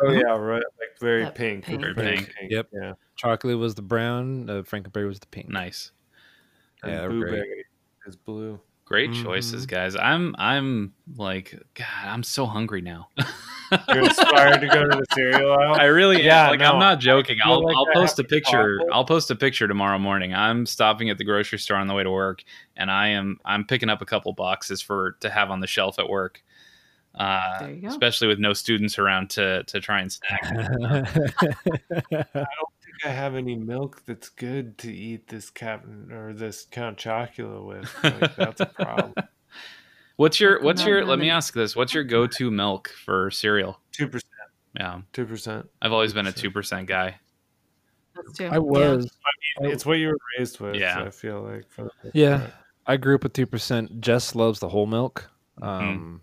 Oh 0.00 0.12
yeah, 0.12 0.36
right. 0.36 0.62
Like 0.78 0.98
very 1.00 1.24
That 1.24 1.34
pink. 1.34 1.64
pink. 1.64 1.80
Very 1.80 1.94
pink. 1.94 2.34
Yep. 2.50 2.68
Yeah. 2.72 2.92
Chocolate 3.16 3.58
was 3.58 3.74
the 3.74 3.82
brown. 3.82 4.48
Uh, 4.50 4.62
Frankenberry 4.62 5.06
was 5.06 5.20
the 5.20 5.26
pink. 5.26 5.48
Nice. 5.48 5.92
And 6.82 6.92
Yeah, 6.92 7.00
they 7.02 7.06
great. 7.08 7.20
blueberry 7.20 7.64
is 8.06 8.16
blue. 8.16 8.60
Great 8.84 9.10
Mhm. 9.10 9.22
choices, 9.24 9.66
guys. 9.66 9.96
I'm 9.96 10.34
I'm 10.38 10.92
like 11.16 11.54
God, 11.74 11.86
I'm 12.04 12.22
so 12.22 12.46
hungry 12.46 12.82
now. 12.82 13.08
You're 13.88 14.04
inspired 14.04 14.60
to 14.60 14.68
go 14.68 14.84
to 14.84 14.96
the 14.96 15.06
cereal 15.12 15.50
aisle. 15.60 15.74
I 15.74 15.86
really 15.86 16.22
Yeah, 16.22 16.44
am. 16.44 16.50
Like 16.50 16.60
no, 16.60 16.74
I'm 16.74 16.78
not 16.78 17.00
joking. 17.00 17.38
I'll 17.42 17.64
like 17.64 17.76
I'll 17.76 17.86
post 17.92 18.20
a 18.20 18.24
picture. 18.24 18.80
I'll 18.92 19.04
post 19.04 19.28
a 19.32 19.34
picture 19.34 19.66
tomorrow 19.66 19.98
morning. 19.98 20.32
I'm 20.34 20.66
stopping 20.66 21.10
at 21.10 21.18
the 21.18 21.24
grocery 21.24 21.58
store 21.58 21.78
on 21.78 21.88
the 21.88 21.94
way 21.94 22.04
to 22.04 22.10
work, 22.12 22.44
and 22.76 22.88
I 22.90 23.08
am 23.08 23.38
I'm 23.44 23.64
picking 23.64 23.88
up 23.88 24.02
a 24.02 24.06
couple 24.06 24.32
boxes 24.34 24.80
for 24.82 25.16
to 25.20 25.30
have 25.30 25.50
on 25.50 25.58
the 25.58 25.66
shelf 25.66 25.98
at 25.98 26.08
work. 26.08 26.44
Uh, 27.16 27.58
There 27.60 27.70
you 27.72 27.80
go. 27.82 27.88
especially 27.88 28.28
with 28.28 28.38
no 28.38 28.52
students 28.52 28.98
around 28.98 29.30
to 29.30 29.62
to 29.64 29.80
try 29.80 30.00
and 30.00 30.12
snack. 30.12 30.40
I 30.44 31.64
don't 32.10 32.72
think 32.82 33.04
I 33.04 33.08
have 33.08 33.34
any 33.34 33.56
milk 33.56 34.02
that's 34.06 34.28
good 34.28 34.78
to 34.78 34.92
eat 34.92 35.28
this 35.28 35.50
Captain 35.50 36.10
or 36.12 36.32
this 36.32 36.66
Count 36.70 36.98
Chocula 36.98 37.64
with. 37.64 37.94
Like, 38.04 38.36
that's 38.36 38.60
a 38.60 38.66
problem. 38.66 39.14
What's 40.16 40.40
your 40.40 40.62
what's 40.62 40.82
your 40.82 41.04
let 41.04 41.18
me 41.18 41.28
ask 41.28 41.52
this. 41.52 41.76
What's 41.76 41.92
your 41.92 42.02
go-to 42.02 42.50
milk 42.50 42.88
for 43.04 43.30
cereal? 43.30 43.78
Two 43.92 44.08
percent. 44.08 44.32
Yeah. 44.74 45.00
Two 45.12 45.26
percent. 45.26 45.68
I've 45.82 45.92
always 45.92 46.14
been 46.14 46.26
a 46.26 46.32
2% 46.32 46.86
guy. 46.86 47.16
That's. 48.14 48.40
I 48.40 48.58
was. 48.58 49.10
I- 49.60 49.66
It's 49.66 49.84
what 49.84 49.98
you 49.98 50.08
were 50.08 50.16
raised 50.38 50.58
with. 50.58 50.76
Yeah. 50.76 51.02
I 51.02 51.10
feel 51.10 51.42
like. 51.42 51.68
For 51.68 51.90
Yeah, 52.14 52.38
part. 52.38 52.50
I 52.86 52.96
grew 52.96 53.14
up 53.16 53.24
with 53.24 53.34
two 53.34 53.44
percent. 53.46 54.00
Jess 54.00 54.34
loves 54.34 54.58
the 54.58 54.70
whole 54.70 54.86
milk, 54.86 55.28
Mm-hmm. 55.60 56.16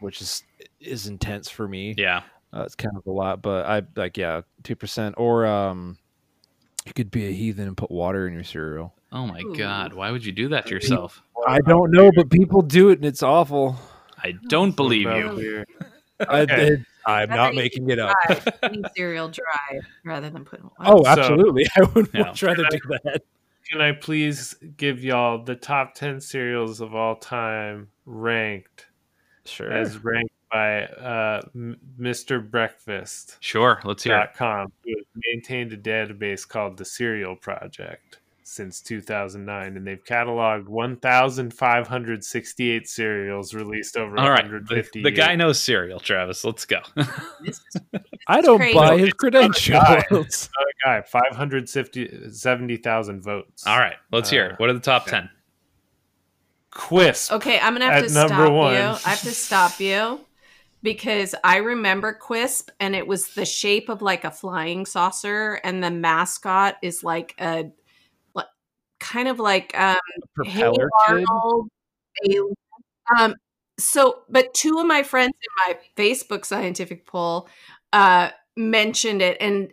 Which 0.00 0.20
is 0.20 0.42
is 0.80 1.06
intense 1.06 1.48
for 1.50 1.66
me. 1.68 1.94
Yeah. 1.96 2.22
Uh, 2.52 2.62
it's 2.62 2.74
kind 2.74 2.96
of 2.96 3.06
a 3.06 3.10
lot, 3.10 3.42
but 3.42 3.66
I 3.66 3.82
like 3.96 4.16
yeah, 4.16 4.42
two 4.62 4.76
percent. 4.76 5.16
Or 5.18 5.44
um, 5.46 5.98
you 6.86 6.92
could 6.92 7.10
be 7.10 7.26
a 7.26 7.30
heathen 7.32 7.66
and 7.66 7.76
put 7.76 7.90
water 7.90 8.26
in 8.26 8.34
your 8.34 8.44
cereal. 8.44 8.94
Oh 9.12 9.26
my 9.26 9.40
Ooh. 9.40 9.56
god, 9.56 9.92
why 9.92 10.10
would 10.10 10.24
you 10.24 10.32
do 10.32 10.48
that 10.48 10.66
to 10.66 10.72
yourself? 10.74 11.22
I 11.46 11.60
don't 11.60 11.90
know, 11.90 12.10
but 12.14 12.30
people 12.30 12.62
do 12.62 12.90
it, 12.90 12.98
and 12.98 13.04
it's 13.04 13.22
awful. 13.22 13.76
I 14.22 14.32
don't 14.48 14.68
What 14.70 14.76
believe 14.76 15.02
you. 15.02 15.32
beer? 15.36 15.66
I, 16.28 16.40
okay. 16.40 16.76
I, 17.06 17.22
am 17.24 17.28
not 17.28 17.54
making 17.54 17.90
it 17.90 17.98
up. 17.98 18.16
dry, 18.26 18.70
eat 18.72 18.84
cereal 18.96 19.28
dry 19.28 19.80
rather 20.04 20.30
than 20.30 20.44
putting. 20.44 20.70
Oh, 20.80 21.02
So- 21.02 21.08
absolutely. 21.08 21.66
I 21.76 21.82
would 21.94 22.08
Yeah. 22.14 22.22
much 22.22 22.42
rather 22.42 22.64
do 22.70 22.78
that. 23.04 23.22
Can 23.70 23.80
I 23.80 23.92
please 23.92 24.54
give 24.76 25.02
y'all 25.04 25.42
the 25.42 25.56
top 25.56 25.94
ten 25.94 26.20
cereals 26.20 26.80
of 26.80 26.94
all 26.94 27.16
time 27.16 27.88
ranked 28.06 28.86
Sure. 29.48 29.72
as 29.72 30.02
ranked 30.04 30.32
by 30.52 30.84
uh, 30.84 31.40
Mr. 32.00 32.48
Breakfast. 32.48 33.36
Sure, 33.40 33.80
let's 33.84 34.04
hear 34.04 34.14
it. 34.14 34.18
dot 34.18 34.34
com 34.34 34.70
who 34.84 34.90
has 34.96 35.04
maintained 35.32 35.72
a 35.72 35.76
database 35.76 36.46
called 36.48 36.76
the 36.76 36.84
Cereal 36.84 37.34
Project 37.36 38.18
since 38.44 38.80
2009, 38.80 39.76
and 39.76 39.84
they've 39.84 40.04
cataloged 40.04 40.68
1,568 40.68 42.88
cereals 42.88 43.52
released 43.54 43.96
over 43.96 44.16
All 44.18 44.30
right. 44.30 44.44
The, 44.44 44.50
150 44.52 45.02
the 45.02 45.10
guy 45.10 45.30
years. 45.30 45.38
knows 45.38 45.60
cereal, 45.60 45.98
Travis. 45.98 46.44
Let's 46.44 46.64
go. 46.64 46.78
This 47.44 47.60
is- 47.74 47.80
I 48.28 48.40
don't 48.40 48.58
crazy. 48.58 48.74
buy 48.78 48.98
his 48.98 49.10
guy. 49.12 49.16
credentials. 49.18 50.48
Another 50.56 50.72
guy, 50.84 51.02
570,000 51.02 53.20
votes. 53.22 53.66
All 53.66 53.78
right, 53.78 53.96
let's 54.12 54.30
hear 54.30 54.44
Uh, 54.44 54.48
it. 54.54 54.60
What 54.60 54.70
are 54.70 54.74
the 54.74 54.78
top 54.80 55.06
10? 55.06 55.28
Quisp. 56.76 57.32
Okay, 57.32 57.58
I'm 57.58 57.72
gonna 57.72 57.90
have 57.90 58.02
to 58.02 58.10
stop 58.10 58.52
one. 58.52 58.74
you. 58.74 58.78
I 58.78 59.08
have 59.08 59.22
to 59.22 59.32
stop 59.32 59.80
you 59.80 60.20
because 60.82 61.34
I 61.42 61.56
remember 61.56 62.18
Quisp, 62.20 62.68
and 62.78 62.94
it 62.94 63.06
was 63.06 63.28
the 63.28 63.46
shape 63.46 63.88
of 63.88 64.02
like 64.02 64.24
a 64.24 64.30
flying 64.30 64.84
saucer, 64.84 65.54
and 65.64 65.82
the 65.82 65.90
mascot 65.90 66.76
is 66.82 67.02
like 67.02 67.34
a, 67.40 67.70
like, 68.34 68.46
kind 69.00 69.26
of 69.26 69.40
like 69.40 69.76
um, 69.78 69.96
Hey 70.44 70.62
Propeller. 70.62 70.90
Arnold. 71.08 71.68
Um, 73.18 73.34
so, 73.78 74.22
but 74.28 74.52
two 74.52 74.78
of 74.78 74.86
my 74.86 75.02
friends 75.02 75.32
in 75.32 75.74
my 75.74 75.78
Facebook 75.96 76.44
scientific 76.44 77.06
poll 77.06 77.48
uh, 77.92 78.30
mentioned 78.56 79.22
it, 79.22 79.38
and 79.40 79.72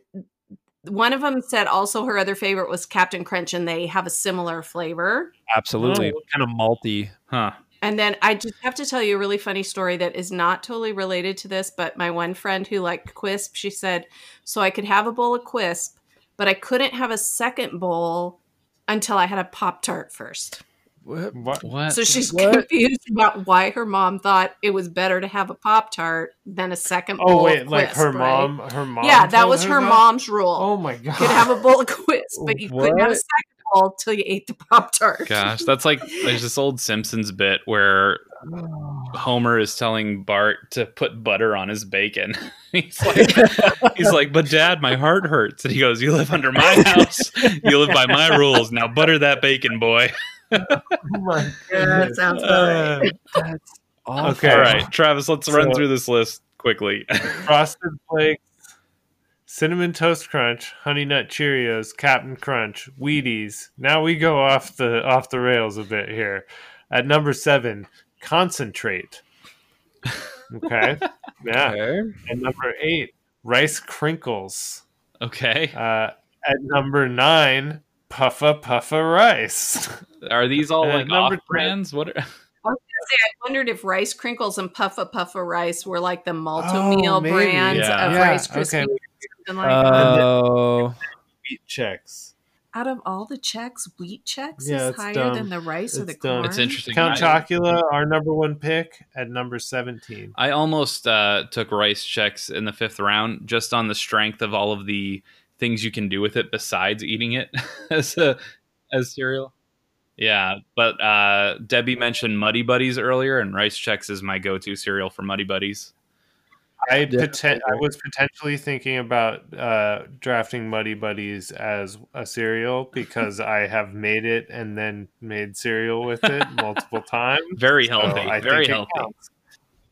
one 0.88 1.14
of 1.14 1.22
them 1.22 1.42
said 1.42 1.68
also 1.68 2.06
her 2.06 2.18
other 2.18 2.36
favorite 2.36 2.70
was 2.70 2.86
Cap'n 2.86 3.24
Crunch, 3.24 3.54
and 3.54 3.68
they 3.68 3.88
have 3.88 4.06
a 4.06 4.12
similar 4.12 4.62
flavor. 4.62 5.34
Absolutely. 5.56 6.12
Oh. 6.12 6.22
Kind 6.32 6.44
of 6.44 6.50
malty. 6.50 7.10
Huh. 7.26 7.52
And 7.82 8.00
then 8.00 8.16
I 8.22 8.36
just 8.36 8.56
have 8.62 8.76
to 8.76 8.86
tell 8.86 9.04
you 9.04 9.18
a 9.18 9.20
really 9.20 9.38
funny 9.38 9.64
story 9.64 9.98
that 9.98 10.16
is 10.16 10.32
not 10.32 10.64
totally 10.64 10.94
related 10.94 11.36
to 11.38 11.50
this, 11.50 11.70
but 11.70 11.98
my 11.98 12.12
one 12.12 12.34
friend 12.34 12.66
who 12.66 12.80
liked 12.80 13.14
Quisp, 13.14 13.52
she 13.56 13.70
said, 13.70 14.06
so 14.46 14.62
I 14.62 14.70
could 14.70 14.86
have 14.86 15.06
a 15.06 15.12
bowl 15.12 15.36
of 15.36 15.44
Quisp, 15.44 15.96
but 16.38 16.48
I 16.48 16.54
couldn't 16.54 16.94
have 16.94 17.12
a 17.12 17.18
second 17.18 17.80
bowl 17.80 18.40
until 18.88 19.18
I 19.18 19.26
had 19.26 19.40
a 19.40 19.44
Pop 19.44 19.82
Tart 19.82 20.14
first. 20.14 20.62
What? 21.04 21.36
What? 21.36 21.64
What? 21.64 21.94
So 21.94 22.04
she's 22.04 22.32
What? 22.32 22.54
confused 22.54 23.10
about 23.12 23.46
why 23.46 23.72
her 23.72 23.86
mom 23.86 24.20
thought 24.20 24.56
it 24.62 24.72
was 24.72 24.88
better 24.88 25.20
to 25.20 25.28
have 25.28 25.50
a 25.50 25.54
Pop 25.54 25.92
Tart 25.92 26.32
than 26.46 26.72
a 26.72 26.76
second 26.76 27.20
oh, 27.22 27.28
bowl. 27.28 27.40
Oh, 27.42 27.44
wait, 27.44 27.62
of 27.64 27.68
like 27.68 27.90
her 27.90 28.12
right? 28.12 28.18
mom? 28.18 28.60
Her 28.72 28.86
mom? 28.86 29.06
Yeah, 29.06 29.28
that 29.28 29.48
was 29.48 29.64
her 29.66 29.82
that? 29.82 29.90
mom's 29.90 30.30
rule. 30.30 30.56
Oh 30.58 30.78
my 30.78 30.96
god. 30.96 31.06
you 31.06 31.12
could 31.12 31.30
have 31.30 31.50
a 31.50 31.56
bowl 31.58 31.82
of 31.82 31.88
Quisp, 31.88 32.46
but 32.46 32.60
you 32.60 32.70
couldn't 32.70 33.00
have 33.00 33.08
a 33.08 33.12
What? 33.12 33.18
second 33.18 33.54
bowl 33.74 33.96
till 34.00 34.14
you 34.14 34.24
ate 34.26 34.48
the 34.48 34.54
Pop 34.54 34.94
Tart. 34.94 35.28
Gosh, 35.28 35.64
that's 35.64 35.84
like 35.84 36.00
there's 36.24 36.42
this 36.42 36.58
old 36.58 36.80
Simpsons 36.80 37.32
bit 37.34 37.62
where 37.66 38.20
Homer 39.14 39.60
is 39.60 39.76
telling 39.76 40.24
Bart 40.24 40.72
to 40.72 40.86
put 40.86 41.22
butter 41.24 41.56
on 41.56 41.68
his 41.68 41.84
bacon. 41.84 42.34
he's 42.72 43.06
like, 43.06 43.98
he's 43.98 44.12
like, 44.12 44.32
but 44.32 44.50
Dad, 44.50 44.82
my 44.82 44.96
heart 44.96 45.26
hurts. 45.26 45.66
And 45.66 45.74
he 45.74 45.80
goes, 45.80 46.02
"You 46.02 46.14
live 46.14 46.32
under 46.32 46.52
my 46.52 46.82
house. 46.86 47.32
You 47.64 47.80
live 47.80 47.90
by 47.90 48.06
my 48.06 48.36
rules. 48.38 48.72
Now 48.72 48.88
butter 48.88 49.20
that 49.20 49.42
bacon, 49.42 49.80
boy." 49.80 50.12
Oh 50.54 51.20
my 51.20 51.42
Yeah, 51.72 51.86
that 51.86 52.16
sounds 52.16 52.44
about 52.44 53.02
right. 53.02 53.12
That's 53.36 53.80
awful. 54.06 54.32
Okay. 54.32 54.52
All 54.54 54.60
right, 54.60 54.92
Travis, 54.92 55.28
let's 55.30 55.50
run 55.52 55.74
through 55.74 55.88
this 55.90 56.08
list 56.08 56.42
quickly. 56.58 57.06
Frosted 57.46 57.92
Flakes, 58.10 58.44
Cinnamon 59.46 59.94
Toast 59.94 60.30
Crunch, 60.30 60.72
Honey 60.84 61.06
Nut 61.06 61.28
Cheerios, 61.30 61.96
Cap'n 61.96 62.36
Crunch, 62.36 62.90
Wheaties. 63.00 63.70
Now 63.78 64.02
we 64.02 64.16
go 64.16 64.40
off 64.40 64.76
the 64.78 65.04
off 65.04 65.30
the 65.30 65.40
rails 65.40 65.78
a 65.78 65.84
bit 65.84 66.10
here. 66.10 66.46
At 66.92 67.08
number 67.08 67.34
seven, 67.34 67.88
Concentrate. 68.22 69.22
Okay, 70.56 70.98
yeah. 71.46 71.72
Okay. 71.72 72.12
At 72.30 72.38
number 72.38 72.74
eight, 72.82 73.16
Rice 73.44 73.80
Krinkles. 73.80 74.84
okay, 75.22 75.72
Uh, 75.76 76.12
at 76.46 76.58
number 76.62 77.08
nine, 77.10 77.82
Puffa 78.14 78.61
Puffa 78.61 79.14
Rice. 79.14 79.90
are 80.30 80.48
these 80.48 80.69
all 80.72 80.88
like 80.88 81.07
number 81.07 81.40
brands? 81.48 81.91
What? 81.94 82.10
Are... 82.10 82.14
I 82.65 82.69
was 82.69 82.77
gonna 82.77 83.07
say, 83.10 83.15
I 83.26 83.30
wondered 83.44 83.69
if 83.69 83.84
Rice 83.84 84.14
Krinkles 84.14 84.57
and 84.57 84.73
Puffa 84.73 85.11
Puffa 85.11 85.45
Rice 85.45 85.85
were 85.85 85.99
like 85.99 86.23
the 86.26 86.34
multi 86.34 86.69
Oh, 86.72 86.95
meal 86.95 87.19
maybe. 87.22 87.34
brands 87.34 87.80
Yeah. 87.80 88.06
of 88.07 88.14
Yeah, 88.14 88.19
Rice 88.30 88.48
Krispies. 88.48 88.68
okay. 88.85 88.85
Like 89.49 89.56
that. 89.68 90.19
Oh, 90.22 90.95
Wheat 91.49 91.61
Chex. 91.68 92.30
Out 92.76 92.88
of 92.88 92.99
all 93.06 93.26
the 93.26 93.38
Chex, 93.38 93.88
Wheat 93.99 94.26
Chex 94.26 94.68
Yeah, 94.68 94.90
is 94.90 94.95
higher 94.95 95.14
dumb. 95.14 95.34
than 95.35 95.49
the 95.49 95.60
rice 95.60 95.95
or 95.99 96.06
the 96.06 96.14
dumb. 96.14 96.19
corn. 96.41 96.45
It's 96.45 96.57
interesting. 96.57 96.95
Count 96.95 97.22
I- 97.22 97.41
Chocula, 97.41 97.84
our 97.91 98.06
number 98.06 98.34
one 98.34 98.56
pick, 98.56 99.03
at 99.15 99.30
number 99.30 99.60
seventeen. 99.60 100.34
I 100.38 100.52
almost 100.52 101.06
uh, 101.07 101.44
took 101.52 101.72
Rice 101.72 102.03
Chex 102.06 102.49
in 102.49 102.65
the 102.65 102.73
fifth 102.73 102.99
round 102.99 103.41
just 103.45 103.73
on 103.73 103.90
the 103.90 103.95
strength 103.95 104.41
of 104.41 104.53
all 104.53 104.72
of 104.72 104.85
the 104.85 105.22
things 105.60 105.84
you 105.84 105.92
can 105.92 106.10
do 106.10 106.22
with 106.22 106.36
it 106.38 106.52
besides 106.52 107.04
eating 107.04 107.34
it 107.34 107.50
as 107.92 108.18
a 108.18 108.38
as 108.92 109.12
cereal. 109.12 109.54
Yeah, 110.16 110.58
but 110.76 111.02
uh, 111.02 111.58
Debbie 111.66 111.96
mentioned 111.96 112.38
Muddy 112.40 112.62
Buddies 112.62 113.00
earlier, 113.00 113.40
and 113.40 113.54
Rice 113.56 113.76
Chex 113.78 114.10
is 114.12 114.22
my 114.22 114.38
go-to 114.38 114.76
cereal 114.76 115.10
for 115.10 115.24
Muddy 115.24 115.44
Buddies. 115.44 115.94
I 116.90 116.98
Yeah. 117.00 117.06
poten- 117.22 117.62
I 117.68 117.76
was 117.80 117.98
potentially 117.98 118.58
thinking 118.58 118.98
about 118.98 119.52
uh, 119.58 120.04
drafting 120.20 120.70
Muddy 120.70 120.94
Buddies 120.94 121.50
as 121.52 121.98
a 122.14 122.26
cereal 122.26 122.84
because 122.94 123.40
I 123.40 123.66
have 123.68 123.94
made 123.94 124.26
it 124.26 124.48
and 124.50 124.78
then 124.78 125.08
made 125.22 125.58
cereal 125.58 126.04
with 126.06 126.24
it 126.24 126.46
multiple 126.62 127.02
times. 127.02 127.42
Very 127.56 127.88
So 127.88 128.00
healthy, 128.00 128.20
I 128.20 128.40
very 128.40 128.68
think 128.68 128.88
it 128.88 128.88
healthy. 128.96 129.14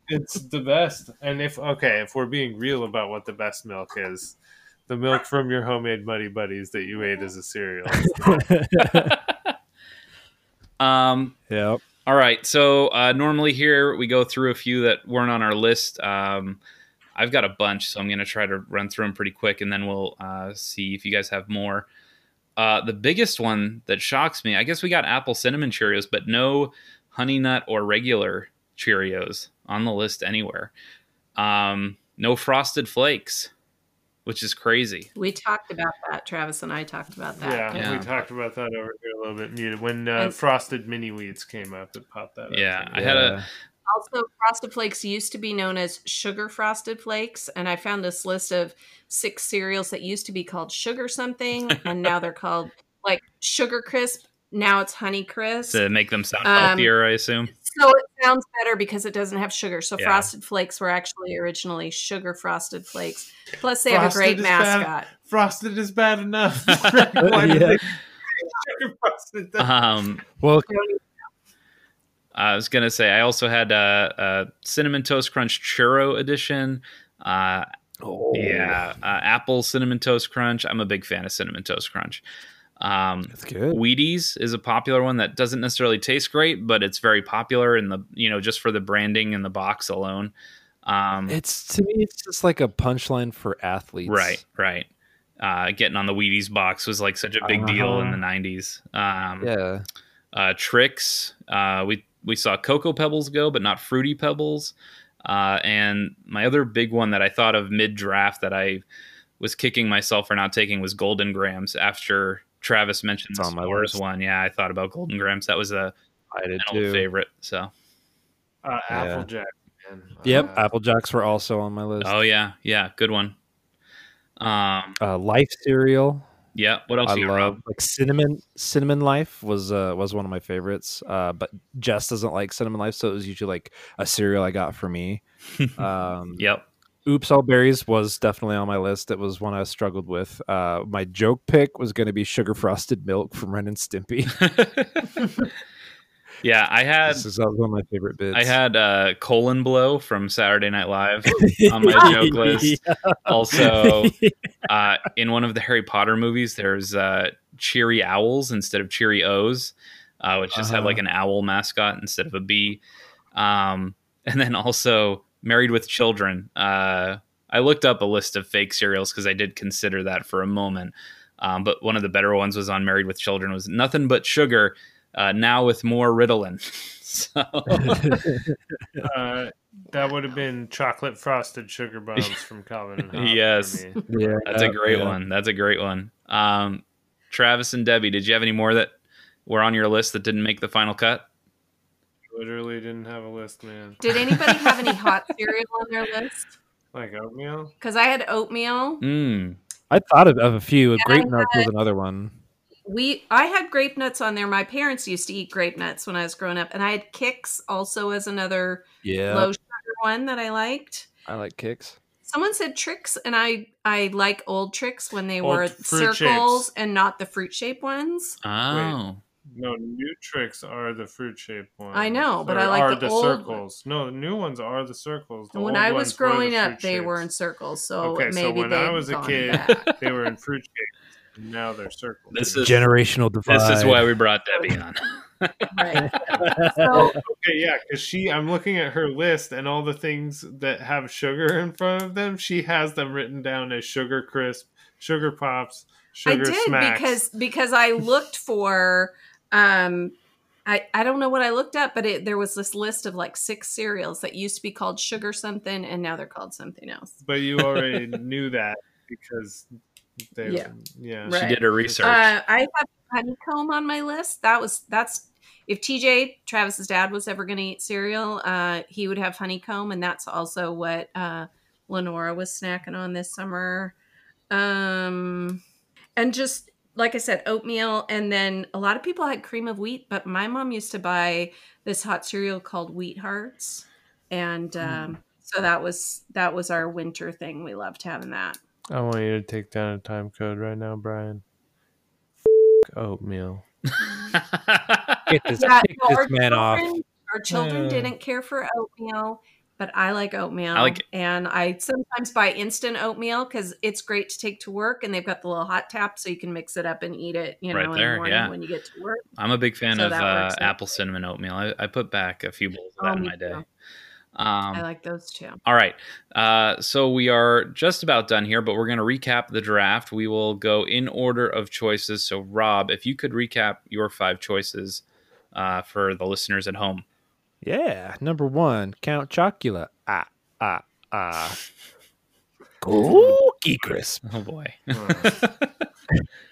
It's 0.09 0.33
the 0.49 0.59
best. 0.59 1.09
And 1.21 1.41
if 1.41 1.57
okay, 1.57 2.01
if 2.01 2.13
we're 2.13 2.25
being 2.25 2.57
real 2.59 2.83
about 2.83 3.09
what 3.09 3.25
the 3.25 3.33
best 3.33 3.65
milk 3.65 3.91
is, 3.95 4.35
the 4.91 4.97
milk 4.97 5.23
from 5.25 5.49
your 5.49 5.63
homemade 5.63 6.05
Muddy 6.05 6.27
Buddies 6.27 6.71
that 6.71 6.83
you 6.83 7.01
ate 7.01 7.19
as 7.19 7.37
a 7.37 7.43
cereal. 7.43 7.87
Um, 10.81 11.35
yep. 11.47 11.79
All 12.07 12.15
right. 12.15 12.43
So 12.43 12.87
uh, 12.87 13.11
normally 13.11 13.53
here 13.53 13.95
we 13.95 14.07
go 14.07 14.23
through 14.23 14.49
a 14.49 14.55
few 14.55 14.81
that 14.81 15.07
weren't 15.07 15.29
on 15.29 15.43
our 15.43 15.53
list. 15.53 15.99
Um, 15.99 16.59
I've 17.15 17.31
got 17.31 17.45
a 17.45 17.49
bunch, 17.49 17.91
so 17.91 17.99
I'm 17.99 18.07
going 18.07 18.17
to 18.17 18.25
try 18.25 18.47
to 18.47 18.61
run 18.67 18.89
through 18.89 19.05
them 19.05 19.13
pretty 19.13 19.29
quick, 19.29 19.61
and 19.61 19.71
then 19.71 19.85
we'll 19.85 20.15
uh, 20.19 20.55
see 20.55 20.95
if 20.95 21.05
you 21.05 21.11
guys 21.11 21.29
have 21.29 21.47
more. 21.47 21.85
Uh, 22.57 22.83
the 22.83 22.93
biggest 22.93 23.39
one 23.39 23.83
that 23.85 24.01
shocks 24.01 24.43
me, 24.43 24.55
I 24.55 24.63
guess 24.63 24.81
we 24.81 24.89
got 24.89 25.05
apple 25.05 25.35
cinnamon 25.35 25.69
Cheerios, 25.69 26.07
but 26.11 26.27
no 26.27 26.73
honey 27.09 27.37
nut 27.37 27.63
or 27.67 27.83
regular 27.83 28.47
Cheerios 28.75 29.49
on 29.67 29.85
the 29.85 29.93
list 29.93 30.23
anywhere. 30.23 30.71
Um, 31.35 31.97
no 32.17 32.35
frosted 32.35 32.89
flakes, 32.89 33.51
which 34.23 34.43
is 34.43 34.53
crazy. 34.53 35.11
we 35.15 35.31
talked 35.31 35.71
about 35.71 35.93
that. 36.09 36.25
Travis 36.25 36.61
and 36.63 36.71
I 36.71 36.83
talked 36.83 37.15
about 37.15 37.39
that. 37.39 37.51
yeah, 37.51 37.75
Yeah. 37.75 37.91
we 37.97 37.99
talked 38.03 38.31
about 38.31 38.55
that 38.55 38.73
over 38.75 38.95
here 39.01 39.11
a 39.17 39.19
little 39.21 39.35
bit 39.35 39.51
muted. 39.53 39.79
When 39.81 40.07
uh, 40.07 40.11
And- 40.25 40.33
frosted 40.33 40.87
mini 40.87 41.09
wheats 41.11 41.43
came 41.47 41.73
up, 41.73 41.95
it 41.95 42.07
popped 42.09 42.35
that. 42.35 42.47
up 42.47 42.57
Yeah, 42.57 42.87
for 42.87 42.95
I 42.95 42.97
me. 42.99 43.03
had 43.03 43.17
a- 43.17 43.45
Also, 43.97 44.23
Frosted 44.37 44.71
Flakes 44.73 45.03
used 45.03 45.31
to 45.33 45.37
be 45.37 45.53
known 45.53 45.75
as 45.75 45.99
Sugar 46.05 46.47
Frosted 46.49 47.01
Flakes, 47.01 47.49
and 47.57 47.67
I 47.67 47.75
found 47.75 48.05
this 48.05 48.25
list 48.25 48.51
of 48.53 48.73
six 49.09 49.43
cereals 49.43 49.89
that 49.89 50.01
used 50.01 50.25
to 50.27 50.31
be 50.31 50.43
called 50.45 50.71
Sugar 50.71 51.07
something, 51.09 51.69
and 51.83 52.01
now 52.01 52.17
they're 52.19 52.31
called 52.31 52.71
like 53.03 53.21
Sugar 53.39 53.81
Crisp. 53.81 54.27
Now 54.53 54.79
it's 54.81 54.93
Honey 54.93 55.23
Crisp. 55.25 55.71
to 55.73 55.89
make 55.89 56.09
them 56.09 56.23
sound 56.23 56.45
Um, 56.47 56.57
healthier, 56.67 57.03
I 57.05 57.11
assume. 57.11 57.49
So 57.79 57.89
it 57.89 58.05
sounds 58.21 58.45
better 58.59 58.75
because 58.75 59.05
it 59.05 59.13
doesn't 59.13 59.37
have 59.37 59.53
sugar. 59.53 59.81
So 59.81 59.97
Yeah. 59.99 60.05
frosted 60.05 60.43
flakes 60.43 60.79
were 60.81 60.89
actually 60.89 61.37
originally 61.37 61.89
sugar 61.91 62.33
frosted 62.33 62.85
flakes. 62.85 63.31
Plus, 63.59 63.83
they 63.83 63.91
have 63.91 64.11
a 64.11 64.13
great 64.13 64.37
is 64.39 64.43
bad. 64.43 64.79
mascot. 64.81 65.07
Frosted 65.25 65.77
is 65.77 65.91
bad 65.91 66.19
enough. 66.19 66.63
Yeah. 66.67 67.45
they 67.45 67.77
sugar 68.79 68.97
frosted? 69.01 69.51
though? 69.51 69.59
Um, 69.59 70.21
Well, 70.41 70.61
I 72.33 72.55
was 72.55 72.69
gonna 72.69 72.89
say 72.89 73.11
I 73.11 73.21
also 73.21 73.47
had 73.49 73.71
a, 73.71 74.13
a 74.17 74.45
cinnamon 74.65 75.03
toast 75.03 75.31
crunch 75.33 75.61
churro 75.61 76.17
edition. 76.17 76.81
Uh, 77.23 77.65
oh, 78.01 78.31
yeah, 78.35 78.93
uh, 79.03 79.19
apple 79.21 79.63
cinnamon 79.63 79.99
toast 79.99 80.31
crunch. 80.31 80.65
I'm 80.65 80.79
a 80.79 80.85
big 80.85 81.05
fan 81.05 81.25
of 81.25 81.31
cinnamon 81.31 81.63
toast 81.63 81.91
crunch. 81.91 82.23
Um, 82.81 83.23
that's 83.23 83.43
good. 83.45 83.75
Wheaties 83.75 84.39
is 84.41 84.53
a 84.53 84.59
popular 84.59 85.03
one 85.03 85.17
that 85.17 85.35
doesn't 85.35 85.61
necessarily 85.61 85.99
taste 85.99 86.31
great, 86.31 86.65
but 86.65 86.81
it's 86.83 86.97
very 86.99 87.21
popular 87.21 87.77
in 87.77 87.89
the 87.89 87.99
you 88.13 88.29
know 88.29 88.39
just 88.41 88.59
for 88.59 88.71
the 88.71 88.79
branding 88.81 89.33
and 89.35 89.45
the 89.45 89.49
box 89.49 89.89
alone. 89.89 90.33
Um, 90.83 91.29
It's 91.29 91.67
to 91.75 91.83
me, 91.83 91.93
it's 91.97 92.23
just 92.23 92.43
like 92.43 92.59
a 92.59 92.67
punchline 92.67 93.33
for 93.33 93.57
athletes. 93.63 94.09
right, 94.09 94.43
right. 94.57 94.85
Uh, 95.39 95.71
getting 95.71 95.95
on 95.95 96.05
the 96.07 96.13
Wheaties 96.13 96.51
box 96.51 96.85
was 96.87 96.99
like 97.01 97.17
such 97.17 97.35
a 97.35 97.45
big 97.47 97.65
deal 97.67 97.99
in 98.01 98.07
Uh-huh. 98.07 98.11
the 98.11 98.17
'90s. 98.17 98.81
Um, 98.95 99.43
Yeah. 99.45 99.83
uh, 100.33 100.53
Trix. 100.57 101.33
Uh, 101.47 101.83
we 101.87 102.03
we 102.23 102.35
saw 102.35 102.57
Cocoa 102.57 102.93
Pebbles 102.93 103.29
go, 103.29 103.49
but 103.51 103.61
not 103.61 103.79
Fruity 103.79 104.15
Pebbles. 104.15 104.73
Uh, 105.25 105.59
and 105.63 106.15
my 106.25 106.45
other 106.47 106.63
big 106.65 106.91
one 106.91 107.11
that 107.11 107.21
I 107.21 107.29
thought 107.29 107.53
of 107.53 107.69
mid 107.69 107.93
draft 107.95 108.41
that 108.41 108.53
I 108.53 108.81
was 109.39 109.53
kicking 109.55 109.87
myself 109.87 110.27
for 110.27 110.35
not 110.35 110.51
taking 110.53 110.81
was 110.81 110.93
Golden 110.95 111.31
Grahams. 111.31 111.75
After 111.75 112.41
Travis 112.61 113.03
mentioned 113.03 113.31
It's 113.31 113.39
the 113.39 113.45
on 113.45 113.55
my 113.55 113.63
s'mores 113.63 113.81
list. 113.93 113.99
one, 113.99 114.21
yeah, 114.21 114.41
I 114.41 114.49
thought 114.49 114.71
about 114.71 114.91
Golden 114.91 115.17
Grahams. 115.17 115.47
That 115.47 115.57
was 115.57 115.71
a 115.71 115.93
I 116.35 116.41
did 116.43 116.51
an 116.53 116.59
old 116.71 116.83
too. 116.83 116.91
favorite. 116.93 117.27
So, 117.41 117.71
Uh, 118.63 118.79
Applejack. 118.89 119.45
Man. 119.89 120.03
Yep, 120.23 120.57
Uh, 120.57 120.61
Apple 120.61 120.79
Jacks 120.79 121.11
were 121.11 121.23
also 121.23 121.59
on 121.59 121.73
my 121.73 121.83
list. 121.83 122.03
oh 122.07 122.21
yeah, 122.21 122.53
yeah, 122.63 122.91
good 122.95 123.11
one. 123.11 123.35
Um, 124.37 124.93
Uh, 125.01 125.17
Life 125.17 125.49
cereal. 125.63 126.23
yeah. 126.55 126.79
What 126.87 126.99
else 126.99 127.11
I 127.11 127.15
you 127.15 127.27
love 127.27 127.35
Rob? 127.37 127.61
like 127.67 127.81
cinnamon. 127.81 128.41
Cinnamon 128.55 129.01
Life 129.01 129.43
was 129.43 129.71
uh, 129.71 129.93
was 129.95 130.13
one 130.13 130.25
of 130.25 130.31
my 130.31 130.39
favorites. 130.39 131.03
Uh, 131.05 131.33
but 131.33 131.49
Jess 131.79 132.07
doesn't 132.09 132.31
like 132.33 132.53
cinnamon 132.53 132.79
life, 132.79 132.95
so 132.95 133.09
it 133.09 133.13
was 133.13 133.27
usually 133.27 133.47
like 133.49 133.71
a 133.97 134.05
cereal 134.05 134.43
I 134.43 134.51
got 134.51 134.75
for 134.75 134.87
me. 134.89 135.21
Um, 135.77 136.35
Yep. 136.39 136.65
Oops, 137.09 137.31
all 137.31 137.41
berries 137.41 137.87
was 137.87 138.19
definitely 138.19 138.57
on 138.57 138.67
my 138.67 138.77
list. 138.77 139.09
It 139.09 139.17
was 139.17 139.41
one 139.41 139.55
I 139.55 139.63
struggled 139.63 140.07
with. 140.07 140.39
Uh, 140.47 140.83
my 140.87 141.03
joke 141.05 141.41
pick 141.47 141.79
was 141.79 141.93
going 141.93 142.05
to 142.07 142.13
be 142.13 142.23
sugar 142.23 142.53
frosted 142.53 143.07
milk 143.07 143.33
from 143.33 143.55
Ren 143.55 143.67
and 143.67 143.75
Stimpy. 143.75 144.27
yeah, 146.43 146.67
I 146.69 146.83
had 146.83 147.15
this 147.15 147.25
is 147.25 147.39
one 147.39 147.55
of 147.59 147.69
my 147.71 147.81
favorite 147.91 148.17
bits. 148.17 148.37
I 148.37 148.43
had 148.43 148.75
uh, 148.75 149.13
colon 149.19 149.63
blow 149.63 149.97
from 149.97 150.29
Saturday 150.29 150.69
Night 150.69 150.89
Live 150.89 151.25
on 151.71 151.83
my 151.83 152.11
joke 152.11 152.33
list. 152.33 152.83
Also, 153.25 154.05
uh, 154.69 154.97
in 155.15 155.31
one 155.31 155.43
of 155.43 155.55
the 155.55 155.61
Harry 155.61 155.81
Potter 155.83 156.15
movies, 156.15 156.53
there's 156.55 156.93
uh, 156.93 157.31
cheery 157.57 158.03
owls 158.03 158.51
instead 158.51 158.79
of 158.79 158.91
cheery 158.91 159.23
O's, 159.23 159.73
uh, 160.21 160.37
which 160.37 160.53
just 160.55 160.69
had 160.69 160.79
Uh-huh. 160.79 160.85
like 160.85 160.97
an 160.99 161.07
owl 161.07 161.41
mascot 161.41 161.97
instead 161.99 162.27
of 162.27 162.35
a 162.35 162.39
bee. 162.39 162.79
Um, 163.33 163.95
and 164.25 164.39
then 164.39 164.53
also 164.55 165.23
Married 165.43 165.71
with 165.71 165.87
Children. 165.87 166.49
Uh, 166.55 167.17
I 167.49 167.59
looked 167.59 167.85
up 167.85 168.01
a 168.01 168.05
list 168.05 168.35
of 168.35 168.47
fake 168.47 168.73
serials 168.73 169.11
because 169.11 169.27
I 169.27 169.33
did 169.33 169.55
consider 169.55 170.03
that 170.03 170.25
for 170.25 170.41
a 170.41 170.47
moment. 170.47 170.93
Um, 171.39 171.63
but 171.63 171.81
one 171.83 171.95
of 171.95 172.01
the 172.01 172.09
better 172.09 172.33
ones 172.35 172.55
was 172.55 172.69
on 172.69 172.85
Married 172.85 173.07
with 173.07 173.19
Children 173.19 173.51
was 173.51 173.67
nothing 173.67 174.07
but 174.07 174.25
sugar. 174.25 174.75
Uh, 175.13 175.31
now 175.33 175.65
with 175.65 175.83
more 175.83 176.11
Ritalin. 176.11 176.61
so 177.01 177.41
uh, 179.15 179.49
that 179.91 180.11
would 180.11 180.23
have 180.23 180.35
been 180.35 180.69
chocolate 180.69 181.17
frosted 181.17 181.69
sugar 181.69 181.99
bombs 181.99 182.27
from 182.27 182.63
Calvin 182.63 183.01
and 183.01 183.11
Hobbes. 183.11 183.31
Yes. 183.33 183.85
yeah, 184.07 184.37
That's 184.45 184.61
a 184.61 184.69
great 184.69 184.99
yeah. 184.99 185.05
one. 185.05 185.27
That's 185.27 185.47
a 185.47 185.53
great 185.53 185.79
one. 185.79 186.11
Um, 186.27 186.83
Travis 187.31 187.73
and 187.73 187.85
Debbie, 187.85 188.09
did 188.09 188.27
you 188.27 188.33
have 188.33 188.41
any 188.41 188.51
more 188.51 188.73
that 188.73 188.89
were 189.45 189.61
on 189.61 189.73
your 189.73 189.87
list 189.87 190.13
that 190.13 190.23
didn't 190.23 190.43
make 190.43 190.61
the 190.61 190.69
final 190.69 190.93
cut? 190.93 191.27
Literally 192.41 192.79
didn't 192.79 193.05
have 193.05 193.23
a 193.23 193.29
list, 193.29 193.63
man. 193.63 193.95
Did 193.99 194.17
anybody 194.17 194.57
have 194.57 194.79
any 194.79 194.93
hot 194.95 195.25
cereal 195.37 195.63
on 195.79 195.85
their 195.91 196.07
list? 196.21 196.57
Like 196.91 197.13
oatmeal. 197.13 197.71
Because 197.75 197.95
I 197.95 198.05
had 198.05 198.25
oatmeal. 198.27 198.99
Mm. 198.99 199.57
I 199.91 199.99
thought 199.99 200.27
of, 200.27 200.39
of 200.39 200.55
a 200.55 200.59
few. 200.59 200.95
I 200.95 200.97
Grape 201.05 201.27
nuts 201.27 201.55
was 201.55 201.67
another 201.67 201.93
one. 201.93 202.31
We 202.87 203.25
I 203.29 203.45
had 203.45 203.69
grape 203.69 203.95
nuts 203.95 204.21
on 204.21 204.33
there. 204.33 204.47
My 204.47 204.63
parents 204.63 205.07
used 205.07 205.27
to 205.27 205.35
eat 205.35 205.51
grape 205.51 205.77
nuts 205.77 206.07
when 206.07 206.15
I 206.15 206.23
was 206.23 206.33
growing 206.33 206.57
up, 206.57 206.69
and 206.71 206.81
I 206.81 206.89
had 206.89 207.13
Kix 207.13 207.61
also 207.69 208.09
as 208.09 208.25
another 208.25 208.85
Yeah, 209.03 209.35
low 209.35 209.51
sugar 209.51 209.93
one 210.01 210.25
that 210.25 210.39
I 210.39 210.49
liked. 210.49 211.09
I 211.27 211.35
like 211.35 211.55
Kix. 211.57 211.97
Someone 212.23 212.55
said 212.55 212.75
Trix, 212.75 213.17
and 213.23 213.35
I 213.35 213.67
I 213.85 214.09
like 214.13 214.41
old 214.47 214.73
Trix 214.73 215.13
when 215.13 215.27
they 215.27 215.41
Old 215.41 215.55
were 215.55 215.67
circles 215.67 216.15
shapes. 216.65 216.71
and 216.75 216.95
not 216.95 217.19
the 217.19 217.27
fruit 217.27 217.53
shape 217.53 217.83
ones. 217.83 218.37
Oh. 218.43 219.17
No, 219.55 219.75
new 219.75 220.15
Trix 220.21 220.63
are 220.63 220.93
the 220.93 221.05
fruit 221.05 221.37
shaped 221.37 221.77
ones. 221.77 221.93
I 221.95 222.09
know, 222.09 222.43
but 222.45 222.55
Or 222.57 222.61
I 222.61 222.67
like 222.67 222.81
are 222.81 222.95
the 222.95 223.01
the, 223.01 223.09
old- 223.09 223.23
circles. 223.23 223.83
No, 223.85 224.05
the 224.05 224.11
new 224.11 224.35
ones 224.35 224.59
are 224.59 224.85
the 224.85 224.93
circles. 224.93 225.49
The 225.53 225.59
when 225.59 225.75
I 225.75 225.91
was 225.91 226.07
ones 226.07 226.11
the 226.13 226.17
growing 226.17 226.55
up, 226.55 226.71
fruit 226.71 226.81
they 226.81 226.99
were 227.01 227.19
in 227.21 227.29
circles, 227.29 227.85
so 227.85 228.01
Okay, 228.13 228.31
so 228.31 228.35
maybe 228.41 228.59
when 228.61 228.71
I 228.73 228.89
was 228.91 229.09
a 229.09 229.21
kid, 229.23 229.51
back. 229.53 229.99
they 229.99 230.11
were 230.11 230.25
in 230.25 230.37
fruit 230.37 230.63
shapes. 230.63 231.37
Now 231.37 231.73
they're 231.73 231.91
circles. 231.91 232.33
This 232.37 232.55
is 232.55 232.67
Generational 232.67 233.31
divide. 233.31 233.59
this 233.71 233.79
is 233.79 233.85
why 233.85 234.03
we 234.03 234.13
brought 234.13 234.41
Debbie 234.45 234.77
on. 234.77 234.93
right. 235.77 236.11
So 236.75 236.87
oh, 236.91 237.07
Okay, 237.09 237.55
yeah, 237.55 237.77
because 237.87 238.01
she, 238.01 238.31
I'm 238.31 238.49
looking 238.49 238.77
at 238.77 238.93
her 238.93 239.07
list 239.09 239.51
and 239.51 239.67
all 239.67 239.83
the 239.83 239.93
things 239.93 240.43
that 240.59 240.81
have 240.81 241.11
sugar 241.11 241.59
in 241.59 241.71
front 241.73 242.03
of 242.03 242.15
them. 242.15 242.37
She 242.37 242.63
has 242.63 242.93
them 242.93 243.11
written 243.13 243.41
down 243.41 243.71
as 243.71 243.83
sugar 243.85 244.21
crisp, 244.23 244.67
sugar 244.97 245.31
pops, 245.31 245.85
sugar 246.13 246.41
I 246.41 246.45
did 246.51 246.55
smacks. 246.65 246.99
because 246.99 247.29
because 247.29 247.73
I 247.73 247.91
looked 247.91 248.37
for 248.37 249.11
um 249.51 250.11
I, 250.65 250.85
I 250.93 251.03
don't 251.03 251.19
know 251.19 251.29
what 251.29 251.41
I 251.41 251.49
looked 251.49 251.75
up, 251.75 251.95
but 251.95 252.05
it, 252.05 252.23
there 252.23 252.37
was 252.37 252.53
this 252.53 252.75
list 252.75 253.07
of 253.07 253.15
like 253.15 253.35
six 253.35 253.69
cereals 253.69 254.21
that 254.21 254.35
used 254.35 254.57
to 254.57 254.61
be 254.61 254.71
called 254.71 254.99
sugar 254.99 255.33
something, 255.33 255.85
and 255.85 256.03
now 256.03 256.15
they're 256.15 256.27
called 256.27 256.53
something 256.53 256.89
else. 256.89 257.13
but 257.25 257.41
you 257.41 257.57
already 257.59 258.05
knew 258.17 258.49
that 258.51 258.77
because 259.07 259.65
they, 260.35 260.51
Yeah. 260.51 260.67
yeah, 260.99 261.29
Right. 261.29 261.41
She 261.41 261.47
did 261.47 261.63
her 261.63 261.71
research. 261.71 262.05
Uh, 262.05 262.41
I 262.47 262.59
have 262.59 262.87
honeycomb 263.11 263.71
on 263.71 263.87
my 263.87 264.01
list. 264.01 264.41
That 264.43 264.61
was 264.61 264.81
that's 264.89 265.29
if 265.67 265.81
TJ 265.81 266.37
Travis's 266.45 266.87
dad 266.87 267.11
was 267.11 267.27
ever 267.27 267.45
going 267.45 267.57
to 267.57 267.63
eat 267.63 267.81
cereal, 267.81 268.41
uh, 268.43 268.83
he 268.87 269.07
would 269.07 269.17
have 269.17 269.37
honeycomb, 269.37 269.91
and 269.91 270.01
that's 270.01 270.27
also 270.27 270.71
what 270.73 271.09
uh, 271.15 271.47
Lenora 271.87 272.33
was 272.33 272.51
snacking 272.51 272.95
on 272.95 273.13
this 273.13 273.33
summer. 273.33 273.95
Um, 274.49 275.61
and 276.17 276.33
just 276.33 276.70
like 276.95 277.15
I 277.15 277.19
said, 277.19 277.43
oatmeal, 277.45 278.05
and 278.09 278.31
then 278.31 278.67
a 278.73 278.79
lot 278.79 278.95
of 278.97 279.03
people 279.03 279.25
had 279.25 279.43
cream 279.43 279.67
of 279.67 279.79
wheat, 279.79 280.07
but 280.09 280.25
my 280.25 280.47
mom 280.47 280.71
used 280.71 280.91
to 280.91 280.99
buy 280.99 281.51
this 281.85 282.03
hot 282.03 282.25
cereal 282.25 282.59
called 282.59 282.93
Wheat 282.93 283.19
Hearts, 283.19 283.85
and 284.29 284.75
um, 284.77 285.17
so 285.41 285.61
that 285.61 285.81
was 285.81 286.23
that 286.33 286.53
was 286.53 286.69
our 286.69 286.89
winter 286.89 287.31
thing. 287.31 287.63
We 287.63 287.75
loved 287.75 288.03
having 288.03 288.31
that. 288.31 288.57
I 288.89 288.99
want 289.01 289.17
you 289.19 289.31
to 289.31 289.41
take 289.41 289.71
down 289.71 289.93
a 289.93 289.97
time 289.99 290.29
code 290.31 290.57
right 290.57 290.77
now, 290.77 290.95
Brian. 290.95 291.43
Oatmeal. 292.95 293.63
Get 295.29 295.41
this, 295.45 295.61
Yeah, 295.61 295.81
kick 295.87 295.97
no, 296.01 296.09
this 296.09 296.17
our 296.17 296.27
man 296.29 296.53
off. 296.53 296.79
children- 296.79 297.03
Our 297.33 297.39
children 297.39 297.85
Uh. 297.85 297.89
didn't 297.89 298.19
care 298.19 298.41
for 298.41 298.67
oatmeal, 298.77 299.41
but 299.81 299.89
I 299.95 300.11
like 300.11 300.35
oatmeal. 300.35 300.75
I 300.75 300.81
like- 300.81 301.07
and 301.11 301.47
I 301.47 301.75
sometimes 301.79 302.31
buy 302.31 302.51
instant 302.51 303.01
oatmeal 303.01 303.45
because 303.45 303.73
it's 303.81 304.03
great 304.03 304.29
to 304.29 304.37
take 304.37 304.59
to 304.59 304.69
work, 304.69 305.03
and 305.03 305.11
they've 305.11 305.25
got 305.25 305.41
the 305.41 305.47
little 305.47 305.65
hot 305.65 305.89
tap, 305.89 306.19
so 306.19 306.29
you 306.29 306.37
can 306.37 306.53
mix 306.53 306.77
it 306.77 306.85
up 306.85 307.01
and 307.01 307.15
eat 307.15 307.35
it. 307.35 307.57
You 307.61 307.73
know, 307.73 307.79
Right 307.79 307.85
in 307.87 307.93
there, 307.93 308.11
the 308.11 308.17
morning 308.17 308.33
yeah. 308.33 308.47
when 308.47 308.61
you 308.61 308.67
get 308.67 308.85
to 308.85 308.91
work. 309.01 309.21
I'm 309.39 309.49
a 309.49 309.57
big 309.57 309.75
fan 309.75 309.95
So 309.97 310.05
of 310.05 310.11
uh, 310.11 310.51
apple 310.61 310.85
cinnamon 310.85 311.25
oatmeal. 311.25 311.55
I, 311.55 311.73
I 311.79 311.87
put 311.87 312.11
back 312.11 312.43
a 312.43 312.51
few 312.51 312.69
bowls 312.69 312.93
of 312.99 313.07
Oh, 313.07 313.09
that 313.09 313.17
in 313.17 313.25
my 313.25 313.35
day. 313.35 313.49
too. 313.53 313.65
Um, 314.35 314.75
I 314.75 314.83
like 314.83 315.01
those 315.01 315.31
too. 315.31 315.49
All 315.65 315.73
right. 315.73 315.95
Uh, 316.35 316.79
so 316.79 317.09
we 317.11 317.27
are 317.29 317.65
just 317.65 318.03
about 318.03 318.27
done 318.27 318.45
here, 318.45 318.61
but 318.61 318.75
we're 318.75 318.85
going 318.85 318.99
to 318.99 319.03
recap 319.03 319.47
the 319.47 319.61
draft. 319.61 320.11
We 320.11 320.27
will 320.27 320.53
go 320.53 320.85
in 320.85 321.07
order 321.07 321.47
of 321.47 321.71
choices. 321.71 322.23
So, 322.23 322.41
Rob, 322.41 322.91
if 322.91 323.07
you 323.07 323.15
could 323.15 323.31
recap 323.31 323.77
your 323.89 324.11
five 324.11 324.39
choices 324.39 325.01
uh, 325.53 325.81
for 325.81 326.13
the 326.13 326.25
listeners 326.27 326.67
at 326.67 326.75
home. 326.75 327.03
Yeah, 327.63 328.15
number 328.19 328.45
one, 328.45 328.95
Count 329.01 329.29
Chocula. 329.29 329.87
Ah, 330.07 330.27
ah, 330.59 330.81
ah. 331.11 331.57
Cookie 332.79 333.77
crisp. 333.77 334.25
Oh, 334.33 334.41
boy. 334.41 334.73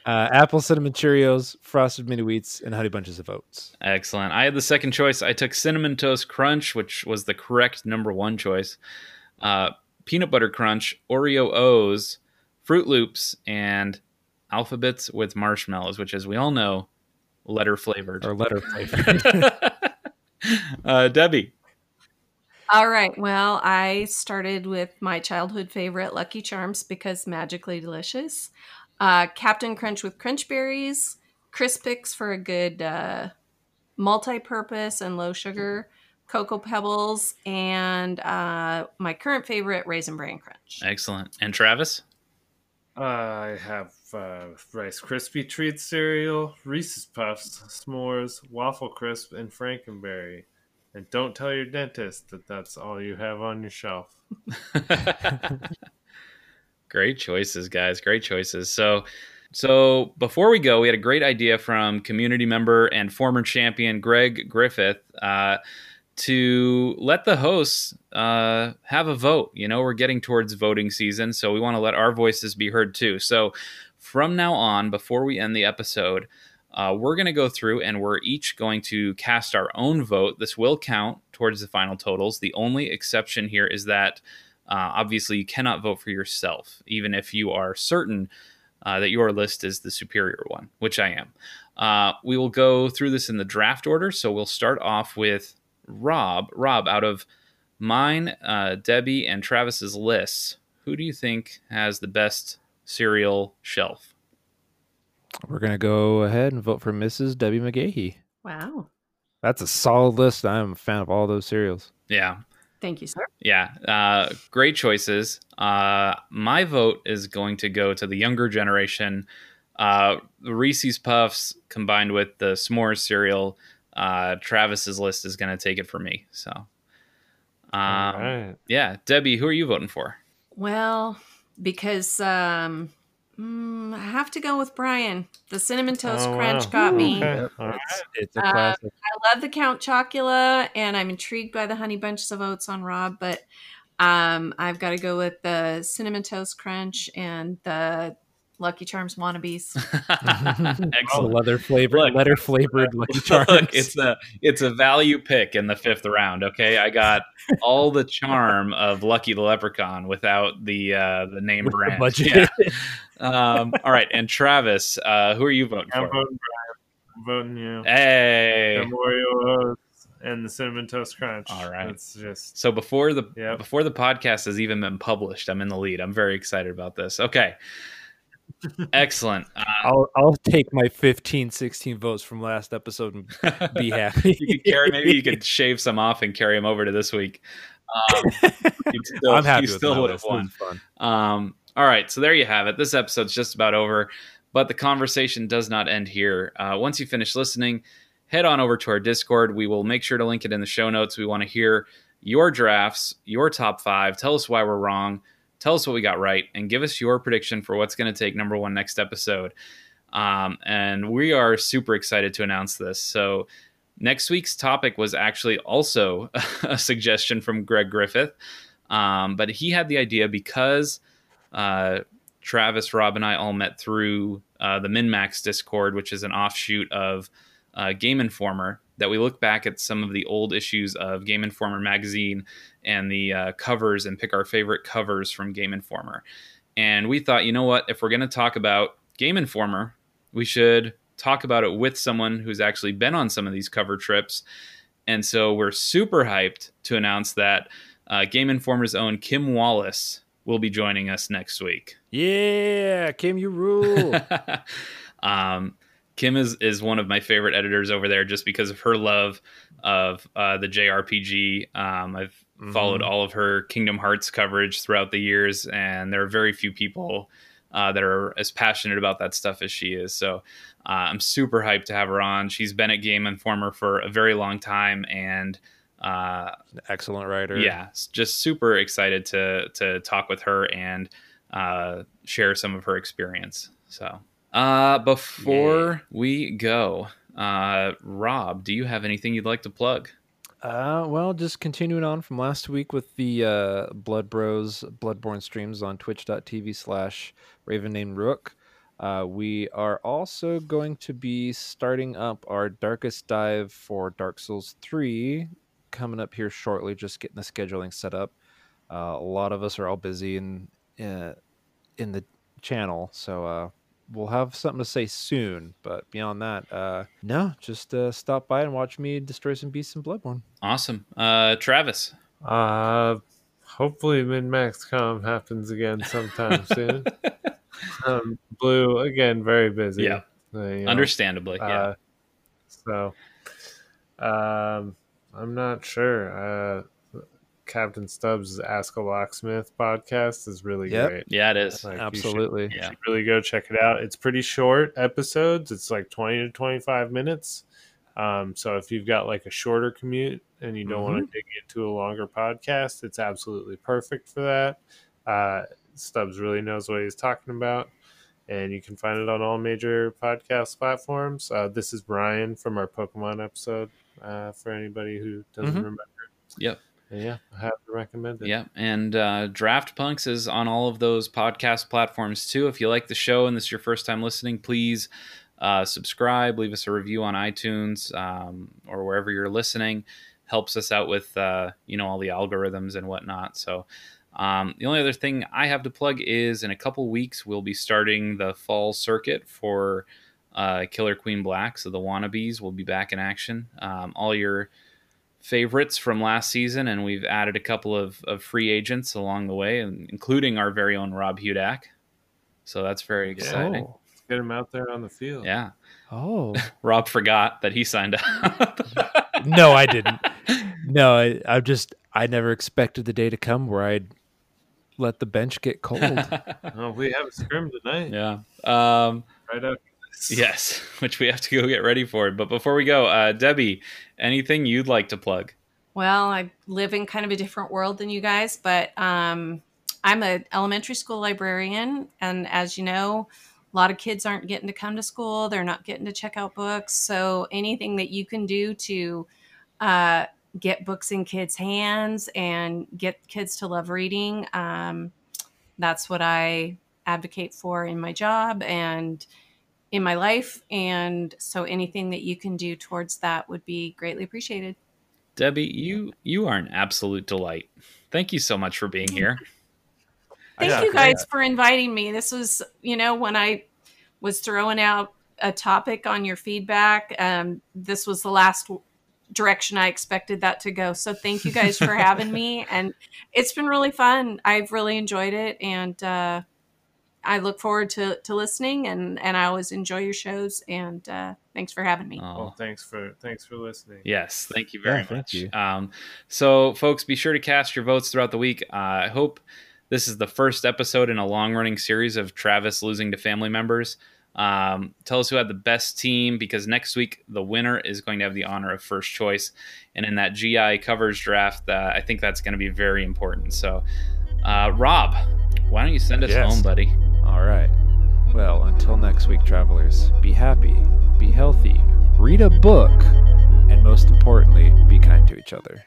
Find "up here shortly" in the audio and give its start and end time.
306.20-306.94